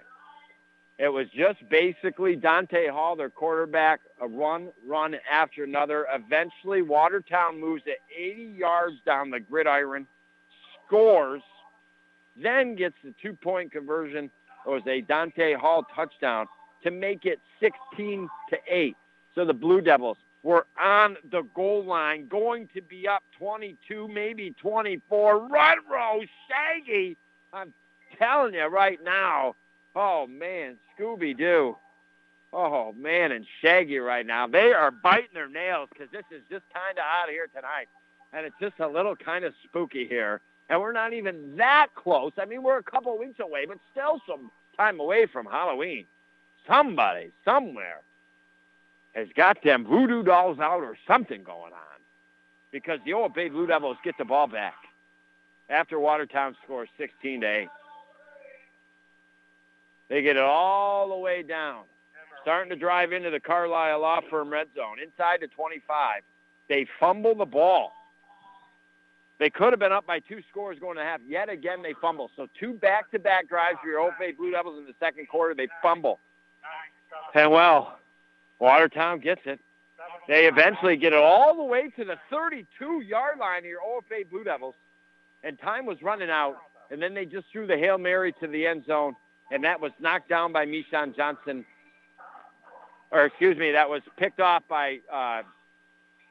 It 0.97 1.09
was 1.09 1.27
just 1.29 1.67
basically 1.69 2.35
Dante 2.35 2.87
Hall, 2.87 3.15
their 3.15 3.29
quarterback, 3.29 4.01
a 4.19 4.27
run, 4.27 4.69
run 4.85 5.15
after 5.31 5.63
another. 5.63 6.05
Eventually, 6.13 6.83
Watertown 6.83 7.59
moves 7.59 7.83
it 7.87 7.97
80 8.15 8.57
yards 8.57 8.95
down 9.05 9.31
the 9.31 9.39
gridiron, 9.39 10.05
scores, 10.85 11.41
then 12.35 12.75
gets 12.75 12.95
the 13.03 13.13
two-point 13.21 13.71
conversion. 13.71 14.29
It 14.65 14.69
was 14.69 14.83
a 14.87 15.01
Dante 15.01 15.53
Hall 15.53 15.85
touchdown 15.95 16.47
to 16.83 16.91
make 16.91 17.25
it 17.25 17.39
16 17.59 18.29
to 18.49 18.57
8. 18.67 18.95
So 19.33 19.45
the 19.45 19.53
Blue 19.53 19.81
Devils 19.81 20.17
were 20.43 20.65
on 20.81 21.17
the 21.31 21.43
goal 21.53 21.85
line, 21.85 22.27
going 22.27 22.67
to 22.73 22.81
be 22.81 23.07
up 23.07 23.23
22, 23.37 24.07
maybe 24.07 24.51
24. 24.59 25.47
Run, 25.47 25.77
row, 25.91 26.21
Shaggy. 26.47 27.17
I'm 27.53 27.73
telling 28.17 28.53
you 28.53 28.65
right 28.65 28.99
now, 29.03 29.55
Oh 29.95 30.25
man, 30.27 30.77
Scooby 30.97 31.37
Doo. 31.37 31.77
Oh 32.53 32.93
man, 32.93 33.31
and 33.31 33.45
Shaggy 33.61 33.99
right 33.99 34.25
now. 34.25 34.47
They 34.47 34.73
are 34.73 34.91
biting 34.91 35.29
their 35.33 35.49
nails 35.49 35.89
because 35.91 36.09
this 36.11 36.23
is 36.31 36.41
just 36.49 36.63
kind 36.73 36.97
of 36.97 37.03
out 37.03 37.29
here 37.29 37.47
tonight. 37.53 37.87
and 38.33 38.45
it's 38.45 38.55
just 38.59 38.79
a 38.79 38.87
little 38.87 39.15
kind 39.15 39.43
of 39.43 39.53
spooky 39.65 40.07
here. 40.07 40.41
And 40.69 40.79
we're 40.79 40.93
not 40.93 41.11
even 41.13 41.57
that 41.57 41.87
close. 41.95 42.31
I 42.37 42.45
mean, 42.45 42.63
we're 42.63 42.77
a 42.77 42.83
couple 42.83 43.17
weeks 43.17 43.39
away, 43.39 43.65
but 43.65 43.77
still 43.91 44.21
some 44.25 44.49
time 44.77 45.01
away 45.01 45.25
from 45.25 45.45
Halloween. 45.45 46.05
Somebody, 46.65 47.31
somewhere, 47.43 48.01
has 49.13 49.27
got 49.35 49.63
them 49.63 49.85
voodoo 49.85 50.23
dolls 50.23 50.59
out 50.59 50.81
or 50.81 50.97
something 51.07 51.43
going 51.43 51.73
on 51.73 52.01
because 52.71 52.99
the 53.05 53.13
old 53.13 53.33
Bay 53.33 53.49
Blue 53.49 53.67
Devils 53.67 53.97
get 54.03 54.17
the 54.17 54.25
ball 54.25 54.47
back 54.47 54.75
after 55.69 55.99
Watertown 55.99 56.55
scores 56.63 56.89
16 56.97 57.41
to 57.41 57.47
8. 57.47 57.67
They 60.09 60.21
get 60.21 60.35
it 60.35 60.43
all 60.43 61.09
the 61.09 61.15
way 61.15 61.41
down, 61.41 61.83
starting 62.41 62.69
to 62.69 62.75
drive 62.75 63.13
into 63.13 63.29
the 63.29 63.39
Carlisle 63.39 64.01
Law 64.01 64.19
Firm 64.29 64.49
red 64.49 64.67
zone, 64.75 64.97
inside 65.01 65.39
the 65.41 65.47
25. 65.47 66.21
They 66.67 66.85
fumble 66.99 67.35
the 67.35 67.45
ball. 67.45 67.93
They 69.39 69.49
could 69.49 69.73
have 69.73 69.79
been 69.79 69.91
up 69.91 70.05
by 70.05 70.19
two 70.19 70.41
scores 70.49 70.77
going 70.79 70.97
to 70.97 71.03
half. 71.03 71.19
Yet 71.27 71.49
again, 71.49 71.81
they 71.81 71.95
fumble. 71.99 72.29
So 72.35 72.47
two 72.59 72.73
back-to-back 72.73 73.49
drives 73.49 73.79
for 73.81 73.87
your 73.87 73.99
Old 73.99 74.13
Bay 74.19 74.33
Blue 74.33 74.51
Devils 74.51 74.77
in 74.77 74.85
the 74.85 74.93
second 74.99 75.27
quarter. 75.29 75.55
They 75.55 75.67
fumble. 75.81 76.19
And 77.33 77.51
well, 77.51 77.97
Watertown 78.61 79.19
gets 79.19 79.41
it. 79.45 79.59
They 80.27 80.45
eventually 80.45 80.95
get 80.95 81.13
it 81.13 81.19
all 81.19 81.57
the 81.57 81.63
way 81.63 81.89
to 81.89 82.05
the 82.05 82.15
32-yard 82.31 83.39
line 83.39 83.63
here, 83.63 83.79
OFA 83.83 84.29
Blue 84.29 84.43
Devils. 84.43 84.75
And 85.43 85.59
time 85.59 85.87
was 85.87 86.01
running 86.03 86.29
out. 86.29 86.57
And 86.91 87.01
then 87.01 87.15
they 87.15 87.25
just 87.25 87.47
threw 87.51 87.65
the 87.65 87.77
Hail 87.77 87.97
Mary 87.97 88.33
to 88.39 88.47
the 88.47 88.67
end 88.67 88.85
zone. 88.85 89.15
And 89.51 89.63
that 89.63 89.81
was 89.81 89.91
knocked 89.99 90.29
down 90.29 90.53
by 90.53 90.67
Mishan 90.67 91.15
Johnson. 91.15 91.65
Or 93.09 93.25
excuse 93.25 93.57
me, 93.57 93.71
that 93.71 93.89
was 93.89 94.03
picked 94.17 94.39
off 94.39 94.61
by 94.69 94.99
uh, 95.11 95.41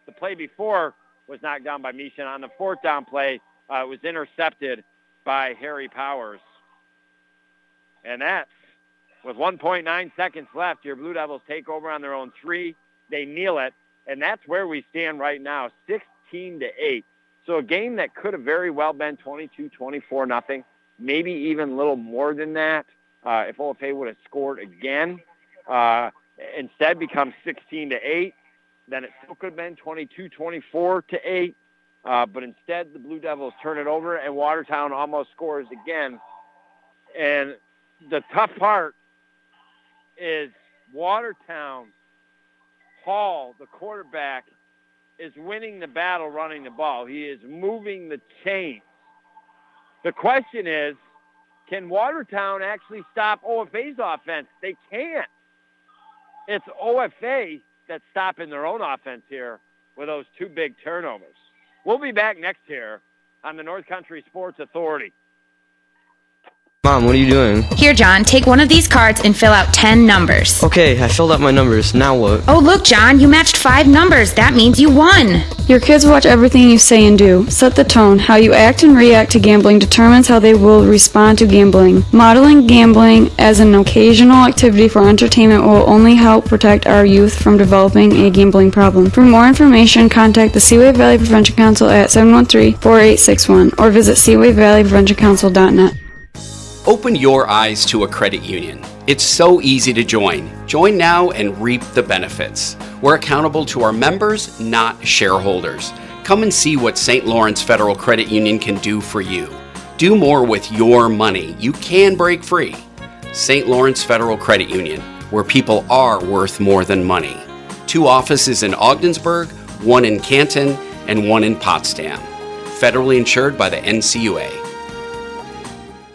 the 0.07 0.13
play 0.13 0.37
before 0.37 0.95
was 1.27 1.41
knocked 1.43 1.65
down 1.65 1.83
by 1.83 1.91
Mishan. 1.91 2.27
On 2.27 2.41
the 2.41 2.49
fourth 2.57 2.81
down 2.81 3.05
play, 3.05 3.41
uh, 3.69 3.83
it 3.83 3.89
was 3.89 4.05
intercepted 4.05 4.85
by 5.25 5.55
Harry 5.59 5.89
Powers. 5.89 6.41
And 8.05 8.23
that's 8.23 8.49
with 9.25 9.37
1.9 9.37 10.13
seconds 10.17 10.49
left. 10.55 10.85
Your 10.85 10.97
Blue 10.97 11.13
Devils 11.13 11.43
take 11.47 11.69
over 11.69 11.91
on 11.91 12.01
their 12.01 12.15
own 12.15 12.33
three. 12.41 12.77
They 13.11 13.25
kneel 13.25 13.59
it, 13.59 13.75
and 14.07 14.21
that's 14.21 14.43
where 14.47 14.67
we 14.67 14.85
stand 14.91 15.19
right 15.19 15.41
now, 15.41 15.71
16 15.87 16.61
to 16.61 16.67
8. 16.79 17.05
So 17.47 17.59
a 17.59 17.63
game 17.63 17.97
that 17.97 18.15
could 18.15 18.33
have 18.33 18.43
very 18.43 18.71
well 18.71 18.93
been 18.93 19.17
22-24 19.17 20.29
nothing, 20.29 20.65
maybe 20.99 21.33
even 21.33 21.71
a 21.71 21.75
little 21.75 21.97
more 21.97 22.35
than 22.35 22.53
that 22.55 22.87
uh, 23.25 23.47
if 23.49 23.57
OFA 23.57 23.95
would 23.95 24.09
have 24.09 24.17
scored 24.25 24.59
again. 24.59 25.21
Uh, 25.69 26.11
instead 26.57 26.99
becomes 26.99 27.35
16 27.45 27.91
to 27.91 27.97
8. 27.97 28.35
Then 28.89 29.05
it 29.05 29.11
still 29.23 29.35
could 29.37 29.47
have 29.47 29.57
been 29.57 29.77
22-24 29.77 31.07
to 31.09 31.19
8. 31.25 31.57
Uh, 32.03 32.27
but 32.27 32.43
instead, 32.43 32.93
the 32.93 32.99
Blue 32.99 33.19
Devils 33.19 33.53
turn 33.63 33.79
it 33.79 33.87
over, 33.87 34.17
and 34.17 34.35
Watertown 34.35 34.93
almost 34.93 35.31
scores 35.33 35.67
again. 35.71 36.19
And 37.19 37.57
the 38.09 38.23
tough 38.33 38.51
part 38.57 38.95
is 40.21 40.51
Watertown 40.93 41.89
Hall, 43.05 43.55
the 43.59 43.67
quarterback, 43.67 44.45
is 45.19 45.33
winning 45.37 45.81
the 45.81 45.87
battle 45.87 46.29
running 46.29 46.65
the 46.65 46.71
ball. 46.71 47.07
He 47.07 47.25
is 47.25 47.41
moving 47.47 48.09
the 48.09 48.21
chains. 48.45 48.83
The 50.05 50.13
question 50.13 50.67
is, 50.67 50.97
can 51.69 51.89
Watertown 51.89 52.63
actually 52.63 53.03
stop 53.13 53.43
OFA's 53.45 53.99
offense? 53.99 54.49
They 54.61 54.77
can't. 54.91 55.29
It's 56.49 56.65
OFA 56.83 57.61
that's 57.89 58.03
stopping 58.11 58.51
their 58.51 58.67
own 58.67 58.81
offense 58.81 59.23
here 59.29 59.61
with 59.97 60.09
those 60.09 60.25
two 60.39 60.49
big 60.49 60.75
turnovers. 60.83 61.37
We'll 61.85 61.99
be 61.99 62.13
back 62.13 62.39
next 62.39 62.61
year 62.67 63.01
on 63.45 63.57
the 63.57 63.63
North 63.63 63.87
Country 63.87 64.25
Sports 64.27 64.59
Authority. 64.59 65.13
Mom, 66.83 67.05
what 67.05 67.15
are 67.15 67.19
you 67.19 67.29
doing? 67.29 67.63
Here, 67.77 67.93
John, 67.93 68.25
take 68.25 68.47
one 68.47 68.59
of 68.59 68.71
these 68.71 68.89
cards 68.89 69.21
and 69.23 69.37
fill 69.37 69.53
out 69.53 69.75
10 69.75 70.07
numbers. 70.07 70.65
Okay, 70.65 70.99
I 71.01 71.09
filled 71.09 71.31
out 71.31 71.39
my 71.39 71.51
numbers. 71.51 71.93
Now 71.93 72.17
what? 72.17 72.43
Oh, 72.49 72.59
look, 72.59 72.85
John, 72.85 73.21
you 73.21 73.29
matched 73.29 73.59
five 73.59 73.87
numbers. 73.87 74.33
That 74.33 74.55
means 74.55 74.81
you 74.81 74.89
won. 74.91 75.43
Your 75.69 75.79
kids 75.79 76.07
watch 76.07 76.25
everything 76.25 76.71
you 76.71 76.79
say 76.79 77.05
and 77.07 77.19
do. 77.19 77.45
Set 77.51 77.77
the 77.77 77.85
tone. 77.85 78.19
How 78.19 78.37
you 78.37 78.55
act 78.55 78.83
and 78.83 78.97
react 78.97 79.31
to 79.33 79.39
gambling 79.39 79.79
determines 79.79 80.27
how 80.27 80.39
they 80.39 80.55
will 80.55 80.87
respond 80.87 81.37
to 81.41 81.47
gambling. 81.47 82.03
Modeling 82.13 82.67
gambling 82.67 83.31
as 83.39 83.61
an 83.61 83.75
occasional 83.75 84.47
activity 84.47 84.89
for 84.89 85.07
entertainment 85.07 85.65
will 85.65 85.89
only 85.89 86.15
help 86.15 86.47
protect 86.47 86.87
our 86.87 87.05
youth 87.05 87.39
from 87.43 87.59
developing 87.59 88.13
a 88.25 88.31
gambling 88.31 88.71
problem. 88.71 89.11
For 89.11 89.21
more 89.21 89.47
information, 89.47 90.09
contact 90.09 90.55
the 90.55 90.61
Seaway 90.61 90.93
Valley 90.93 91.19
Prevention 91.19 91.57
Council 91.57 91.91
at 91.91 92.09
713-4861 92.09 93.79
or 93.79 93.91
visit 93.91 94.17
seawayvalleypreventioncouncil.net. 94.17 95.95
Open 96.91 97.15
your 97.15 97.49
eyes 97.49 97.85
to 97.87 98.03
a 98.03 98.09
credit 98.09 98.43
union. 98.43 98.85
It's 99.07 99.23
so 99.23 99.61
easy 99.61 99.93
to 99.93 100.03
join. 100.03 100.51
Join 100.67 100.97
now 100.97 101.31
and 101.31 101.57
reap 101.63 101.83
the 101.95 102.03
benefits. 102.03 102.77
We're 103.01 103.15
accountable 103.15 103.65
to 103.67 103.83
our 103.85 103.93
members, 103.93 104.59
not 104.59 105.07
shareholders. 105.07 105.93
Come 106.25 106.43
and 106.43 106.53
see 106.53 106.77
what 106.77 106.99
St. 106.99 107.25
Lawrence 107.25 107.63
Federal 107.63 107.95
Credit 107.95 108.27
Union 108.27 108.59
can 108.59 108.75
do 108.79 109.01
for 109.01 109.21
you. 109.21 109.49
Do 109.99 110.17
more 110.17 110.45
with 110.45 110.73
your 110.73 111.09
money. 111.09 111.55
You 111.61 111.71
can 111.75 112.17
break 112.17 112.43
free. 112.43 112.75
St. 113.33 113.69
Lawrence 113.69 114.03
Federal 114.03 114.37
Credit 114.37 114.69
Union, 114.69 115.01
where 115.31 115.45
people 115.45 115.87
are 115.89 116.21
worth 116.25 116.59
more 116.59 116.85
than 116.85 117.05
money. 117.05 117.37
Two 117.87 118.09
offices 118.09 118.65
in 118.65 118.75
Ogdensburg, 118.75 119.49
one 119.85 120.05
in 120.05 120.19
Canton, 120.19 120.71
and 121.07 121.29
one 121.29 121.45
in 121.45 121.55
Potsdam. 121.55 122.19
Federally 122.81 123.17
insured 123.17 123.57
by 123.57 123.69
the 123.71 123.77
NCUA. 123.77 124.70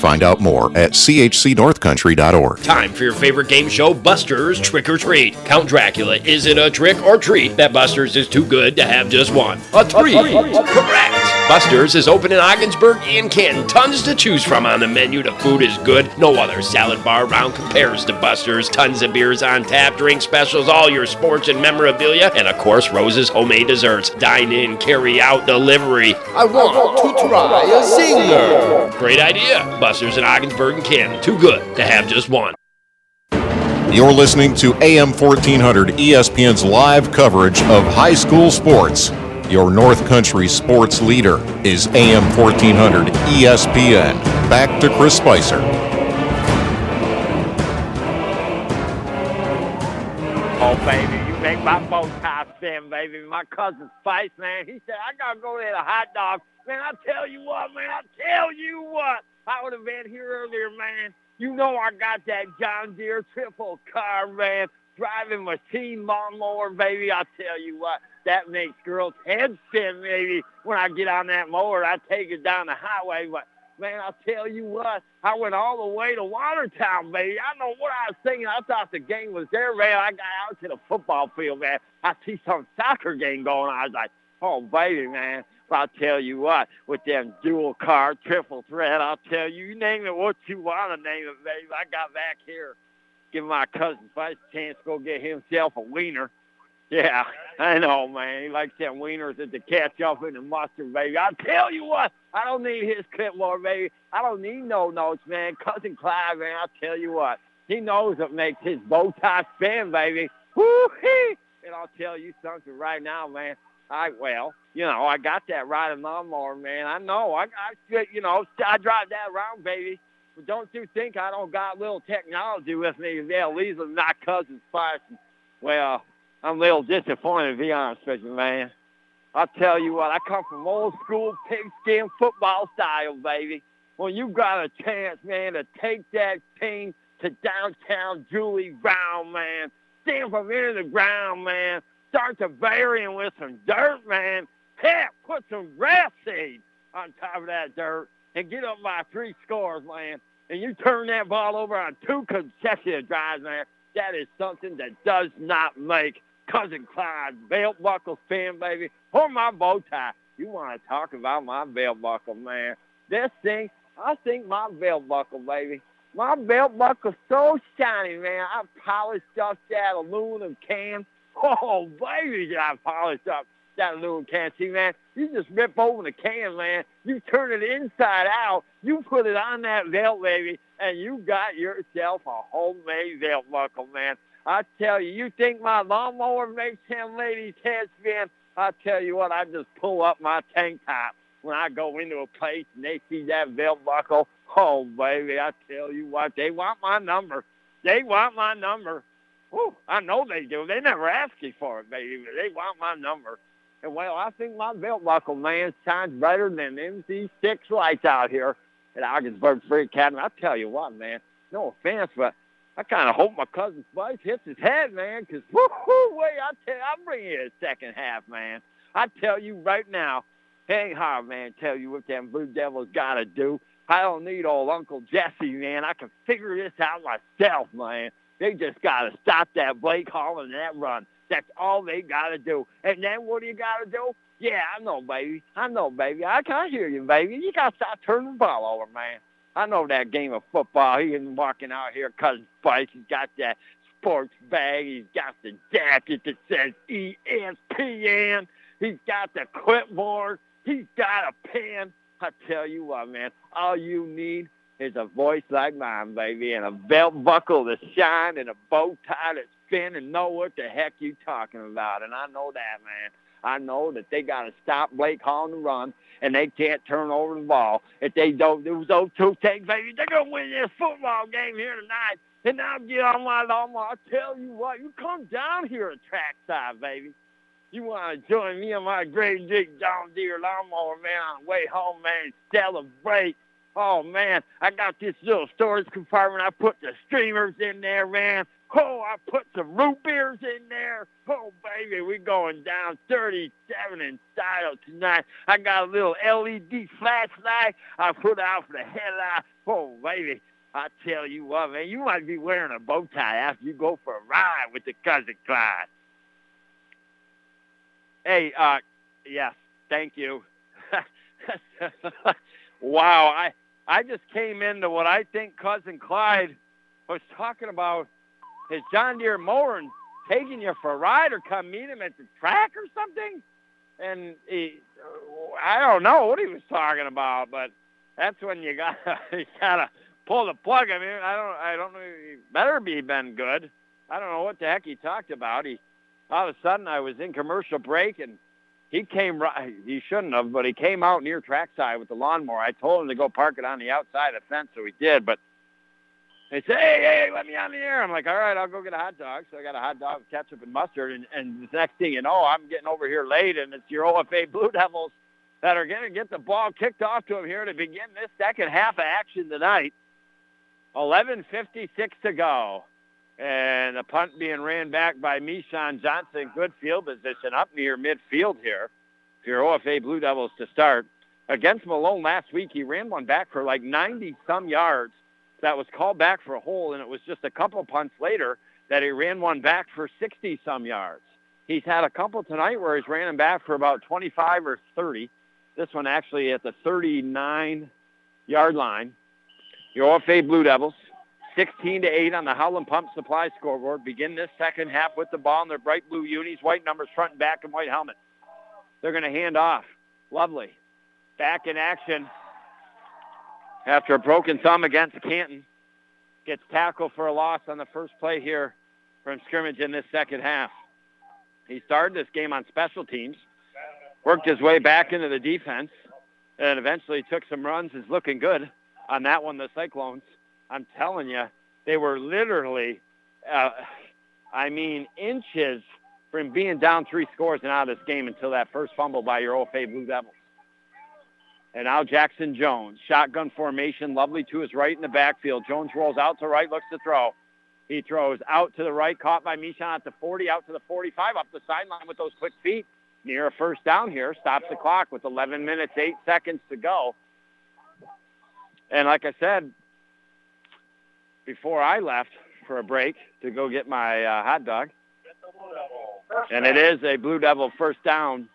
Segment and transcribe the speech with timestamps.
[0.00, 2.62] Find out more at chcnorthcountry.org.
[2.62, 5.34] Time for your favorite game show, Buster's Trick or Treat.
[5.44, 9.10] Count Dracula, is it a trick or treat that Buster's is too good to have
[9.10, 9.60] just one?
[9.74, 10.14] A treat.
[10.16, 11.39] Correct.
[11.50, 13.66] Buster's is open in Ogdensburg and Canton.
[13.66, 15.20] Tons to choose from on the menu.
[15.20, 16.16] The food is good.
[16.16, 18.68] No other salad bar around compares to Buster's.
[18.68, 22.92] Tons of beers on tap, drink specials, all your sports and memorabilia, and of course,
[22.92, 24.10] Rose's homemade desserts.
[24.10, 26.14] Dine in, carry out, delivery.
[26.36, 28.96] I want to try a zinger.
[28.96, 29.64] Great idea.
[29.80, 31.20] Buster's in Ogdensburg and Canton.
[31.20, 32.54] Too good to have just one.
[33.92, 39.10] You're listening to AM 1400 ESPN's live coverage of high school sports.
[39.50, 44.14] Your North Country sports leader is AM 1400 ESPN.
[44.48, 45.58] Back to Chris Spicer.
[50.62, 53.24] Oh, baby, you make my bow tie stand, baby.
[53.26, 56.42] My cousin Spice, man, he said, I got to go get a hot dog.
[56.68, 59.24] Man, I tell you what, man, I tell you what.
[59.48, 61.12] I would have been here earlier, man.
[61.38, 64.68] You know I got that John Deere triple car, man.
[65.00, 67.10] Driving machine lawnmower, baby.
[67.10, 70.42] I tell you what, that makes girls' heads spin, maybe.
[70.64, 73.26] When I get on that mower, I take it down the highway.
[73.26, 73.46] But,
[73.78, 77.38] man, I'll tell you what, I went all the way to Watertown, baby.
[77.40, 78.46] I know what I was thinking.
[78.46, 79.96] I thought the game was there, man.
[79.96, 81.78] I got out to the football field, man.
[82.04, 83.78] I see some soccer game going on.
[83.78, 84.10] I was like,
[84.42, 85.44] oh, baby, man.
[85.70, 90.04] I'll tell you what, with them dual car, triple threat, I'll tell you, you name
[90.04, 91.68] it what you want to name it, baby.
[91.72, 92.74] I got back here,
[93.32, 96.30] give my cousin Spice a chance to go get himself a wiener.
[96.90, 97.24] Yeah,
[97.58, 98.42] I know, man.
[98.42, 101.16] He likes them wieners at the ketchup and the mustard, baby.
[101.16, 103.92] I'll tell you what, I don't need his clipboard, baby.
[104.12, 105.54] I don't need no notes, man.
[105.62, 107.38] Cousin Clyde, man, I'll tell you what.
[107.68, 110.28] He knows what makes his bow tie spin, baby.
[110.56, 111.36] Woo-hee!
[111.64, 113.54] And I'll tell you something right now, man.
[113.90, 116.86] I well, you know, I got that riding lawnmower, man.
[116.86, 117.34] I know.
[117.34, 120.00] I, I, you know, I drive that around, baby.
[120.46, 123.20] Don't you think I don't got little technology with me?
[123.28, 125.00] Yeah, these are not cousin spice.
[125.60, 126.02] Well,
[126.42, 128.70] I'm a little disappointed, to be honest with you, man.
[129.34, 133.62] I'll tell you what, I come from old school pigskin football style, baby.
[133.96, 139.70] When you got a chance, man, to take that team to downtown Julie Brown, man,
[140.02, 144.48] stamp them into the ground, man, start to bury him with some dirt, man.
[144.76, 146.62] Heck, put some grass seed
[146.94, 150.20] on top of that dirt and get up by three scores, man.
[150.48, 153.64] And you turn that ball over on two consecutive drives, man.
[153.94, 159.50] That is something that does not make Cousin Clyde's belt buckle spin, baby, or my
[159.50, 160.12] bow tie.
[160.36, 162.74] You want to talk about my belt buckle, man.
[163.08, 165.80] This thing, I think my belt buckle, baby.
[166.14, 168.44] My belt buckle's so shiny, man.
[168.52, 171.06] I polished up that aluminum can
[171.42, 173.46] Oh, baby, did I polish up
[173.80, 174.52] that little can.
[174.58, 176.84] See, man, you just rip open the can, man.
[177.04, 178.64] You turn it inside out.
[178.82, 183.88] You put it on that belt, baby, and you got yourself a homemade belt buckle,
[183.92, 184.16] man.
[184.46, 188.26] I tell you, you think my lawnmower makes them ladies' heads spin?
[188.56, 192.18] I tell you what, I just pull up my tank top when I go into
[192.18, 194.28] a place and they see that belt buckle.
[194.56, 197.44] Oh, baby, I tell you what, they want my number.
[197.82, 199.02] They want my number.
[199.50, 200.66] Whew, I know they do.
[200.66, 202.22] They never ask you for it, baby.
[202.24, 203.38] But they want my number.
[203.82, 208.56] And well, I think my belt buckle, man, shines brighter than MC6 lights out here
[208.96, 210.20] at Ogdensburg Free Academy.
[210.20, 211.20] I tell you what, man,
[211.50, 212.34] no offense, but
[212.76, 215.68] I kind of hope my cousin Spice hits his head, man, because whoo
[216.12, 218.60] wait, I tell you, I'll bring you a second half, man.
[218.94, 220.24] I tell you right now,
[220.68, 223.60] hang hard, man, tell you what them Blue Devils got to do.
[223.88, 225.84] I don't need old Uncle Jesse, man.
[225.84, 228.10] I can figure this out myself, man.
[228.38, 231.06] They just got to stop that Blake Hall and that run.
[231.30, 232.66] That's all they got to do.
[232.84, 234.12] And then what do you got to do?
[234.38, 235.42] Yeah, I know, baby.
[235.54, 236.24] I know, baby.
[236.24, 237.36] I can't hear you, baby.
[237.36, 239.18] You got to stop turning the ball over, man.
[239.54, 240.98] I know that game of football.
[240.98, 242.92] He isn't walking out here cutting spikes.
[242.92, 243.58] He's got that
[243.98, 244.86] sports bag.
[244.86, 248.46] He's got the jacket that says ESPN.
[248.78, 250.38] He's got the clipboard.
[250.64, 251.92] He's got a pen.
[252.20, 254.48] I tell you what, man, all you need
[254.80, 258.96] is a voice like mine, baby, and a belt buckle to shine and a bow
[259.06, 262.02] tie to spin and know what the heck you talking about.
[262.02, 263.10] And I know that, man.
[263.44, 266.84] I know that they got to stop Blake Hall on the run, and they can't
[266.86, 267.82] turn over the ball.
[268.00, 271.56] If they don't do those two things, baby, they're going to win this football game
[271.56, 272.18] here tonight.
[272.44, 273.88] And I'll get on my lawnmower.
[273.90, 277.12] I'll tell you what, you come down here at trackside, baby.
[277.70, 281.50] You want to join me on my great big John Deere lawnmower, man, on the
[281.50, 283.36] way home, man, celebrate
[283.76, 286.42] Oh man, I got this little storage compartment.
[286.42, 288.46] I put the streamers in there, man.
[288.74, 291.06] Oh, I put some root beers in there.
[291.28, 295.24] Oh, baby, we're going down 37 in style tonight.
[295.48, 299.42] I got a little LED flashlight I put out for the headlight.
[299.66, 300.40] Oh, baby,
[300.72, 303.98] I tell you what, man, you might be wearing a bow tie after you go
[304.04, 305.86] for a ride with the cousin Clyde.
[308.24, 308.78] Hey, uh,
[309.26, 309.54] yes,
[309.88, 310.44] thank you.
[312.80, 313.52] wow, I
[313.86, 316.56] I just came into what I think cousin Clyde
[317.08, 318.08] was talking about
[318.70, 319.90] his John Deere mower and
[320.30, 323.42] taking you for a ride or come meet him at the track or something.
[323.98, 324.80] And he,
[325.62, 327.70] I don't know what he was talking about, but
[328.16, 328.96] that's when you got
[329.32, 329.90] you gotta
[330.26, 330.90] pull the plug.
[330.90, 332.00] I mean, I don't, I don't know.
[332.00, 333.70] He better be been good.
[334.08, 335.66] I don't know what the heck he talked about.
[335.66, 335.80] He
[336.30, 338.38] all of a sudden I was in commercial break and
[338.90, 339.72] he came right.
[339.86, 342.58] He shouldn't have, but he came out near trackside with the lawnmower.
[342.58, 344.92] I told him to go park it on the outside of the fence, so he
[344.98, 345.24] did.
[345.24, 345.38] But
[346.50, 348.82] he said, "Hey, hey, let me on the air." I'm like, "All right, I'll go
[348.82, 351.68] get a hot dog." So I got a hot dog ketchup and mustard, and, and
[351.68, 354.70] the next thing you know, I'm getting over here late, and it's your OFA Blue
[354.72, 355.12] Devils
[355.60, 358.30] that are going to get the ball kicked off to him here to begin this
[358.38, 359.94] second half of action tonight.
[360.96, 362.84] 11:56 to go.
[363.40, 366.50] And a punt being ran back by Mishan Johnson.
[366.54, 368.90] Good field position up near midfield here
[369.42, 371.06] for your OFA Blue Devils to start.
[371.48, 375.14] Against Malone last week, he ran one back for like 90-some yards
[375.62, 378.58] that was called back for a hole, and it was just a couple punts later
[378.90, 381.22] that he ran one back for 60-some yards.
[381.66, 385.30] He's had a couple tonight where he's ran them back for about 25 or 30.
[385.76, 389.14] This one actually at the 39-yard line.
[389.94, 390.94] Your OFA Blue Devils,
[391.56, 394.04] 16 to 8 on the Howland Pump Supply scoreboard.
[394.04, 397.32] Begin this second half with the ball in their bright blue unis, white numbers front
[397.32, 398.18] and back, and white helmets.
[399.00, 399.84] They're going to hand off.
[400.30, 400.76] Lovely.
[401.38, 402.28] Back in action
[403.86, 405.64] after a broken thumb against Canton.
[406.46, 408.74] Gets tackled for a loss on the first play here
[409.24, 410.70] from scrimmage in this second half.
[411.68, 413.36] He started this game on special teams,
[414.24, 415.90] worked his way back into the defense,
[416.58, 417.92] and eventually took some runs.
[417.94, 418.70] Is looking good
[419.08, 420.22] on that one, the Cyclones.
[420.70, 421.44] I'm telling you,
[421.84, 423.00] they were literally,
[423.50, 423.70] uh,
[424.52, 425.82] I mean, inches
[426.30, 429.40] from being down three scores and out of this game until that first fumble by
[429.40, 430.34] your OFA Blue Devils.
[431.74, 435.64] And now Jackson Jones, shotgun formation, lovely to his right in the backfield.
[435.68, 437.34] Jones rolls out to right, looks to throw.
[437.88, 440.80] He throws out to the right, caught by Mishan at the 40, out to the
[440.86, 442.86] 45, up the sideline with those quick feet.
[443.24, 447.14] Near a first down here, stops the clock with 11 minutes, 8 seconds to go.
[448.90, 449.70] And like I said,
[451.50, 452.30] before I left
[452.68, 454.90] for a break to go get my uh, hot dog,
[456.48, 458.48] and it is a Blue Devil first down,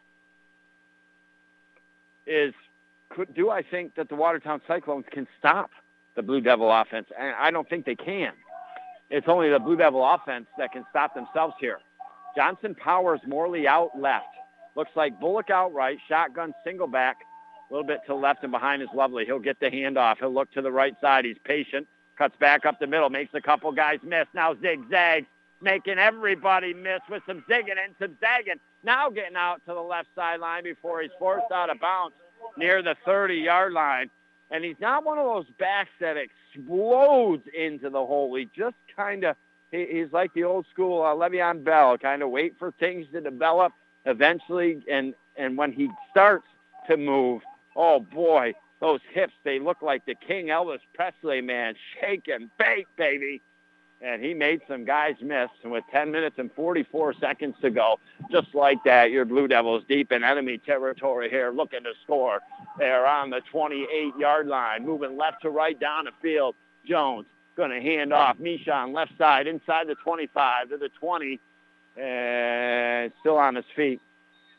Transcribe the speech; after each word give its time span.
is 2.25 2.53
could, 3.09 3.33
do 3.33 3.49
I 3.49 3.63
think 3.63 3.95
that 3.95 4.07
the 4.07 4.15
Watertown 4.15 4.61
Cyclones 4.65 5.03
can 5.11 5.27
stop 5.37 5.71
the 6.15 6.23
Blue 6.23 6.39
Devil 6.39 6.71
offense? 6.71 7.07
And 7.19 7.35
I 7.35 7.51
don't 7.51 7.67
think 7.67 7.85
they 7.85 7.95
can. 7.95 8.31
It's 9.09 9.27
only 9.27 9.49
the 9.49 9.59
Blue 9.59 9.75
Devil 9.75 10.01
offense 10.01 10.47
that 10.57 10.71
can 10.71 10.85
stop 10.89 11.13
themselves 11.15 11.55
here. 11.59 11.79
Johnson 12.37 12.75
powers 12.75 13.19
Morley 13.27 13.67
out 13.67 13.91
left. 13.99 14.25
Looks 14.75 14.91
like 14.95 15.19
Bullock 15.19 15.49
out 15.49 15.73
right, 15.73 15.97
shotgun 16.07 16.53
single 16.63 16.87
back, 16.87 17.17
a 17.69 17.73
little 17.73 17.85
bit 17.85 17.99
to 18.07 18.15
left 18.15 18.43
and 18.43 18.53
behind 18.53 18.81
is 18.81 18.87
Lovely. 18.95 19.25
He'll 19.25 19.39
get 19.39 19.59
the 19.59 19.69
handoff. 19.69 20.19
He'll 20.19 20.33
look 20.33 20.49
to 20.53 20.61
the 20.61 20.71
right 20.71 20.95
side. 21.01 21.25
He's 21.25 21.37
patient. 21.43 21.87
Cuts 22.17 22.35
back 22.39 22.65
up 22.65 22.79
the 22.79 22.87
middle. 22.87 23.09
Makes 23.09 23.33
a 23.33 23.41
couple 23.41 23.71
guys 23.71 23.99
miss. 24.03 24.27
Now 24.33 24.55
zigzags. 24.55 25.27
Making 25.61 25.97
everybody 25.97 26.73
miss 26.73 26.99
with 27.09 27.23
some 27.25 27.43
zigging 27.49 27.77
and 27.83 27.95
some 27.99 28.17
zagging. 28.19 28.59
Now 28.83 29.09
getting 29.09 29.35
out 29.35 29.61
to 29.67 29.73
the 29.73 29.81
left 29.81 30.09
sideline 30.15 30.63
before 30.63 31.01
he's 31.01 31.11
forced 31.17 31.51
out 31.51 31.69
of 31.69 31.79
bounds 31.79 32.15
near 32.57 32.81
the 32.81 32.95
30-yard 33.07 33.73
line. 33.73 34.09
And 34.51 34.63
he's 34.63 34.79
not 34.79 35.03
one 35.03 35.17
of 35.17 35.25
those 35.25 35.45
backs 35.57 35.89
that 35.99 36.17
explodes 36.17 37.43
into 37.57 37.89
the 37.89 38.05
hole. 38.05 38.35
He 38.35 38.47
just 38.55 38.75
kind 38.95 39.23
of, 39.23 39.35
he, 39.71 39.87
he's 39.89 40.11
like 40.11 40.33
the 40.33 40.43
old 40.43 40.65
school 40.71 41.01
uh, 41.01 41.15
Le'Veon 41.15 41.63
Bell, 41.63 41.97
kind 41.97 42.21
of 42.21 42.29
wait 42.29 42.55
for 42.59 42.71
things 42.73 43.07
to 43.13 43.21
develop 43.21 43.73
eventually. 44.05 44.83
And, 44.91 45.15
and 45.35 45.57
when 45.57 45.71
he 45.71 45.89
starts 46.11 46.45
to 46.87 46.97
move, 46.97 47.41
oh 47.75 48.01
boy, 48.01 48.53
those 48.85 48.99
hips, 49.13 49.33
they 49.43 49.57
look 49.57 49.81
like 49.81 50.05
the 50.05 50.13
King 50.13 50.47
Elvis 50.47 50.79
Presley, 50.93 51.41
man. 51.41 51.73
Shake 51.99 52.27
and 52.27 52.51
bake, 52.59 52.85
baby. 52.97 53.41
And 53.99 54.23
he 54.23 54.35
made 54.35 54.61
some 54.67 54.85
guys 54.85 55.15
miss. 55.21 55.49
And 55.63 55.71
with 55.71 55.83
10 55.91 56.11
minutes 56.11 56.35
and 56.37 56.51
44 56.55 57.15
seconds 57.19 57.55
to 57.61 57.71
go, 57.71 57.99
just 58.29 58.53
like 58.53 58.77
that, 58.85 59.09
your 59.09 59.25
Blue 59.25 59.47
Devils 59.47 59.83
deep 59.89 60.11
in 60.11 60.23
enemy 60.23 60.59
territory 60.59 61.29
here, 61.31 61.51
looking 61.51 61.83
to 61.83 61.93
score. 62.03 62.41
They're 62.77 63.07
on 63.07 63.31
the 63.31 63.41
28-yard 63.51 64.47
line, 64.47 64.85
moving 64.85 65.17
left 65.17 65.41
to 65.41 65.49
right 65.49 65.79
down 65.79 66.05
the 66.05 66.11
field. 66.21 66.55
Jones 66.87 67.25
going 67.57 67.71
to 67.71 67.81
hand 67.81 68.13
off. 68.13 68.37
Mishan 68.37 68.93
left 68.93 69.17
side, 69.17 69.47
inside 69.47 69.87
the 69.87 69.95
25 69.95 70.69
to 70.69 70.77
the 70.77 70.89
20, 70.99 71.39
and 71.97 73.11
still 73.21 73.37
on 73.37 73.55
his 73.55 73.65
feet. 73.75 73.99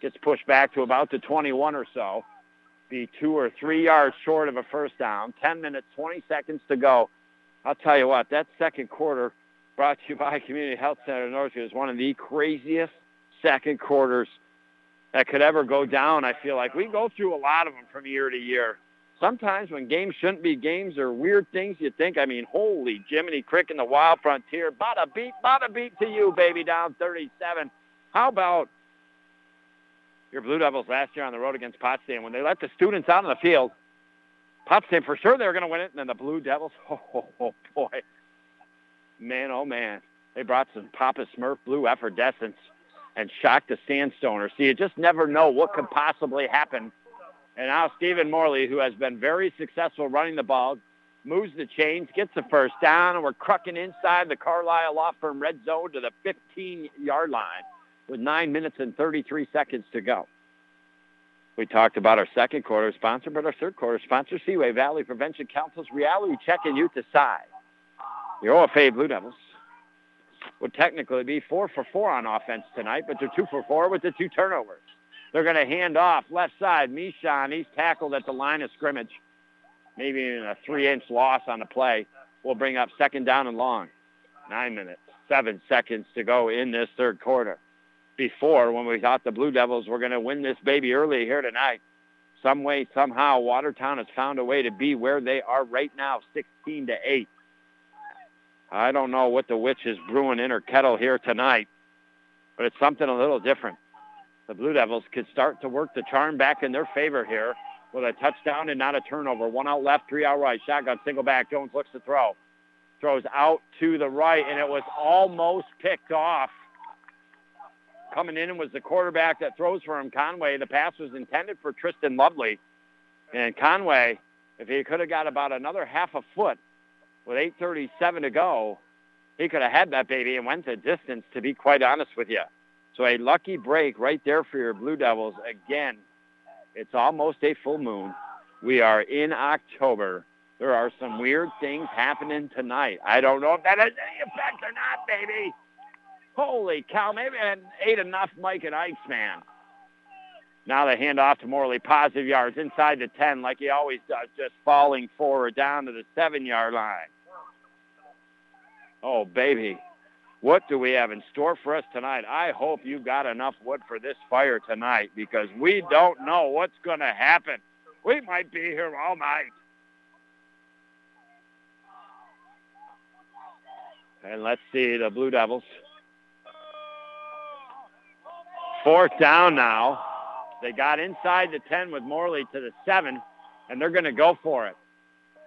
Gets 0.02 0.16
pushed 0.16 0.46
back 0.46 0.74
to 0.74 0.82
about 0.82 1.12
the 1.12 1.18
21 1.18 1.76
or 1.76 1.86
so 1.94 2.24
be 2.88 3.08
two 3.20 3.36
or 3.36 3.50
three 3.58 3.84
yards 3.84 4.14
short 4.24 4.48
of 4.48 4.56
a 4.56 4.62
first 4.62 4.98
down. 4.98 5.34
10 5.42 5.60
minutes, 5.60 5.86
20 5.96 6.22
seconds 6.28 6.60
to 6.68 6.76
go. 6.76 7.10
I'll 7.64 7.74
tell 7.74 7.98
you 7.98 8.08
what, 8.08 8.30
that 8.30 8.46
second 8.58 8.90
quarter 8.90 9.32
brought 9.76 9.98
to 9.98 10.04
you 10.08 10.16
by 10.16 10.38
Community 10.38 10.76
Health 10.76 10.98
Center 11.04 11.28
Northview 11.28 11.66
is 11.66 11.72
one 11.72 11.88
of 11.88 11.96
the 11.96 12.14
craziest 12.14 12.92
second 13.42 13.80
quarters 13.80 14.28
that 15.12 15.26
could 15.26 15.42
ever 15.42 15.64
go 15.64 15.84
down, 15.86 16.24
I 16.24 16.32
feel 16.42 16.56
like. 16.56 16.74
We 16.74 16.86
go 16.86 17.10
through 17.14 17.34
a 17.34 17.38
lot 17.40 17.66
of 17.66 17.74
them 17.74 17.84
from 17.92 18.06
year 18.06 18.30
to 18.30 18.36
year. 18.36 18.78
Sometimes 19.18 19.70
when 19.70 19.88
games 19.88 20.14
shouldn't 20.20 20.42
be 20.42 20.56
games 20.56 20.98
or 20.98 21.10
weird 21.12 21.46
things 21.50 21.76
you 21.78 21.90
think, 21.90 22.18
I 22.18 22.26
mean, 22.26 22.44
holy 22.50 23.02
Jiminy 23.08 23.42
Crick 23.42 23.70
in 23.70 23.78
the 23.78 23.84
Wild 23.84 24.20
Frontier. 24.22 24.70
Bada 24.70 25.12
beat, 25.14 25.32
bada 25.42 25.72
beat 25.72 25.98
to 26.00 26.06
you, 26.06 26.34
baby, 26.36 26.62
down 26.62 26.94
37. 26.98 27.70
How 28.12 28.28
about 28.28 28.68
your 30.36 30.42
Blue 30.42 30.58
Devils 30.58 30.84
last 30.86 31.16
year 31.16 31.24
on 31.24 31.32
the 31.32 31.38
road 31.38 31.54
against 31.54 31.80
Potsdam 31.80 32.22
when 32.22 32.30
they 32.30 32.42
let 32.42 32.60
the 32.60 32.68
students 32.76 33.08
out 33.08 33.24
on 33.24 33.30
the 33.30 33.36
field. 33.40 33.70
Potsdam 34.66 35.02
for 35.02 35.16
sure 35.16 35.38
they 35.38 35.46
were 35.46 35.54
going 35.54 35.62
to 35.62 35.68
win 35.68 35.80
it, 35.80 35.90
and 35.92 35.98
then 35.98 36.08
the 36.08 36.14
Blue 36.14 36.40
Devils, 36.40 36.72
oh, 36.90 37.00
oh, 37.14 37.28
oh 37.40 37.54
boy, 37.74 38.02
man, 39.18 39.50
oh 39.50 39.64
man, 39.64 40.02
they 40.34 40.42
brought 40.42 40.68
some 40.74 40.90
Papa 40.92 41.26
Smurf 41.34 41.56
blue 41.64 41.88
effervescence 41.88 42.56
and 43.16 43.30
shocked 43.40 43.70
the 43.70 43.78
Sandstoners. 43.88 44.50
So 44.58 44.64
you 44.64 44.74
just 44.74 44.98
never 44.98 45.26
know 45.26 45.48
what 45.48 45.72
could 45.72 45.90
possibly 45.90 46.46
happen. 46.46 46.92
And 47.56 47.68
now 47.68 47.90
Stephen 47.96 48.30
Morley, 48.30 48.68
who 48.68 48.76
has 48.76 48.92
been 48.92 49.18
very 49.18 49.54
successful 49.56 50.06
running 50.06 50.36
the 50.36 50.42
ball, 50.42 50.76
moves 51.24 51.52
the 51.56 51.64
chains, 51.64 52.10
gets 52.14 52.34
the 52.34 52.44
first 52.50 52.74
down, 52.82 53.14
and 53.14 53.24
we're 53.24 53.32
crucking 53.32 53.78
inside 53.78 54.28
the 54.28 54.36
Carlisle 54.36 54.94
Law 54.94 55.12
Firm 55.18 55.40
red 55.40 55.60
zone 55.64 55.92
to 55.92 56.00
the 56.00 56.10
15-yard 56.26 57.30
line 57.30 57.62
with 58.08 58.20
9 58.20 58.52
minutes 58.52 58.76
and 58.78 58.96
33 58.96 59.48
seconds 59.52 59.84
to 59.92 60.00
go. 60.00 60.26
We 61.56 61.64
talked 61.64 61.96
about 61.96 62.18
our 62.18 62.28
second 62.34 62.64
quarter 62.64 62.92
sponsor, 62.92 63.30
but 63.30 63.46
our 63.46 63.54
third 63.58 63.76
quarter 63.76 64.00
sponsor, 64.04 64.38
Seaway 64.44 64.72
Valley 64.72 65.04
Prevention 65.04 65.46
Council's 65.46 65.86
reality 65.92 66.36
check 66.44 66.60
and 66.64 66.76
youth 66.76 66.94
aside. 66.96 67.46
Your 68.42 68.66
OFA 68.66 68.92
Blue 68.92 69.08
Devils 69.08 69.34
would 70.60 70.74
technically 70.74 71.24
be 71.24 71.40
four 71.40 71.68
for 71.68 71.86
four 71.92 72.10
on 72.10 72.26
offense 72.26 72.64
tonight, 72.74 73.04
but 73.08 73.16
they're 73.18 73.30
two 73.34 73.46
for 73.50 73.64
four 73.66 73.88
with 73.88 74.02
the 74.02 74.12
two 74.12 74.28
turnovers. 74.28 74.82
They're 75.32 75.44
going 75.44 75.56
to 75.56 75.66
hand 75.66 75.96
off 75.96 76.24
left 76.30 76.52
side. 76.58 76.90
Mishan, 76.90 77.52
he's 77.52 77.66
tackled 77.74 78.14
at 78.14 78.26
the 78.26 78.32
line 78.32 78.60
of 78.60 78.70
scrimmage. 78.76 79.10
Maybe 79.96 80.20
even 80.20 80.44
a 80.44 80.56
three-inch 80.64 81.04
loss 81.08 81.40
on 81.46 81.58
the 81.58 81.66
play 81.66 82.06
will 82.42 82.54
bring 82.54 82.76
up 82.76 82.90
second 82.98 83.24
down 83.24 83.46
and 83.46 83.56
long. 83.56 83.88
Nine 84.50 84.74
minutes, 84.74 85.00
seven 85.26 85.60
seconds 85.68 86.06
to 86.14 86.22
go 86.22 86.50
in 86.50 86.70
this 86.70 86.88
third 86.96 87.18
quarter 87.18 87.58
before 88.16 88.72
when 88.72 88.86
we 88.86 89.00
thought 89.00 89.24
the 89.24 89.32
Blue 89.32 89.50
Devils 89.50 89.86
were 89.86 89.98
going 89.98 90.12
to 90.12 90.20
win 90.20 90.42
this 90.42 90.56
baby 90.64 90.92
early 90.94 91.24
here 91.24 91.42
tonight. 91.42 91.80
Some 92.42 92.62
way, 92.62 92.86
somehow, 92.94 93.40
Watertown 93.40 93.98
has 93.98 94.06
found 94.14 94.38
a 94.38 94.44
way 94.44 94.62
to 94.62 94.70
be 94.70 94.94
where 94.94 95.20
they 95.20 95.42
are 95.42 95.64
right 95.64 95.90
now, 95.96 96.20
16 96.34 96.86
to 96.86 96.96
8. 97.04 97.28
I 98.70 98.92
don't 98.92 99.10
know 99.10 99.28
what 99.28 99.48
the 99.48 99.56
witch 99.56 99.86
is 99.86 99.96
brewing 100.08 100.38
in 100.38 100.50
her 100.50 100.60
kettle 100.60 100.96
here 100.96 101.18
tonight, 101.18 101.68
but 102.56 102.66
it's 102.66 102.78
something 102.78 103.08
a 103.08 103.16
little 103.16 103.40
different. 103.40 103.78
The 104.48 104.54
Blue 104.54 104.72
Devils 104.72 105.04
could 105.12 105.26
start 105.32 105.60
to 105.62 105.68
work 105.68 105.90
the 105.94 106.02
charm 106.10 106.36
back 106.36 106.62
in 106.62 106.72
their 106.72 106.88
favor 106.94 107.24
here 107.24 107.54
with 107.92 108.04
a 108.04 108.12
touchdown 108.20 108.68
and 108.68 108.78
not 108.78 108.94
a 108.94 109.00
turnover. 109.00 109.48
One 109.48 109.66
out 109.66 109.82
left, 109.82 110.08
three 110.08 110.24
out 110.24 110.38
right. 110.38 110.60
Shotgun, 110.66 110.98
single 111.04 111.24
back. 111.24 111.50
Jones 111.50 111.70
looks 111.74 111.90
to 111.92 112.00
throw. 112.00 112.36
Throws 113.00 113.24
out 113.34 113.62
to 113.80 113.98
the 113.98 114.08
right, 114.08 114.44
and 114.48 114.58
it 114.58 114.68
was 114.68 114.82
almost 114.98 115.66
picked 115.80 116.12
off 116.12 116.50
coming 118.16 118.38
in 118.38 118.56
was 118.56 118.70
the 118.72 118.80
quarterback 118.80 119.40
that 119.40 119.58
throws 119.58 119.82
for 119.82 120.00
him, 120.00 120.10
Conway. 120.10 120.56
The 120.56 120.66
pass 120.66 120.94
was 120.98 121.10
intended 121.14 121.58
for 121.60 121.72
Tristan 121.72 122.16
Lovely. 122.16 122.58
And 123.34 123.54
Conway, 123.54 124.18
if 124.58 124.68
he 124.68 124.82
could 124.84 125.00
have 125.00 125.10
got 125.10 125.26
about 125.26 125.52
another 125.52 125.84
half 125.84 126.14
a 126.14 126.22
foot 126.34 126.58
with 127.26 127.36
8.37 127.36 128.22
to 128.22 128.30
go, 128.30 128.78
he 129.36 129.50
could 129.50 129.60
have 129.60 129.70
had 129.70 129.90
that 129.90 130.08
baby 130.08 130.36
and 130.36 130.46
went 130.46 130.64
the 130.64 130.76
distance, 130.76 131.24
to 131.34 131.42
be 131.42 131.52
quite 131.52 131.82
honest 131.82 132.12
with 132.16 132.30
you. 132.30 132.40
So 132.96 133.04
a 133.04 133.18
lucky 133.18 133.58
break 133.58 133.98
right 133.98 134.22
there 134.24 134.44
for 134.44 134.56
your 134.56 134.72
Blue 134.72 134.96
Devils. 134.96 135.34
Again, 135.46 135.98
it's 136.74 136.94
almost 136.94 137.36
a 137.42 137.54
full 137.62 137.76
moon. 137.76 138.14
We 138.62 138.80
are 138.80 139.02
in 139.02 139.34
October. 139.34 140.24
There 140.58 140.72
are 140.72 140.90
some 140.98 141.18
weird 141.18 141.50
things 141.60 141.86
happening 141.94 142.48
tonight. 142.56 142.98
I 143.04 143.20
don't 143.20 143.42
know 143.42 143.52
if 143.52 143.62
that 143.64 143.78
has 143.78 143.92
any 143.92 144.20
effect 144.22 144.62
or 144.62 144.72
not, 144.72 145.06
baby. 145.06 145.52
Holy 146.36 146.84
cow, 146.86 147.12
maybe 147.12 147.36
I 147.38 147.56
ate 147.84 147.98
enough 147.98 148.30
Mike 148.38 148.64
and 148.64 148.74
Ike's, 148.74 148.98
man. 149.08 149.38
Now 150.66 150.84
they 150.84 150.96
hand 150.96 151.18
off 151.18 151.38
to 151.38 151.46
Morley. 151.46 151.78
Positive 151.78 152.26
yards 152.26 152.58
inside 152.58 152.98
the 152.98 153.08
10 153.08 153.40
like 153.40 153.58
he 153.58 153.70
always 153.70 154.00
does, 154.06 154.28
just 154.36 154.52
falling 154.64 155.08
forward 155.16 155.54
down 155.54 155.86
to 155.86 155.92
the 155.92 156.02
seven-yard 156.14 156.74
line. 156.74 157.08
Oh, 159.02 159.24
baby. 159.24 159.78
What 160.42 160.64
do 160.68 160.78
we 160.78 160.90
have 160.90 161.10
in 161.10 161.22
store 161.32 161.56
for 161.56 161.74
us 161.74 161.84
tonight? 161.92 162.24
I 162.28 162.52
hope 162.52 162.80
you 162.84 162.98
got 162.98 163.24
enough 163.24 163.54
wood 163.64 163.80
for 163.88 163.98
this 163.98 164.16
fire 164.28 164.58
tonight 164.58 165.12
because 165.16 165.48
we 165.58 165.82
don't 165.88 166.20
know 166.26 166.48
what's 166.48 166.76
going 166.84 167.00
to 167.00 167.06
happen. 167.06 167.56
We 168.04 168.20
might 168.20 168.52
be 168.52 168.60
here 168.60 168.94
all 168.94 169.16
night. 169.16 169.52
And 174.22 174.42
let's 174.42 174.60
see 174.72 174.98
the 174.98 175.08
Blue 175.08 175.30
Devils. 175.30 175.62
Fourth 178.86 179.10
down 179.18 179.56
now. 179.56 179.98
They 180.62 180.70
got 180.70 181.00
inside 181.00 181.48
the 181.50 181.58
10 181.68 181.90
with 181.90 182.04
Morley 182.04 182.44
to 182.52 182.60
the 182.60 182.70
7, 182.84 183.20
and 183.68 183.80
they're 183.80 183.90
going 183.90 184.04
to 184.04 184.12
go 184.12 184.38
for 184.44 184.68
it. 184.68 184.76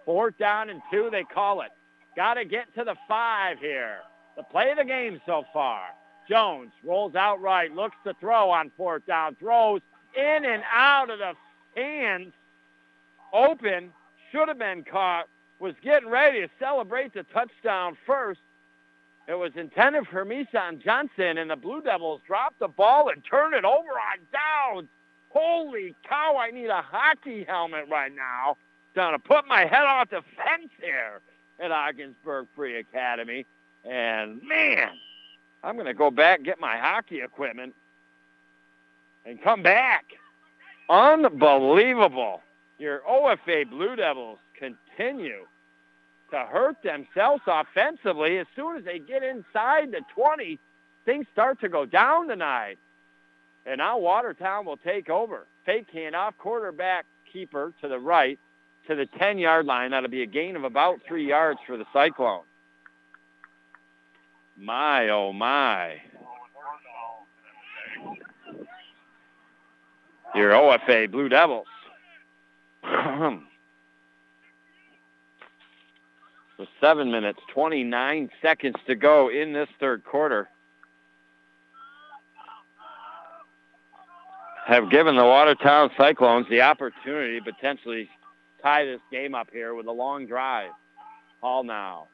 Fourth 0.03 0.37
down 0.37 0.69
and 0.69 0.81
two, 0.91 1.07
they 1.09 1.23
call 1.23 1.61
it. 1.61 1.69
Got 2.17 2.33
to 2.33 2.43
get 2.43 2.65
to 2.75 2.83
the 2.83 2.95
5 3.07 3.59
here. 3.59 3.99
The 4.35 4.43
play 4.43 4.71
of 4.71 4.77
the 4.77 4.83
game 4.83 5.21
so 5.25 5.45
far. 5.53 5.83
Jones 6.27 6.71
rolls 6.83 7.15
out 7.15 7.39
right, 7.39 7.73
looks 7.73 7.95
to 8.05 8.13
throw 8.19 8.49
on 8.49 8.73
fourth 8.75 9.05
down, 9.05 9.37
throws 9.39 9.79
in 10.17 10.43
and 10.43 10.61
out 10.69 11.09
of 11.09 11.19
the 11.19 11.31
hands. 11.81 12.33
Open, 13.31 13.93
should 14.33 14.49
have 14.49 14.59
been 14.59 14.83
caught, 14.83 15.29
was 15.59 15.75
getting 15.81 16.09
ready 16.09 16.41
to 16.41 16.49
celebrate 16.59 17.13
the 17.13 17.23
touchdown 17.33 17.97
first. 18.05 18.41
It 19.29 19.37
was 19.37 19.51
intended 19.55 20.07
for 20.07 20.25
Mishan 20.25 20.83
Johnson, 20.83 21.37
and 21.37 21.51
the 21.51 21.55
Blue 21.55 21.83
Devils 21.83 22.21
dropped 22.25 22.57
the 22.57 22.67
ball 22.67 23.09
and 23.09 23.23
turned 23.23 23.53
it 23.53 23.63
over 23.63 23.91
on 23.91 24.17
downs. 24.33 24.89
Holy 25.29 25.95
cow, 26.07 26.35
I 26.41 26.49
need 26.49 26.65
a 26.65 26.81
hockey 26.81 27.45
helmet 27.47 27.85
right 27.91 28.11
now. 28.11 28.57
Gonna 28.95 29.19
put 29.19 29.45
my 29.45 29.67
head 29.67 29.83
off 29.83 30.09
the 30.09 30.23
fence 30.35 30.71
here 30.81 31.21
at 31.59 31.69
Ogdensburg 31.69 32.47
Free 32.55 32.79
Academy. 32.79 33.45
And 33.85 34.41
man, 34.41 34.89
I'm 35.63 35.77
gonna 35.77 35.93
go 35.93 36.09
back 36.09 36.41
get 36.41 36.59
my 36.59 36.77
hockey 36.77 37.21
equipment 37.21 37.75
and 39.25 39.39
come 39.43 39.61
back. 39.61 40.05
Unbelievable. 40.89 42.41
Your 42.79 43.01
OFA 43.07 43.69
Blue 43.69 43.95
Devils 43.95 44.39
continue 44.57 45.45
to 46.31 46.39
hurt 46.39 46.77
themselves 46.83 47.41
offensively. 47.47 48.37
As 48.37 48.47
soon 48.55 48.77
as 48.77 48.83
they 48.83 48.99
get 48.99 49.23
inside 49.23 49.91
the 49.91 50.01
20, 50.15 50.59
things 51.05 51.25
start 51.31 51.59
to 51.61 51.69
go 51.69 51.85
down 51.85 52.27
tonight. 52.27 52.77
And 53.65 53.79
now 53.79 53.97
Watertown 53.97 54.65
will 54.65 54.77
take 54.77 55.09
over. 55.09 55.45
Fake 55.65 55.87
handoff, 55.93 56.33
quarterback 56.37 57.05
keeper 57.31 57.73
to 57.81 57.87
the 57.87 57.99
right 57.99 58.39
to 58.87 58.95
the 58.95 59.05
10-yard 59.19 59.65
line. 59.65 59.91
That'll 59.91 60.09
be 60.09 60.23
a 60.23 60.27
gain 60.27 60.55
of 60.55 60.63
about 60.63 60.99
three 61.07 61.27
yards 61.27 61.59
for 61.67 61.77
the 61.77 61.85
Cyclone. 61.93 62.43
My, 64.57 65.09
oh 65.09 65.31
my. 65.31 65.97
Your 70.35 70.51
OFA 70.51 71.09
Blue 71.11 71.29
Devils. 71.29 71.67
With 76.59 76.67
seven 76.81 77.09
minutes, 77.09 77.39
29 77.53 78.29
seconds 78.41 78.75
to 78.85 78.93
go 78.93 79.29
in 79.29 79.53
this 79.53 79.69
third 79.79 80.03
quarter. 80.03 80.49
Have 84.67 84.91
given 84.91 85.15
the 85.15 85.23
Watertown 85.23 85.89
Cyclones 85.97 86.47
the 86.49 86.61
opportunity 86.61 87.39
to 87.39 87.51
potentially 87.53 88.09
tie 88.61 88.83
this 88.83 88.99
game 89.09 89.33
up 89.33 89.47
here 89.53 89.73
with 89.73 89.87
a 89.87 89.91
long 89.91 90.27
drive. 90.27 90.71
Hall 91.41 91.63
now. 91.63 92.09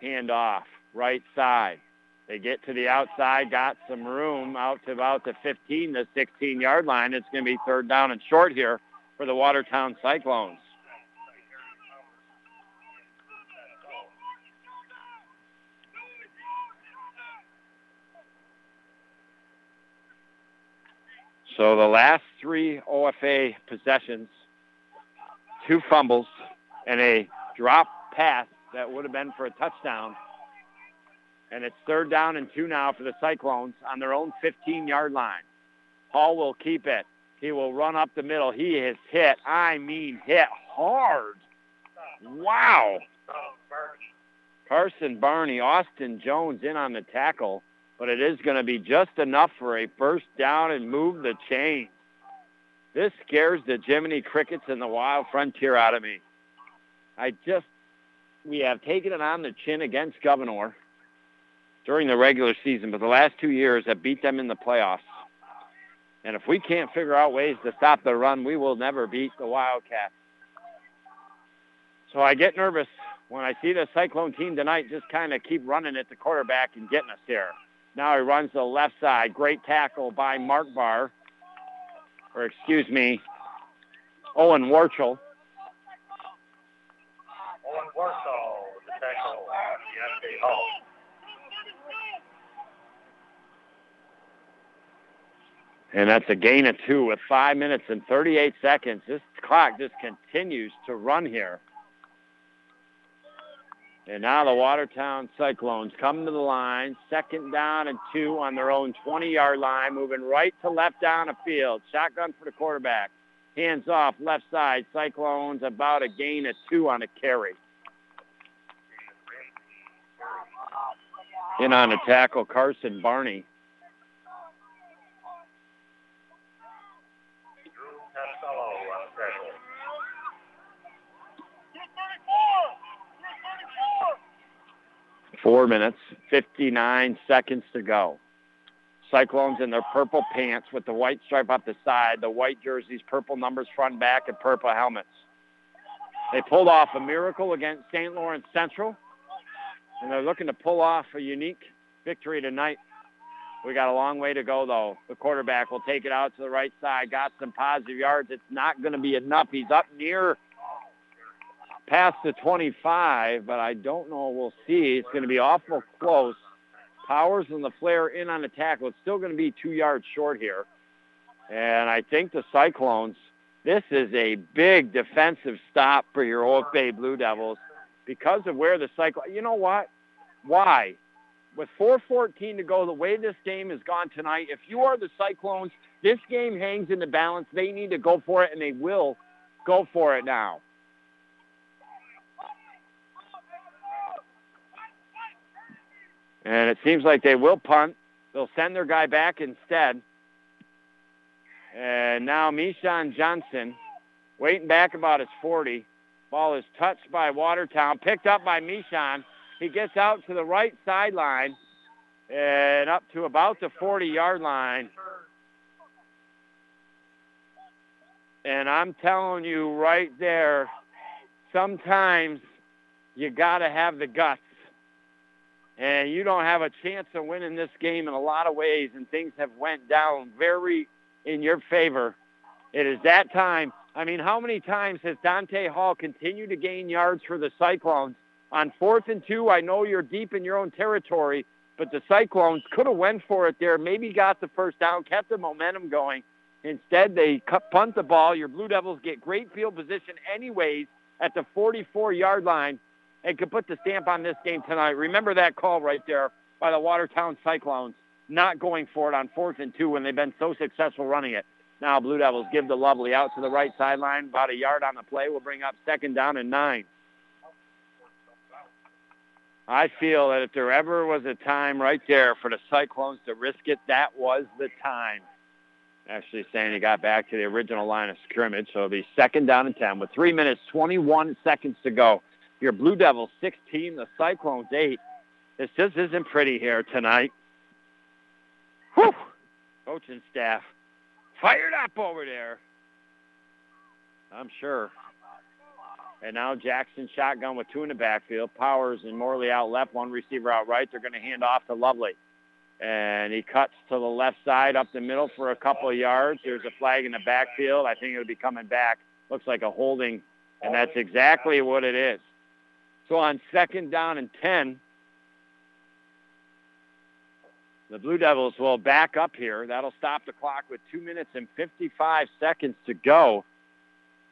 Hand 0.00 0.30
off. 0.30 0.64
Right 0.94 1.22
side. 1.34 1.80
They 2.28 2.38
get 2.38 2.64
to 2.66 2.72
the 2.72 2.86
outside, 2.86 3.50
got 3.50 3.76
some 3.88 4.04
room 4.04 4.56
out 4.56 4.78
to 4.86 4.92
about 4.92 5.24
the 5.24 5.34
15 5.42 5.94
to 5.94 6.06
16 6.14 6.60
yard 6.60 6.86
line. 6.86 7.14
It's 7.14 7.26
going 7.32 7.44
to 7.44 7.50
be 7.50 7.58
third 7.66 7.88
down 7.88 8.12
and 8.12 8.20
short 8.30 8.52
here 8.52 8.80
for 9.16 9.26
the 9.26 9.34
Watertown 9.34 9.96
Cyclones. 10.00 10.61
So 21.56 21.76
the 21.76 21.86
last 21.86 22.22
three 22.40 22.80
OFA 22.90 23.54
possessions, 23.66 24.28
two 25.66 25.80
fumbles, 25.88 26.26
and 26.86 27.00
a 27.00 27.28
drop 27.56 27.88
pass 28.12 28.46
that 28.72 28.90
would 28.90 29.04
have 29.04 29.12
been 29.12 29.32
for 29.36 29.46
a 29.46 29.50
touchdown. 29.50 30.16
And 31.50 31.64
it's 31.64 31.76
third 31.86 32.10
down 32.10 32.36
and 32.36 32.48
two 32.54 32.66
now 32.66 32.92
for 32.92 33.02
the 33.02 33.12
Cyclones 33.20 33.74
on 33.90 33.98
their 33.98 34.14
own 34.14 34.32
15-yard 34.42 35.12
line. 35.12 35.42
Hall 36.10 36.36
will 36.36 36.54
keep 36.54 36.86
it. 36.86 37.04
He 37.40 37.52
will 37.52 37.74
run 37.74 37.96
up 37.96 38.10
the 38.14 38.22
middle. 38.22 38.52
He 38.52 38.76
is 38.76 38.96
hit. 39.10 39.36
I 39.44 39.78
mean 39.78 40.20
hit 40.24 40.46
hard. 40.70 41.34
Wow. 42.24 42.98
Oh, 43.28 43.54
Carson 44.68 45.18
Barney, 45.18 45.60
Austin 45.60 46.20
Jones 46.24 46.60
in 46.62 46.76
on 46.76 46.94
the 46.94 47.02
tackle 47.02 47.62
but 48.02 48.08
it 48.08 48.20
is 48.20 48.36
going 48.40 48.56
to 48.56 48.64
be 48.64 48.80
just 48.80 49.16
enough 49.16 49.52
for 49.60 49.78
a 49.78 49.86
first 49.96 50.24
down 50.36 50.72
and 50.72 50.90
move 50.90 51.22
the 51.22 51.34
chain. 51.48 51.88
This 52.94 53.12
scares 53.24 53.60
the 53.64 53.78
Jiminy 53.78 54.22
Crickets 54.22 54.64
and 54.66 54.82
the 54.82 54.88
Wild 54.88 55.26
Frontier 55.30 55.76
out 55.76 55.94
of 55.94 56.02
me. 56.02 56.18
I 57.16 57.30
just, 57.46 57.64
we 58.44 58.58
have 58.58 58.82
taken 58.82 59.12
it 59.12 59.20
on 59.20 59.42
the 59.42 59.54
chin 59.64 59.82
against 59.82 60.20
Gouverneur 60.20 60.74
during 61.86 62.08
the 62.08 62.16
regular 62.16 62.56
season, 62.64 62.90
but 62.90 62.98
the 62.98 63.06
last 63.06 63.34
two 63.40 63.52
years 63.52 63.84
have 63.86 64.02
beat 64.02 64.20
them 64.20 64.40
in 64.40 64.48
the 64.48 64.56
playoffs. 64.56 64.98
And 66.24 66.34
if 66.34 66.42
we 66.48 66.58
can't 66.58 66.90
figure 66.92 67.14
out 67.14 67.32
ways 67.32 67.56
to 67.62 67.72
stop 67.76 68.02
the 68.02 68.16
run, 68.16 68.42
we 68.42 68.56
will 68.56 68.74
never 68.74 69.06
beat 69.06 69.30
the 69.38 69.46
Wildcats. 69.46 70.12
So 72.12 72.20
I 72.20 72.34
get 72.34 72.56
nervous 72.56 72.88
when 73.28 73.44
I 73.44 73.54
see 73.62 73.72
the 73.72 73.86
Cyclone 73.94 74.32
team 74.32 74.56
tonight 74.56 74.90
just 74.90 75.08
kind 75.08 75.32
of 75.32 75.40
keep 75.44 75.62
running 75.64 75.96
at 75.96 76.08
the 76.08 76.16
quarterback 76.16 76.70
and 76.74 76.90
getting 76.90 77.10
us 77.10 77.20
here. 77.28 77.50
Now 77.94 78.16
he 78.16 78.22
runs 78.22 78.50
to 78.52 78.58
the 78.58 78.64
left 78.64 78.94
side. 79.00 79.34
Great 79.34 79.62
tackle 79.64 80.10
by 80.10 80.38
Mark 80.38 80.66
Barr, 80.74 81.10
or 82.34 82.44
excuse 82.44 82.88
me, 82.88 83.20
Owen 84.34 84.64
Warchel. 84.64 85.18
Owen 87.66 87.88
Warchel, 87.96 88.64
the 88.86 88.92
tackle, 89.00 89.46
Deontay 89.92 90.40
Hall. 90.40 90.66
And 95.94 96.08
that's 96.08 96.24
a 96.28 96.34
gain 96.34 96.64
of 96.64 96.76
two 96.86 97.04
with 97.04 97.18
five 97.28 97.58
minutes 97.58 97.84
and 97.88 98.02
38 98.06 98.54
seconds. 98.62 99.02
This 99.06 99.20
clock 99.42 99.78
just 99.78 99.92
continues 100.00 100.72
to 100.86 100.96
run 100.96 101.26
here. 101.26 101.60
And 104.08 104.22
now 104.22 104.44
the 104.44 104.52
Watertown 104.52 105.28
Cyclones 105.38 105.92
come 106.00 106.24
to 106.24 106.30
the 106.30 106.38
line, 106.38 106.96
second 107.08 107.52
down 107.52 107.86
and 107.86 107.98
two 108.12 108.38
on 108.40 108.56
their 108.56 108.70
own 108.70 108.94
20-yard 109.06 109.58
line, 109.60 109.94
moving 109.94 110.22
right 110.22 110.52
to 110.62 110.70
left 110.70 111.00
down 111.00 111.28
the 111.28 111.36
field. 111.44 111.82
Shotgun 111.92 112.34
for 112.36 112.44
the 112.44 112.52
quarterback. 112.52 113.10
Hands 113.56 113.86
off, 113.86 114.16
left 114.18 114.44
side. 114.50 114.86
Cyclones 114.92 115.62
about 115.62 116.02
a 116.02 116.08
gain 116.08 116.46
of 116.46 116.56
two 116.68 116.88
on 116.88 117.02
a 117.02 117.06
carry. 117.20 117.52
In 121.60 121.72
on 121.72 121.92
a 121.92 121.98
tackle, 122.04 122.44
Carson 122.44 123.00
Barney. 123.00 123.44
Four 135.42 135.66
minutes, 135.66 135.98
59 136.30 137.18
seconds 137.26 137.64
to 137.72 137.82
go. 137.82 138.18
Cyclones 139.10 139.58
in 139.60 139.70
their 139.70 139.82
purple 139.92 140.22
pants 140.32 140.68
with 140.72 140.86
the 140.86 140.92
white 140.92 141.20
stripe 141.26 141.50
up 141.50 141.66
the 141.66 141.74
side, 141.84 142.18
the 142.20 142.30
white 142.30 142.58
jerseys, 142.62 143.00
purple 143.06 143.36
numbers 143.36 143.66
front 143.74 143.92
and 143.92 144.00
back, 144.00 144.28
and 144.28 144.38
purple 144.38 144.70
helmets. 144.70 145.08
They 146.32 146.42
pulled 146.48 146.68
off 146.68 146.90
a 146.94 147.00
miracle 147.00 147.52
against 147.52 147.84
St. 147.92 148.14
Lawrence 148.14 148.46
Central, 148.54 148.96
and 150.00 150.10
they're 150.10 150.22
looking 150.22 150.46
to 150.46 150.54
pull 150.54 150.80
off 150.80 151.06
a 151.14 151.20
unique 151.20 151.60
victory 152.04 152.40
tonight. 152.40 152.78
We 153.66 153.74
got 153.74 153.88
a 153.88 153.92
long 153.92 154.18
way 154.18 154.32
to 154.32 154.42
go, 154.42 154.64
though. 154.66 154.96
The 155.08 155.14
quarterback 155.14 155.70
will 155.70 155.82
take 155.86 156.04
it 156.04 156.12
out 156.12 156.34
to 156.36 156.42
the 156.42 156.50
right 156.50 156.72
side, 156.80 157.10
got 157.10 157.32
some 157.38 157.52
positive 157.52 157.96
yards. 157.96 158.28
It's 158.30 158.42
not 158.50 158.80
going 158.80 158.92
to 158.92 158.98
be 158.98 159.14
enough. 159.14 159.48
He's 159.52 159.70
up 159.72 159.86
near 159.96 160.36
past 161.86 162.16
the 162.24 162.32
25, 162.32 163.46
but 163.46 163.58
I 163.58 163.74
don't 163.74 164.08
know. 164.08 164.28
We'll 164.30 164.54
see. 164.66 164.96
It's 164.96 165.08
going 165.12 165.22
to 165.22 165.28
be 165.28 165.38
awful 165.38 165.82
close. 165.98 166.36
Powers 167.06 167.46
and 167.50 167.64
the 167.64 167.72
flare 167.80 168.08
in 168.08 168.30
on 168.30 168.42
the 168.42 168.48
tackle. 168.48 168.88
It's 168.88 168.96
still 169.02 169.18
going 169.18 169.32
to 169.32 169.36
be 169.36 169.52
two 169.62 169.72
yards 169.72 170.04
short 170.14 170.40
here. 170.40 170.64
And 171.50 171.90
I 171.90 172.02
think 172.02 172.32
the 172.32 172.44
Cyclones, 172.52 173.16
this 173.64 173.82
is 173.90 174.12
a 174.14 174.36
big 174.36 174.92
defensive 174.92 175.58
stop 175.70 176.06
for 176.14 176.24
your 176.24 176.42
OFA 176.44 176.96
Blue 176.96 177.16
Devils 177.16 177.58
because 178.06 178.42
of 178.46 178.56
where 178.56 178.78
the 178.78 178.88
Cyclones, 178.96 179.30
you 179.32 179.42
know 179.42 179.54
what? 179.54 179.90
Why? 180.44 180.96
With 181.56 181.68
4.14 181.78 182.56
to 182.56 182.62
go, 182.62 182.86
the 182.86 182.92
way 182.92 183.16
this 183.16 183.36
game 183.44 183.70
has 183.70 183.80
gone 183.86 184.08
tonight, 184.08 184.46
if 184.48 184.60
you 184.66 184.80
are 184.80 184.96
the 184.96 185.10
Cyclones, 185.18 185.72
this 186.02 186.18
game 186.30 186.58
hangs 186.58 186.90
in 186.90 186.98
the 186.98 187.06
balance. 187.06 187.46
They 187.52 187.72
need 187.72 187.90
to 187.90 187.98
go 187.98 188.22
for 188.24 188.44
it, 188.44 188.52
and 188.52 188.60
they 188.60 188.72
will 188.72 189.18
go 189.66 189.86
for 189.92 190.16
it 190.16 190.24
now. 190.24 190.60
And 196.44 196.70
it 196.70 196.78
seems 196.82 197.04
like 197.04 197.22
they 197.22 197.34
will 197.34 197.56
punt. 197.56 197.96
They'll 198.32 198.50
send 198.56 198.74
their 198.74 198.84
guy 198.84 199.06
back 199.06 199.40
instead. 199.40 200.00
And 201.74 202.26
now 202.26 202.50
Mishan 202.50 203.14
Johnson 203.16 203.74
waiting 204.38 204.68
back 204.68 204.94
about 204.94 205.20
his 205.20 205.28
40. 205.40 205.86
Ball 206.30 206.54
is 206.54 206.64
touched 206.78 207.10
by 207.10 207.30
Watertown, 207.30 207.98
picked 207.98 208.26
up 208.26 208.44
by 208.44 208.60
Mishan. 208.60 209.24
He 209.60 209.68
gets 209.68 209.96
out 209.96 210.26
to 210.26 210.34
the 210.34 210.44
right 210.44 210.74
sideline 210.84 211.56
and 212.28 212.88
up 212.90 213.04
to 213.12 213.24
about 213.24 213.60
the 213.60 213.68
40-yard 213.68 214.40
line. 214.40 214.88
And 218.44 218.68
I'm 218.68 218.94
telling 218.94 219.44
you 219.44 219.72
right 219.74 220.10
there, 220.18 220.68
sometimes 221.52 222.40
you 223.14 223.30
got 223.30 223.58
to 223.58 223.70
have 223.70 223.98
the 223.98 224.06
guts. 224.06 224.40
And 225.82 226.12
you 226.12 226.22
don't 226.22 226.44
have 226.44 226.62
a 226.62 226.70
chance 226.84 227.08
of 227.12 227.24
winning 227.24 227.56
this 227.56 227.68
game 227.80 228.06
in 228.06 228.14
a 228.14 228.20
lot 228.20 228.46
of 228.46 228.54
ways, 228.54 228.90
and 228.94 229.10
things 229.10 229.32
have 229.36 229.50
went 229.58 229.88
down 229.88 230.30
very 230.38 230.88
in 231.24 231.42
your 231.42 231.60
favor. 231.68 232.14
It 232.72 232.86
is 232.86 233.00
that 233.02 233.32
time. 233.32 233.72
I 233.96 234.04
mean, 234.04 234.20
how 234.20 234.38
many 234.38 234.60
times 234.60 235.00
has 235.02 235.16
Dante 235.24 235.66
Hall 235.66 235.96
continued 235.96 236.50
to 236.50 236.56
gain 236.56 236.88
yards 236.88 237.24
for 237.26 237.36
the 237.36 237.50
Cyclones? 237.58 238.14
On 238.52 238.72
fourth 238.78 239.08
and 239.08 239.26
two, 239.26 239.50
I 239.50 239.60
know 239.60 239.82
you're 239.82 240.02
deep 240.02 240.34
in 240.34 240.44
your 240.44 240.56
own 240.56 240.70
territory, 240.70 241.44
but 241.76 241.90
the 241.90 242.00
Cyclones 242.06 242.62
could 242.70 242.86
have 242.86 242.96
went 242.96 243.24
for 243.26 243.48
it 243.48 243.56
there, 243.58 243.76
maybe 243.76 244.12
got 244.12 244.40
the 244.40 244.50
first 244.54 244.78
down, 244.78 245.02
kept 245.02 245.30
the 245.30 245.38
momentum 245.38 245.88
going. 245.88 246.22
Instead, 246.62 247.16
they 247.16 247.42
cut, 247.48 247.72
punt 247.72 247.96
the 247.96 248.04
ball. 248.04 248.36
Your 248.36 248.46
Blue 248.46 248.68
Devils 248.68 249.00
get 249.02 249.20
great 249.20 249.52
field 249.52 249.74
position 249.74 250.14
anyways 250.32 250.86
at 251.20 251.34
the 251.34 251.44
44-yard 251.56 252.44
line 252.44 252.78
and 253.24 253.38
could 253.38 253.50
put 253.50 253.66
the 253.66 253.78
stamp 253.82 254.08
on 254.08 254.22
this 254.22 254.36
game 254.44 254.62
tonight. 254.62 254.90
Remember 254.90 255.34
that 255.34 255.56
call 255.56 255.80
right 255.80 256.02
there 256.06 256.30
by 256.60 256.70
the 256.70 256.78
Watertown 256.78 257.36
Cyclones, 257.44 257.94
not 258.28 258.58
going 258.58 258.86
for 258.92 259.08
it 259.08 259.14
on 259.14 259.28
fourth 259.34 259.58
and 259.58 259.74
two 259.76 259.90
when 259.90 260.02
they've 260.02 260.14
been 260.14 260.34
so 260.38 260.54
successful 260.54 261.06
running 261.06 261.34
it. 261.34 261.46
Now 261.80 261.98
Blue 262.00 262.18
Devils 262.18 262.46
give 262.52 262.68
the 262.68 262.76
lovely 262.76 263.14
out 263.14 263.30
to 263.34 263.40
the 263.40 263.50
right 263.50 263.72
sideline, 263.76 264.26
about 264.26 264.50
a 264.50 264.54
yard 264.54 264.82
on 264.82 264.94
the 264.94 265.02
play. 265.02 265.28
We'll 265.28 265.40
bring 265.40 265.62
up 265.62 265.74
second 265.84 266.14
down 266.14 266.36
and 266.36 266.50
nine. 266.50 266.84
I 269.68 269.88
feel 270.00 270.30
that 270.30 270.42
if 270.42 270.52
there 270.52 270.72
ever 270.72 271.06
was 271.06 271.24
a 271.24 271.34
time 271.34 271.80
right 271.80 272.00
there 272.08 272.34
for 272.34 272.50
the 272.50 272.58
Cyclones 272.68 273.20
to 273.26 273.34
risk 273.34 273.60
it, 273.66 273.78
that 273.88 274.18
was 274.18 274.44
the 274.58 274.68
time. 274.82 275.20
Actually 276.08 276.44
saying 276.52 276.72
he 276.74 276.80
got 276.80 277.00
back 277.00 277.30
to 277.30 277.36
the 277.36 277.44
original 277.44 277.86
line 277.86 278.10
of 278.10 278.16
scrimmage, 278.28 278.68
so 278.72 278.80
it'll 278.80 278.88
be 278.88 279.06
second 279.14 279.46
down 279.46 279.66
and 279.66 279.76
10 279.76 280.00
with 280.00 280.10
3 280.10 280.32
minutes, 280.32 280.60
21 280.70 281.36
seconds 281.44 281.76
to 281.84 281.90
go. 281.90 282.22
Your 282.62 282.70
Blue 282.70 282.94
Devils 282.94 283.30
16, 283.40 283.96
the 283.96 284.06
Cyclones 284.16 284.68
8. 284.72 285.00
This 285.58 285.68
just 285.76 285.96
isn't 285.96 286.24
pretty 286.28 286.60
here 286.60 286.84
tonight. 286.84 287.32
Whew! 288.94 289.12
Coaching 289.84 290.22
staff 290.30 290.62
fired 291.40 291.72
up 291.74 291.98
over 291.98 292.24
there. 292.24 292.58
I'm 294.32 294.48
sure. 294.60 294.92
And 296.22 296.34
now 296.34 296.54
Jackson 296.54 297.08
shotgun 297.16 297.56
with 297.56 297.66
two 297.72 297.82
in 297.82 297.88
the 297.88 297.96
backfield. 297.96 298.54
Powers 298.54 299.00
and 299.02 299.18
Morley 299.18 299.50
out 299.50 299.68
left, 299.68 299.92
one 299.92 300.12
receiver 300.12 300.52
out 300.52 300.68
right. 300.68 300.88
They're 300.88 301.00
going 301.00 301.14
to 301.14 301.18
hand 301.18 301.42
off 301.42 301.66
to 301.66 301.74
Lovely. 301.74 302.12
And 302.80 303.32
he 303.32 303.42
cuts 303.42 303.72
to 303.88 303.96
the 303.96 304.06
left 304.06 304.36
side 304.44 304.76
up 304.76 304.86
the 304.92 305.00
middle 305.00 305.28
for 305.34 305.50
a 305.50 305.56
couple 305.56 305.90
of 305.90 305.96
yards. 305.96 306.38
There's 306.44 306.64
a 306.64 306.70
flag 306.78 307.06
in 307.06 307.10
the 307.10 307.18
backfield. 307.26 307.86
I 307.86 307.94
think 307.94 308.12
it'll 308.12 308.24
be 308.24 308.36
coming 308.36 308.66
back. 308.66 309.00
Looks 309.30 309.48
like 309.48 309.62
a 309.62 309.70
holding, 309.70 310.22
and 310.62 310.72
that's 310.72 310.92
exactly 310.94 311.60
what 311.60 311.82
it 311.82 311.96
is. 311.96 312.20
So 313.08 313.16
on 313.16 313.40
second 313.50 313.90
down 313.90 314.18
and 314.18 314.30
10, 314.40 314.80
the 317.90 317.98
Blue 317.98 318.16
Devils 318.16 318.54
will 318.58 318.78
back 318.78 319.16
up 319.16 319.36
here. 319.36 319.66
That'll 319.66 319.92
stop 319.98 320.24
the 320.24 320.32
clock 320.32 320.64
with 320.70 320.80
2 320.90 321.00
minutes 321.00 321.30
and 321.34 321.46
55 321.56 322.28
seconds 322.40 322.74
to 322.86 322.94
go. 322.94 323.44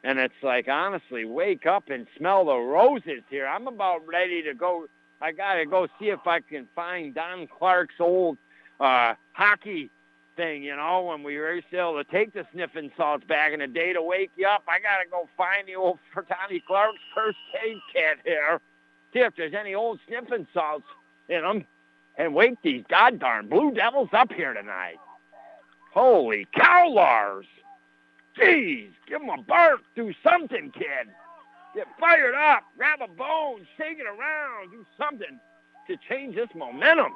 And 0.03 0.17
it's 0.17 0.33
like, 0.41 0.67
honestly, 0.67 1.25
wake 1.25 1.67
up 1.67 1.89
and 1.89 2.07
smell 2.17 2.45
the 2.45 2.57
roses 2.57 3.21
here. 3.29 3.45
I'm 3.45 3.67
about 3.67 4.07
ready 4.07 4.41
to 4.43 4.55
go. 4.55 4.87
I 5.21 5.31
got 5.31 5.55
to 5.55 5.65
go 5.67 5.87
see 5.99 6.09
if 6.09 6.25
I 6.25 6.39
can 6.39 6.67
find 6.75 7.13
Don 7.13 7.47
Clark's 7.47 7.99
old 7.99 8.39
uh, 8.79 9.13
hockey 9.33 9.91
thing, 10.35 10.63
you 10.63 10.75
know, 10.75 11.03
when 11.03 11.23
we 11.23 11.37
were 11.37 11.61
able 11.73 12.03
to 12.03 12.11
take 12.11 12.33
the 12.33 12.45
sniffing 12.53 12.91
salts 12.97 13.23
back 13.25 13.53
in 13.53 13.59
the 13.59 13.67
day 13.67 13.93
to 13.93 14.01
wake 14.01 14.31
you 14.35 14.47
up. 14.47 14.63
I 14.67 14.79
got 14.79 15.03
to 15.03 15.09
go 15.09 15.27
find 15.37 15.67
the 15.67 15.75
old 15.75 15.99
Donnie 16.15 16.63
Clark's 16.65 16.99
first 17.13 17.37
aid 17.65 17.77
kit 17.93 18.19
here, 18.25 18.59
see 19.13 19.19
if 19.19 19.35
there's 19.35 19.53
any 19.53 19.73
old 19.73 19.99
sniffing 20.07 20.47
salts 20.53 20.85
in 21.29 21.41
them, 21.41 21.65
and 22.17 22.33
wake 22.33 22.57
these 22.63 22.83
goddamn 22.89 23.49
Blue 23.49 23.71
Devils 23.71 24.09
up 24.13 24.31
here 24.31 24.53
tonight. 24.53 24.97
Holy 25.93 26.47
cow, 26.53 26.89
Lars! 26.89 27.45
Jeez, 28.37 28.91
give 29.07 29.19
them 29.19 29.29
a 29.29 29.41
bark. 29.41 29.81
Do 29.95 30.13
something, 30.23 30.71
kid. 30.71 31.07
Get 31.75 31.87
fired 31.99 32.35
up. 32.35 32.63
Grab 32.77 32.99
a 33.01 33.07
bone. 33.07 33.67
Shake 33.77 33.99
it 33.99 34.05
around. 34.05 34.71
Do 34.71 34.85
something 34.97 35.39
to 35.87 35.97
change 36.09 36.35
this 36.35 36.49
momentum. 36.55 37.11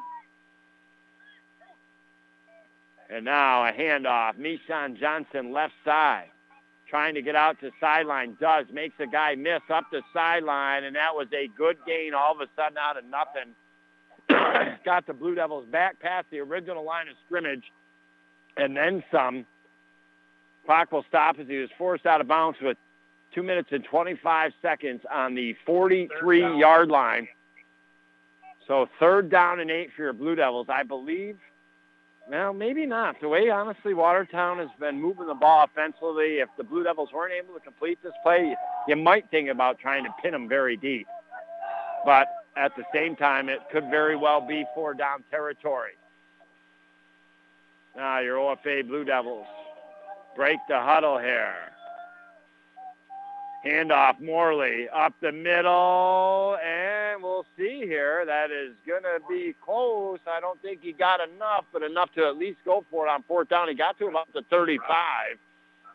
And 3.09 3.25
now 3.25 3.65
a 3.65 3.71
handoff. 3.71 4.37
Mishan 4.37 4.99
Johnson 4.99 5.51
left 5.51 5.73
side. 5.83 6.29
Trying 6.87 7.15
to 7.15 7.21
get 7.21 7.35
out 7.35 7.59
to 7.61 7.71
sideline. 7.79 8.37
Does. 8.39 8.65
Makes 8.71 8.95
a 8.99 9.07
guy 9.07 9.35
miss 9.35 9.61
up 9.69 9.85
the 9.91 10.01
sideline. 10.13 10.83
And 10.83 10.95
that 10.95 11.15
was 11.15 11.27
a 11.33 11.47
good 11.57 11.77
gain 11.85 12.13
all 12.13 12.33
of 12.33 12.41
a 12.41 12.47
sudden 12.55 12.77
out 12.77 12.97
of 12.97 13.03
nothing. 13.05 13.55
Got 14.85 15.07
the 15.07 15.13
Blue 15.13 15.35
Devils 15.35 15.65
back 15.71 15.99
past 15.99 16.27
the 16.31 16.39
original 16.39 16.83
line 16.83 17.07
of 17.07 17.15
scrimmage. 17.25 17.63
And 18.57 18.75
then 18.75 19.03
some. 19.11 19.45
Clock 20.65 20.91
will 20.91 21.05
stop 21.07 21.37
as 21.39 21.47
he 21.47 21.57
was 21.57 21.69
forced 21.77 22.05
out 22.05 22.21
of 22.21 22.27
bounds 22.27 22.57
with 22.59 22.77
two 23.33 23.43
minutes 23.43 23.69
and 23.71 23.83
25 23.83 24.53
seconds 24.61 25.01
on 25.11 25.35
the 25.35 25.55
43-yard 25.67 26.89
line. 26.89 27.27
So 28.67 28.87
third 28.99 29.29
down 29.29 29.59
and 29.59 29.69
eight 29.69 29.91
for 29.95 30.03
your 30.03 30.13
Blue 30.13 30.35
Devils. 30.35 30.67
I 30.69 30.83
believe, 30.83 31.37
well, 32.27 32.53
maybe 32.53 32.85
not. 32.85 33.19
The 33.21 33.29
way, 33.29 33.49
honestly, 33.49 33.93
Watertown 33.93 34.57
has 34.57 34.69
been 34.79 35.01
moving 35.01 35.27
the 35.27 35.35
ball 35.35 35.65
offensively, 35.65 36.39
if 36.39 36.49
the 36.57 36.63
Blue 36.63 36.83
Devils 36.83 37.09
weren't 37.13 37.33
able 37.33 37.53
to 37.53 37.59
complete 37.59 37.99
this 38.03 38.13
play, 38.23 38.55
you 38.87 38.95
might 38.95 39.29
think 39.29 39.49
about 39.49 39.79
trying 39.79 40.03
to 40.03 40.09
pin 40.21 40.31
them 40.31 40.47
very 40.49 40.75
deep. 40.75 41.07
But 42.03 42.27
at 42.57 42.75
the 42.75 42.83
same 42.93 43.15
time, 43.15 43.49
it 43.49 43.59
could 43.71 43.89
very 43.89 44.15
well 44.15 44.41
be 44.41 44.65
four 44.73 44.93
down 44.93 45.23
territory. 45.29 45.93
Now 47.95 48.19
your 48.19 48.37
OFA 48.37 48.87
Blue 48.87 49.05
Devils 49.05 49.47
break 50.35 50.59
the 50.67 50.79
huddle 50.79 51.17
here. 51.17 51.55
Handoff 53.65 54.19
Morley 54.21 54.87
up 54.89 55.13
the 55.21 55.31
middle, 55.31 56.55
and 56.63 57.23
we'll 57.23 57.47
see 57.57 57.79
here. 57.79 58.23
That 58.25 58.51
is 58.51 58.75
going 58.85 59.01
to 59.01 59.19
be 59.27 59.55
close. 59.63 60.19
I 60.27 60.39
don't 60.39 60.61
think 60.61 60.81
he 60.83 60.91
got 60.91 61.19
enough, 61.19 61.65
but 61.73 61.81
enough 61.81 62.11
to 62.13 62.27
at 62.27 62.37
least 62.37 62.59
go 62.63 62.85
for 62.91 63.07
it 63.07 63.09
on 63.09 63.23
fourth 63.23 63.49
down. 63.49 63.67
He 63.67 63.73
got 63.73 63.97
to 63.97 64.05
about 64.05 64.31
the 64.33 64.43
35, 64.51 64.85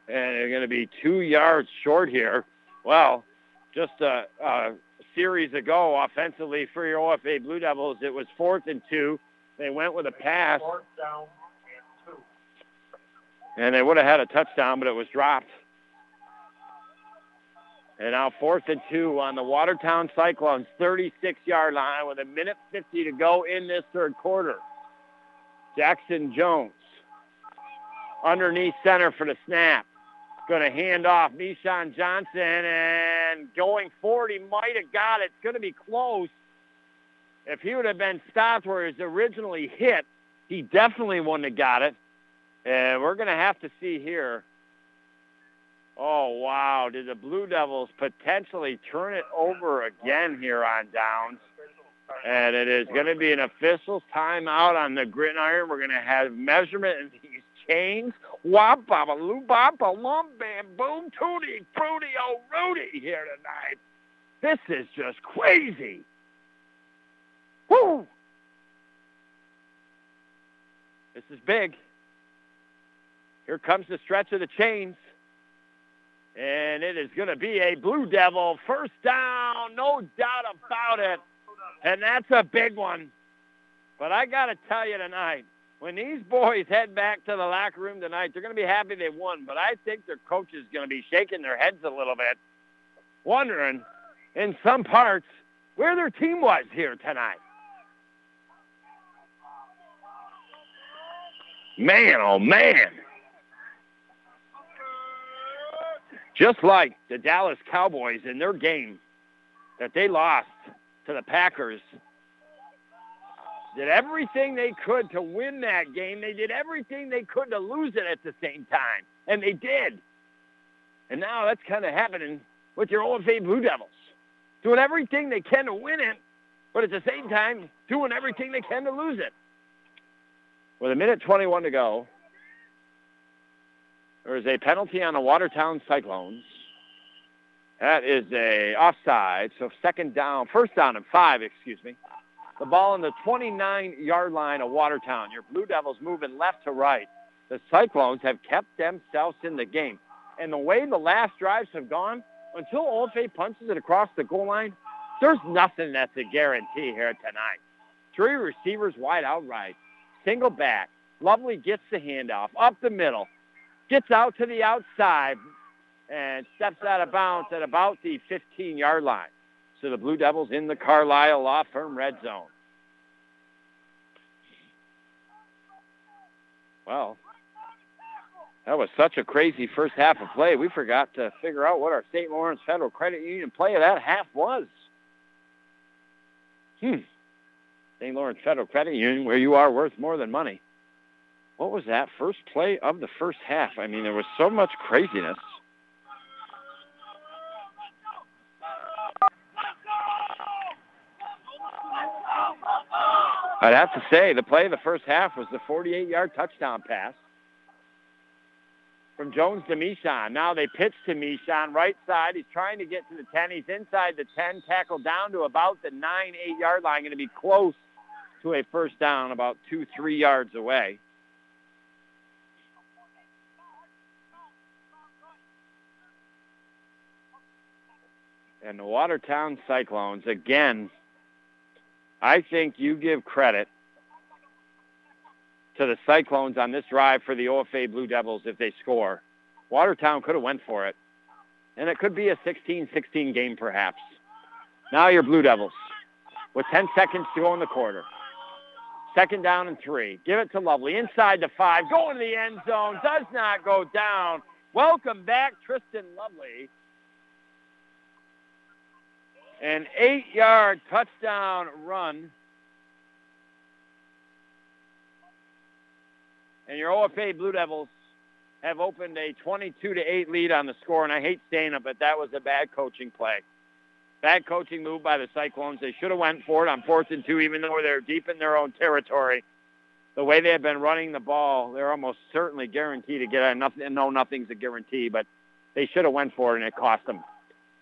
and 0.09 0.16
they're 0.16 0.48
going 0.48 0.62
to 0.62 0.68
be 0.68 0.88
two 1.01 1.20
yards 1.20 1.68
short 1.84 2.09
here. 2.09 2.44
Well, 2.84 3.24
just 3.72 3.92
a, 4.01 4.24
a 4.42 4.72
series 5.14 5.55
ago, 5.55 6.02
offensively 6.02 6.66
for 6.74 6.86
your 6.86 6.98
OFA 6.98 7.40
Blue 7.42 7.60
Devils, 7.60 7.98
it 8.02 8.12
was 8.12 8.26
fourth 8.36 8.64
and 8.66 8.82
two. 8.90 9.20
They 9.59 9.70
went 9.70 9.94
with 9.94 10.06
a 10.06 10.12
pass. 10.12 10.60
And 13.59 13.74
they 13.74 13.82
would 13.82 13.97
have 13.97 14.06
had 14.06 14.20
a 14.20 14.26
touchdown, 14.26 14.80
but 14.80 14.88
it 14.88 14.92
was 14.92 15.06
dropped. 15.12 15.51
And 18.01 18.12
now 18.12 18.32
fourth 18.40 18.62
and 18.68 18.81
two 18.90 19.20
on 19.20 19.35
the 19.35 19.43
Watertown 19.43 20.10
Cyclones 20.16 20.66
36-yard 20.81 21.74
line 21.74 22.06
with 22.09 22.18
a 22.18 22.24
minute 22.24 22.56
50 22.72 23.05
to 23.05 23.12
go 23.12 23.43
in 23.43 23.68
this 23.68 23.85
third 23.93 24.14
quarter. 24.14 24.56
Jackson 25.77 26.35
Jones 26.35 26.72
underneath 28.24 28.74
center 28.82 29.12
for 29.12 29.27
the 29.27 29.36
snap. 29.47 29.85
Going 30.48 30.62
to 30.62 30.70
hand 30.70 31.06
off 31.06 31.32
Mishan 31.32 31.94
Johnson 31.94 32.40
and 32.40 33.55
going 33.55 33.90
forward, 34.01 34.31
he 34.32 34.39
might 34.39 34.74
have 34.77 34.90
got 34.93 35.20
it. 35.20 35.27
It's 35.27 35.44
going 35.44 35.55
to 35.55 35.60
be 35.60 35.72
close. 35.72 36.28
If 37.47 37.60
he 37.60 37.74
would 37.74 37.85
have 37.85 37.98
been 37.98 38.20
stopped 38.31 38.66
where 38.66 38.86
he 38.86 38.93
was 38.93 39.01
originally 39.01 39.68
hit, 39.68 40.06
he 40.48 40.62
definitely 40.62 41.20
wouldn't 41.20 41.44
have 41.44 41.56
got 41.56 41.82
it. 41.82 41.94
And 42.64 43.01
we're 43.02 43.14
going 43.14 43.28
to 43.28 43.35
have 43.35 43.60
to 43.60 43.70
see 43.78 44.01
here. 44.01 44.43
Oh, 46.02 46.28
wow. 46.28 46.89
Did 46.90 47.06
the 47.06 47.14
Blue 47.14 47.47
Devils 47.47 47.90
potentially 47.98 48.81
turn 48.90 49.12
it 49.12 49.24
over 49.36 49.85
again 49.85 50.39
here 50.40 50.64
on 50.64 50.86
downs? 50.94 51.39
And 52.27 52.56
it 52.56 52.68
is 52.68 52.89
going 52.89 53.05
to 53.05 53.14
be 53.14 53.32
an 53.32 53.40
official 53.40 54.02
timeout 54.12 54.77
on 54.77 54.94
the 54.94 55.05
gridiron. 55.05 55.68
We're 55.68 55.77
going 55.77 55.90
to 55.90 56.01
have 56.01 56.32
measurement 56.32 56.98
in 57.01 57.10
these 57.22 57.43
chains. 57.68 58.14
Wop, 58.44 58.86
baba, 58.86 59.12
loo, 59.12 59.43
baba, 59.47 59.90
lump, 59.90 60.39
bam, 60.39 60.68
boom, 60.78 61.10
tootie, 61.10 61.66
fruity, 61.77 62.06
oh, 62.18 62.40
Rudy 62.51 62.98
here 62.98 63.27
tonight. 63.36 63.78
This 64.40 64.59
is 64.74 64.86
just 64.97 65.22
crazy. 65.22 66.01
Woo! 67.68 68.06
This 71.14 71.24
is 71.31 71.39
big. 71.47 71.77
Here 73.44 73.59
comes 73.59 73.85
the 73.89 73.98
stretch 74.02 74.32
of 74.32 74.40
the 74.40 74.48
chains. 74.59 74.97
And 76.36 76.82
it 76.82 76.97
is 76.97 77.11
going 77.16 77.28
to 77.28 77.36
be 77.36 77.59
a 77.59 77.74
Blue 77.74 78.07
Devil 78.07 78.59
first 78.66 78.93
down, 79.02 79.74
no 79.74 80.01
doubt 80.16 80.44
about 80.55 80.98
it. 80.98 81.20
And 81.82 82.02
that's 82.02 82.31
a 82.31 82.44
big 82.44 82.77
one. 82.77 83.11
But 83.98 84.12
I 84.12 84.27
got 84.27 84.47
to 84.47 84.57
tell 84.69 84.89
you 84.89 84.97
tonight, 84.97 85.44
when 85.81 85.97
these 85.97 86.23
boys 86.23 86.66
head 86.69 86.94
back 86.94 87.24
to 87.24 87.32
the 87.32 87.36
locker 87.36 87.81
room 87.81 88.01
tonight, 88.01 88.32
they're 88.32 88.43
going 88.43 88.55
to 88.55 88.61
be 88.61 88.66
happy 88.66 88.94
they 88.94 89.09
won. 89.09 89.44
But 89.47 89.57
I 89.57 89.74
think 89.85 90.07
their 90.07 90.19
coach 90.28 90.48
is 90.52 90.65
going 90.73 90.85
to 90.85 90.89
be 90.89 91.05
shaking 91.11 91.43
their 91.43 91.57
heads 91.57 91.78
a 91.85 91.90
little 91.90 92.16
bit, 92.16 92.39
wondering 93.24 93.82
in 94.35 94.57
some 94.62 94.85
parts 94.85 95.27
where 95.77 95.97
their 95.97 96.11
team 96.11 96.40
was 96.40 96.65
here 96.73 96.97
tonight. 96.97 97.39
Man, 101.78 102.20
oh 102.20 102.39
man. 102.39 102.90
Just 106.41 106.65
like 106.65 106.97
the 107.11 107.19
Dallas 107.19 107.59
Cowboys 107.71 108.21
in 108.25 108.39
their 108.39 108.55
game 108.55 108.99
that 109.79 109.93
they 109.93 110.09
lost 110.09 110.49
to 111.07 111.12
the 111.12 111.23
Packers, 111.23 111.83
did 113.77 113.89
everything 113.89 114.55
they 114.55 114.73
could 114.85 115.11
to 115.11 115.21
win 115.21 115.61
that 115.61 115.93
game. 115.95 116.23
They 116.23 116.33
did 116.33 116.51
everything 116.51 117.11
they 117.11 117.25
could 117.25 117.51
to 117.51 117.59
lose 117.59 117.95
it 117.95 118.05
at 118.11 118.23
the 118.25 118.33
same 118.43 118.67
time, 118.71 119.05
and 119.29 119.43
they 119.43 119.53
did. 119.53 119.99
And 121.11 121.21
now 121.21 121.45
that's 121.45 121.61
kind 121.69 121.85
of 121.85 121.93
happening 121.93 122.41
with 122.75 122.91
your 122.91 123.03
OFA 123.03 123.45
Blue 123.45 123.61
Devils, 123.61 123.91
doing 124.62 124.79
everything 124.79 125.29
they 125.29 125.43
can 125.43 125.67
to 125.67 125.75
win 125.75 126.01
it, 126.01 126.17
but 126.73 126.85
at 126.85 126.91
the 126.91 127.03
same 127.07 127.29
time 127.29 127.69
doing 127.87 128.12
everything 128.12 128.51
they 128.51 128.62
can 128.62 128.85
to 128.85 128.91
lose 128.91 129.19
it. 129.19 129.35
With 130.81 130.91
a 130.91 130.97
minute 130.97 131.21
21 131.21 131.65
to 131.65 131.71
go, 131.71 132.09
there 134.31 134.36
is 134.36 134.47
a 134.47 134.59
penalty 134.59 135.02
on 135.02 135.15
the 135.15 135.20
Watertown 135.20 135.82
Cyclones. 135.89 136.44
That 137.81 138.05
is 138.05 138.24
a 138.32 138.77
offside, 138.77 139.51
so 139.59 139.70
second 139.82 140.15
down, 140.15 140.47
first 140.52 140.77
down 140.77 140.94
and 140.94 141.05
five, 141.11 141.43
excuse 141.43 141.82
me. 141.82 141.97
The 142.61 142.66
ball 142.66 142.93
on 142.93 143.01
the 143.01 143.11
29-yard 143.27 144.31
line 144.31 144.61
of 144.61 144.70
Watertown. 144.70 145.32
Your 145.32 145.43
Blue 145.51 145.66
Devils 145.66 145.97
moving 146.01 146.39
left 146.39 146.62
to 146.62 146.70
right. 146.70 147.09
The 147.48 147.61
Cyclones 147.73 148.20
have 148.23 148.39
kept 148.48 148.69
themselves 148.78 149.36
in 149.43 149.57
the 149.57 149.65
game. 149.65 149.98
And 150.39 150.52
the 150.52 150.59
way 150.59 150.86
the 150.89 150.97
last 150.97 151.32
drives 151.40 151.69
have 151.73 151.90
gone, 151.90 152.23
until 152.55 152.82
Old 152.82 153.11
OFA 153.11 153.35
punches 153.35 153.69
it 153.69 153.77
across 153.77 154.11
the 154.15 154.23
goal 154.23 154.47
line, 154.47 154.74
there's 155.20 155.40
nothing 155.44 155.93
that's 155.93 156.16
a 156.16 156.23
guarantee 156.23 156.93
here 156.93 157.15
tonight. 157.15 157.59
Three 158.15 158.35
receivers 158.35 158.94
wide 158.97 159.24
out 159.24 159.44
right. 159.48 159.74
Single 160.24 160.51
back. 160.51 160.89
Lovely 161.20 161.57
gets 161.57 161.82
the 161.90 161.98
handoff 161.98 162.51
up 162.57 162.77
the 162.81 162.90
middle. 162.90 163.27
Gets 163.91 164.11
out 164.12 164.37
to 164.39 164.47
the 164.47 164.62
outside 164.62 165.37
and 166.09 166.47
steps 166.57 166.83
out 166.87 167.01
of 167.01 167.11
bounds 167.11 167.49
at 167.53 167.62
about 167.62 167.99
the 168.03 168.21
15-yard 168.31 169.03
line. 169.03 169.29
So 169.81 169.91
the 169.91 169.97
Blue 169.97 170.17
Devils 170.17 170.51
in 170.53 170.69
the 170.69 170.77
Carlisle 170.77 171.43
Law 171.43 171.65
Firm 171.73 171.99
red 171.99 172.17
zone. 172.23 172.47
Well, 176.87 177.17
that 178.67 178.79
was 178.79 178.89
such 178.97 179.17
a 179.17 179.25
crazy 179.25 179.69
first 179.75 179.95
half 179.97 180.21
of 180.21 180.29
play. 180.35 180.57
We 180.57 180.69
forgot 180.69 181.12
to 181.15 181.33
figure 181.43 181.67
out 181.67 181.81
what 181.81 181.93
our 181.93 182.05
St. 182.12 182.31
Lawrence 182.31 182.61
Federal 182.67 182.91
Credit 182.91 183.23
Union 183.23 183.51
play 183.51 183.75
of 183.75 183.81
that 183.81 184.01
half 184.01 184.27
was. 184.35 184.67
Hmm. 186.81 186.97
St. 187.99 188.15
Lawrence 188.15 188.39
Federal 188.45 188.67
Credit 188.67 188.95
Union, 188.95 189.25
where 189.25 189.37
you 189.37 189.55
are 189.55 189.71
worth 189.71 189.93
more 189.99 190.17
than 190.17 190.31
money. 190.31 190.61
What 191.61 191.73
was 191.73 191.85
that 191.89 192.09
first 192.19 192.39
play 192.51 192.78
of 192.78 193.01
the 193.01 193.09
first 193.19 193.39
half? 193.47 193.73
I 193.77 193.87
mean, 193.87 194.03
there 194.03 194.15
was 194.15 194.24
so 194.39 194.49
much 194.49 194.70
craziness. 194.89 195.37
I'd 203.61 203.74
have 203.74 203.93
to 203.93 204.03
say 204.11 204.32
the 204.32 204.43
play 204.43 204.65
of 204.65 204.70
the 204.70 204.78
first 204.82 205.05
half 205.07 205.37
was 205.37 205.49
the 205.53 205.59
48-yard 205.69 206.31
touchdown 206.35 206.82
pass 206.89 207.12
from 209.19 209.31
Jones 209.31 209.62
to 209.69 209.77
Mishan. 209.77 210.32
Now 210.32 210.55
they 210.55 210.66
pitch 210.78 210.95
to 211.05 211.15
Mishan, 211.15 211.74
right 211.74 211.97
side. 212.07 212.37
He's 212.37 212.47
trying 212.51 212.78
to 212.78 212.87
get 212.87 213.03
to 213.11 213.16
the 213.19 213.27
10. 213.35 213.51
He's 213.51 213.65
inside 213.69 214.15
the 214.16 214.24
10, 214.35 214.62
tackled 214.66 215.05
down 215.05 215.31
to 215.32 215.41
about 215.41 215.77
the 215.82 215.91
9, 215.91 216.01
8-yard 216.03 216.85
line, 216.85 217.03
going 217.03 217.11
to 217.11 217.19
be 217.19 217.28
close 217.39 217.74
to 218.41 218.55
a 218.55 218.62
first 218.73 218.99
down, 218.99 219.31
about 219.31 219.59
two, 219.69 219.85
three 219.95 220.16
yards 220.16 220.55
away. 220.55 220.99
And 228.70 228.78
the 228.78 228.84
Watertown 228.84 229.59
Cyclones, 229.66 230.28
again, 230.28 230.90
I 232.22 232.40
think 232.40 232.74
you 232.76 232.94
give 232.94 233.24
credit 233.24 233.66
to 235.76 235.86
the 235.86 235.97
Cyclones 236.06 236.56
on 236.56 236.70
this 236.70 236.84
drive 236.88 237.24
for 237.24 237.34
the 237.34 237.47
OFA 237.47 237.90
Blue 237.90 238.06
Devils 238.06 238.42
if 238.44 238.59
they 238.59 238.72
score. 238.80 239.22
Watertown 239.70 240.22
could 240.22 240.36
have 240.36 240.44
went 240.44 240.60
for 240.64 240.86
it. 240.86 240.94
And 241.76 241.88
it 241.88 241.98
could 241.98 242.14
be 242.14 242.28
a 242.28 242.36
16-16 242.36 243.34
game 243.34 243.56
perhaps. 243.56 243.98
Now 244.92 245.09
your 245.09 245.24
Blue 245.24 245.42
Devils 245.42 245.72
with 246.55 246.64
10 246.70 246.86
seconds 246.94 247.26
to 247.34 247.40
go 247.40 247.52
in 247.55 247.59
the 247.59 247.66
quarter. 247.66 248.05
Second 249.16 249.42
down 249.42 249.66
and 249.66 249.78
three. 249.80 250.20
Give 250.24 250.38
it 250.38 250.52
to 250.52 250.60
Lovely. 250.60 250.97
Inside 250.97 251.40
the 251.40 251.51
five. 251.59 251.90
Going 251.90 252.18
to 252.18 252.20
the 252.20 252.36
end 252.36 252.60
zone. 252.68 253.01
Does 253.02 253.26
not 253.32 253.64
go 253.64 253.84
down. 253.92 254.42
Welcome 254.72 255.24
back, 255.24 255.55
Tristan 255.66 256.05
Lovely. 256.16 256.70
An 259.61 259.87
eight-yard 259.97 260.81
touchdown 260.89 261.69
run. 261.85 262.31
And 266.69 266.78
your 266.78 266.91
OFA 266.91 267.37
Blue 267.37 267.53
Devils 267.53 267.89
have 268.62 268.81
opened 268.81 269.19
a 269.19 269.32
22 269.43 269.95
to 269.95 270.01
8 270.01 270.31
lead 270.31 270.53
on 270.53 270.66
the 270.66 270.74
score, 270.82 271.05
and 271.05 271.12
I 271.12 271.20
hate 271.20 271.41
saying 271.51 271.74
it, 271.74 271.82
but 271.82 271.99
that 272.01 272.19
was 272.19 272.31
a 272.35 272.41
bad 272.41 272.70
coaching 272.73 273.11
play. 273.11 273.41
Bad 274.23 274.47
coaching 274.47 274.82
move 274.82 275.03
by 275.03 275.16
the 275.16 275.28
Cyclones. 275.32 275.81
They 275.81 275.95
should 275.99 276.11
have 276.11 276.19
went 276.19 276.45
for 276.45 276.66
it 276.66 276.70
on 276.70 276.82
fourth 276.82 277.11
and 277.11 277.24
two, 277.24 277.41
even 277.41 277.62
though 277.62 277.78
they're 277.82 278.03
deep 278.03 278.28
in 278.28 278.39
their 278.39 278.57
own 278.57 278.73
territory. 278.73 279.45
The 280.15 280.24
way 280.24 280.41
they 280.41 280.51
have 280.51 280.62
been 280.62 280.81
running 280.81 281.12
the 281.12 281.20
ball, 281.20 281.73
they're 281.73 281.91
almost 281.91 282.19
certainly 282.32 282.66
guaranteed 282.66 283.20
to 283.20 283.27
get 283.27 283.43
a 283.43 283.55
nothing. 283.55 283.95
No, 283.95 284.11
nothing's 284.11 284.51
a 284.51 284.55
guarantee, 284.55 285.09
but 285.09 285.27
they 285.74 285.87
should 285.87 286.05
have 286.05 286.12
went 286.12 286.35
for 286.35 286.55
it, 286.55 286.61
and 286.61 286.66
it 286.66 286.74
cost 286.77 287.07
them. 287.07 287.24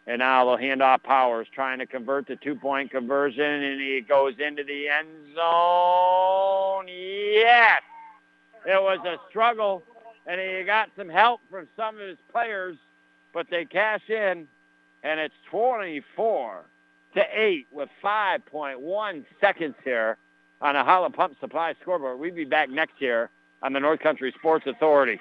And 0.09 0.21
now 0.21 0.47
they'll 0.47 0.57
hand 0.57 0.81
off 0.81 1.03
Powers, 1.03 1.47
trying 1.55 1.81
to 1.81 1.87
convert 1.87 2.27
the 2.27 2.37
two-point 2.37 2.91
conversion, 2.91 3.45
and 3.45 3.79
he 3.79 4.01
goes 4.01 4.33
into 4.39 4.65
the 4.65 4.89
end 4.89 5.09
zone. 5.37 6.87
Yes! 6.89 7.83
It 8.67 8.83
was 8.83 9.01
a 9.05 9.19
struggle, 9.29 9.83
and 10.27 10.41
he 10.41 10.65
got 10.65 10.89
some 10.97 11.11
help 11.11 11.43
from 11.51 11.69
some 11.77 11.97
of 11.97 12.09
his 12.09 12.17
players, 12.33 12.79
but 13.35 13.49
they 13.51 13.67
cash 13.67 14.09
in, 14.09 14.49
and 15.03 15.21
it's 15.21 15.35
24 15.51 16.65
to 17.15 17.25
8 17.31 17.67
with 17.71 17.91
5.1 18.03 19.25
seconds 19.43 19.75
here 19.85 20.17
on 20.63 20.75
a 20.75 20.85
Howland 20.85 21.15
Pump 21.15 21.39
Supply 21.39 21.75
scoreboard. 21.83 22.19
We'll 22.19 22.35
be 22.35 22.45
back 22.45 22.71
next 22.71 22.99
year 22.99 23.29
on 23.63 23.75
the 23.75 23.81
North 23.81 24.01
Country 24.01 24.33
Sports 24.39 24.67
Authority. 24.67 25.21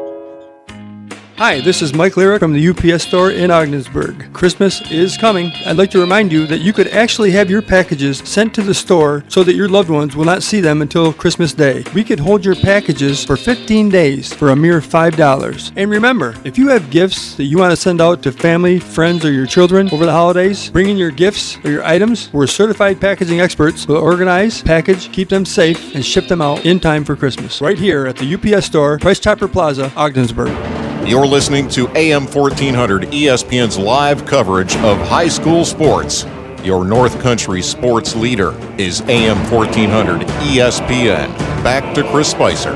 Hi, 1.41 1.59
this 1.59 1.81
is 1.81 1.91
Mike 1.91 2.17
Lyric 2.17 2.39
from 2.39 2.53
the 2.53 2.69
UPS 2.69 3.01
store 3.01 3.31
in 3.31 3.49
Ogdensburg. 3.49 4.31
Christmas 4.31 4.79
is 4.91 5.17
coming. 5.17 5.51
I'd 5.65 5.75
like 5.75 5.89
to 5.89 5.99
remind 5.99 6.31
you 6.31 6.45
that 6.45 6.61
you 6.61 6.71
could 6.71 6.89
actually 6.89 7.31
have 7.31 7.49
your 7.49 7.63
packages 7.63 8.19
sent 8.19 8.53
to 8.53 8.61
the 8.61 8.75
store 8.75 9.23
so 9.27 9.43
that 9.45 9.55
your 9.55 9.67
loved 9.67 9.89
ones 9.89 10.15
will 10.15 10.23
not 10.23 10.43
see 10.43 10.61
them 10.61 10.83
until 10.83 11.11
Christmas 11.11 11.51
Day. 11.51 11.83
We 11.95 12.03
could 12.03 12.19
hold 12.19 12.45
your 12.45 12.53
packages 12.53 13.25
for 13.25 13.35
15 13.35 13.89
days 13.89 14.31
for 14.31 14.51
a 14.51 14.55
mere 14.55 14.81
$5. 14.81 15.71
And 15.75 15.89
remember, 15.89 16.35
if 16.43 16.59
you 16.59 16.67
have 16.67 16.91
gifts 16.91 17.33
that 17.37 17.45
you 17.45 17.57
want 17.57 17.71
to 17.71 17.75
send 17.75 18.01
out 18.01 18.21
to 18.21 18.31
family, 18.31 18.77
friends, 18.77 19.25
or 19.25 19.31
your 19.31 19.47
children 19.47 19.89
over 19.91 20.05
the 20.05 20.11
holidays, 20.11 20.69
bring 20.69 20.89
in 20.89 20.97
your 20.97 21.09
gifts 21.09 21.57
or 21.65 21.71
your 21.71 21.83
items. 21.83 22.31
We're 22.31 22.45
certified 22.45 23.01
packaging 23.01 23.41
experts 23.41 23.87
will 23.87 23.97
organize, 23.97 24.61
package, 24.61 25.11
keep 25.11 25.29
them 25.29 25.45
safe, 25.45 25.95
and 25.95 26.05
ship 26.05 26.27
them 26.27 26.39
out 26.39 26.67
in 26.67 26.79
time 26.79 27.03
for 27.03 27.15
Christmas. 27.15 27.61
Right 27.61 27.79
here 27.79 28.05
at 28.05 28.17
the 28.17 28.31
UPS 28.31 28.67
store, 28.67 28.99
Price 28.99 29.19
Chopper 29.19 29.47
Plaza, 29.47 29.91
Ogdensburg. 29.95 30.90
You're 31.11 31.27
listening 31.27 31.67
to 31.71 31.89
AM 31.89 32.25
1400 32.25 33.09
ESPN's 33.11 33.77
live 33.77 34.25
coverage 34.25 34.77
of 34.77 34.97
high 34.97 35.27
school 35.27 35.65
sports. 35.65 36.25
Your 36.63 36.85
North 36.85 37.19
Country 37.19 37.61
sports 37.61 38.15
leader 38.15 38.53
is 38.79 39.01
AM 39.09 39.35
1400 39.51 40.21
ESPN. 40.21 41.27
Back 41.65 41.93
to 41.95 42.09
Chris 42.09 42.31
Spicer. 42.31 42.73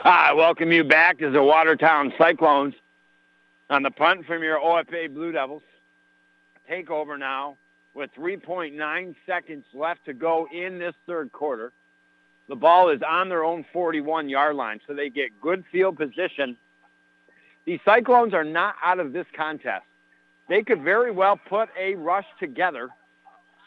Hi, 0.00 0.32
welcome 0.32 0.72
you 0.72 0.82
back 0.82 1.18
to 1.18 1.28
the 1.28 1.42
Watertown 1.42 2.14
Cyclones 2.16 2.72
on 3.68 3.82
the 3.82 3.90
punt 3.90 4.24
from 4.24 4.42
your 4.42 4.58
OFA 4.58 5.12
Blue 5.12 5.32
Devils. 5.32 5.62
Take 6.66 6.90
over 6.90 7.18
now 7.18 7.58
with 7.92 8.08
3.9 8.14 9.14
seconds 9.26 9.66
left 9.74 10.06
to 10.06 10.14
go 10.14 10.48
in 10.50 10.78
this 10.78 10.94
third 11.06 11.32
quarter. 11.32 11.74
The 12.48 12.56
ball 12.56 12.90
is 12.90 13.00
on 13.02 13.28
their 13.28 13.44
own 13.44 13.64
41-yard 13.74 14.54
line, 14.54 14.80
so 14.86 14.94
they 14.94 15.10
get 15.10 15.40
good 15.40 15.64
field 15.72 15.96
position. 15.96 16.56
The 17.64 17.80
Cyclones 17.84 18.34
are 18.34 18.44
not 18.44 18.76
out 18.84 19.00
of 19.00 19.12
this 19.12 19.26
contest. 19.36 19.84
They 20.48 20.62
could 20.62 20.82
very 20.82 21.10
well 21.10 21.38
put 21.48 21.68
a 21.76 21.96
rush 21.96 22.26
together, 22.38 22.88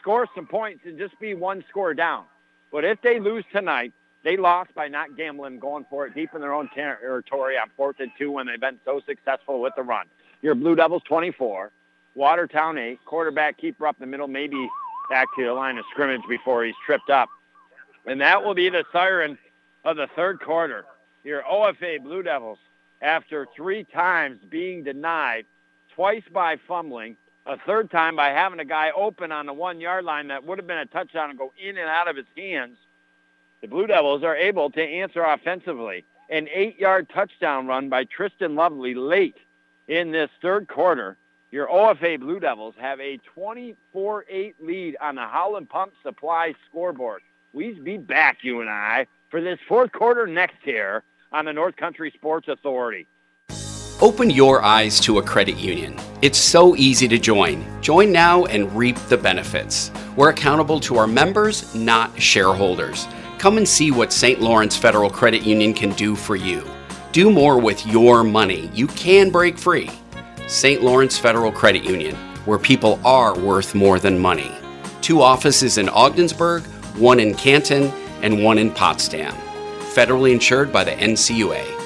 score 0.00 0.26
some 0.34 0.46
points, 0.46 0.84
and 0.86 0.98
just 0.98 1.18
be 1.20 1.34
one 1.34 1.62
score 1.68 1.92
down. 1.92 2.24
But 2.72 2.84
if 2.84 3.02
they 3.02 3.20
lose 3.20 3.44
tonight, 3.52 3.92
they 4.24 4.36
lost 4.36 4.74
by 4.74 4.88
not 4.88 5.16
gambling, 5.16 5.58
going 5.58 5.84
for 5.90 6.06
it 6.06 6.14
deep 6.14 6.30
in 6.34 6.40
their 6.40 6.54
own 6.54 6.70
territory 6.74 7.58
on 7.58 7.70
fourth 7.76 7.96
and 8.00 8.10
two 8.18 8.30
when 8.30 8.46
they've 8.46 8.60
been 8.60 8.78
so 8.84 9.00
successful 9.06 9.60
with 9.60 9.74
the 9.76 9.82
run. 9.82 10.06
Your 10.40 10.54
Blue 10.54 10.74
Devils 10.74 11.02
24, 11.06 11.70
Watertown 12.14 12.78
8, 12.78 13.04
quarterback 13.04 13.58
keeper 13.58 13.86
up 13.86 13.98
the 13.98 14.06
middle, 14.06 14.28
maybe 14.28 14.68
back 15.10 15.26
to 15.36 15.44
the 15.44 15.52
line 15.52 15.76
of 15.76 15.84
scrimmage 15.90 16.22
before 16.28 16.64
he's 16.64 16.74
tripped 16.86 17.10
up. 17.10 17.28
And 18.10 18.20
that 18.22 18.44
will 18.44 18.54
be 18.54 18.68
the 18.68 18.84
siren 18.92 19.38
of 19.84 19.96
the 19.96 20.08
third 20.16 20.40
quarter. 20.40 20.84
Your 21.22 21.44
OFA 21.44 22.02
Blue 22.02 22.24
Devils, 22.24 22.58
after 23.00 23.46
three 23.54 23.84
times 23.84 24.40
being 24.50 24.82
denied, 24.82 25.46
twice 25.94 26.24
by 26.32 26.56
fumbling, 26.66 27.16
a 27.46 27.56
third 27.56 27.88
time 27.88 28.16
by 28.16 28.30
having 28.30 28.58
a 28.58 28.64
guy 28.64 28.90
open 28.96 29.30
on 29.30 29.46
the 29.46 29.52
one-yard 29.52 30.04
line 30.04 30.26
that 30.26 30.44
would 30.44 30.58
have 30.58 30.66
been 30.66 30.78
a 30.78 30.86
touchdown 30.86 31.30
and 31.30 31.38
go 31.38 31.52
in 31.56 31.78
and 31.78 31.88
out 31.88 32.08
of 32.08 32.16
his 32.16 32.26
hands, 32.36 32.78
the 33.60 33.68
Blue 33.68 33.86
Devils 33.86 34.24
are 34.24 34.34
able 34.34 34.70
to 34.70 34.82
answer 34.82 35.22
offensively. 35.22 36.04
An 36.30 36.48
eight-yard 36.52 37.10
touchdown 37.14 37.68
run 37.68 37.88
by 37.90 38.02
Tristan 38.02 38.56
Lovely 38.56 38.94
late 38.94 39.36
in 39.86 40.10
this 40.10 40.30
third 40.42 40.66
quarter. 40.66 41.16
Your 41.52 41.68
OFA 41.68 42.18
Blue 42.18 42.40
Devils 42.40 42.74
have 42.80 42.98
a 42.98 43.20
24-8 43.38 44.54
lead 44.60 44.96
on 45.00 45.14
the 45.14 45.28
Howland 45.28 45.68
Pump 45.68 45.92
Supply 46.02 46.54
scoreboard. 46.68 47.22
We's 47.52 47.76
be 47.80 47.98
back, 47.98 48.38
you 48.42 48.60
and 48.60 48.70
I, 48.70 49.08
for 49.28 49.40
this 49.40 49.58
fourth 49.66 49.90
quarter 49.90 50.24
next 50.24 50.64
year 50.64 51.02
on 51.32 51.44
the 51.44 51.52
North 51.52 51.74
Country 51.74 52.12
Sports 52.14 52.46
Authority. 52.46 53.08
Open 54.00 54.30
your 54.30 54.62
eyes 54.62 55.00
to 55.00 55.18
a 55.18 55.22
credit 55.22 55.56
union. 55.56 55.98
It's 56.22 56.38
so 56.38 56.76
easy 56.76 57.08
to 57.08 57.18
join. 57.18 57.66
Join 57.82 58.12
now 58.12 58.44
and 58.44 58.72
reap 58.72 58.96
the 59.08 59.16
benefits. 59.16 59.90
We're 60.14 60.30
accountable 60.30 60.78
to 60.80 60.96
our 60.96 61.08
members, 61.08 61.74
not 61.74 62.22
shareholders. 62.22 63.08
Come 63.38 63.56
and 63.56 63.68
see 63.68 63.90
what 63.90 64.12
St. 64.12 64.40
Lawrence 64.40 64.76
Federal 64.76 65.10
Credit 65.10 65.42
Union 65.42 65.74
can 65.74 65.90
do 65.94 66.14
for 66.14 66.36
you. 66.36 66.62
Do 67.10 67.32
more 67.32 67.58
with 67.58 67.84
your 67.84 68.22
money. 68.22 68.70
You 68.72 68.86
can 68.86 69.30
break 69.30 69.58
free. 69.58 69.90
St. 70.46 70.82
Lawrence 70.82 71.18
Federal 71.18 71.50
Credit 71.50 71.82
Union, 71.82 72.14
where 72.44 72.60
people 72.60 73.00
are 73.04 73.36
worth 73.36 73.74
more 73.74 73.98
than 73.98 74.20
money. 74.20 74.52
Two 75.02 75.20
offices 75.20 75.78
in 75.78 75.88
Ogdensburg, 75.88 76.62
one 76.96 77.20
in 77.20 77.34
Canton, 77.34 77.92
and 78.22 78.42
one 78.42 78.58
in 78.58 78.70
Potsdam. 78.70 79.34
Federally 79.94 80.32
insured 80.32 80.72
by 80.72 80.84
the 80.84 80.92
NCUA. 80.92 81.80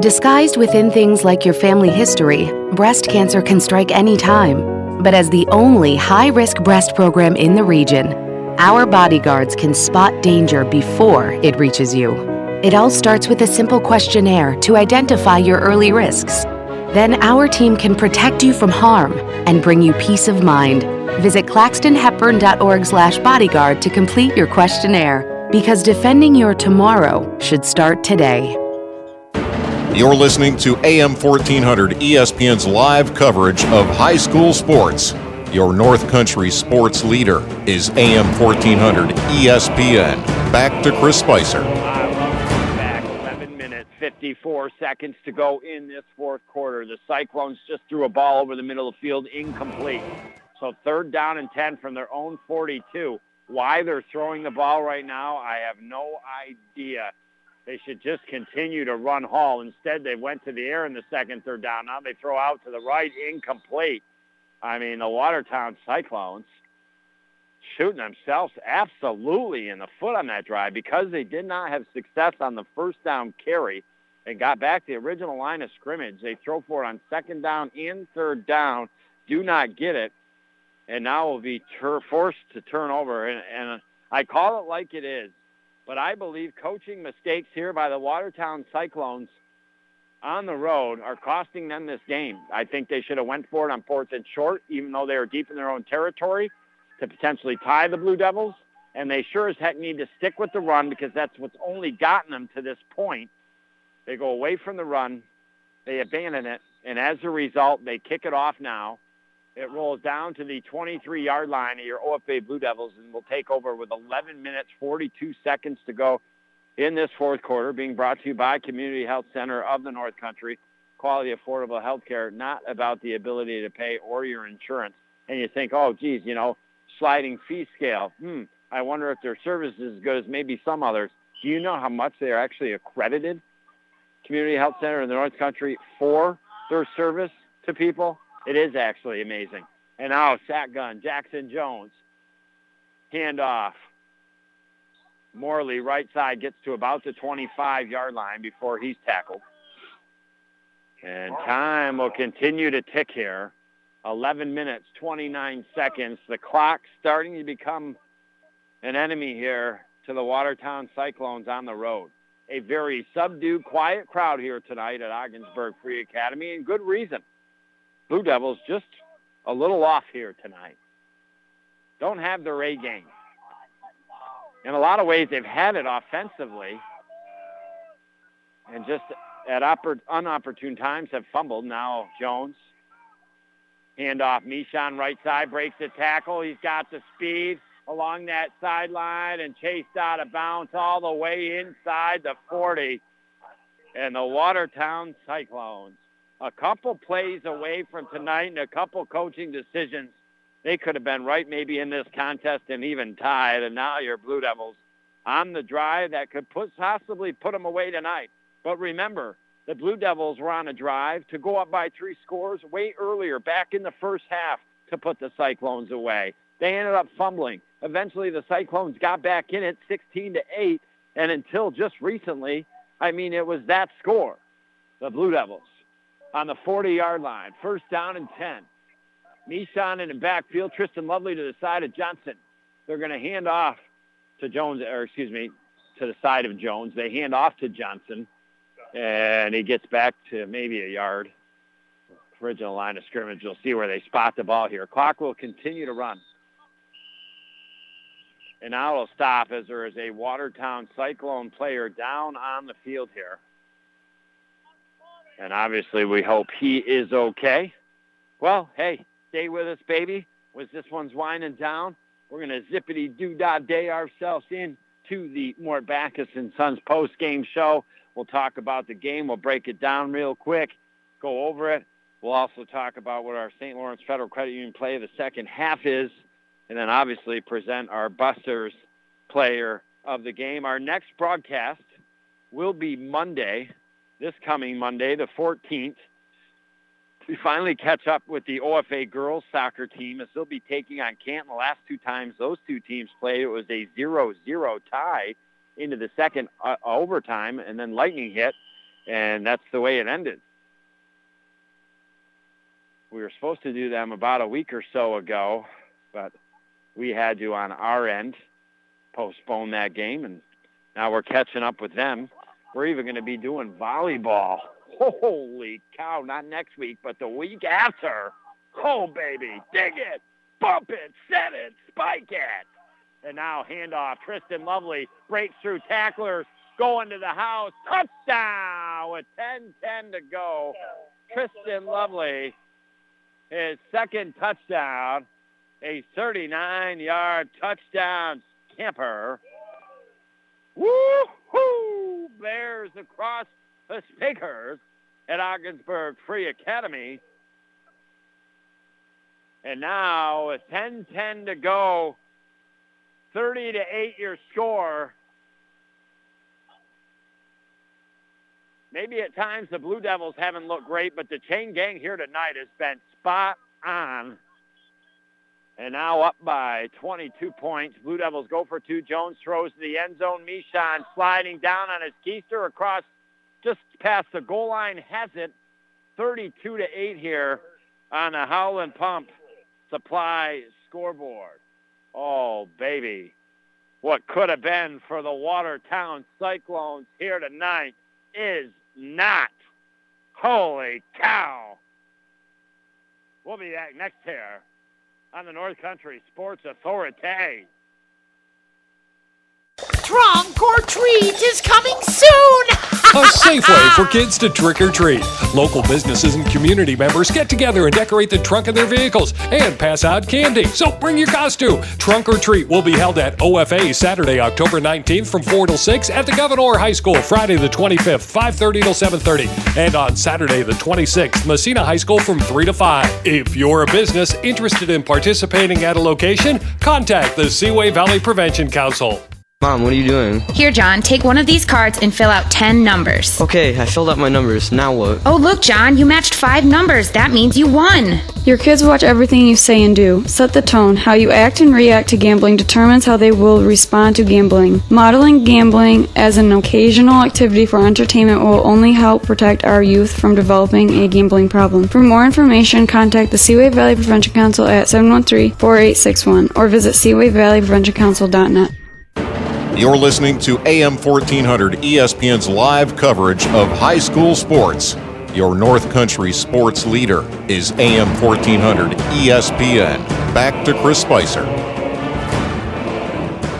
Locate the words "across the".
342.96-344.02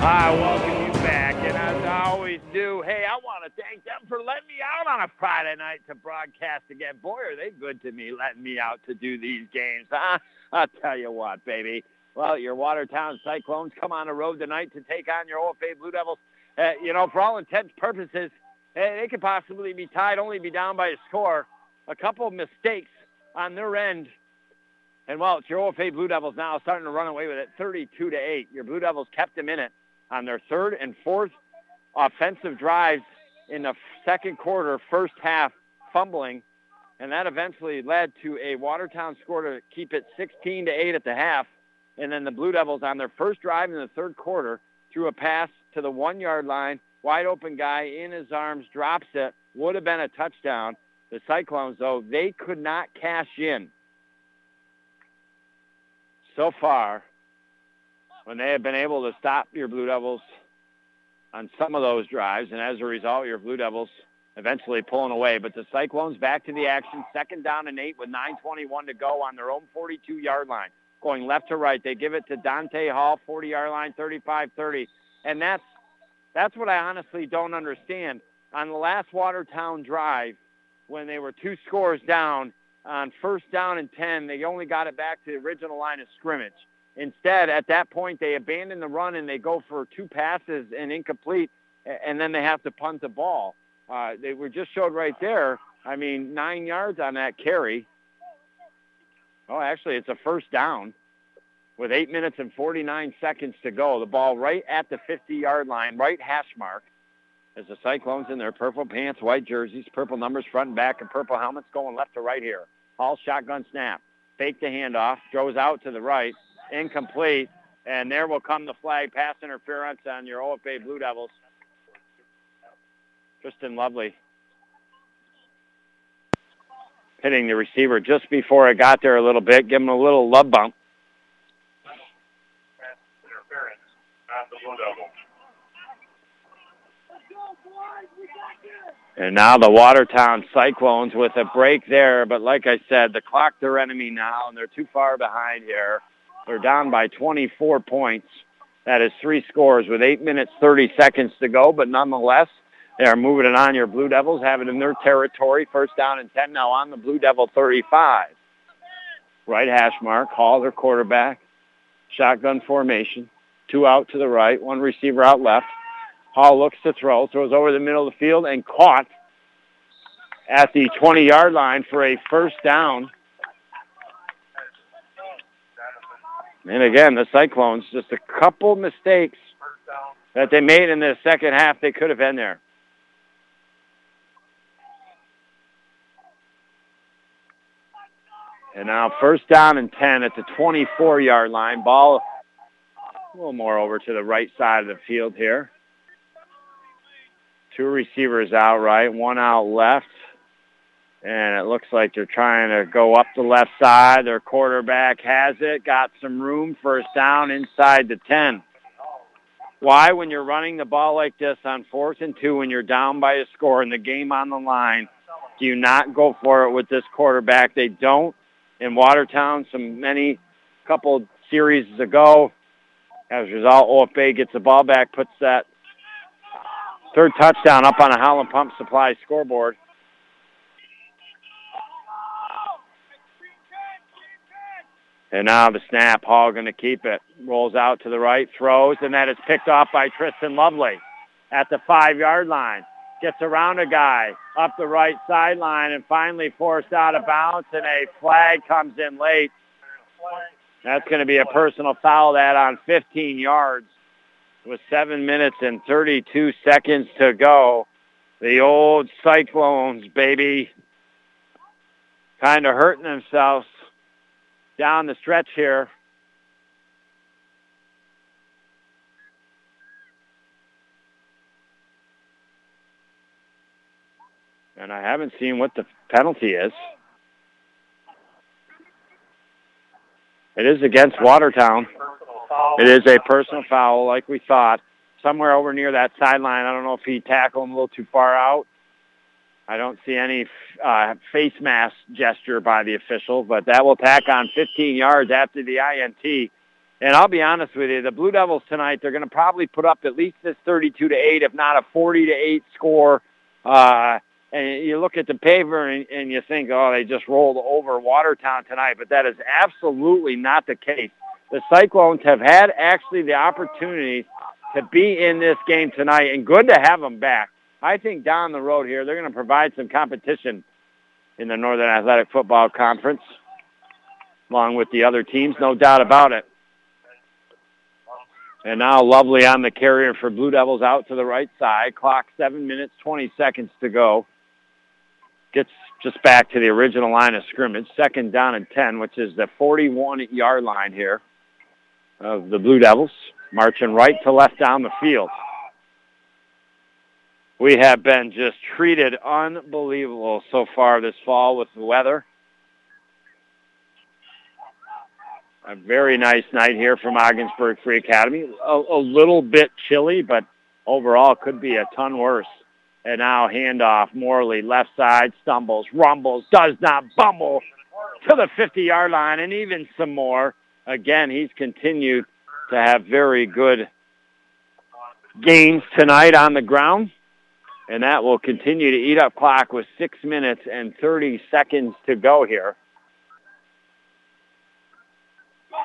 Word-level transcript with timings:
I 0.05 0.35
welcome 0.35 0.87
you 0.87 0.93
back, 1.03 1.35
and 1.37 1.57
as 1.57 1.83
I 1.83 2.05
always 2.11 2.41
do, 2.53 2.83
hey, 2.83 3.07
I 3.11 3.17
want 3.17 3.45
to 3.47 3.63
thank 3.63 3.83
them 3.85 4.03
for 4.07 4.19
letting 4.19 4.47
me 4.49 4.57
out 4.63 4.87
on 4.87 5.01
a 5.01 5.09
Friday 5.19 5.57
night 5.57 5.81
to 5.89 5.95
broadcast 5.95 6.65
again. 6.71 6.99
Boy, 7.03 7.21
are 7.33 7.37
they 7.37 7.51
good 7.51 7.81
to 7.83 7.91
me, 7.91 8.13
letting 8.13 8.43
me 8.43 8.59
out 8.59 8.81
to 8.87 8.95
do 8.95 9.17
these 9.19 9.49
games, 9.53 9.87
huh? 9.91 10.19
I'll 10.53 10.67
tell 10.83 10.99
you 10.99 11.11
what, 11.11 11.43
baby. 11.47 11.83
Well, 12.15 12.37
your 12.37 12.55
Watertown 12.55 13.19
Cyclones 13.25 13.73
come 13.81 13.91
on 13.91 14.07
the 14.07 14.13
road 14.13 14.39
tonight 14.39 14.73
to 14.75 14.83
take 14.83 15.09
on 15.09 15.29
your 15.29 15.39
OFA 15.39 15.79
Blue 15.79 15.91
Devils. 15.91 16.19
Uh, 16.59 16.73
you 16.83 16.93
know, 16.93 17.09
for 17.11 17.23
all 17.23 17.39
intents 17.39 17.71
and 17.71 17.77
purposes, 17.77 18.31
uh, 18.77 18.81
they 18.81 19.07
could 19.09 19.23
possibly 19.23 19.73
be 19.73 19.87
tied, 19.87 20.19
only 20.19 20.39
be 20.39 20.51
down 20.51 20.77
by 20.77 20.89
a 20.89 20.97
score. 21.09 21.47
A 21.89 21.97
couple 21.97 22.27
of 22.27 22.35
mistakes 22.35 22.91
on 23.35 23.55
their 23.55 23.75
end. 23.77 24.09
And, 25.09 25.19
well, 25.19 25.39
it's 25.39 25.49
your 25.49 25.73
OFA 25.73 25.91
Blue 25.93 26.07
Devils 26.07 26.35
now 26.37 26.59
starting 26.61 26.85
to 26.85 26.91
run 26.91 27.07
away 27.07 27.29
with 27.29 27.39
it, 27.39 27.49
32 27.57 28.11
to 28.11 28.17
8. 28.17 28.49
Your 28.53 28.65
Blue 28.65 28.79
Devils 28.79 29.09
kept 29.17 29.35
them 29.35 29.49
in 29.49 29.59
it 29.59 29.73
on 30.11 30.27
their 30.27 30.41
third 30.51 30.77
and 30.79 30.95
fourth 31.03 31.33
offensive 31.97 32.59
drives 32.59 33.03
in 33.49 33.63
the 33.63 33.75
second 34.05 34.37
quarter, 34.37 34.79
first 34.91 35.15
half, 35.23 35.53
fumbling. 35.93 36.43
And 37.01 37.11
that 37.11 37.27
eventually 37.27 37.81
led 37.83 38.13
to 38.23 38.39
a 38.39 38.57
Watertown 38.57 39.17
score 39.23 39.43
to 39.43 39.61
keep 39.75 39.95
it 39.95 40.05
16 40.19 40.67
to 40.67 40.71
8 40.71 40.95
at 40.95 41.05
the 41.05 41.15
half. 41.15 41.47
And 41.99 42.11
then 42.11 42.25
the 42.25 42.31
Blue 42.31 42.53
Devils 42.53 42.83
on 42.83 42.99
their 42.99 43.11
first 43.11 43.41
drive 43.41 43.71
in 43.71 43.77
the 43.77 43.89
third 43.89 44.17
quarter 44.17 44.61
threw 44.93 45.09
a 45.09 45.13
pass 45.13 45.49
to 45.75 45.81
the 45.81 45.91
one-yard 45.91 46.47
line. 46.47 46.81
Wide 47.03 47.27
open 47.27 47.57
guy 47.57 47.83
in 47.83 48.13
his 48.13 48.31
arms, 48.33 48.67
drops 48.73 49.07
it. 49.15 49.35
Would 49.55 49.75
have 49.75 49.85
been 49.85 50.01
a 50.01 50.09
touchdown. 50.09 50.77
The 51.11 51.21
Cyclones, 51.27 51.77
though, 51.79 52.03
they 52.09 52.33
could 52.33 52.59
not 52.59 52.89
cash 52.99 53.29
in. 53.39 53.69
So 56.37 56.53
far, 56.59 57.03
when 58.25 58.39
they 58.39 58.53
have 58.53 58.63
been 58.63 58.75
able 58.75 59.11
to 59.11 59.17
stop 59.19 59.49
your 59.53 59.69
Blue 59.69 59.87
Devils 59.87 60.23
on 61.35 61.51
some 61.59 61.75
of 61.75 61.83
those 61.83 62.07
drives, 62.07 62.53
and 62.53 62.61
as 62.61 62.81
a 62.81 62.85
result, 62.85 63.27
your 63.27 63.39
Blue 63.39 63.59
Devils 63.59 63.91
eventually 64.37 64.81
pulling 64.81 65.13
away. 65.13 65.37
But 65.37 65.55
the 65.55 65.67
Cyclones 65.71 66.17
back 66.17 66.47
to 66.47 66.53
the 66.53 66.67
action, 66.67 67.05
second 67.13 67.43
down 67.43 67.69
and 67.69 67.79
eight 67.79 67.99
with 67.99 68.09
9.21 68.09 68.87
to 68.87 68.95
go 68.95 69.23
on 69.23 69.37
their 69.37 69.51
own 69.51 69.63
42-yard 69.77 70.49
line 70.49 70.71
going 71.03 71.27
left 71.27 71.49
to 71.49 71.57
right. 71.57 71.83
They 71.83 71.95
give 71.95 72.15
it 72.15 72.25
to 72.29 72.37
Dante 72.37 72.89
Hall, 72.89 73.21
40-yard 73.29 73.71
line, 73.71 73.95
35-30. 73.99 74.89
And 75.25 75.41
that's 75.41 75.63
that's 76.35 76.57
what 76.57 76.69
I 76.69 76.79
honestly 76.79 77.27
don't 77.27 77.53
understand. 77.53 78.21
On 78.55 78.69
the 78.69 78.77
last 78.77 79.13
Watertown 79.13 79.83
drive, 79.83 80.37
when 80.87 81.07
they 81.07 81.19
were 81.19 81.33
two 81.33 81.57
scores 81.67 82.01
down 82.07 82.53
on 82.85 83.13
first 83.21 83.51
down 83.53 83.79
and 83.79 83.91
10, 83.93 84.27
they 84.27 84.43
only 84.45 84.67
got 84.67 84.87
it 84.87 84.97
back 84.97 85.23
to 85.25 85.33
the 85.33 85.37
original 85.37 85.79
line 85.79 86.01
of 86.01 86.09
scrimmage. 86.19 86.53
Instead, 86.97 87.49
at 87.49 87.67
that 87.69 87.91
point, 87.91 88.21
they 88.21 88.35
abandon 88.35 88.81
the 88.81 88.89
run 88.89 89.15
and 89.15 89.29
they 89.29 89.39
go 89.39 89.63
for 89.69 89.87
two 89.97 90.07
passes 90.07 90.67
and 90.77 90.93
incomplete, 90.93 91.51
and 91.87 92.21
then 92.21 92.33
they 92.33 92.43
have 92.43 92.63
to 92.63 92.71
punt 92.71 93.01
the 93.01 93.09
ball. 93.09 93.55
Uh, 93.89 94.13
they 94.21 94.35
were 94.35 94.49
just 94.49 94.75
showed 94.75 94.93
right 94.93 95.15
there. 95.21 95.59
I 95.85 95.97
mean, 95.97 96.35
nine 96.35 96.67
yards 96.67 97.01
on 97.01 97.15
that 97.15 97.39
carry. 97.39 97.87
Oh, 99.53 99.61
actually, 99.61 99.97
it's 99.97 100.09
a 100.09 100.17
first 100.25 100.51
down 100.51 100.95
with 101.77 101.93
8 101.93 102.11
minutes 102.11 102.37
and 102.39 102.51
49 102.55 103.13
seconds 103.21 103.55
to 103.63 103.71
go. 103.71 104.01
The 104.01 104.07
ball 104.07 104.39
right 104.39 104.65
at 104.67 104.89
the 104.89 104.99
50-yard 105.07 105.69
line, 105.69 105.99
right 105.99 106.19
hash 106.19 106.47
mark, 106.57 106.83
as 107.55 107.67
the 107.67 107.77
Cyclones 107.83 108.29
in 108.31 108.39
their 108.39 108.53
purple 108.53 108.87
pants, 108.87 109.21
white 109.21 109.45
jerseys, 109.45 109.85
purple 109.93 110.17
numbers 110.17 110.47
front 110.51 110.69
and 110.69 110.77
back, 110.77 111.03
and 111.03 111.11
purple 111.11 111.39
helmets 111.39 111.67
going 111.71 111.95
left 111.95 112.15
to 112.15 112.23
right 112.23 112.43
here. 112.43 112.65
Hall 112.99 113.19
shotgun 113.23 113.67
snap. 113.71 114.01
Fake 114.39 114.59
the 114.59 114.69
handoff. 114.69 115.19
Throws 115.31 115.57
out 115.57 115.83
to 115.83 115.91
the 115.91 116.01
right. 116.01 116.33
Incomplete. 116.73 117.51
And 117.85 118.11
there 118.11 118.27
will 118.29 118.41
come 118.41 118.65
the 118.65 118.75
flag. 118.81 119.13
Pass 119.13 119.35
interference 119.43 120.01
on 120.11 120.27
your 120.27 120.41
OFA 120.41 120.83
Blue 120.83 120.99
Devils. 120.99 121.31
Tristan 123.43 123.77
Lovely 123.77 124.17
hitting 127.23 127.47
the 127.47 127.57
receiver 127.57 128.01
just 128.01 128.29
before 128.31 128.69
I 128.69 128.75
got 128.75 129.01
there 129.03 129.17
a 129.17 129.23
little 129.23 129.41
bit, 129.41 129.69
give 129.69 129.81
him 129.81 129.89
a 129.89 129.97
little 129.97 130.29
love 130.29 130.51
bump. 130.51 130.75
And 139.17 139.35
now 139.35 139.59
the 139.59 139.71
Watertown 139.71 140.45
Cyclones 140.53 141.15
with 141.15 141.37
a 141.37 141.45
break 141.45 141.87
there, 141.87 142.27
but 142.27 142.41
like 142.41 142.67
I 142.67 142.81
said, 142.89 143.13
the 143.13 143.21
clock 143.21 143.55
their 143.61 143.79
enemy 143.79 144.11
now, 144.11 144.49
and 144.49 144.57
they're 144.57 144.67
too 144.67 144.89
far 144.93 145.17
behind 145.17 145.65
here. 145.65 146.01
They're 146.47 146.59
down 146.59 146.91
by 146.91 147.09
24 147.09 147.81
points. 147.81 148.27
That 148.85 149.01
is 149.01 149.13
three 149.21 149.45
scores 149.49 149.87
with 149.87 150.03
8 150.03 150.23
minutes 150.23 150.51
30 150.61 150.93
seconds 150.99 151.33
to 151.41 151.49
go, 151.49 151.73
but 151.73 151.89
nonetheless, 151.89 152.49
they 152.99 153.05
are 153.05 153.17
moving 153.17 153.47
it 153.47 153.55
on. 153.55 153.75
Your 153.75 153.87
Blue 153.87 154.09
Devils 154.09 154.43
have 154.43 154.61
it 154.61 154.69
in 154.69 154.79
their 154.79 154.95
territory. 155.03 155.67
First 155.73 155.93
down 155.97 156.19
and 156.19 156.33
10 156.33 156.53
now 156.53 156.71
on 156.71 156.91
the 156.91 156.97
Blue 156.97 157.19
Devil 157.19 157.51
35. 157.55 158.29
Right 159.47 159.69
hash 159.69 159.95
mark. 160.03 160.31
Hall, 160.31 160.61
their 160.61 160.73
quarterback. 160.73 161.41
Shotgun 162.17 162.61
formation. 162.61 163.31
Two 163.69 163.87
out 163.87 164.09
to 164.11 164.19
the 164.19 164.29
right. 164.29 164.63
One 164.63 164.81
receiver 164.81 165.25
out 165.25 165.41
left. 165.41 165.67
Hall 166.35 166.59
looks 166.59 166.77
to 166.83 166.93
throw. 166.93 167.27
Throws 167.27 167.53
over 167.53 167.73
the 167.73 167.81
middle 167.81 168.07
of 168.07 168.15
the 168.15 168.19
field 168.19 168.47
and 168.47 168.65
caught 168.65 169.07
at 170.49 170.73
the 170.73 170.91
20-yard 171.01 171.53
line 171.53 171.85
for 171.89 172.05
a 172.05 172.21
first 172.29 172.57
down. 172.63 173.11
And 176.69 176.83
again, 176.83 177.15
the 177.15 177.27
Cyclones, 177.33 177.85
just 177.91 178.13
a 178.13 178.19
couple 178.39 178.77
mistakes 178.77 179.39
that 180.35 180.51
they 180.51 180.61
made 180.61 180.89
in 180.89 181.01
the 181.01 181.17
second 181.25 181.55
half. 181.55 181.81
They 181.81 181.93
could 181.93 182.11
have 182.11 182.19
been 182.19 182.37
there. 182.37 182.61
And 188.75 188.87
now 188.87 189.13
first 189.21 189.47
down 189.49 189.77
and 189.79 189.93
10 189.93 190.23
at 190.23 190.33
the 190.35 190.45
24-yard 190.59 191.51
line. 191.51 191.85
Ball 191.85 192.23
a 193.35 193.37
little 193.37 193.53
more 193.53 193.79
over 193.79 193.99
to 193.99 194.13
the 194.13 194.23
right 194.23 194.51
side 194.59 194.83
of 194.83 194.89
the 194.89 194.99
field 195.07 195.35
here. 195.37 195.71
Two 197.77 197.85
receivers 197.85 198.53
out 198.53 198.79
right, 198.79 199.13
one 199.13 199.39
out 199.39 199.65
left. 199.65 200.07
And 201.23 201.59
it 201.59 201.69
looks 201.69 201.87
like 201.93 202.15
they're 202.15 202.27
trying 202.27 202.71
to 202.71 202.91
go 202.91 203.15
up 203.15 203.27
the 203.37 203.43
left 203.43 203.71
side. 203.81 204.27
Their 204.27 204.41
quarterback 204.41 205.21
has 205.21 205.57
it, 205.61 205.85
got 205.85 206.11
some 206.21 206.41
room, 206.41 206.77
first 206.83 207.07
down 207.15 207.51
inside 207.51 208.09
the 208.09 208.19
10. 208.29 208.63
Why, 209.79 210.13
when 210.13 210.31
you're 210.31 210.45
running 210.45 210.77
the 210.77 210.85
ball 210.85 211.15
like 211.15 211.39
this 211.39 211.59
on 211.65 211.85
fourth 211.91 212.21
and 212.21 212.35
two, 212.41 212.59
when 212.59 212.71
you're 212.71 212.83
down 212.83 213.21
by 213.21 213.35
a 213.35 213.45
score 213.55 213.83
and 213.83 213.91
the 213.91 213.99
game 213.99 214.33
on 214.33 214.51
the 214.51 214.59
line, 214.59 215.09
do 215.59 215.67
you 215.67 215.77
not 215.77 216.15
go 216.15 216.37
for 216.43 216.65
it 216.65 216.73
with 216.73 216.89
this 216.89 217.05
quarterback? 217.15 217.75
They 217.75 217.89
don't 217.89 218.35
in 218.83 218.95
Watertown 218.95 219.67
some 219.71 220.01
many 220.01 220.39
couple 220.87 221.27
series 221.51 221.87
ago. 222.01 222.53
As 223.31 223.49
a 223.49 223.53
result, 223.53 223.89
OFA 223.89 224.37
gets 224.37 224.53
the 224.53 224.61
ball 224.61 224.83
back, 224.83 225.13
puts 225.13 225.31
that 225.41 225.67
third 227.15 227.33
touchdown 227.39 227.85
up 227.85 228.01
on 228.01 228.13
a 228.13 228.19
Howland 228.19 228.51
Pump 228.51 228.73
Supply 228.77 229.15
scoreboard. 229.25 229.77
And 235.31 235.47
now 235.47 235.71
the 235.71 235.81
snap, 235.89 236.25
Hall 236.25 236.53
going 236.53 236.67
to 236.67 236.75
keep 236.75 237.07
it. 237.07 237.23
Rolls 237.43 237.75
out 237.75 238.01
to 238.01 238.11
the 238.11 238.19
right, 238.19 238.49
throws, 238.59 238.99
and 239.01 239.15
that 239.15 239.31
is 239.31 239.37
picked 239.47 239.67
off 239.67 239.89
by 239.91 240.09
Tristan 240.11 240.57
Lovely 240.57 241.01
at 241.51 241.71
the 241.71 241.79
five-yard 241.87 242.49
line. 242.49 242.85
Gets 243.23 243.41
around 243.41 243.79
a 243.79 243.87
guy 243.87 244.33
up 244.59 244.77
the 244.77 244.87
right 244.87 245.15
sideline 245.29 245.93
and 245.93 246.05
finally 246.09 246.53
forced 246.59 246.93
out 246.93 247.15
of 247.15 247.25
bounds, 247.25 247.69
and 247.73 247.87
a 247.87 248.07
flag 248.21 248.67
comes 248.67 248.99
in 248.99 249.17
late. 249.17 249.53
That's 250.83 251.09
going 251.09 251.21
to 251.21 251.27
be 251.27 251.37
a 251.37 251.45
personal 251.45 251.95
foul 252.03 252.33
that 252.33 252.57
on 252.57 252.79
15 252.85 253.39
yards. 253.39 253.87
with 254.67 254.81
seven 254.91 255.27
minutes 255.27 255.57
and 255.61 255.81
32 255.87 256.53
seconds 256.65 257.09
to 257.19 257.33
go. 257.33 257.87
The 258.41 258.61
old 258.61 259.09
Cyclones, 259.23 260.07
baby, 260.09 260.71
kind 262.41 262.67
of 262.67 262.75
hurting 262.75 263.05
themselves 263.05 263.67
down 264.79 265.07
the 265.07 265.17
stretch 265.21 265.49
here. 265.55 265.89
And 274.83 274.93
I 274.93 275.01
haven't 275.01 275.33
seen 275.39 275.61
what 275.61 275.71
the 275.77 275.87
penalty 276.11 276.55
is. 276.55 276.73
It 280.57 280.67
is 280.67 280.83
against 280.83 281.23
Watertown. 281.23 281.87
It 282.81 282.89
is 282.89 283.07
a 283.07 283.21
personal 283.21 283.63
foul 283.71 284.09
like 284.09 284.29
we 284.29 284.41
thought. 284.41 284.81
Somewhere 285.23 285.53
over 285.53 285.73
near 285.73 285.93
that 285.93 286.11
sideline. 286.19 286.67
I 286.67 286.73
don't 286.73 286.83
know 286.83 286.95
if 286.95 287.03
he 287.07 287.21
tackled 287.21 287.69
him 287.69 287.71
a 287.71 287.75
little 287.75 287.87
too 287.87 288.09
far 288.11 288.37
out. 288.37 288.67
I 289.69 289.77
don't 289.77 290.01
see 290.05 290.17
any 290.17 290.47
uh, 290.85 291.15
face 291.31 291.55
mask 291.61 291.95
gesture 292.13 292.59
by 292.61 292.83
the 292.83 292.97
official, 292.97 293.45
but 293.45 293.67
that 293.67 293.85
will 293.85 293.95
tack 293.95 294.29
on 294.29 294.51
15 294.53 294.97
yards 294.97 295.31
after 295.31 295.63
the 295.63 295.77
INT. 295.79 296.51
And 297.01 297.15
I'll 297.15 297.29
be 297.29 297.41
honest 297.41 297.77
with 297.77 297.89
you, 297.89 298.03
the 298.03 298.11
Blue 298.11 298.33
Devils 298.33 298.65
tonight, 298.69 298.99
they're 299.01 299.13
going 299.13 299.23
to 299.23 299.31
probably 299.31 299.69
put 299.69 299.85
up 299.85 300.01
at 300.03 300.17
least 300.17 300.39
this 300.43 300.57
32 300.65 301.09
to 301.09 301.15
8, 301.15 301.45
if 301.45 301.55
not 301.55 301.77
a 301.77 301.87
40 301.93 302.27
to 302.27 302.33
8 302.33 302.65
score. 302.75 303.23
Uh, 303.65 304.19
and 304.53 304.85
you 304.85 305.01
look 305.01 305.17
at 305.17 305.27
the 305.27 305.35
paper 305.35 305.89
and, 305.89 306.07
and 306.11 306.31
you 306.31 306.43
think, 306.47 306.71
oh, 306.71 306.93
they 306.93 307.05
just 307.05 307.27
rolled 307.27 307.57
over 307.57 307.99
Watertown 307.99 308.65
tonight, 308.65 308.97
but 308.99 309.09
that 309.09 309.25
is 309.25 309.37
absolutely 309.63 310.37
not 310.37 310.67
the 310.67 310.77
case. 310.77 311.11
The 311.51 311.63
Cyclones 311.73 312.21
have 312.25 312.41
had 312.41 312.71
actually 312.77 313.23
the 313.23 313.35
opportunity 313.35 314.27
to 314.77 314.83
be 314.91 315.23
in 315.23 315.39
this 315.39 315.57
game 315.67 315.91
tonight, 315.95 316.33
and 316.35 316.47
good 316.47 316.69
to 316.69 316.75
have 316.75 317.01
them 317.01 317.19
back. 317.19 317.51
I 317.83 317.97
think 317.97 318.25
down 318.25 318.53
the 318.53 318.61
road 318.61 318.87
here, 318.87 319.05
they're 319.05 319.19
going 319.19 319.31
to 319.31 319.35
provide 319.35 319.73
some 319.75 319.89
competition 319.89 320.65
in 321.39 321.49
the 321.49 321.57
Northern 321.57 321.89
Athletic 321.89 322.31
Football 322.31 322.69
Conference, 322.71 323.23
along 324.51 324.77
with 324.77 324.89
the 324.93 325.05
other 325.05 325.23
teams, 325.23 325.57
no 325.61 325.75
doubt 325.75 326.01
about 326.01 326.33
it. 326.33 326.47
And 328.65 328.79
now 328.79 329.03
Lovely 329.03 329.45
on 329.45 329.63
the 329.63 329.73
carrier 329.73 330.15
for 330.15 330.31
Blue 330.31 330.51
Devils 330.51 330.83
out 330.83 331.09
to 331.09 331.17
the 331.17 331.25
right 331.25 331.51
side. 331.59 331.97
Clock 331.97 332.27
7 332.37 332.67
minutes, 332.67 332.95
20 333.03 333.33
seconds 333.37 333.71
to 333.81 333.89
go 333.89 334.27
gets 335.53 335.71
just 336.03 336.21
back 336.23 336.51
to 336.51 336.61
the 336.61 336.69
original 336.69 337.13
line 337.13 337.35
of 337.35 337.45
scrimmage, 337.51 337.87
second 337.97 338.33
down 338.33 338.55
and 338.55 338.67
10, 338.75 338.99
which 338.99 339.19
is 339.19 339.35
the 339.37 339.49
41-yard 339.61 340.65
line 340.65 340.93
here 340.93 341.21
of 342.21 342.49
the 342.51 342.59
Blue 342.59 342.79
Devils, 342.79 343.11
marching 343.53 343.93
right 343.93 344.17
to 344.25 344.33
left 344.33 344.59
down 344.59 344.83
the 344.83 344.91
field. 345.01 345.31
We 347.59 347.77
have 347.77 348.03
been 348.03 348.33
just 348.33 348.57
treated 348.77 349.15
unbelievable 349.25 350.43
so 350.51 350.67
far 350.75 351.01
this 351.01 351.15
fall 351.25 351.57
with 351.57 351.69
the 351.77 351.85
weather. 351.85 352.25
A 355.69 355.77
very 355.77 356.19
nice 356.19 356.43
night 356.53 356.75
here 356.75 356.97
from 356.97 357.17
Ogdensburg 357.17 357.79
Free 357.85 357.99
Academy. 357.99 358.51
A, 358.65 358.83
a 358.91 358.99
little 358.99 359.43
bit 359.43 359.71
chilly, 359.89 360.23
but 360.23 360.45
overall 360.87 361.37
could 361.37 361.61
be 361.61 361.77
a 361.77 361.85
ton 361.95 362.19
worse. 362.19 362.49
And 363.05 363.19
now 363.19 363.49
handoff. 363.49 364.15
Morley, 364.15 364.63
left 364.63 364.91
side, 364.97 365.33
stumbles, 365.43 365.87
rumbles, 365.93 366.45
does 366.53 366.75
not 366.81 367.05
bumble 367.17 367.61
to 368.29 368.37
the 368.37 368.49
50-yard 368.57 369.11
line, 369.11 369.41
and 369.41 369.53
even 369.53 369.89
some 369.97 370.15
more. 370.15 370.55
Again, 370.87 371.31
he's 371.31 371.51
continued 371.57 372.25
to 372.71 372.77
have 372.77 373.05
very 373.05 373.47
good 373.47 373.89
gains 375.41 375.83
tonight 375.99 376.35
on 376.35 376.55
the 376.55 376.63
ground, 376.63 377.11
and 377.89 378.03
that 378.03 378.23
will 378.23 378.39
continue 378.39 378.91
to 378.91 378.97
eat 378.97 379.19
up 379.19 379.35
clock 379.35 379.73
with 379.73 379.87
6 379.99 380.19
minutes 380.23 380.63
and 380.71 380.95
30 381.01 381.43
seconds 381.51 381.95
to 382.07 382.15
go 382.15 382.45
here. 382.45 382.77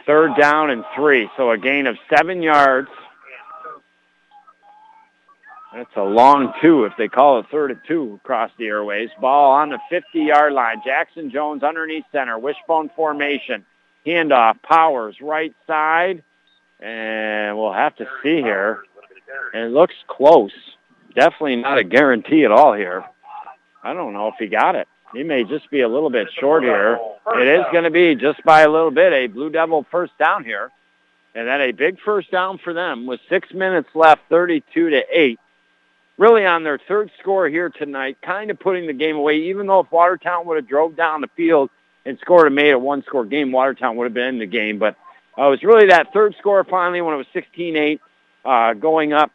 Third 0.06 0.35
down 0.38 0.69
and 0.69 0.84
three, 0.95 1.30
so 1.38 1.52
a 1.52 1.57
gain 1.57 1.88
of 1.88 1.98
seven 2.10 2.41
yards 2.41 2.89
that's 5.77 5.95
a 5.95 6.01
long 6.01 6.53
two 6.59 6.85
if 6.85 6.93
they 6.97 7.07
call 7.07 7.39
it 7.39 7.45
third 7.51 7.69
and 7.69 7.79
two 7.87 8.19
across 8.23 8.49
the 8.57 8.65
airways. 8.65 9.09
Ball 9.21 9.51
on 9.51 9.69
the 9.69 9.77
50-yard 9.91 10.51
line. 10.51 10.81
Jackson 10.83 11.29
Jones 11.29 11.61
underneath 11.61 12.03
center. 12.11 12.39
Wishbone 12.39 12.89
formation. 12.95 13.63
Handoff. 14.05 14.59
Powers 14.63 15.17
right 15.21 15.53
side. 15.67 16.23
And 16.79 17.55
we'll 17.57 17.73
have 17.73 17.95
to 17.97 18.05
see 18.23 18.37
here. 18.37 18.83
It 19.53 19.71
looks 19.71 19.93
close. 20.07 20.51
Definitely 21.13 21.57
not 21.57 21.77
a 21.77 21.83
guarantee 21.83 22.43
at 22.43 22.51
all 22.51 22.73
here. 22.73 23.05
I 23.83 23.93
don't 23.93 24.13
know 24.13 24.29
if 24.29 24.35
he 24.39 24.47
got 24.47 24.75
it. 24.75 24.87
He 25.13 25.23
may 25.23 25.43
just 25.43 25.69
be 25.69 25.81
a 25.81 25.87
little 25.87 26.09
bit 26.09 26.27
short 26.39 26.63
here. 26.63 26.99
It 27.35 27.47
is 27.47 27.65
going 27.71 27.83
to 27.83 27.91
be 27.91 28.15
just 28.15 28.43
by 28.43 28.61
a 28.61 28.69
little 28.69 28.91
bit 28.91 29.13
a 29.13 29.27
Blue 29.27 29.51
Devil 29.51 29.85
first 29.91 30.17
down 30.17 30.43
here. 30.43 30.71
And 31.35 31.47
then 31.47 31.61
a 31.61 31.71
big 31.71 31.99
first 32.03 32.31
down 32.31 32.57
for 32.63 32.73
them 32.73 33.05
with 33.05 33.19
six 33.29 33.53
minutes 33.53 33.89
left, 33.93 34.21
32 34.29 34.89
to 34.89 35.01
8 35.11 35.39
really 36.18 36.45
on 36.45 36.64
their 36.64 36.80
third 36.88 37.11
score 37.19 37.48
here 37.48 37.69
tonight, 37.69 38.18
kind 38.22 38.52
of 38.52 38.60
putting 38.60 38.88
the 38.88 38.94
game 38.94 39.15
away. 39.15 39.35
Even 39.49 39.68
though 39.68 39.81
if 39.81 39.91
Watertown 39.91 40.45
would 40.48 40.57
have 40.57 40.68
drove 40.68 40.95
down 40.95 41.22
the 41.22 41.30
field 41.35 41.69
and 42.06 42.18
scored 42.19 42.48
and 42.48 42.56
made 42.56 42.72
a 42.72 42.80
one-score 42.80 43.26
game, 43.26 43.52
Watertown 43.52 43.95
would 43.98 44.06
have 44.06 44.14
been 44.14 44.27
in 44.27 44.39
the 44.39 44.45
game. 44.45 44.80
But 44.80 44.95
uh, 45.38 45.48
it 45.48 45.49
was 45.49 45.64
really 45.64 45.88
that 45.88 46.14
third 46.14 46.35
score 46.39 46.64
finally 46.64 47.02
when 47.02 47.14
it 47.14 47.18
was 47.18 47.27
16-8 47.35 47.99
uh, 48.45 48.73
going 48.73 49.14
up 49.14 49.31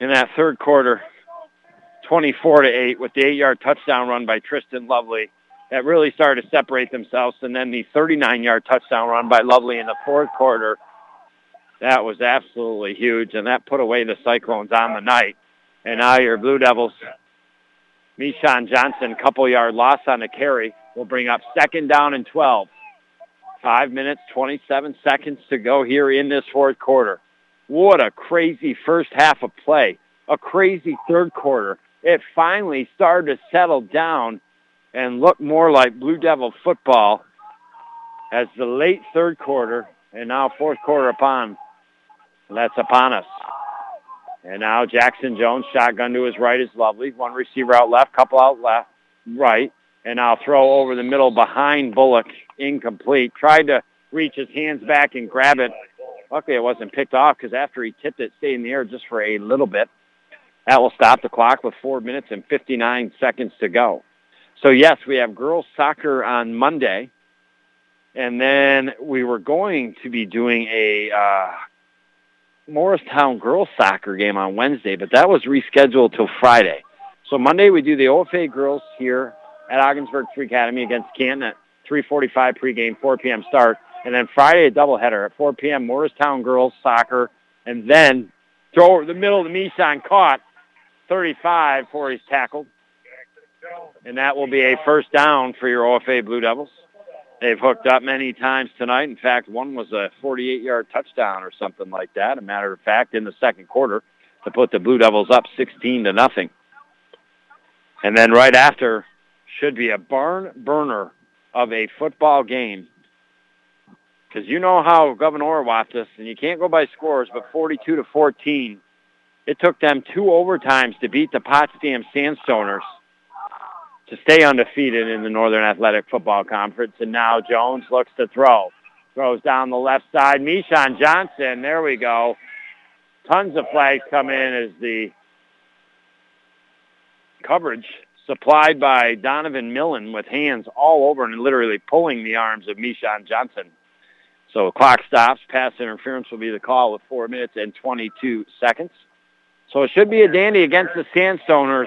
in 0.00 0.10
that 0.10 0.30
third 0.36 0.58
quarter, 0.58 1.00
24 2.08 2.62
to 2.62 2.68
8 2.68 3.00
with 3.00 3.14
the 3.14 3.22
eight-yard 3.22 3.60
touchdown 3.62 4.08
run 4.08 4.26
by 4.26 4.40
Tristan 4.40 4.86
Lovely 4.86 5.30
that 5.70 5.84
really 5.84 6.12
started 6.12 6.42
to 6.42 6.48
separate 6.50 6.92
themselves, 6.92 7.36
and 7.40 7.56
then 7.56 7.70
the 7.70 7.86
39-yard 7.94 8.64
touchdown 8.64 9.08
run 9.08 9.28
by 9.28 9.40
Lovely 9.40 9.78
in 9.78 9.86
the 9.86 9.96
fourth 10.04 10.28
quarter 10.36 10.78
that 11.80 12.04
was 12.04 12.20
absolutely 12.20 12.94
huge, 12.94 13.34
and 13.34 13.46
that 13.46 13.66
put 13.66 13.80
away 13.80 14.04
the 14.04 14.16
Cyclones 14.24 14.70
on 14.72 14.94
the 14.94 15.00
night. 15.00 15.36
And 15.84 16.00
now 16.00 16.18
your 16.18 16.38
Blue 16.38 16.58
Devils, 16.58 16.92
Mishan 18.18 18.68
Johnson, 18.68 19.16
couple 19.22 19.48
yard 19.48 19.74
loss 19.74 20.00
on 20.06 20.20
the 20.20 20.28
carry, 20.28 20.74
will 20.96 21.04
bring 21.04 21.28
up 21.28 21.40
second 21.58 21.88
down 21.88 22.14
and 22.14 22.26
12. 22.26 22.68
Five 23.62 23.90
minutes, 23.90 24.20
27 24.32 24.94
seconds 25.02 25.38
to 25.48 25.58
go 25.58 25.82
here 25.82 26.10
in 26.10 26.28
this 26.28 26.44
fourth 26.52 26.78
quarter. 26.78 27.20
What 27.66 28.04
a 28.04 28.10
crazy 28.10 28.76
first 28.86 29.10
half 29.12 29.42
of 29.42 29.50
play. 29.64 29.98
A 30.28 30.36
crazy 30.36 30.96
third 31.08 31.32
quarter. 31.32 31.78
It 32.02 32.20
finally 32.34 32.88
started 32.94 33.36
to 33.36 33.42
settle 33.50 33.80
down 33.80 34.40
and 34.92 35.20
look 35.20 35.40
more 35.40 35.70
like 35.70 35.98
Blue 35.98 36.18
Devil 36.18 36.52
football 36.62 37.24
as 38.32 38.46
the 38.56 38.66
late 38.66 39.00
third 39.12 39.38
quarter 39.38 39.86
and 40.14 40.28
now 40.28 40.50
fourth 40.56 40.78
quarter 40.84 41.08
upon 41.08 41.56
that's 42.50 42.76
upon 42.76 43.12
us. 43.12 43.26
And 44.44 44.60
now 44.60 44.84
Jackson 44.84 45.36
Jones, 45.36 45.64
shotgun 45.72 46.12
to 46.12 46.24
his 46.24 46.38
right 46.38 46.60
is 46.60 46.68
lovely. 46.74 47.12
One 47.12 47.32
receiver 47.32 47.74
out 47.74 47.90
left, 47.90 48.12
couple 48.12 48.40
out 48.40 48.60
left, 48.60 48.88
right. 49.26 49.72
And 50.04 50.16
now 50.16 50.36
throw 50.44 50.80
over 50.80 50.94
the 50.94 51.02
middle 51.02 51.30
behind 51.30 51.94
Bullock, 51.94 52.26
incomplete. 52.58 53.32
Tried 53.34 53.68
to 53.68 53.82
reach 54.12 54.34
his 54.34 54.48
hands 54.54 54.84
back 54.84 55.14
and 55.14 55.30
grab 55.30 55.58
it. 55.58 55.72
Luckily 56.30 56.56
it 56.56 56.62
wasn't 56.62 56.92
picked 56.92 57.14
off 57.14 57.38
because 57.38 57.54
after 57.54 57.82
he 57.82 57.94
tipped 58.02 58.20
it, 58.20 58.32
stayed 58.38 58.54
in 58.54 58.62
the 58.62 58.70
air 58.70 58.84
just 58.84 59.04
for 59.08 59.22
a 59.22 59.38
little 59.38 59.66
bit. 59.66 59.88
That 60.66 60.80
will 60.80 60.92
stop 60.94 61.22
the 61.22 61.28
clock 61.28 61.64
with 61.64 61.74
four 61.80 62.00
minutes 62.00 62.28
and 62.30 62.44
59 62.46 63.12
seconds 63.18 63.52
to 63.60 63.68
go. 63.68 64.02
So 64.62 64.68
yes, 64.70 64.98
we 65.06 65.16
have 65.16 65.34
girls 65.34 65.66
soccer 65.76 66.22
on 66.22 66.54
Monday. 66.54 67.10
And 68.14 68.40
then 68.40 68.92
we 69.00 69.24
were 69.24 69.38
going 69.38 69.96
to 70.02 70.10
be 70.10 70.24
doing 70.24 70.68
a 70.68 71.10
uh, 71.10 71.52
Morristown 72.68 73.38
girls 73.38 73.68
soccer 73.76 74.16
game 74.16 74.36
on 74.36 74.56
Wednesday, 74.56 74.96
but 74.96 75.10
that 75.12 75.28
was 75.28 75.42
rescheduled 75.42 76.16
till 76.16 76.28
Friday. 76.40 76.82
So 77.28 77.38
Monday 77.38 77.70
we 77.70 77.82
do 77.82 77.96
the 77.96 78.06
OFA 78.06 78.50
girls 78.50 78.82
here 78.98 79.34
at 79.70 79.80
Ogdensburg 79.80 80.26
Free 80.34 80.46
Academy 80.46 80.82
against 80.84 81.08
Canton 81.16 81.42
at 81.42 81.56
3:45 81.90 82.58
pregame, 82.58 82.98
4 83.00 83.18
p.m. 83.18 83.44
start, 83.48 83.78
and 84.04 84.14
then 84.14 84.28
Friday 84.34 84.66
a 84.66 84.70
doubleheader 84.70 85.26
at 85.26 85.36
4 85.36 85.52
p.m. 85.54 85.86
Morristown 85.86 86.42
girls 86.42 86.72
soccer, 86.82 87.30
and 87.66 87.90
then 87.90 88.30
throw 88.72 89.04
the 89.04 89.14
middle 89.14 89.44
of 89.44 89.50
the 89.50 89.52
Mishan 89.52 90.02
caught 90.04 90.40
35 91.08 91.84
before 91.86 92.10
he's 92.10 92.20
tackled, 92.28 92.66
and 94.04 94.18
that 94.18 94.36
will 94.36 94.46
be 94.46 94.60
a 94.60 94.76
first 94.84 95.10
down 95.12 95.54
for 95.58 95.68
your 95.68 95.84
OFA 95.84 96.24
Blue 96.24 96.40
Devils. 96.40 96.70
They've 97.40 97.58
hooked 97.58 97.86
up 97.86 98.02
many 98.02 98.32
times 98.32 98.70
tonight. 98.78 99.08
In 99.08 99.16
fact, 99.16 99.48
one 99.48 99.74
was 99.74 99.92
a 99.92 100.10
48-yard 100.22 100.86
touchdown 100.92 101.42
or 101.42 101.50
something 101.58 101.90
like 101.90 102.14
that. 102.14 102.38
A 102.38 102.40
matter 102.40 102.72
of 102.72 102.80
fact, 102.80 103.14
in 103.14 103.24
the 103.24 103.34
second 103.38 103.68
quarter, 103.68 104.02
to 104.44 104.50
put 104.50 104.70
the 104.70 104.78
Blue 104.78 104.98
Devils 104.98 105.28
up 105.30 105.44
16 105.56 106.04
to 106.04 106.12
nothing. 106.12 106.48
And 108.02 108.16
then 108.16 108.32
right 108.32 108.54
after 108.54 109.04
should 109.60 109.74
be 109.74 109.90
a 109.90 109.98
barn 109.98 110.52
burner 110.56 111.10
of 111.52 111.72
a 111.72 111.88
football 111.98 112.42
game. 112.44 112.88
because 114.28 114.48
you 114.48 114.58
know 114.58 114.82
how 114.82 115.14
Gouverneur 115.14 115.62
watched 115.62 115.94
us, 115.94 116.08
and 116.18 116.26
you 116.26 116.34
can't 116.34 116.58
go 116.58 116.68
by 116.68 116.86
scores, 116.96 117.28
but 117.32 117.46
42 117.52 117.96
to 117.96 118.04
14. 118.04 118.80
It 119.46 119.58
took 119.60 119.78
them 119.80 120.02
two 120.14 120.22
overtimes 120.22 120.98
to 121.00 121.08
beat 121.08 121.30
the 121.32 121.40
Potsdam 121.40 122.04
Sandstoners 122.14 122.80
to 124.08 124.16
stay 124.22 124.44
undefeated 124.44 125.08
in 125.08 125.22
the 125.22 125.30
Northern 125.30 125.64
Athletic 125.64 126.04
Football 126.10 126.44
Conference. 126.44 126.92
And 127.00 127.12
now 127.12 127.40
Jones 127.40 127.84
looks 127.90 128.10
to 128.16 128.28
throw. 128.28 128.70
Throws 129.14 129.40
down 129.42 129.70
the 129.70 129.76
left 129.76 130.04
side. 130.12 130.40
Mishan 130.40 130.98
Johnson, 130.98 131.62
there 131.62 131.82
we 131.82 131.96
go. 131.96 132.36
Tons 133.30 133.56
of 133.56 133.64
flags 133.72 134.02
come 134.10 134.28
in 134.28 134.54
as 134.54 134.70
the 134.80 135.10
coverage 137.42 137.86
supplied 138.26 138.80
by 138.80 139.14
Donovan 139.14 139.72
Millen 139.72 140.12
with 140.12 140.26
hands 140.26 140.66
all 140.74 141.10
over 141.10 141.24
and 141.24 141.40
literally 141.40 141.78
pulling 141.78 142.24
the 142.24 142.36
arms 142.36 142.68
of 142.68 142.76
Mishan 142.76 143.26
Johnson. 143.26 143.70
So 144.52 144.70
clock 144.72 145.00
stops. 145.06 145.40
Pass 145.48 145.72
interference 145.78 146.30
will 146.30 146.38
be 146.38 146.50
the 146.50 146.60
call 146.60 146.92
with 146.92 147.02
4 147.08 147.28
minutes 147.28 147.54
and 147.56 147.74
22 147.74 148.46
seconds. 148.60 148.90
So 149.72 149.82
it 149.82 149.90
should 149.94 150.10
be 150.10 150.22
a 150.22 150.28
dandy 150.28 150.62
against 150.62 150.94
the 150.94 151.04
Sandstoners. 151.14 151.86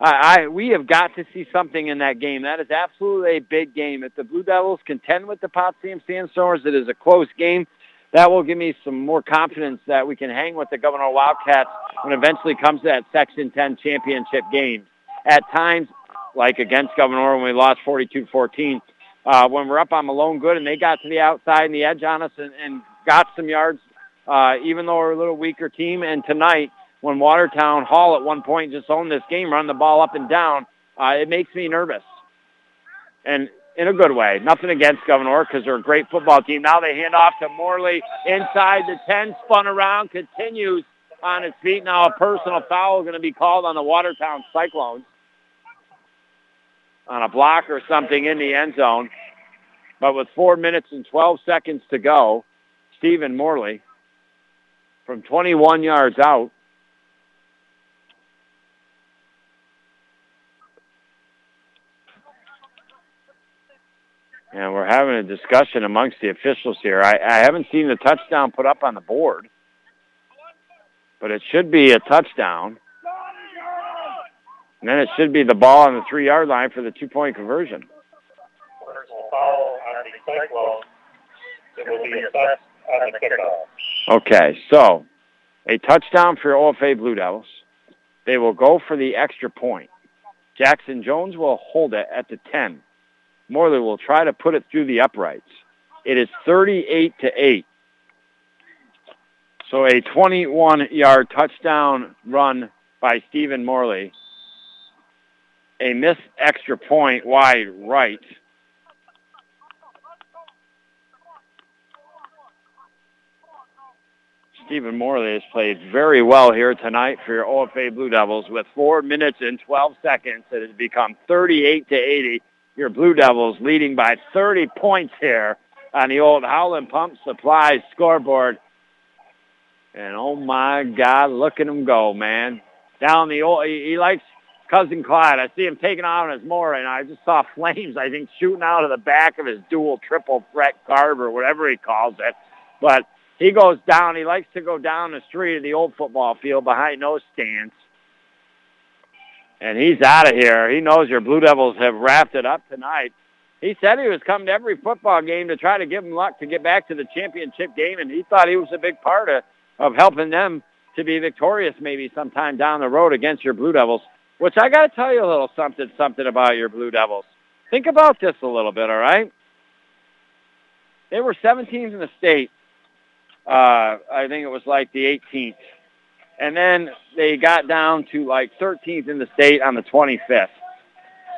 I, 0.00 0.42
I 0.44 0.48
we 0.48 0.68
have 0.68 0.86
got 0.86 1.14
to 1.16 1.24
see 1.34 1.46
something 1.52 1.88
in 1.88 1.98
that 1.98 2.18
game. 2.20 2.42
That 2.42 2.60
is 2.60 2.70
absolutely 2.70 3.36
a 3.36 3.40
big 3.40 3.74
game. 3.74 4.04
If 4.04 4.14
the 4.14 4.24
Blue 4.24 4.42
Devils 4.42 4.80
contend 4.86 5.26
with 5.26 5.40
the 5.40 5.48
Potsdam 5.48 6.00
Sandstoners, 6.08 6.66
it 6.66 6.74
is 6.74 6.88
a 6.88 6.94
close 6.94 7.28
game. 7.36 7.66
That 8.12 8.30
will 8.30 8.42
give 8.42 8.56
me 8.56 8.74
some 8.84 9.04
more 9.04 9.22
confidence 9.22 9.80
that 9.86 10.06
we 10.06 10.16
can 10.16 10.30
hang 10.30 10.54
with 10.54 10.70
the 10.70 10.78
Gouverneur 10.78 11.10
Wildcats 11.10 11.68
when 12.02 12.14
eventually 12.14 12.54
comes 12.54 12.80
to 12.82 12.88
that 12.88 13.04
Section 13.12 13.50
10 13.50 13.76
championship 13.82 14.44
game. 14.50 14.86
At 15.26 15.42
times, 15.52 15.88
like 16.34 16.58
against 16.58 16.92
Gouverneur 16.96 17.36
when 17.36 17.44
we 17.44 17.52
lost 17.52 17.80
42-14, 17.86 18.80
uh, 19.26 19.48
when 19.48 19.68
we're 19.68 19.78
up 19.78 19.92
on 19.92 20.06
Malone 20.06 20.38
Good 20.38 20.56
and 20.56 20.66
they 20.66 20.76
got 20.76 21.00
to 21.02 21.08
the 21.10 21.20
outside 21.20 21.66
and 21.66 21.74
the 21.74 21.84
edge 21.84 22.02
on 22.02 22.22
us 22.22 22.30
and, 22.38 22.52
and 22.54 22.80
got 23.06 23.26
some 23.36 23.46
yards, 23.46 23.80
uh, 24.26 24.54
even 24.64 24.86
though 24.86 24.96
we're 24.96 25.12
a 25.12 25.18
little 25.18 25.36
weaker 25.36 25.68
team. 25.68 26.02
And 26.02 26.24
tonight, 26.24 26.70
when 27.00 27.18
Watertown 27.18 27.84
Hall 27.84 28.16
at 28.16 28.22
one 28.22 28.42
point 28.42 28.72
just 28.72 28.90
owned 28.90 29.10
this 29.10 29.22
game, 29.30 29.52
run 29.52 29.66
the 29.66 29.74
ball 29.74 30.00
up 30.00 30.14
and 30.14 30.28
down, 30.28 30.66
uh, 31.00 31.14
it 31.20 31.28
makes 31.28 31.54
me 31.54 31.68
nervous. 31.68 32.02
And 33.24 33.48
in 33.78 33.86
a 33.86 33.92
good 33.92 34.12
way. 34.12 34.40
Nothing 34.42 34.70
against 34.70 35.06
Gouverneur 35.06 35.44
because 35.44 35.64
they're 35.64 35.76
a 35.76 35.82
great 35.82 36.10
football 36.10 36.42
team. 36.42 36.62
Now 36.62 36.80
they 36.80 36.96
hand 36.96 37.14
off 37.14 37.34
to 37.40 37.48
Morley 37.48 38.02
inside 38.26 38.82
the 38.88 38.98
10, 39.06 39.36
spun 39.44 39.68
around, 39.68 40.10
continues 40.10 40.84
on 41.22 41.44
his 41.44 41.52
feet. 41.62 41.84
Now 41.84 42.06
a 42.06 42.12
personal 42.12 42.60
foul 42.68 43.00
is 43.00 43.04
going 43.04 43.14
to 43.14 43.20
be 43.20 43.32
called 43.32 43.64
on 43.64 43.76
the 43.76 43.82
Watertown 43.82 44.44
Cyclones 44.52 45.04
on 47.06 47.22
a 47.22 47.28
block 47.28 47.70
or 47.70 47.80
something 47.88 48.24
in 48.26 48.38
the 48.38 48.52
end 48.52 48.74
zone. 48.76 49.10
But 50.00 50.14
with 50.14 50.26
four 50.34 50.56
minutes 50.56 50.88
and 50.90 51.06
12 51.06 51.38
seconds 51.46 51.82
to 51.90 51.98
go, 51.98 52.44
Stephen 52.98 53.36
Morley 53.36 53.80
from 55.06 55.22
21 55.22 55.84
yards 55.84 56.18
out 56.18 56.50
and 64.52 64.72
we're 64.72 64.77
having 64.88 65.14
a 65.14 65.22
discussion 65.22 65.84
amongst 65.84 66.16
the 66.22 66.30
officials 66.30 66.78
here. 66.82 67.02
I, 67.02 67.18
I 67.18 67.38
haven't 67.38 67.66
seen 67.70 67.88
the 67.88 67.96
touchdown 67.96 68.52
put 68.52 68.66
up 68.66 68.82
on 68.82 68.94
the 68.94 69.00
board, 69.00 69.48
but 71.20 71.30
it 71.30 71.42
should 71.52 71.70
be 71.70 71.92
a 71.92 71.98
touchdown. 71.98 72.78
And 74.80 74.88
then 74.88 74.98
it 75.00 75.08
should 75.16 75.32
be 75.32 75.42
the 75.42 75.54
ball 75.54 75.88
on 75.88 75.94
the 75.94 76.02
three-yard 76.08 76.48
line 76.48 76.70
for 76.70 76.82
the 76.82 76.92
two-point 76.92 77.36
conversion. 77.36 77.82
Okay, 84.08 84.58
so 84.70 85.04
a 85.68 85.78
touchdown 85.78 86.36
for 86.40 86.52
OFA 86.52 86.96
Blue 86.96 87.14
Devils. 87.14 87.46
They 88.24 88.38
will 88.38 88.54
go 88.54 88.80
for 88.86 88.96
the 88.96 89.16
extra 89.16 89.50
point. 89.50 89.90
Jackson 90.56 91.02
Jones 91.02 91.36
will 91.36 91.58
hold 91.62 91.92
it 91.94 92.06
at 92.14 92.28
the 92.28 92.38
10. 92.50 92.80
Morley 93.48 93.78
will 93.78 93.98
try 93.98 94.24
to 94.24 94.32
put 94.32 94.54
it 94.54 94.64
through 94.70 94.86
the 94.86 95.00
uprights. 95.00 95.48
It 96.04 96.18
is 96.18 96.28
38 96.44 97.14
to 97.20 97.30
8. 97.34 97.66
So 99.70 99.84
a 99.84 100.00
21-yard 100.00 101.28
touchdown 101.30 102.14
run 102.24 102.70
by 103.00 103.22
Stephen 103.28 103.64
Morley. 103.64 104.12
A 105.80 105.92
missed 105.94 106.20
extra 106.38 106.76
point 106.76 107.24
wide 107.26 107.68
right. 107.86 108.20
Stephen 114.66 114.98
Morley 114.98 115.32
has 115.32 115.42
played 115.50 115.80
very 115.90 116.20
well 116.20 116.52
here 116.52 116.74
tonight 116.74 117.18
for 117.24 117.32
your 117.32 117.46
OFA 117.46 117.94
Blue 117.94 118.10
Devils 118.10 118.46
with 118.50 118.66
4 118.74 119.00
minutes 119.00 119.38
and 119.40 119.58
12 119.60 119.96
seconds. 120.02 120.44
It 120.50 120.66
has 120.66 120.76
become 120.76 121.16
38 121.26 121.88
to 121.88 121.94
80 121.94 122.42
your 122.78 122.88
Blue 122.88 123.12
Devils 123.12 123.56
leading 123.60 123.96
by 123.96 124.16
30 124.32 124.68
points 124.78 125.12
here 125.20 125.56
on 125.92 126.10
the 126.10 126.20
old 126.20 126.44
Howland 126.44 126.88
Pump 126.88 127.14
Supply 127.24 127.82
scoreboard. 127.92 128.58
And 129.94 130.14
oh 130.14 130.36
my 130.36 130.84
God, 130.84 131.32
look 131.32 131.58
at 131.58 131.66
him 131.66 131.84
go, 131.84 132.14
man. 132.14 132.60
Down 133.00 133.28
the 133.28 133.42
old, 133.42 133.66
he, 133.66 133.86
he 133.90 133.98
likes 133.98 134.22
Cousin 134.70 135.02
Clyde. 135.02 135.40
I 135.40 135.48
see 135.56 135.66
him 135.66 135.76
taking 135.76 136.04
on 136.04 136.30
his 136.30 136.46
more, 136.46 136.72
and 136.72 136.86
I 136.86 137.02
just 137.02 137.24
saw 137.24 137.42
flames, 137.56 137.96
I 137.96 138.10
think, 138.10 138.28
shooting 138.38 138.62
out 138.62 138.84
of 138.84 138.90
the 138.90 138.96
back 138.96 139.40
of 139.40 139.46
his 139.46 139.58
dual 139.68 139.98
triple 140.06 140.44
threat 140.52 140.74
carb 140.88 141.18
or 141.18 141.30
whatever 141.32 141.68
he 141.68 141.76
calls 141.76 142.14
it. 142.20 142.34
But 142.80 143.06
he 143.40 143.50
goes 143.50 143.78
down. 143.90 144.14
He 144.14 144.24
likes 144.24 144.46
to 144.54 144.60
go 144.60 144.78
down 144.78 145.10
the 145.10 145.22
street 145.28 145.56
of 145.56 145.62
the 145.64 145.74
old 145.74 145.94
football 145.96 146.36
field 146.40 146.62
behind 146.62 147.02
those 147.02 147.22
stands 147.32 147.72
and 149.60 149.78
he's 149.78 150.00
out 150.02 150.28
of 150.28 150.34
here. 150.34 150.70
He 150.70 150.80
knows 150.80 151.08
your 151.08 151.20
Blue 151.20 151.40
Devils 151.40 151.76
have 151.78 151.94
wrapped 151.94 152.34
it 152.34 152.46
up 152.46 152.68
tonight. 152.68 153.12
He 153.60 153.76
said 153.80 153.98
he 153.98 154.06
was 154.06 154.20
coming 154.24 154.46
to 154.46 154.52
every 154.52 154.76
football 154.76 155.20
game 155.20 155.48
to 155.48 155.56
try 155.56 155.78
to 155.78 155.86
give 155.86 156.04
them 156.04 156.12
luck 156.12 156.38
to 156.38 156.46
get 156.46 156.62
back 156.62 156.88
to 156.88 156.94
the 156.94 157.04
championship 157.12 157.74
game, 157.76 157.98
and 157.98 158.10
he 158.10 158.24
thought 158.30 158.48
he 158.48 158.56
was 158.56 158.68
a 158.72 158.78
big 158.78 159.00
part 159.00 159.28
of, 159.28 159.42
of 159.78 159.94
helping 159.96 160.30
them 160.30 160.62
to 160.96 161.04
be 161.04 161.18
victorious 161.18 161.74
maybe 161.80 162.10
sometime 162.14 162.56
down 162.56 162.80
the 162.80 162.88
road 162.88 163.12
against 163.12 163.44
your 163.44 163.54
Blue 163.54 163.72
Devils, 163.72 164.02
which 164.38 164.54
I 164.56 164.68
got 164.68 164.88
to 164.88 164.94
tell 164.94 165.12
you 165.12 165.24
a 165.24 165.26
little 165.26 165.50
something, 165.56 165.90
something 165.96 166.26
about 166.26 166.56
your 166.56 166.68
Blue 166.68 166.90
Devils. 166.90 167.24
Think 167.70 167.86
about 167.86 168.20
this 168.20 168.36
a 168.42 168.46
little 168.46 168.72
bit, 168.72 168.88
all 168.88 168.96
right? 168.96 169.32
They 171.10 171.20
were 171.20 171.34
17th 171.34 171.92
in 171.92 171.98
the 171.98 172.10
state. 172.18 172.50
Uh, 173.46 173.98
I 174.12 174.26
think 174.28 174.44
it 174.44 174.48
was 174.48 174.62
like 174.66 174.92
the 174.92 175.20
18th 175.34 175.56
and 176.38 176.56
then 176.56 176.90
they 177.16 177.36
got 177.36 177.68
down 177.68 178.06
to 178.12 178.26
like 178.26 178.52
13th 178.60 179.08
in 179.08 179.18
the 179.18 179.28
state 179.34 179.60
on 179.62 179.74
the 179.74 179.82
25th. 179.82 180.48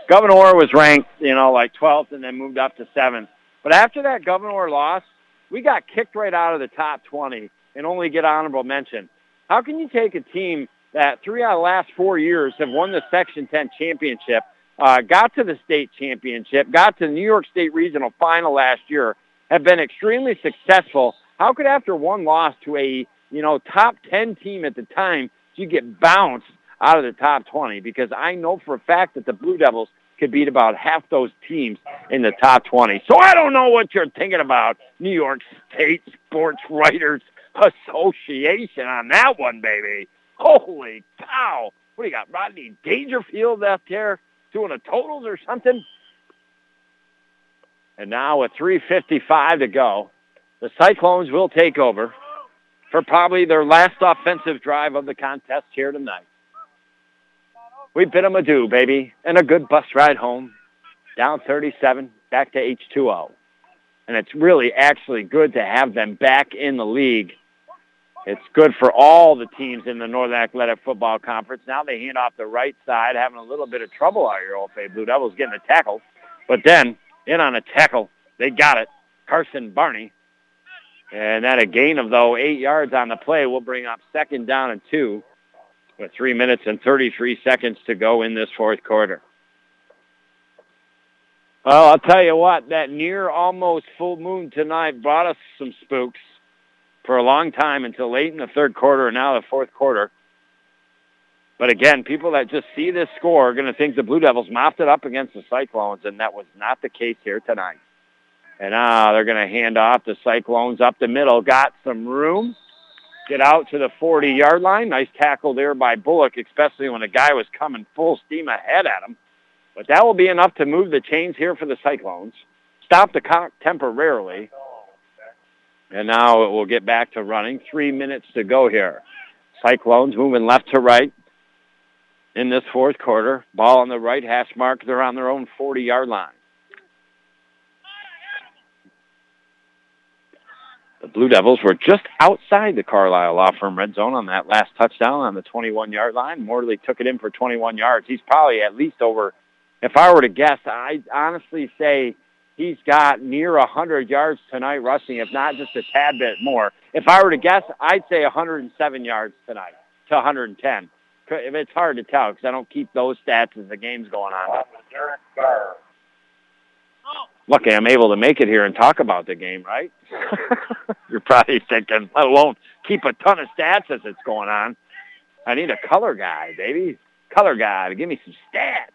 Gouverneur 0.08 0.54
was 0.56 0.72
ranked, 0.74 1.08
you 1.20 1.34
know, 1.34 1.52
like 1.52 1.72
12th 1.74 2.12
and 2.12 2.22
then 2.22 2.36
moved 2.36 2.58
up 2.58 2.76
to 2.76 2.86
7th. 2.96 3.28
But 3.62 3.72
after 3.72 4.02
that 4.02 4.24
Gouverneur 4.24 4.68
loss, 4.68 5.02
we 5.50 5.62
got 5.62 5.84
kicked 5.86 6.16
right 6.16 6.34
out 6.34 6.54
of 6.54 6.60
the 6.60 6.68
top 6.68 7.04
20 7.04 7.50
and 7.76 7.86
only 7.86 8.08
get 8.08 8.24
honorable 8.24 8.64
mention. 8.64 9.08
How 9.48 9.62
can 9.62 9.78
you 9.78 9.88
take 9.88 10.14
a 10.14 10.20
team 10.20 10.68
that 10.92 11.22
three 11.22 11.42
out 11.42 11.52
of 11.52 11.58
the 11.58 11.62
last 11.62 11.90
four 11.96 12.18
years 12.18 12.54
have 12.58 12.68
won 12.68 12.92
the 12.92 13.02
Section 13.10 13.46
10 13.46 13.70
championship, 13.78 14.42
uh, 14.78 15.00
got 15.02 15.34
to 15.34 15.44
the 15.44 15.58
state 15.64 15.90
championship, 15.98 16.70
got 16.70 16.98
to 16.98 17.06
the 17.06 17.12
New 17.12 17.24
York 17.24 17.46
State 17.50 17.72
regional 17.72 18.12
final 18.18 18.54
last 18.54 18.80
year, 18.88 19.14
have 19.50 19.62
been 19.62 19.78
extremely 19.78 20.38
successful. 20.42 21.14
How 21.38 21.52
could 21.52 21.66
after 21.66 21.94
one 21.94 22.24
loss 22.24 22.54
to 22.64 22.76
a 22.76 23.06
you 23.30 23.42
know, 23.42 23.58
top 23.58 23.96
10 24.10 24.36
team 24.36 24.64
at 24.64 24.74
the 24.74 24.82
time, 24.82 25.30
you 25.54 25.66
get 25.66 26.00
bounced 26.00 26.46
out 26.80 26.98
of 26.98 27.04
the 27.04 27.18
top 27.18 27.46
20 27.46 27.80
because 27.80 28.10
I 28.16 28.34
know 28.34 28.60
for 28.64 28.74
a 28.74 28.78
fact 28.80 29.14
that 29.14 29.26
the 29.26 29.32
Blue 29.32 29.56
Devils 29.56 29.88
could 30.18 30.30
beat 30.30 30.48
about 30.48 30.76
half 30.76 31.02
those 31.10 31.30
teams 31.48 31.78
in 32.10 32.22
the 32.22 32.32
top 32.42 32.64
20. 32.64 33.02
So 33.08 33.18
I 33.20 33.34
don't 33.34 33.52
know 33.52 33.68
what 33.68 33.94
you're 33.94 34.10
thinking 34.10 34.40
about, 34.40 34.76
New 34.98 35.10
York 35.10 35.40
State 35.74 36.02
Sports 36.26 36.60
Writers 36.68 37.22
Association 37.54 38.86
on 38.86 39.08
that 39.08 39.38
one, 39.38 39.60
baby. 39.60 40.08
Holy 40.36 41.04
cow. 41.18 41.72
What 41.96 42.04
do 42.04 42.08
you 42.08 42.14
got, 42.14 42.30
Rodney 42.30 42.74
Dangerfield 42.82 43.62
out 43.64 43.82
there 43.88 44.20
doing 44.52 44.72
a 44.72 44.78
totals 44.78 45.24
or 45.26 45.38
something? 45.46 45.84
And 47.98 48.08
now 48.08 48.40
with 48.40 48.52
3.55 48.58 49.58
to 49.58 49.68
go, 49.68 50.10
the 50.60 50.70
Cyclones 50.78 51.30
will 51.30 51.48
take 51.50 51.76
over 51.76 52.14
for 52.90 53.02
probably 53.02 53.44
their 53.44 53.64
last 53.64 53.96
offensive 54.00 54.62
drive 54.62 54.94
of 54.94 55.06
the 55.06 55.14
contest 55.14 55.66
here 55.72 55.92
tonight. 55.92 56.24
We 57.94 58.04
bid 58.04 58.24
them 58.24 58.36
adieu, 58.36 58.68
baby, 58.68 59.14
and 59.24 59.38
a 59.38 59.42
good 59.42 59.68
bus 59.68 59.84
ride 59.94 60.16
home, 60.16 60.54
down 61.16 61.40
37, 61.46 62.10
back 62.30 62.52
to 62.52 62.58
H2O. 62.58 63.32
And 64.06 64.16
it's 64.16 64.34
really 64.34 64.72
actually 64.72 65.22
good 65.22 65.52
to 65.54 65.64
have 65.64 65.94
them 65.94 66.14
back 66.14 66.54
in 66.54 66.76
the 66.76 66.86
league. 66.86 67.32
It's 68.26 68.40
good 68.52 68.72
for 68.78 68.92
all 68.92 69.34
the 69.34 69.46
teams 69.56 69.84
in 69.86 69.98
the 69.98 70.06
Northern 70.06 70.36
Athletic 70.36 70.80
Football 70.84 71.18
Conference. 71.18 71.62
Now 71.66 71.84
they 71.84 72.00
hand 72.00 72.18
off 72.18 72.34
the 72.36 72.46
right 72.46 72.76
side, 72.84 73.16
having 73.16 73.38
a 73.38 73.42
little 73.42 73.66
bit 73.66 73.82
of 73.82 73.90
trouble 73.92 74.28
out 74.28 74.40
here, 74.40 74.56
Old 74.56 74.70
OFA 74.76 74.92
Blue 74.92 75.06
Devils 75.06 75.34
getting 75.36 75.54
a 75.54 75.66
tackle. 75.66 76.00
But 76.46 76.60
then, 76.64 76.96
in 77.26 77.40
on 77.40 77.54
a 77.54 77.60
tackle, 77.60 78.10
they 78.38 78.50
got 78.50 78.78
it. 78.78 78.88
Carson 79.26 79.70
Barney 79.70 80.12
And 81.12 81.44
that 81.44 81.58
a 81.58 81.66
gain 81.66 81.98
of, 81.98 82.10
though, 82.10 82.36
eight 82.36 82.60
yards 82.60 82.92
on 82.92 83.08
the 83.08 83.16
play 83.16 83.46
will 83.46 83.60
bring 83.60 83.86
up 83.86 84.00
second 84.12 84.46
down 84.46 84.70
and 84.70 84.80
two 84.90 85.24
with 85.98 86.12
three 86.12 86.34
minutes 86.34 86.62
and 86.66 86.80
33 86.80 87.40
seconds 87.42 87.78
to 87.86 87.94
go 87.94 88.22
in 88.22 88.34
this 88.34 88.48
fourth 88.56 88.82
quarter. 88.82 89.20
Well, 91.64 91.88
I'll 91.88 91.98
tell 91.98 92.22
you 92.22 92.36
what, 92.36 92.70
that 92.70 92.90
near 92.90 93.28
almost 93.28 93.84
full 93.98 94.16
moon 94.16 94.50
tonight 94.50 95.02
brought 95.02 95.26
us 95.26 95.36
some 95.58 95.74
spooks 95.82 96.20
for 97.04 97.18
a 97.18 97.22
long 97.22 97.52
time 97.52 97.84
until 97.84 98.10
late 98.10 98.32
in 98.32 98.38
the 98.38 98.46
third 98.46 98.74
quarter 98.74 99.08
and 99.08 99.14
now 99.14 99.38
the 99.38 99.46
fourth 99.48 99.72
quarter. 99.74 100.10
But 101.58 101.68
again, 101.68 102.04
people 102.04 102.32
that 102.32 102.48
just 102.48 102.66
see 102.74 102.90
this 102.90 103.08
score 103.18 103.50
are 103.50 103.54
going 103.54 103.66
to 103.66 103.74
think 103.74 103.94
the 103.94 104.02
Blue 104.02 104.20
Devils 104.20 104.48
mopped 104.50 104.80
it 104.80 104.88
up 104.88 105.04
against 105.04 105.34
the 105.34 105.44
Cyclones, 105.50 106.00
and 106.04 106.20
that 106.20 106.32
was 106.32 106.46
not 106.56 106.80
the 106.80 106.88
case 106.88 107.16
here 107.22 107.40
tonight. 107.40 107.76
And 108.60 108.74
uh, 108.74 109.12
they're 109.12 109.24
going 109.24 109.48
to 109.48 109.52
hand 109.52 109.78
off 109.78 110.04
the 110.04 110.16
Cyclones 110.22 110.82
up 110.82 110.98
the 110.98 111.08
middle. 111.08 111.40
Got 111.40 111.72
some 111.82 112.06
room. 112.06 112.54
Get 113.26 113.40
out 113.40 113.70
to 113.70 113.78
the 113.78 113.88
40-yard 114.00 114.60
line. 114.60 114.90
Nice 114.90 115.08
tackle 115.16 115.54
there 115.54 115.74
by 115.74 115.96
Bullock, 115.96 116.34
especially 116.36 116.90
when 116.90 117.02
a 117.02 117.08
guy 117.08 117.32
was 117.32 117.46
coming 117.58 117.86
full 117.96 118.20
steam 118.26 118.48
ahead 118.48 118.86
at 118.86 119.02
him. 119.08 119.16
But 119.74 119.88
that 119.88 120.04
will 120.04 120.14
be 120.14 120.28
enough 120.28 120.54
to 120.56 120.66
move 120.66 120.90
the 120.90 121.00
chains 121.00 121.36
here 121.38 121.56
for 121.56 121.64
the 121.64 121.78
Cyclones. 121.82 122.34
Stop 122.84 123.14
the 123.14 123.22
clock 123.22 123.52
temporarily. 123.62 124.50
And 125.90 126.06
now 126.06 126.44
it 126.44 126.48
will 126.48 126.66
get 126.66 126.84
back 126.84 127.12
to 127.12 127.22
running. 127.22 127.60
Three 127.70 127.92
minutes 127.92 128.26
to 128.34 128.44
go 128.44 128.68
here. 128.68 129.00
Cyclones 129.64 130.16
moving 130.16 130.46
left 130.46 130.70
to 130.74 130.80
right 130.80 131.12
in 132.34 132.50
this 132.50 132.64
fourth 132.72 132.98
quarter. 132.98 133.44
Ball 133.54 133.78
on 133.78 133.88
the 133.88 133.98
right 133.98 134.22
hash 134.22 134.50
mark. 134.54 134.84
They're 134.84 135.02
on 135.02 135.14
their 135.14 135.30
own 135.30 135.46
40-yard 135.58 136.08
line. 136.08 136.28
The 141.00 141.08
Blue 141.08 141.28
Devils 141.28 141.60
were 141.64 141.74
just 141.74 142.02
outside 142.18 142.76
the 142.76 142.82
Carlisle 142.82 143.34
Law 143.34 143.50
Firm 143.58 143.78
red 143.78 143.94
zone 143.94 144.14
on 144.14 144.26
that 144.26 144.46
last 144.46 144.70
touchdown 144.76 145.20
on 145.20 145.34
the 145.34 145.42
21-yard 145.42 146.14
line. 146.14 146.44
Morley 146.44 146.76
took 146.76 147.00
it 147.00 147.06
in 147.06 147.18
for 147.18 147.30
21 147.30 147.78
yards. 147.78 148.06
He's 148.06 148.20
probably 148.26 148.60
at 148.60 148.74
least 148.74 149.00
over, 149.00 149.32
if 149.82 149.96
I 149.96 150.12
were 150.12 150.20
to 150.20 150.28
guess, 150.28 150.58
I'd 150.66 151.04
honestly 151.12 151.70
say 151.78 152.16
he's 152.56 152.76
got 152.86 153.22
near 153.22 153.56
100 153.56 154.10
yards 154.10 154.40
tonight 154.52 154.78
rushing, 154.78 155.16
if 155.16 155.28
not 155.32 155.54
just 155.56 155.74
a 155.74 155.82
tad 155.90 156.18
bit 156.18 156.36
more. 156.42 156.70
If 156.92 157.08
I 157.08 157.22
were 157.22 157.30
to 157.30 157.38
guess, 157.38 157.62
I'd 157.80 158.04
say 158.10 158.22
107 158.22 159.04
yards 159.04 159.34
tonight 159.46 159.72
to 160.10 160.16
110 160.16 160.90
it's 161.30 161.70
hard 161.72 161.96
to 161.96 162.02
tell 162.02 162.32
because 162.32 162.44
I 162.46 162.50
don't 162.50 162.68
keep 162.68 162.92
those 162.92 163.16
stats 163.26 163.56
as 163.56 163.68
the 163.68 163.76
game's 163.76 164.08
going 164.08 164.34
on. 164.34 164.64
Lucky 167.50 167.72
I'm 167.72 167.86
able 167.86 168.10
to 168.10 168.16
make 168.16 168.40
it 168.40 168.48
here 168.48 168.64
and 168.64 168.74
talk 168.74 169.00
about 169.00 169.26
the 169.26 169.34
game, 169.34 169.62
right? 169.64 169.92
You're 171.10 171.20
probably 171.20 171.60
thinking, 171.68 172.08
let 172.14 172.26
alone 172.26 172.54
keep 172.86 173.04
a 173.04 173.12
ton 173.12 173.38
of 173.38 173.48
stats 173.58 173.90
as 173.90 174.00
it's 174.04 174.18
going 174.24 174.48
on. 174.48 174.76
I 175.46 175.54
need 175.54 175.70
a 175.70 175.88
color 175.88 176.14
guy, 176.14 176.54
baby. 176.56 176.98
Color 177.34 177.56
guy 177.56 177.88
to 177.88 177.94
give 177.94 178.08
me 178.08 178.20
some 178.24 178.34
stats. 178.54 178.94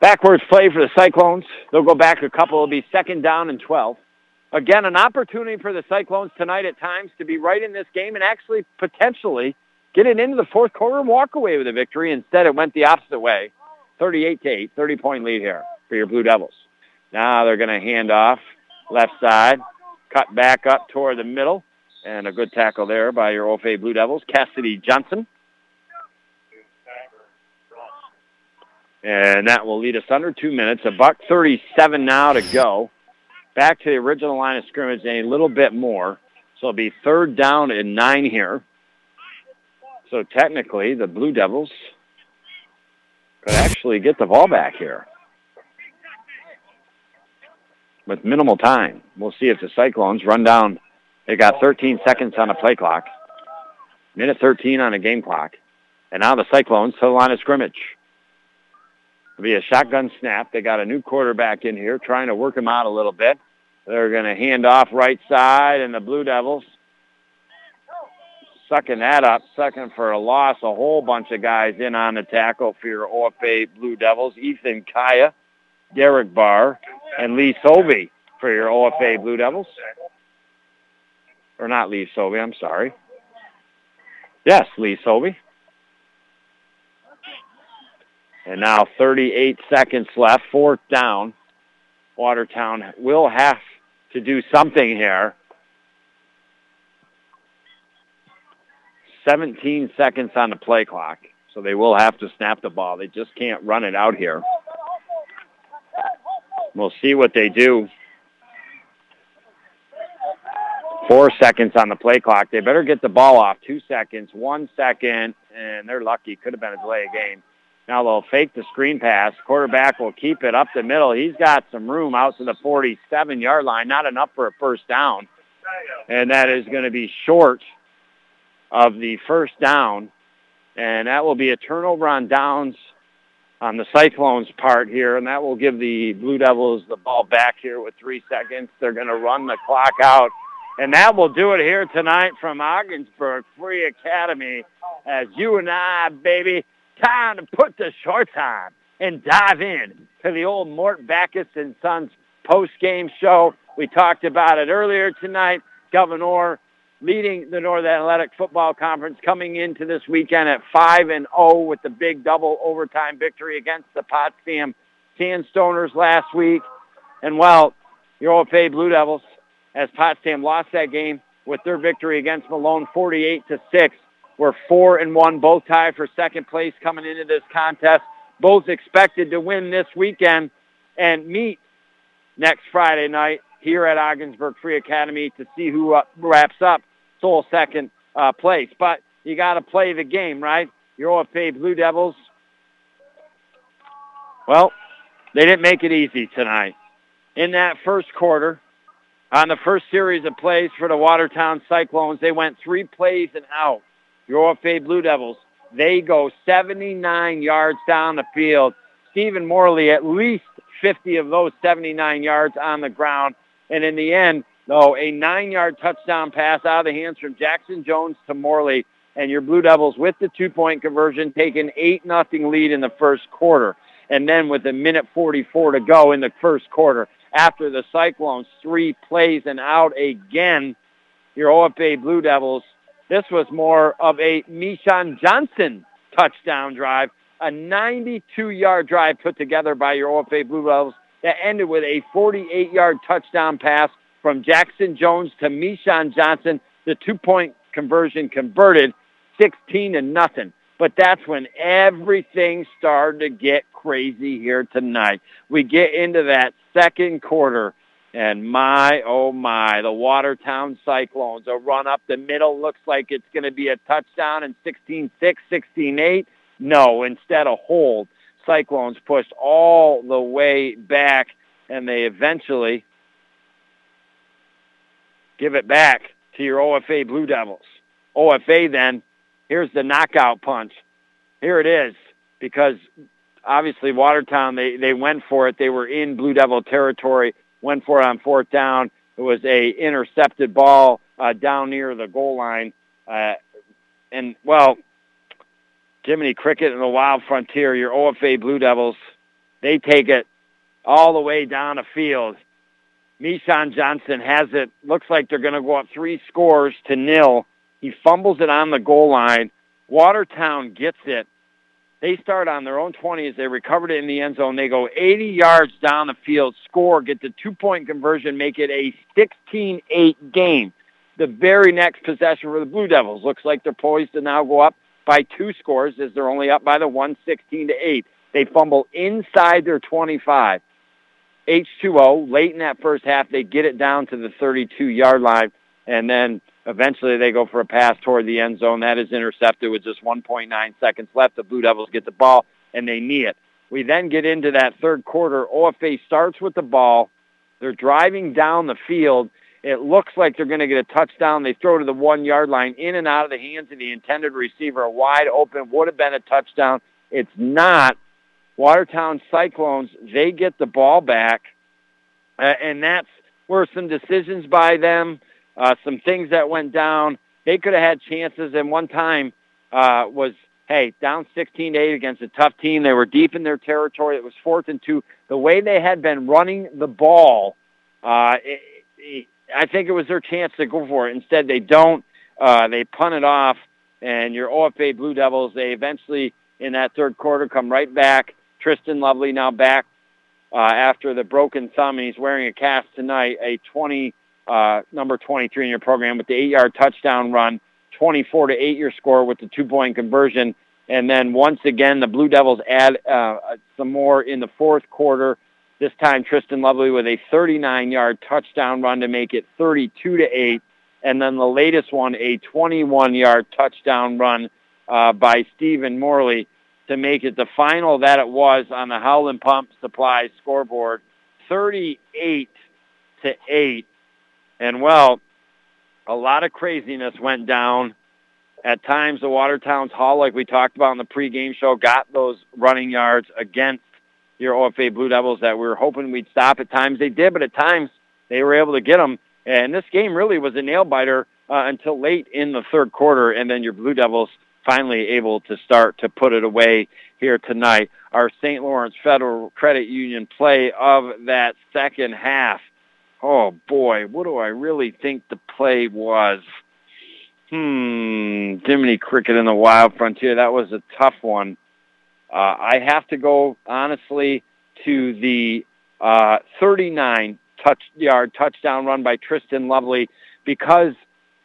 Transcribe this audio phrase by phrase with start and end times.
[0.00, 1.44] Backwards play for the Cyclones.
[1.72, 2.58] They'll go back a couple.
[2.58, 3.96] It'll be second down and 12.
[4.52, 8.14] Again, an opportunity for the Cyclones tonight at times to be right in this game
[8.14, 9.54] and actually potentially–
[9.94, 12.12] get it into the fourth quarter and walk away with a victory.
[12.12, 13.50] Instead, it went the opposite way.
[13.98, 16.54] 38 to 8, 30 point lead here for your Blue Devils.
[17.12, 18.38] Now they're going to hand off
[18.90, 19.60] left side,
[20.12, 21.64] cut back up toward the middle,
[22.04, 25.26] and a good tackle there by your OFA Blue Devils, Cassidy Johnson.
[29.02, 30.82] And that will lead us under two minutes.
[30.84, 32.90] A buck 37 now to go.
[33.54, 36.18] Back to the original line of scrimmage and a little bit more.
[36.60, 38.62] So it'll be third down and nine here.
[40.10, 41.70] So technically, the Blue Devils
[43.42, 45.06] could actually get the ball back here
[48.08, 49.02] with minimal time.
[49.16, 50.80] We'll see if the Cyclones run down.
[51.26, 53.04] They got 13 seconds on a play clock,
[54.16, 55.52] minute 13 on a game clock,
[56.10, 57.76] and now the Cyclones to the line of scrimmage.
[59.34, 60.52] It'll be a shotgun snap.
[60.52, 63.38] They got a new quarterback in here trying to work him out a little bit.
[63.86, 66.64] They're going to hand off right side, and the Blue Devils
[68.68, 70.56] sucking that up, sucking for a loss.
[70.62, 74.36] A whole bunch of guys in on the tackle for your OFA Blue Devils.
[74.36, 75.32] Ethan Kaya,
[75.94, 76.78] Derek Barr,
[77.18, 78.10] and Lee Sobey
[78.40, 79.66] for your OFA Blue Devils.
[81.58, 82.94] Or not Lee Sobey, I'm sorry.
[84.44, 85.36] Yes, Lee Sobey.
[88.46, 91.34] And now 38 seconds left, fourth down.
[92.16, 93.58] Watertown will have
[94.12, 95.34] to do something here
[99.28, 101.18] 17 seconds on the play clock,
[101.54, 102.96] so they will have to snap the ball.
[102.96, 104.42] They just can't run it out here.
[106.78, 107.88] We'll see what they do.
[111.08, 112.50] Four seconds on the play clock.
[112.52, 113.56] They better get the ball off.
[113.66, 116.36] Two seconds, one second, and they're lucky.
[116.36, 117.42] Could have been a delay of game.
[117.88, 119.32] Now they'll fake the screen pass.
[119.44, 121.12] Quarterback will keep it up the middle.
[121.12, 123.88] He's got some room out to the 47-yard line.
[123.88, 125.26] Not enough for a first down.
[126.08, 127.62] And that is going to be short
[128.70, 130.12] of the first down,
[130.76, 132.76] and that will be a turnover on downs
[133.60, 137.56] on the Cyclones' part here, and that will give the Blue Devils the ball back
[137.60, 138.68] here with three seconds.
[138.78, 140.30] They're going to run the clock out,
[140.78, 144.64] and that will do it here tonight from Ogdensburg Free Academy
[145.06, 146.64] as you and I, baby,
[147.02, 148.70] time to put the shorts on
[149.00, 152.10] and dive in to the old Mort Backus and Sons
[152.44, 153.54] post-game show.
[153.76, 155.62] We talked about it earlier tonight.
[155.92, 156.58] Gouverneur
[157.00, 161.80] leading the North Athletic Football Conference coming into this weekend at 5 and 0 with
[161.82, 164.74] the big double overtime victory against the Potsdam
[165.18, 166.62] Sandstoners last week.
[167.22, 167.74] And well,
[168.20, 169.22] your OFA Blue Devils,
[169.74, 173.96] as Potsdam lost that game with their victory against Malone 48 to 6,
[174.36, 178.02] were 4 and 1, both tied for second place coming into this contest.
[178.40, 180.50] Both expected to win this weekend
[180.96, 181.58] and meet
[182.36, 186.82] next Friday night here at Ogdensburg Free Academy to see who uh, wraps up
[187.20, 188.70] sole second uh, place.
[188.78, 190.68] But you got to play the game, right?
[190.96, 192.16] Your OFA Blue Devils,
[194.46, 194.72] well,
[195.34, 196.74] they didn't make it easy tonight.
[197.36, 198.60] In that first quarter,
[199.30, 203.44] On the first series of plays for the Watertown Cyclones, they went three plays and
[203.52, 203.82] out.
[204.26, 205.36] Your OFA Blue Devils,
[205.72, 208.72] they go 79 yards down the field.
[209.10, 210.44] Stephen Morley, at least
[210.80, 213.34] 50 of those 79 yards on the ground.
[213.68, 217.82] And in the end, though, a nine-yard touchdown pass out of the hands from Jackson
[217.82, 218.86] Jones to Morley.
[219.16, 222.92] And your Blue Devils, with the two-point conversion, take an 8 nothing lead in the
[223.00, 223.74] first quarter.
[224.08, 228.46] And then with a minute 44 to go in the first quarter, after the Cyclones
[228.62, 230.76] three plays and out again,
[231.34, 232.62] your OFA Blue Devils,
[233.08, 235.84] this was more of a Mishan Johnson
[236.16, 241.84] touchdown drive, a 92-yard drive put together by your OFA Blue Devils that ended with
[241.84, 243.90] a 48-yard touchdown pass
[244.28, 246.60] from Jackson Jones to Mishan Johnson.
[246.84, 248.92] The two-point conversion converted
[249.40, 250.52] 16 to nothing.
[250.78, 255.22] But that's when everything started to get crazy here tonight.
[255.48, 257.72] We get into that second quarter,
[258.12, 263.24] and my, oh my, the Watertown Cyclones, a run up the middle looks like it's
[263.32, 265.10] going to be a touchdown in 16-6,
[265.50, 266.26] 16-8.
[266.58, 268.08] No, instead a hold.
[268.44, 271.28] Cyclones pushed all the way back,
[271.70, 272.84] and they eventually
[275.38, 276.02] give it back
[276.36, 277.64] to your OFA Blue Devils.
[278.16, 279.02] OFA then,
[279.48, 280.72] here's the knockout punch.
[281.40, 281.94] Here it is,
[282.38, 282.76] because
[283.44, 285.56] obviously Watertown, they, they went for it.
[285.58, 288.90] They were in Blue Devil territory, went for it on fourth down.
[289.16, 292.72] It was a intercepted ball uh, down near the goal line.
[293.06, 293.34] Uh,
[294.12, 294.78] and, well,
[296.04, 298.96] Jiminy Cricket and the Wild Frontier, your OFA Blue Devils,
[299.60, 300.26] they take it
[300.84, 302.36] all the way down the field.
[303.20, 304.70] Mishan Johnson has it.
[304.84, 307.46] Looks like they're going to go up three scores to nil.
[307.80, 309.50] He fumbles it on the goal line.
[309.88, 311.26] Watertown gets it.
[312.00, 313.36] They start on their own 20s.
[313.36, 314.54] They recovered it in the end zone.
[314.54, 318.94] They go 80 yards down the field, score, get the two-point conversion, make it a
[319.16, 320.72] 16-8 game.
[321.16, 324.60] The very next possession for the Blue Devils looks like they're poised to now go
[324.60, 328.06] up by two scores as they're only up by the 116 to 8.
[328.32, 330.60] They fumble inside their 25.
[331.48, 335.50] H2O, late in that first half, they get it down to the 32-yard line,
[335.86, 338.80] and then eventually they go for a pass toward the end zone.
[338.80, 341.36] That is intercepted with just 1.9 seconds left.
[341.36, 342.44] The Blue Devils get the ball,
[342.74, 343.36] and they knee it.
[343.70, 345.46] We then get into that third quarter.
[345.46, 347.10] OFA starts with the ball.
[347.60, 349.30] They're driving down the field.
[349.62, 351.42] It looks like they're going to get a touchdown.
[351.42, 354.32] They throw to the one-yard line, in and out of the hands of the intended
[354.32, 356.80] receiver, wide open, would have been a touchdown.
[357.10, 357.96] It's not.
[358.58, 361.42] Watertown Cyclones, they get the ball back,
[362.40, 363.06] uh, and that's
[363.46, 365.20] where some decisions by them,
[365.56, 367.18] uh, some things that went down.
[367.46, 369.32] They could have had chances, and one time
[369.70, 370.32] uh, was,
[370.66, 372.82] hey, down 16-8 against a tough team.
[372.82, 374.16] They were deep in their territory.
[374.16, 375.04] It was fourth and two.
[375.28, 377.56] The way they had been running the ball,
[378.02, 378.60] uh, it,
[378.98, 381.14] it, I think it was their chance to go for it.
[381.14, 382.04] Instead, they don't.
[382.40, 383.56] Uh, they punt it off,
[384.02, 388.34] and your OFA Blue Devils, they eventually, in that third quarter, come right back.
[388.58, 389.86] Tristan Lovely now back
[390.52, 394.14] uh, after the broken thumb, and he's wearing a cast tonight, a 20,
[394.46, 397.60] uh, number 23 in your program with the eight-yard touchdown run,
[397.98, 400.54] 24 to 8 your score with the two-point conversion.
[400.88, 403.38] And then once again, the Blue Devils add uh,
[403.76, 405.36] some more in the fourth quarter.
[405.80, 410.62] This time, Tristan Lovely with a 39-yard touchdown run to make it 32 to 8.
[411.02, 414.50] And then the latest one, a 21-yard touchdown run
[414.88, 416.48] uh, by Stephen Morley
[416.88, 421.02] to make it the final that it was on the Howland Pump Supply scoreboard,
[421.48, 422.48] 38
[423.22, 423.86] to 8.
[424.60, 425.20] And well,
[426.06, 427.94] a lot of craziness went down.
[428.64, 432.38] At times, the Watertown's Hall, like we talked about in the pregame show, got those
[432.56, 433.84] running yards against
[434.38, 436.58] your OFA Blue Devils that we were hoping we'd stop.
[436.58, 437.90] At times they did, but at times
[438.28, 439.18] they were able to get them.
[439.46, 443.48] And this game really was a nail-biter uh, until late in the third quarter, and
[443.48, 444.30] then your Blue Devils
[444.64, 446.88] finally able to start to put it away
[447.18, 447.90] here tonight.
[448.12, 448.62] Our St.
[448.62, 452.60] Lawrence Federal Credit Union play of that second half.
[453.22, 456.40] Oh boy, what do I really think the play was?
[457.50, 460.34] Hmm, Jiminy Cricket in the Wild Frontier.
[460.36, 461.56] That was a tough one.
[462.30, 464.42] Uh, I have to go honestly
[464.84, 465.66] to the
[466.00, 470.08] uh, 39 touch yard touchdown run by Tristan Lovely
[470.44, 470.94] because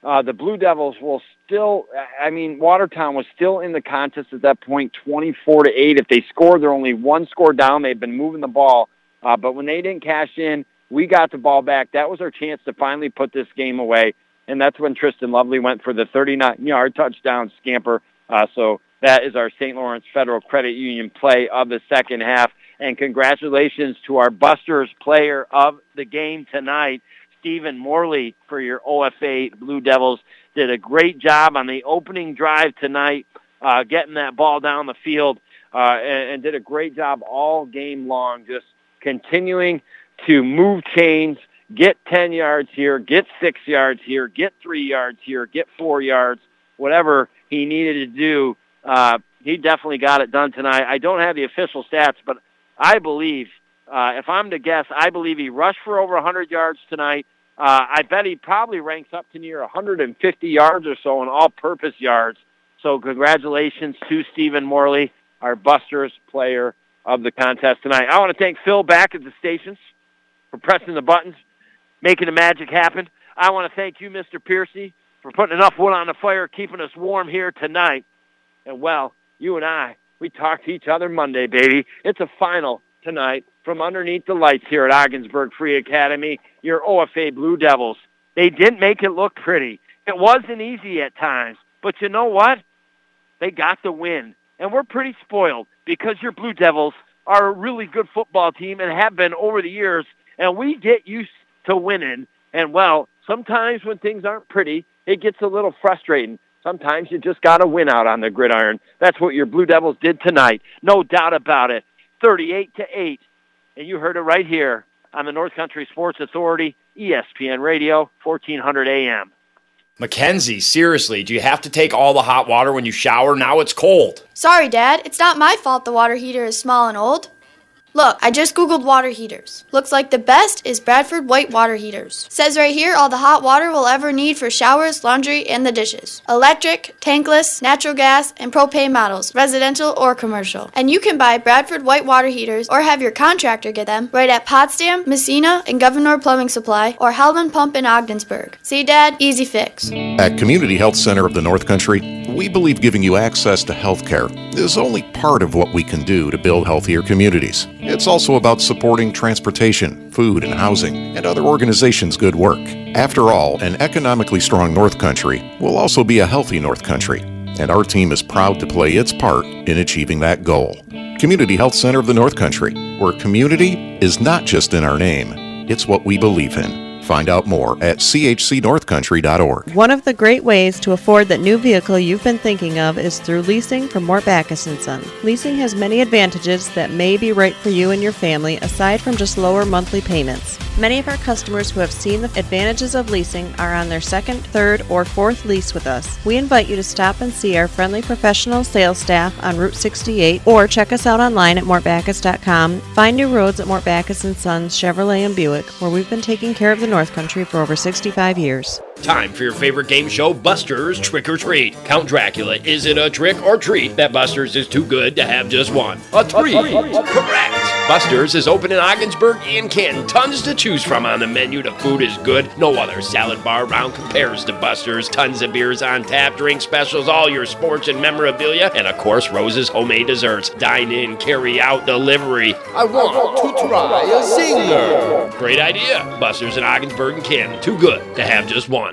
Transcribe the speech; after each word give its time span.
uh, 0.04 0.22
the 0.22 0.34
Blue 0.34 0.58
Devils 0.58 0.96
will 1.02 1.22
still, 1.46 1.86
I 2.22 2.30
mean, 2.30 2.60
Watertown 2.60 3.16
was 3.16 3.26
still 3.36 3.60
in 3.60 3.72
the 3.72 3.82
contest 3.82 4.30
at 4.34 4.42
that 4.42 4.62
point, 4.62 4.92
24 5.06 5.64
to 5.64 5.72
8. 5.72 5.98
If 5.98 6.08
they 6.10 6.26
scored, 6.30 6.62
they're 6.62 6.74
only 6.74 6.94
one 6.94 7.28
score 7.28 7.54
down. 7.54 7.82
They've 7.82 8.00
been 8.00 8.18
moving 8.18 8.42
the 8.42 8.48
ball. 8.48 8.90
Uh, 9.22 9.38
but 9.38 9.54
when 9.54 9.66
they 9.66 9.82
didn't 9.82 10.04
cash 10.04 10.38
in, 10.38 10.66
we 10.90 11.08
got 11.08 11.32
the 11.32 11.38
ball 11.38 11.62
back. 11.62 11.92
That 11.94 12.10
was 12.10 12.20
our 12.20 12.32
chance 12.32 12.62
to 12.66 12.74
finally 12.74 13.10
put 13.10 13.32
this 13.32 13.48
game 13.56 13.80
away. 13.80 14.14
And 14.48 14.60
that's 14.60 14.78
when 14.80 14.94
Tristan 14.94 15.32
Lovely 15.32 15.60
went 15.60 15.84
for 15.84 15.94
the 15.94 16.04
39-yard 16.14 16.96
touchdown 16.96 17.52
scamper. 17.62 18.02
Uh, 18.30 18.48
so 18.54 18.82
that 19.02 19.24
is 19.24 19.36
our 19.36 19.50
St. 19.52 19.76
Lawrence 19.76 20.06
Federal 20.14 20.42
Credit 20.42 20.72
Union 20.72 21.10
play 21.10 21.48
of 21.52 21.70
the 21.70 21.80
second 21.88 22.22
half. 22.22 22.52
And 22.80 22.98
congratulations 22.98 23.96
to 24.08 24.18
our 24.18 24.30
Busters 24.30 24.90
player 25.02 25.48
of 25.52 25.80
the 25.96 26.04
game 26.04 26.46
tonight, 26.52 27.02
Stephen 27.44 27.78
Morley 27.78 28.36
for 28.48 28.62
your 28.62 28.80
OFA 28.88 29.54
Blue 29.60 29.82
Devils. 29.82 30.22
Did 30.56 30.72
a 30.72 30.78
great 30.78 31.20
job 31.20 31.58
on 31.58 31.68
the 31.68 31.84
opening 31.84 32.36
drive 32.36 32.74
tonight, 32.78 33.28
uh, 33.62 33.84
getting 33.84 34.14
that 34.14 34.38
ball 34.38 34.62
down 34.62 34.86
the 34.86 34.94
field, 35.04 35.40
uh, 35.74 36.00
and, 36.02 36.30
and 36.30 36.44
did 36.44 36.56
a 36.56 36.62
great 36.62 36.96
job 36.96 37.22
all 37.30 37.66
game 37.66 38.08
long, 38.08 38.46
just 38.46 38.66
continuing 39.02 39.82
to 40.26 40.42
move 40.42 40.86
chains, 40.96 41.38
get 41.76 41.98
10 42.06 42.32
yards 42.32 42.70
here, 42.72 42.98
get 42.98 43.26
six 43.42 43.60
yards 43.66 44.00
here, 44.06 44.30
get 44.30 44.54
three 44.62 44.88
yards 44.88 45.20
here, 45.22 45.46
get 45.46 45.68
four 45.78 46.02
yards, 46.02 46.40
whatever 46.78 47.28
he 47.50 47.66
needed 47.66 48.10
to 48.10 48.18
do. 48.18 48.56
Uh, 48.86 49.18
he 49.44 49.58
definitely 49.58 49.98
got 49.98 50.22
it 50.22 50.32
done 50.32 50.54
tonight. 50.54 50.86
I 50.88 50.98
don't 50.98 51.20
have 51.20 51.36
the 51.36 51.44
official 51.44 51.84
stats, 51.92 52.16
but 52.26 52.38
I 52.78 53.00
believe, 53.00 53.48
uh, 53.92 54.14
if 54.16 54.30
I'm 54.30 54.52
to 54.52 54.60
guess, 54.60 54.86
I 54.96 55.10
believe 55.10 55.38
he 55.38 55.50
rushed 55.50 55.80
for 55.84 56.00
over 56.00 56.14
100 56.14 56.50
yards 56.50 56.80
tonight. 56.90 57.26
Uh, 57.58 57.86
I 57.88 58.02
bet 58.02 58.26
he 58.26 58.36
probably 58.36 58.80
ranks 58.80 59.10
up 59.14 59.32
to 59.32 59.40
near 59.40 59.62
150 59.62 60.48
yards 60.48 60.88
or 60.88 60.96
so 61.04 61.22
in 61.22 61.30
all-purpose 61.30 61.94
yards. 62.00 62.40
So 62.82 63.00
congratulations 63.00 63.96
to 64.10 64.24
Stephen 64.34 64.66
Morley, 64.66 65.12
our 65.42 65.56
Busters 65.56 66.12
player 66.30 66.74
of 67.06 67.22
the 67.22 67.32
contest 67.32 67.84
tonight. 67.84 68.08
I 68.10 68.20
want 68.20 68.36
to 68.36 68.44
thank 68.44 68.58
Phil 68.66 68.84
back 68.84 69.14
at 69.14 69.24
the 69.24 69.34
stations 69.40 69.78
for 70.52 70.58
pressing 70.58 70.94
the 70.96 71.02
buttons, 71.02 71.36
making 72.02 72.26
the 72.26 72.32
magic 72.32 72.70
happen. 72.70 73.10
I 73.38 73.52
want 73.52 73.72
to 73.72 73.76
thank 73.76 74.02
you, 74.02 74.10
Mr. 74.10 74.44
Piercy, 74.44 74.94
for 75.22 75.32
putting 75.32 75.56
enough 75.56 75.76
wood 75.78 75.94
on 75.94 76.08
the 76.08 76.14
fire, 76.22 76.48
keeping 76.48 76.82
us 76.82 76.92
warm 76.96 77.28
here 77.28 77.52
tonight. 77.52 78.06
And 78.66 78.82
well, 78.82 79.14
you 79.40 79.58
and 79.58 79.66
I, 79.66 79.98
we 80.20 80.30
talk 80.30 80.64
to 80.66 80.72
each 80.72 80.88
other 80.88 81.10
Monday, 81.10 81.48
baby. 81.48 81.86
It's 82.04 82.20
a 82.20 82.30
final 82.40 82.82
tonight 83.04 83.46
from 83.64 83.82
underneath 83.82 84.26
the 84.26 84.34
lights 84.34 84.66
here 84.70 84.86
at 84.86 84.94
Ogdensburg 84.94 85.52
Free 85.58 85.78
Academy, 85.78 86.40
your 86.62 86.82
OFA 86.82 87.34
Blue 87.34 87.58
Devils. 87.58 87.98
They 88.36 88.50
didn't 88.50 88.80
make 88.80 89.04
it 89.04 89.12
look 89.12 89.36
pretty. 89.36 89.80
It 90.08 90.18
wasn't 90.18 90.62
easy 90.62 91.02
at 91.02 91.16
times. 91.16 91.58
But 91.82 91.96
you 92.02 92.10
know 92.10 92.26
what? 92.26 92.60
They 93.40 93.52
got 93.52 93.80
the 93.84 93.92
win. 93.92 94.36
And 94.60 94.72
we're 94.72 94.84
pretty 94.84 95.16
spoiled 95.22 95.68
because 95.86 96.16
your 96.22 96.32
Blue 96.32 96.54
Devils 96.54 96.94
are 97.26 97.48
a 97.48 97.52
really 97.52 97.86
good 97.86 98.08
football 98.14 98.52
team 98.52 98.80
and 98.80 98.92
have 98.92 99.16
been 99.16 99.34
over 99.34 99.62
the 99.62 99.70
years. 99.70 100.06
And 100.38 100.58
we 100.58 100.78
get 100.78 101.08
used 101.08 101.30
to 101.66 101.76
winning. 101.76 102.28
And, 102.54 102.74
well, 102.74 103.08
sometimes 103.28 103.84
when 103.84 103.98
things 103.98 104.26
aren't 104.26 104.48
pretty, 104.50 104.86
it 105.06 105.22
gets 105.22 105.42
a 105.42 105.48
little 105.48 105.76
frustrating. 105.82 106.40
Sometimes 106.64 107.12
you 107.12 107.20
just 107.20 107.42
got 107.42 107.58
to 107.58 107.68
win 107.68 107.90
out 107.90 108.08
on 108.08 108.22
the 108.22 108.30
gridiron. 108.30 108.80
That's 109.00 109.20
what 109.20 109.34
your 109.34 109.46
Blue 109.46 109.66
Devils 109.66 109.98
did 110.02 110.22
tonight. 110.22 110.62
No 110.82 111.04
doubt 111.04 111.34
about 111.34 111.72
it. 111.72 111.84
38 112.24 112.76
to 112.76 112.86
8. 112.92 113.20
And 113.78 113.88
you 113.88 114.00
heard 114.00 114.18
it 114.18 114.22
right 114.22 114.48
here 114.48 114.86
on 115.14 115.26
the 115.26 115.32
North 115.32 115.54
Country 115.54 115.88
Sports 115.92 116.20
Authority, 116.20 116.76
ESPN 116.98 117.60
Radio, 117.60 118.10
1400 118.24 118.88
AM. 118.88 119.32
Mackenzie, 120.00 120.60
seriously, 120.60 121.24
do 121.24 121.34
you 121.34 121.42
have 121.42 121.62
to 121.62 121.70
take 121.70 121.94
all 121.94 122.14
the 122.14 122.24
hot 122.24 122.48
water 122.48 122.74
when 122.74 122.86
you 122.86 122.92
shower? 122.92 123.36
Now 123.36 123.60
it's 123.60 123.74
cold. 123.74 124.26
Sorry, 124.34 124.70
Dad. 124.70 125.02
It's 125.06 125.20
not 125.20 125.38
my 125.38 125.56
fault 125.62 125.86
the 125.86 125.92
water 125.92 126.16
heater 126.16 126.46
is 126.46 126.58
small 126.58 126.88
and 126.88 126.98
old. 126.98 127.30
Look, 127.96 128.18
I 128.24 128.32
just 128.32 128.56
googled 128.56 128.84
water 128.84 129.10
heaters. 129.10 129.66
Looks 129.72 129.92
like 129.92 130.10
the 130.10 130.18
best 130.18 130.66
is 130.66 130.80
Bradford 130.80 131.30
White 131.30 131.52
water 131.52 131.76
heaters. 131.76 132.26
Says 132.28 132.58
right 132.58 132.74
here 132.74 132.96
all 132.96 133.08
the 133.08 133.18
hot 133.18 133.44
water 133.44 133.70
we'll 133.70 133.86
ever 133.86 134.12
need 134.12 134.36
for 134.36 134.50
showers, 134.50 135.04
laundry, 135.04 135.48
and 135.48 135.64
the 135.64 135.72
dishes. 135.72 136.24
Electric, 136.28 136.96
tankless, 137.00 137.62
natural 137.62 137.94
gas, 137.94 138.34
and 138.38 138.52
propane 138.52 138.92
models, 138.92 139.36
residential 139.36 139.94
or 139.96 140.16
commercial. 140.16 140.72
And 140.74 140.90
you 140.90 141.00
can 141.00 141.20
buy 141.20 141.38
Bradford 141.38 141.84
White 141.86 142.04
water 142.04 142.30
heaters 142.30 142.68
or 142.68 142.82
have 142.82 143.00
your 143.00 143.12
contractor 143.12 143.72
get 143.72 143.86
them 143.86 144.10
right 144.12 144.30
at 144.30 144.48
Potsdam, 144.48 145.04
Massena, 145.06 145.62
and 145.68 145.80
Gouverneur 145.80 146.18
Plumbing 146.18 146.50
Supply 146.50 146.98
or 147.00 147.12
Howland 147.12 147.54
Pump 147.54 147.76
in 147.76 147.86
Ogdensburg. 147.86 148.58
See, 148.64 148.84
Dad? 148.84 149.18
Easy 149.20 149.46
fix. 149.46 149.92
At 149.92 150.40
Community 150.40 150.78
Health 150.78 150.96
Center 150.96 151.28
of 151.28 151.36
the 151.36 151.44
North 151.44 151.68
Country, 151.68 152.24
we 152.28 152.50
believe 152.50 152.82
giving 152.82 153.04
you 153.04 153.18
access 153.18 153.64
to 153.66 153.74
health 153.74 154.08
care 154.08 154.30
is 154.58 154.78
only 154.78 155.04
part 155.14 155.44
of 155.44 155.54
what 155.54 155.74
we 155.74 155.84
can 155.84 156.04
do 156.04 156.32
to 156.32 156.38
build 156.38 156.66
healthier 156.66 157.02
communities. 157.02 157.68
It's 157.86 158.08
also 158.08 158.36
about 158.36 158.62
supporting 158.62 159.12
transportation, 159.12 160.10
food, 160.12 160.44
and 160.44 160.54
housing, 160.54 161.18
and 161.18 161.26
other 161.26 161.42
organizations' 161.42 162.16
good 162.16 162.34
work. 162.34 162.60
After 162.96 163.32
all, 163.32 163.62
an 163.62 163.76
economically 163.82 164.40
strong 164.40 164.74
North 164.74 164.98
Country 164.98 165.56
will 165.60 165.76
also 165.76 166.04
be 166.04 166.20
a 166.20 166.26
healthy 166.26 166.60
North 166.60 166.82
Country, 166.82 167.22
and 167.60 167.70
our 167.70 167.84
team 167.84 168.14
is 168.14 168.24
proud 168.24 168.60
to 168.62 168.68
play 168.68 168.94
its 168.94 169.12
part 169.12 169.46
in 169.46 169.78
achieving 169.80 170.22
that 170.22 170.44
goal. 170.44 170.82
Community 171.20 171.58
Health 171.58 171.76
Center 171.76 172.00
of 172.00 172.08
the 172.08 172.14
North 172.14 172.36
Country, 172.36 172.74
where 173.00 173.14
community 173.20 173.98
is 174.02 174.22
not 174.22 174.46
just 174.46 174.74
in 174.74 174.84
our 174.84 174.98
name, 174.98 175.34
it's 175.70 175.88
what 175.88 176.06
we 176.06 176.18
believe 176.18 176.58
in. 176.58 176.93
Find 177.04 177.28
out 177.28 177.46
more 177.46 177.74
at 177.84 177.98
chcnorthcountry.org. 177.98 179.76
One 179.76 179.92
of 179.92 180.06
the 180.06 180.14
great 180.14 180.44
ways 180.44 180.80
to 180.80 180.94
afford 180.94 181.28
that 181.28 181.42
new 181.42 181.58
vehicle 181.58 182.00
you've 182.00 182.24
been 182.24 182.38
thinking 182.38 182.80
of 182.80 182.98
is 182.98 183.20
through 183.20 183.42
leasing 183.42 183.88
from 183.90 184.06
Mort 184.06 184.26
Backus 184.26 184.62
& 184.62 184.80
Son. 184.82 185.04
Leasing 185.24 185.56
has 185.58 185.76
many 185.76 186.00
advantages 186.00 186.70
that 186.76 186.92
may 186.92 187.18
be 187.18 187.34
right 187.34 187.56
for 187.56 187.70
you 187.70 187.92
and 187.92 188.02
your 188.02 188.14
family 188.14 188.56
aside 188.58 189.02
from 189.02 189.18
just 189.18 189.38
lower 189.38 189.66
monthly 189.66 190.02
payments. 190.02 190.58
Many 190.78 190.98
of 190.98 191.08
our 191.08 191.18
customers 191.18 191.70
who 191.70 191.82
have 191.82 191.92
seen 191.92 192.22
the 192.22 192.40
advantages 192.40 192.96
of 192.96 193.12
leasing 193.12 193.54
are 193.60 193.76
on 193.76 193.90
their 193.90 194.02
second, 194.02 194.40
third, 194.48 194.84
or 194.90 195.06
fourth 195.06 195.46
lease 195.46 195.74
with 195.74 195.86
us. 195.86 196.18
We 196.26 196.38
invite 196.38 196.68
you 196.68 196.76
to 196.78 196.84
stop 196.84 197.22
and 197.22 197.32
see 197.32 197.58
our 197.58 197.68
friendly 197.68 198.02
professional 198.02 198.64
sales 198.64 198.98
staff 198.98 199.38
on 199.44 199.58
Route 199.58 199.76
68 199.76 200.48
or 200.48 200.68
check 200.68 200.92
us 200.92 201.06
out 201.06 201.20
online 201.20 201.60
at 201.60 201.66
mortbackus.com. 201.66 202.80
Find 202.80 203.16
new 203.16 203.34
roads 203.34 203.60
at 203.60 203.68
Mort 203.68 203.86
Backus 203.86 204.20
& 204.20 204.36
Sons 204.38 204.76
Chevrolet 204.76 205.26
and 205.26 205.36
Buick, 205.36 205.66
where 205.80 205.92
we've 205.92 206.10
been 206.10 206.22
taking 206.22 206.56
care 206.56 206.72
of 206.72 206.80
the 206.80 206.88
North 206.94 207.12
Country 207.12 207.44
for 207.44 207.60
over 207.60 207.76
65 207.76 208.38
years. 208.38 208.80
Time 209.04 209.34
for 209.34 209.44
your 209.44 209.52
favorite 209.52 209.90
game 209.90 210.08
show, 210.08 210.34
Buster's 210.34 210.98
Trick 210.98 211.28
or 211.28 211.36
Treat. 211.36 211.76
Count 211.84 212.08
Dracula. 212.08 212.56
Is 212.64 212.86
it 212.86 212.98
a 212.98 213.10
trick 213.10 213.42
or 213.44 213.58
treat 213.58 213.98
that 213.98 214.14
Buster's 214.14 214.56
is 214.56 214.66
too 214.66 214.86
good 214.86 215.18
to 215.18 215.26
have 215.26 215.50
just 215.50 215.74
one? 215.74 216.00
A 216.14 216.24
three. 216.24 216.54
Correct. 216.54 217.74
Buster's 217.90 218.34
is 218.34 218.48
open 218.48 218.72
in 218.72 218.80
Ogdensburg 218.80 219.36
and 219.44 219.70
Canton. 219.70 220.08
Tons 220.08 220.42
to 220.44 220.56
choose 220.56 220.84
from 220.86 221.06
on 221.06 221.20
the 221.20 221.28
menu. 221.28 221.62
The 221.62 221.74
food 221.74 222.02
is 222.02 222.18
good. 222.20 222.50
No 222.58 222.76
other 222.76 223.02
salad 223.02 223.44
bar 223.44 223.66
around 223.66 223.92
compares 223.92 224.46
to 224.46 224.54
Buster's. 224.54 225.10
Tons 225.10 225.42
of 225.42 225.52
beers 225.52 225.82
on 225.82 226.04
tap, 226.04 226.38
drink 226.38 226.62
specials, 226.62 227.10
all 227.10 227.30
your 227.30 227.46
sports 227.46 227.90
and 227.90 228.02
memorabilia, 228.02 228.72
and 228.74 228.88
of 228.88 228.98
course, 228.98 229.30
Rose's 229.32 229.68
homemade 229.68 230.08
desserts. 230.08 230.50
Dine 230.52 230.94
in, 230.94 231.18
carry 231.18 231.60
out, 231.60 231.86
delivery. 231.86 232.54
I 232.74 232.86
want 232.86 233.38
to 233.38 233.68
try 233.68 234.04
a 234.04 234.22
zinger. 234.24 235.38
Great 235.38 235.60
idea. 235.60 236.06
Buster's 236.22 236.56
in 236.56 236.64
Ogdensburg 236.64 237.16
and 237.16 237.24
Canton. 237.24 237.62
Too 237.62 237.78
good 237.78 238.16
to 238.16 238.24
have 238.24 238.48
just 238.48 238.70
one. 238.70 238.93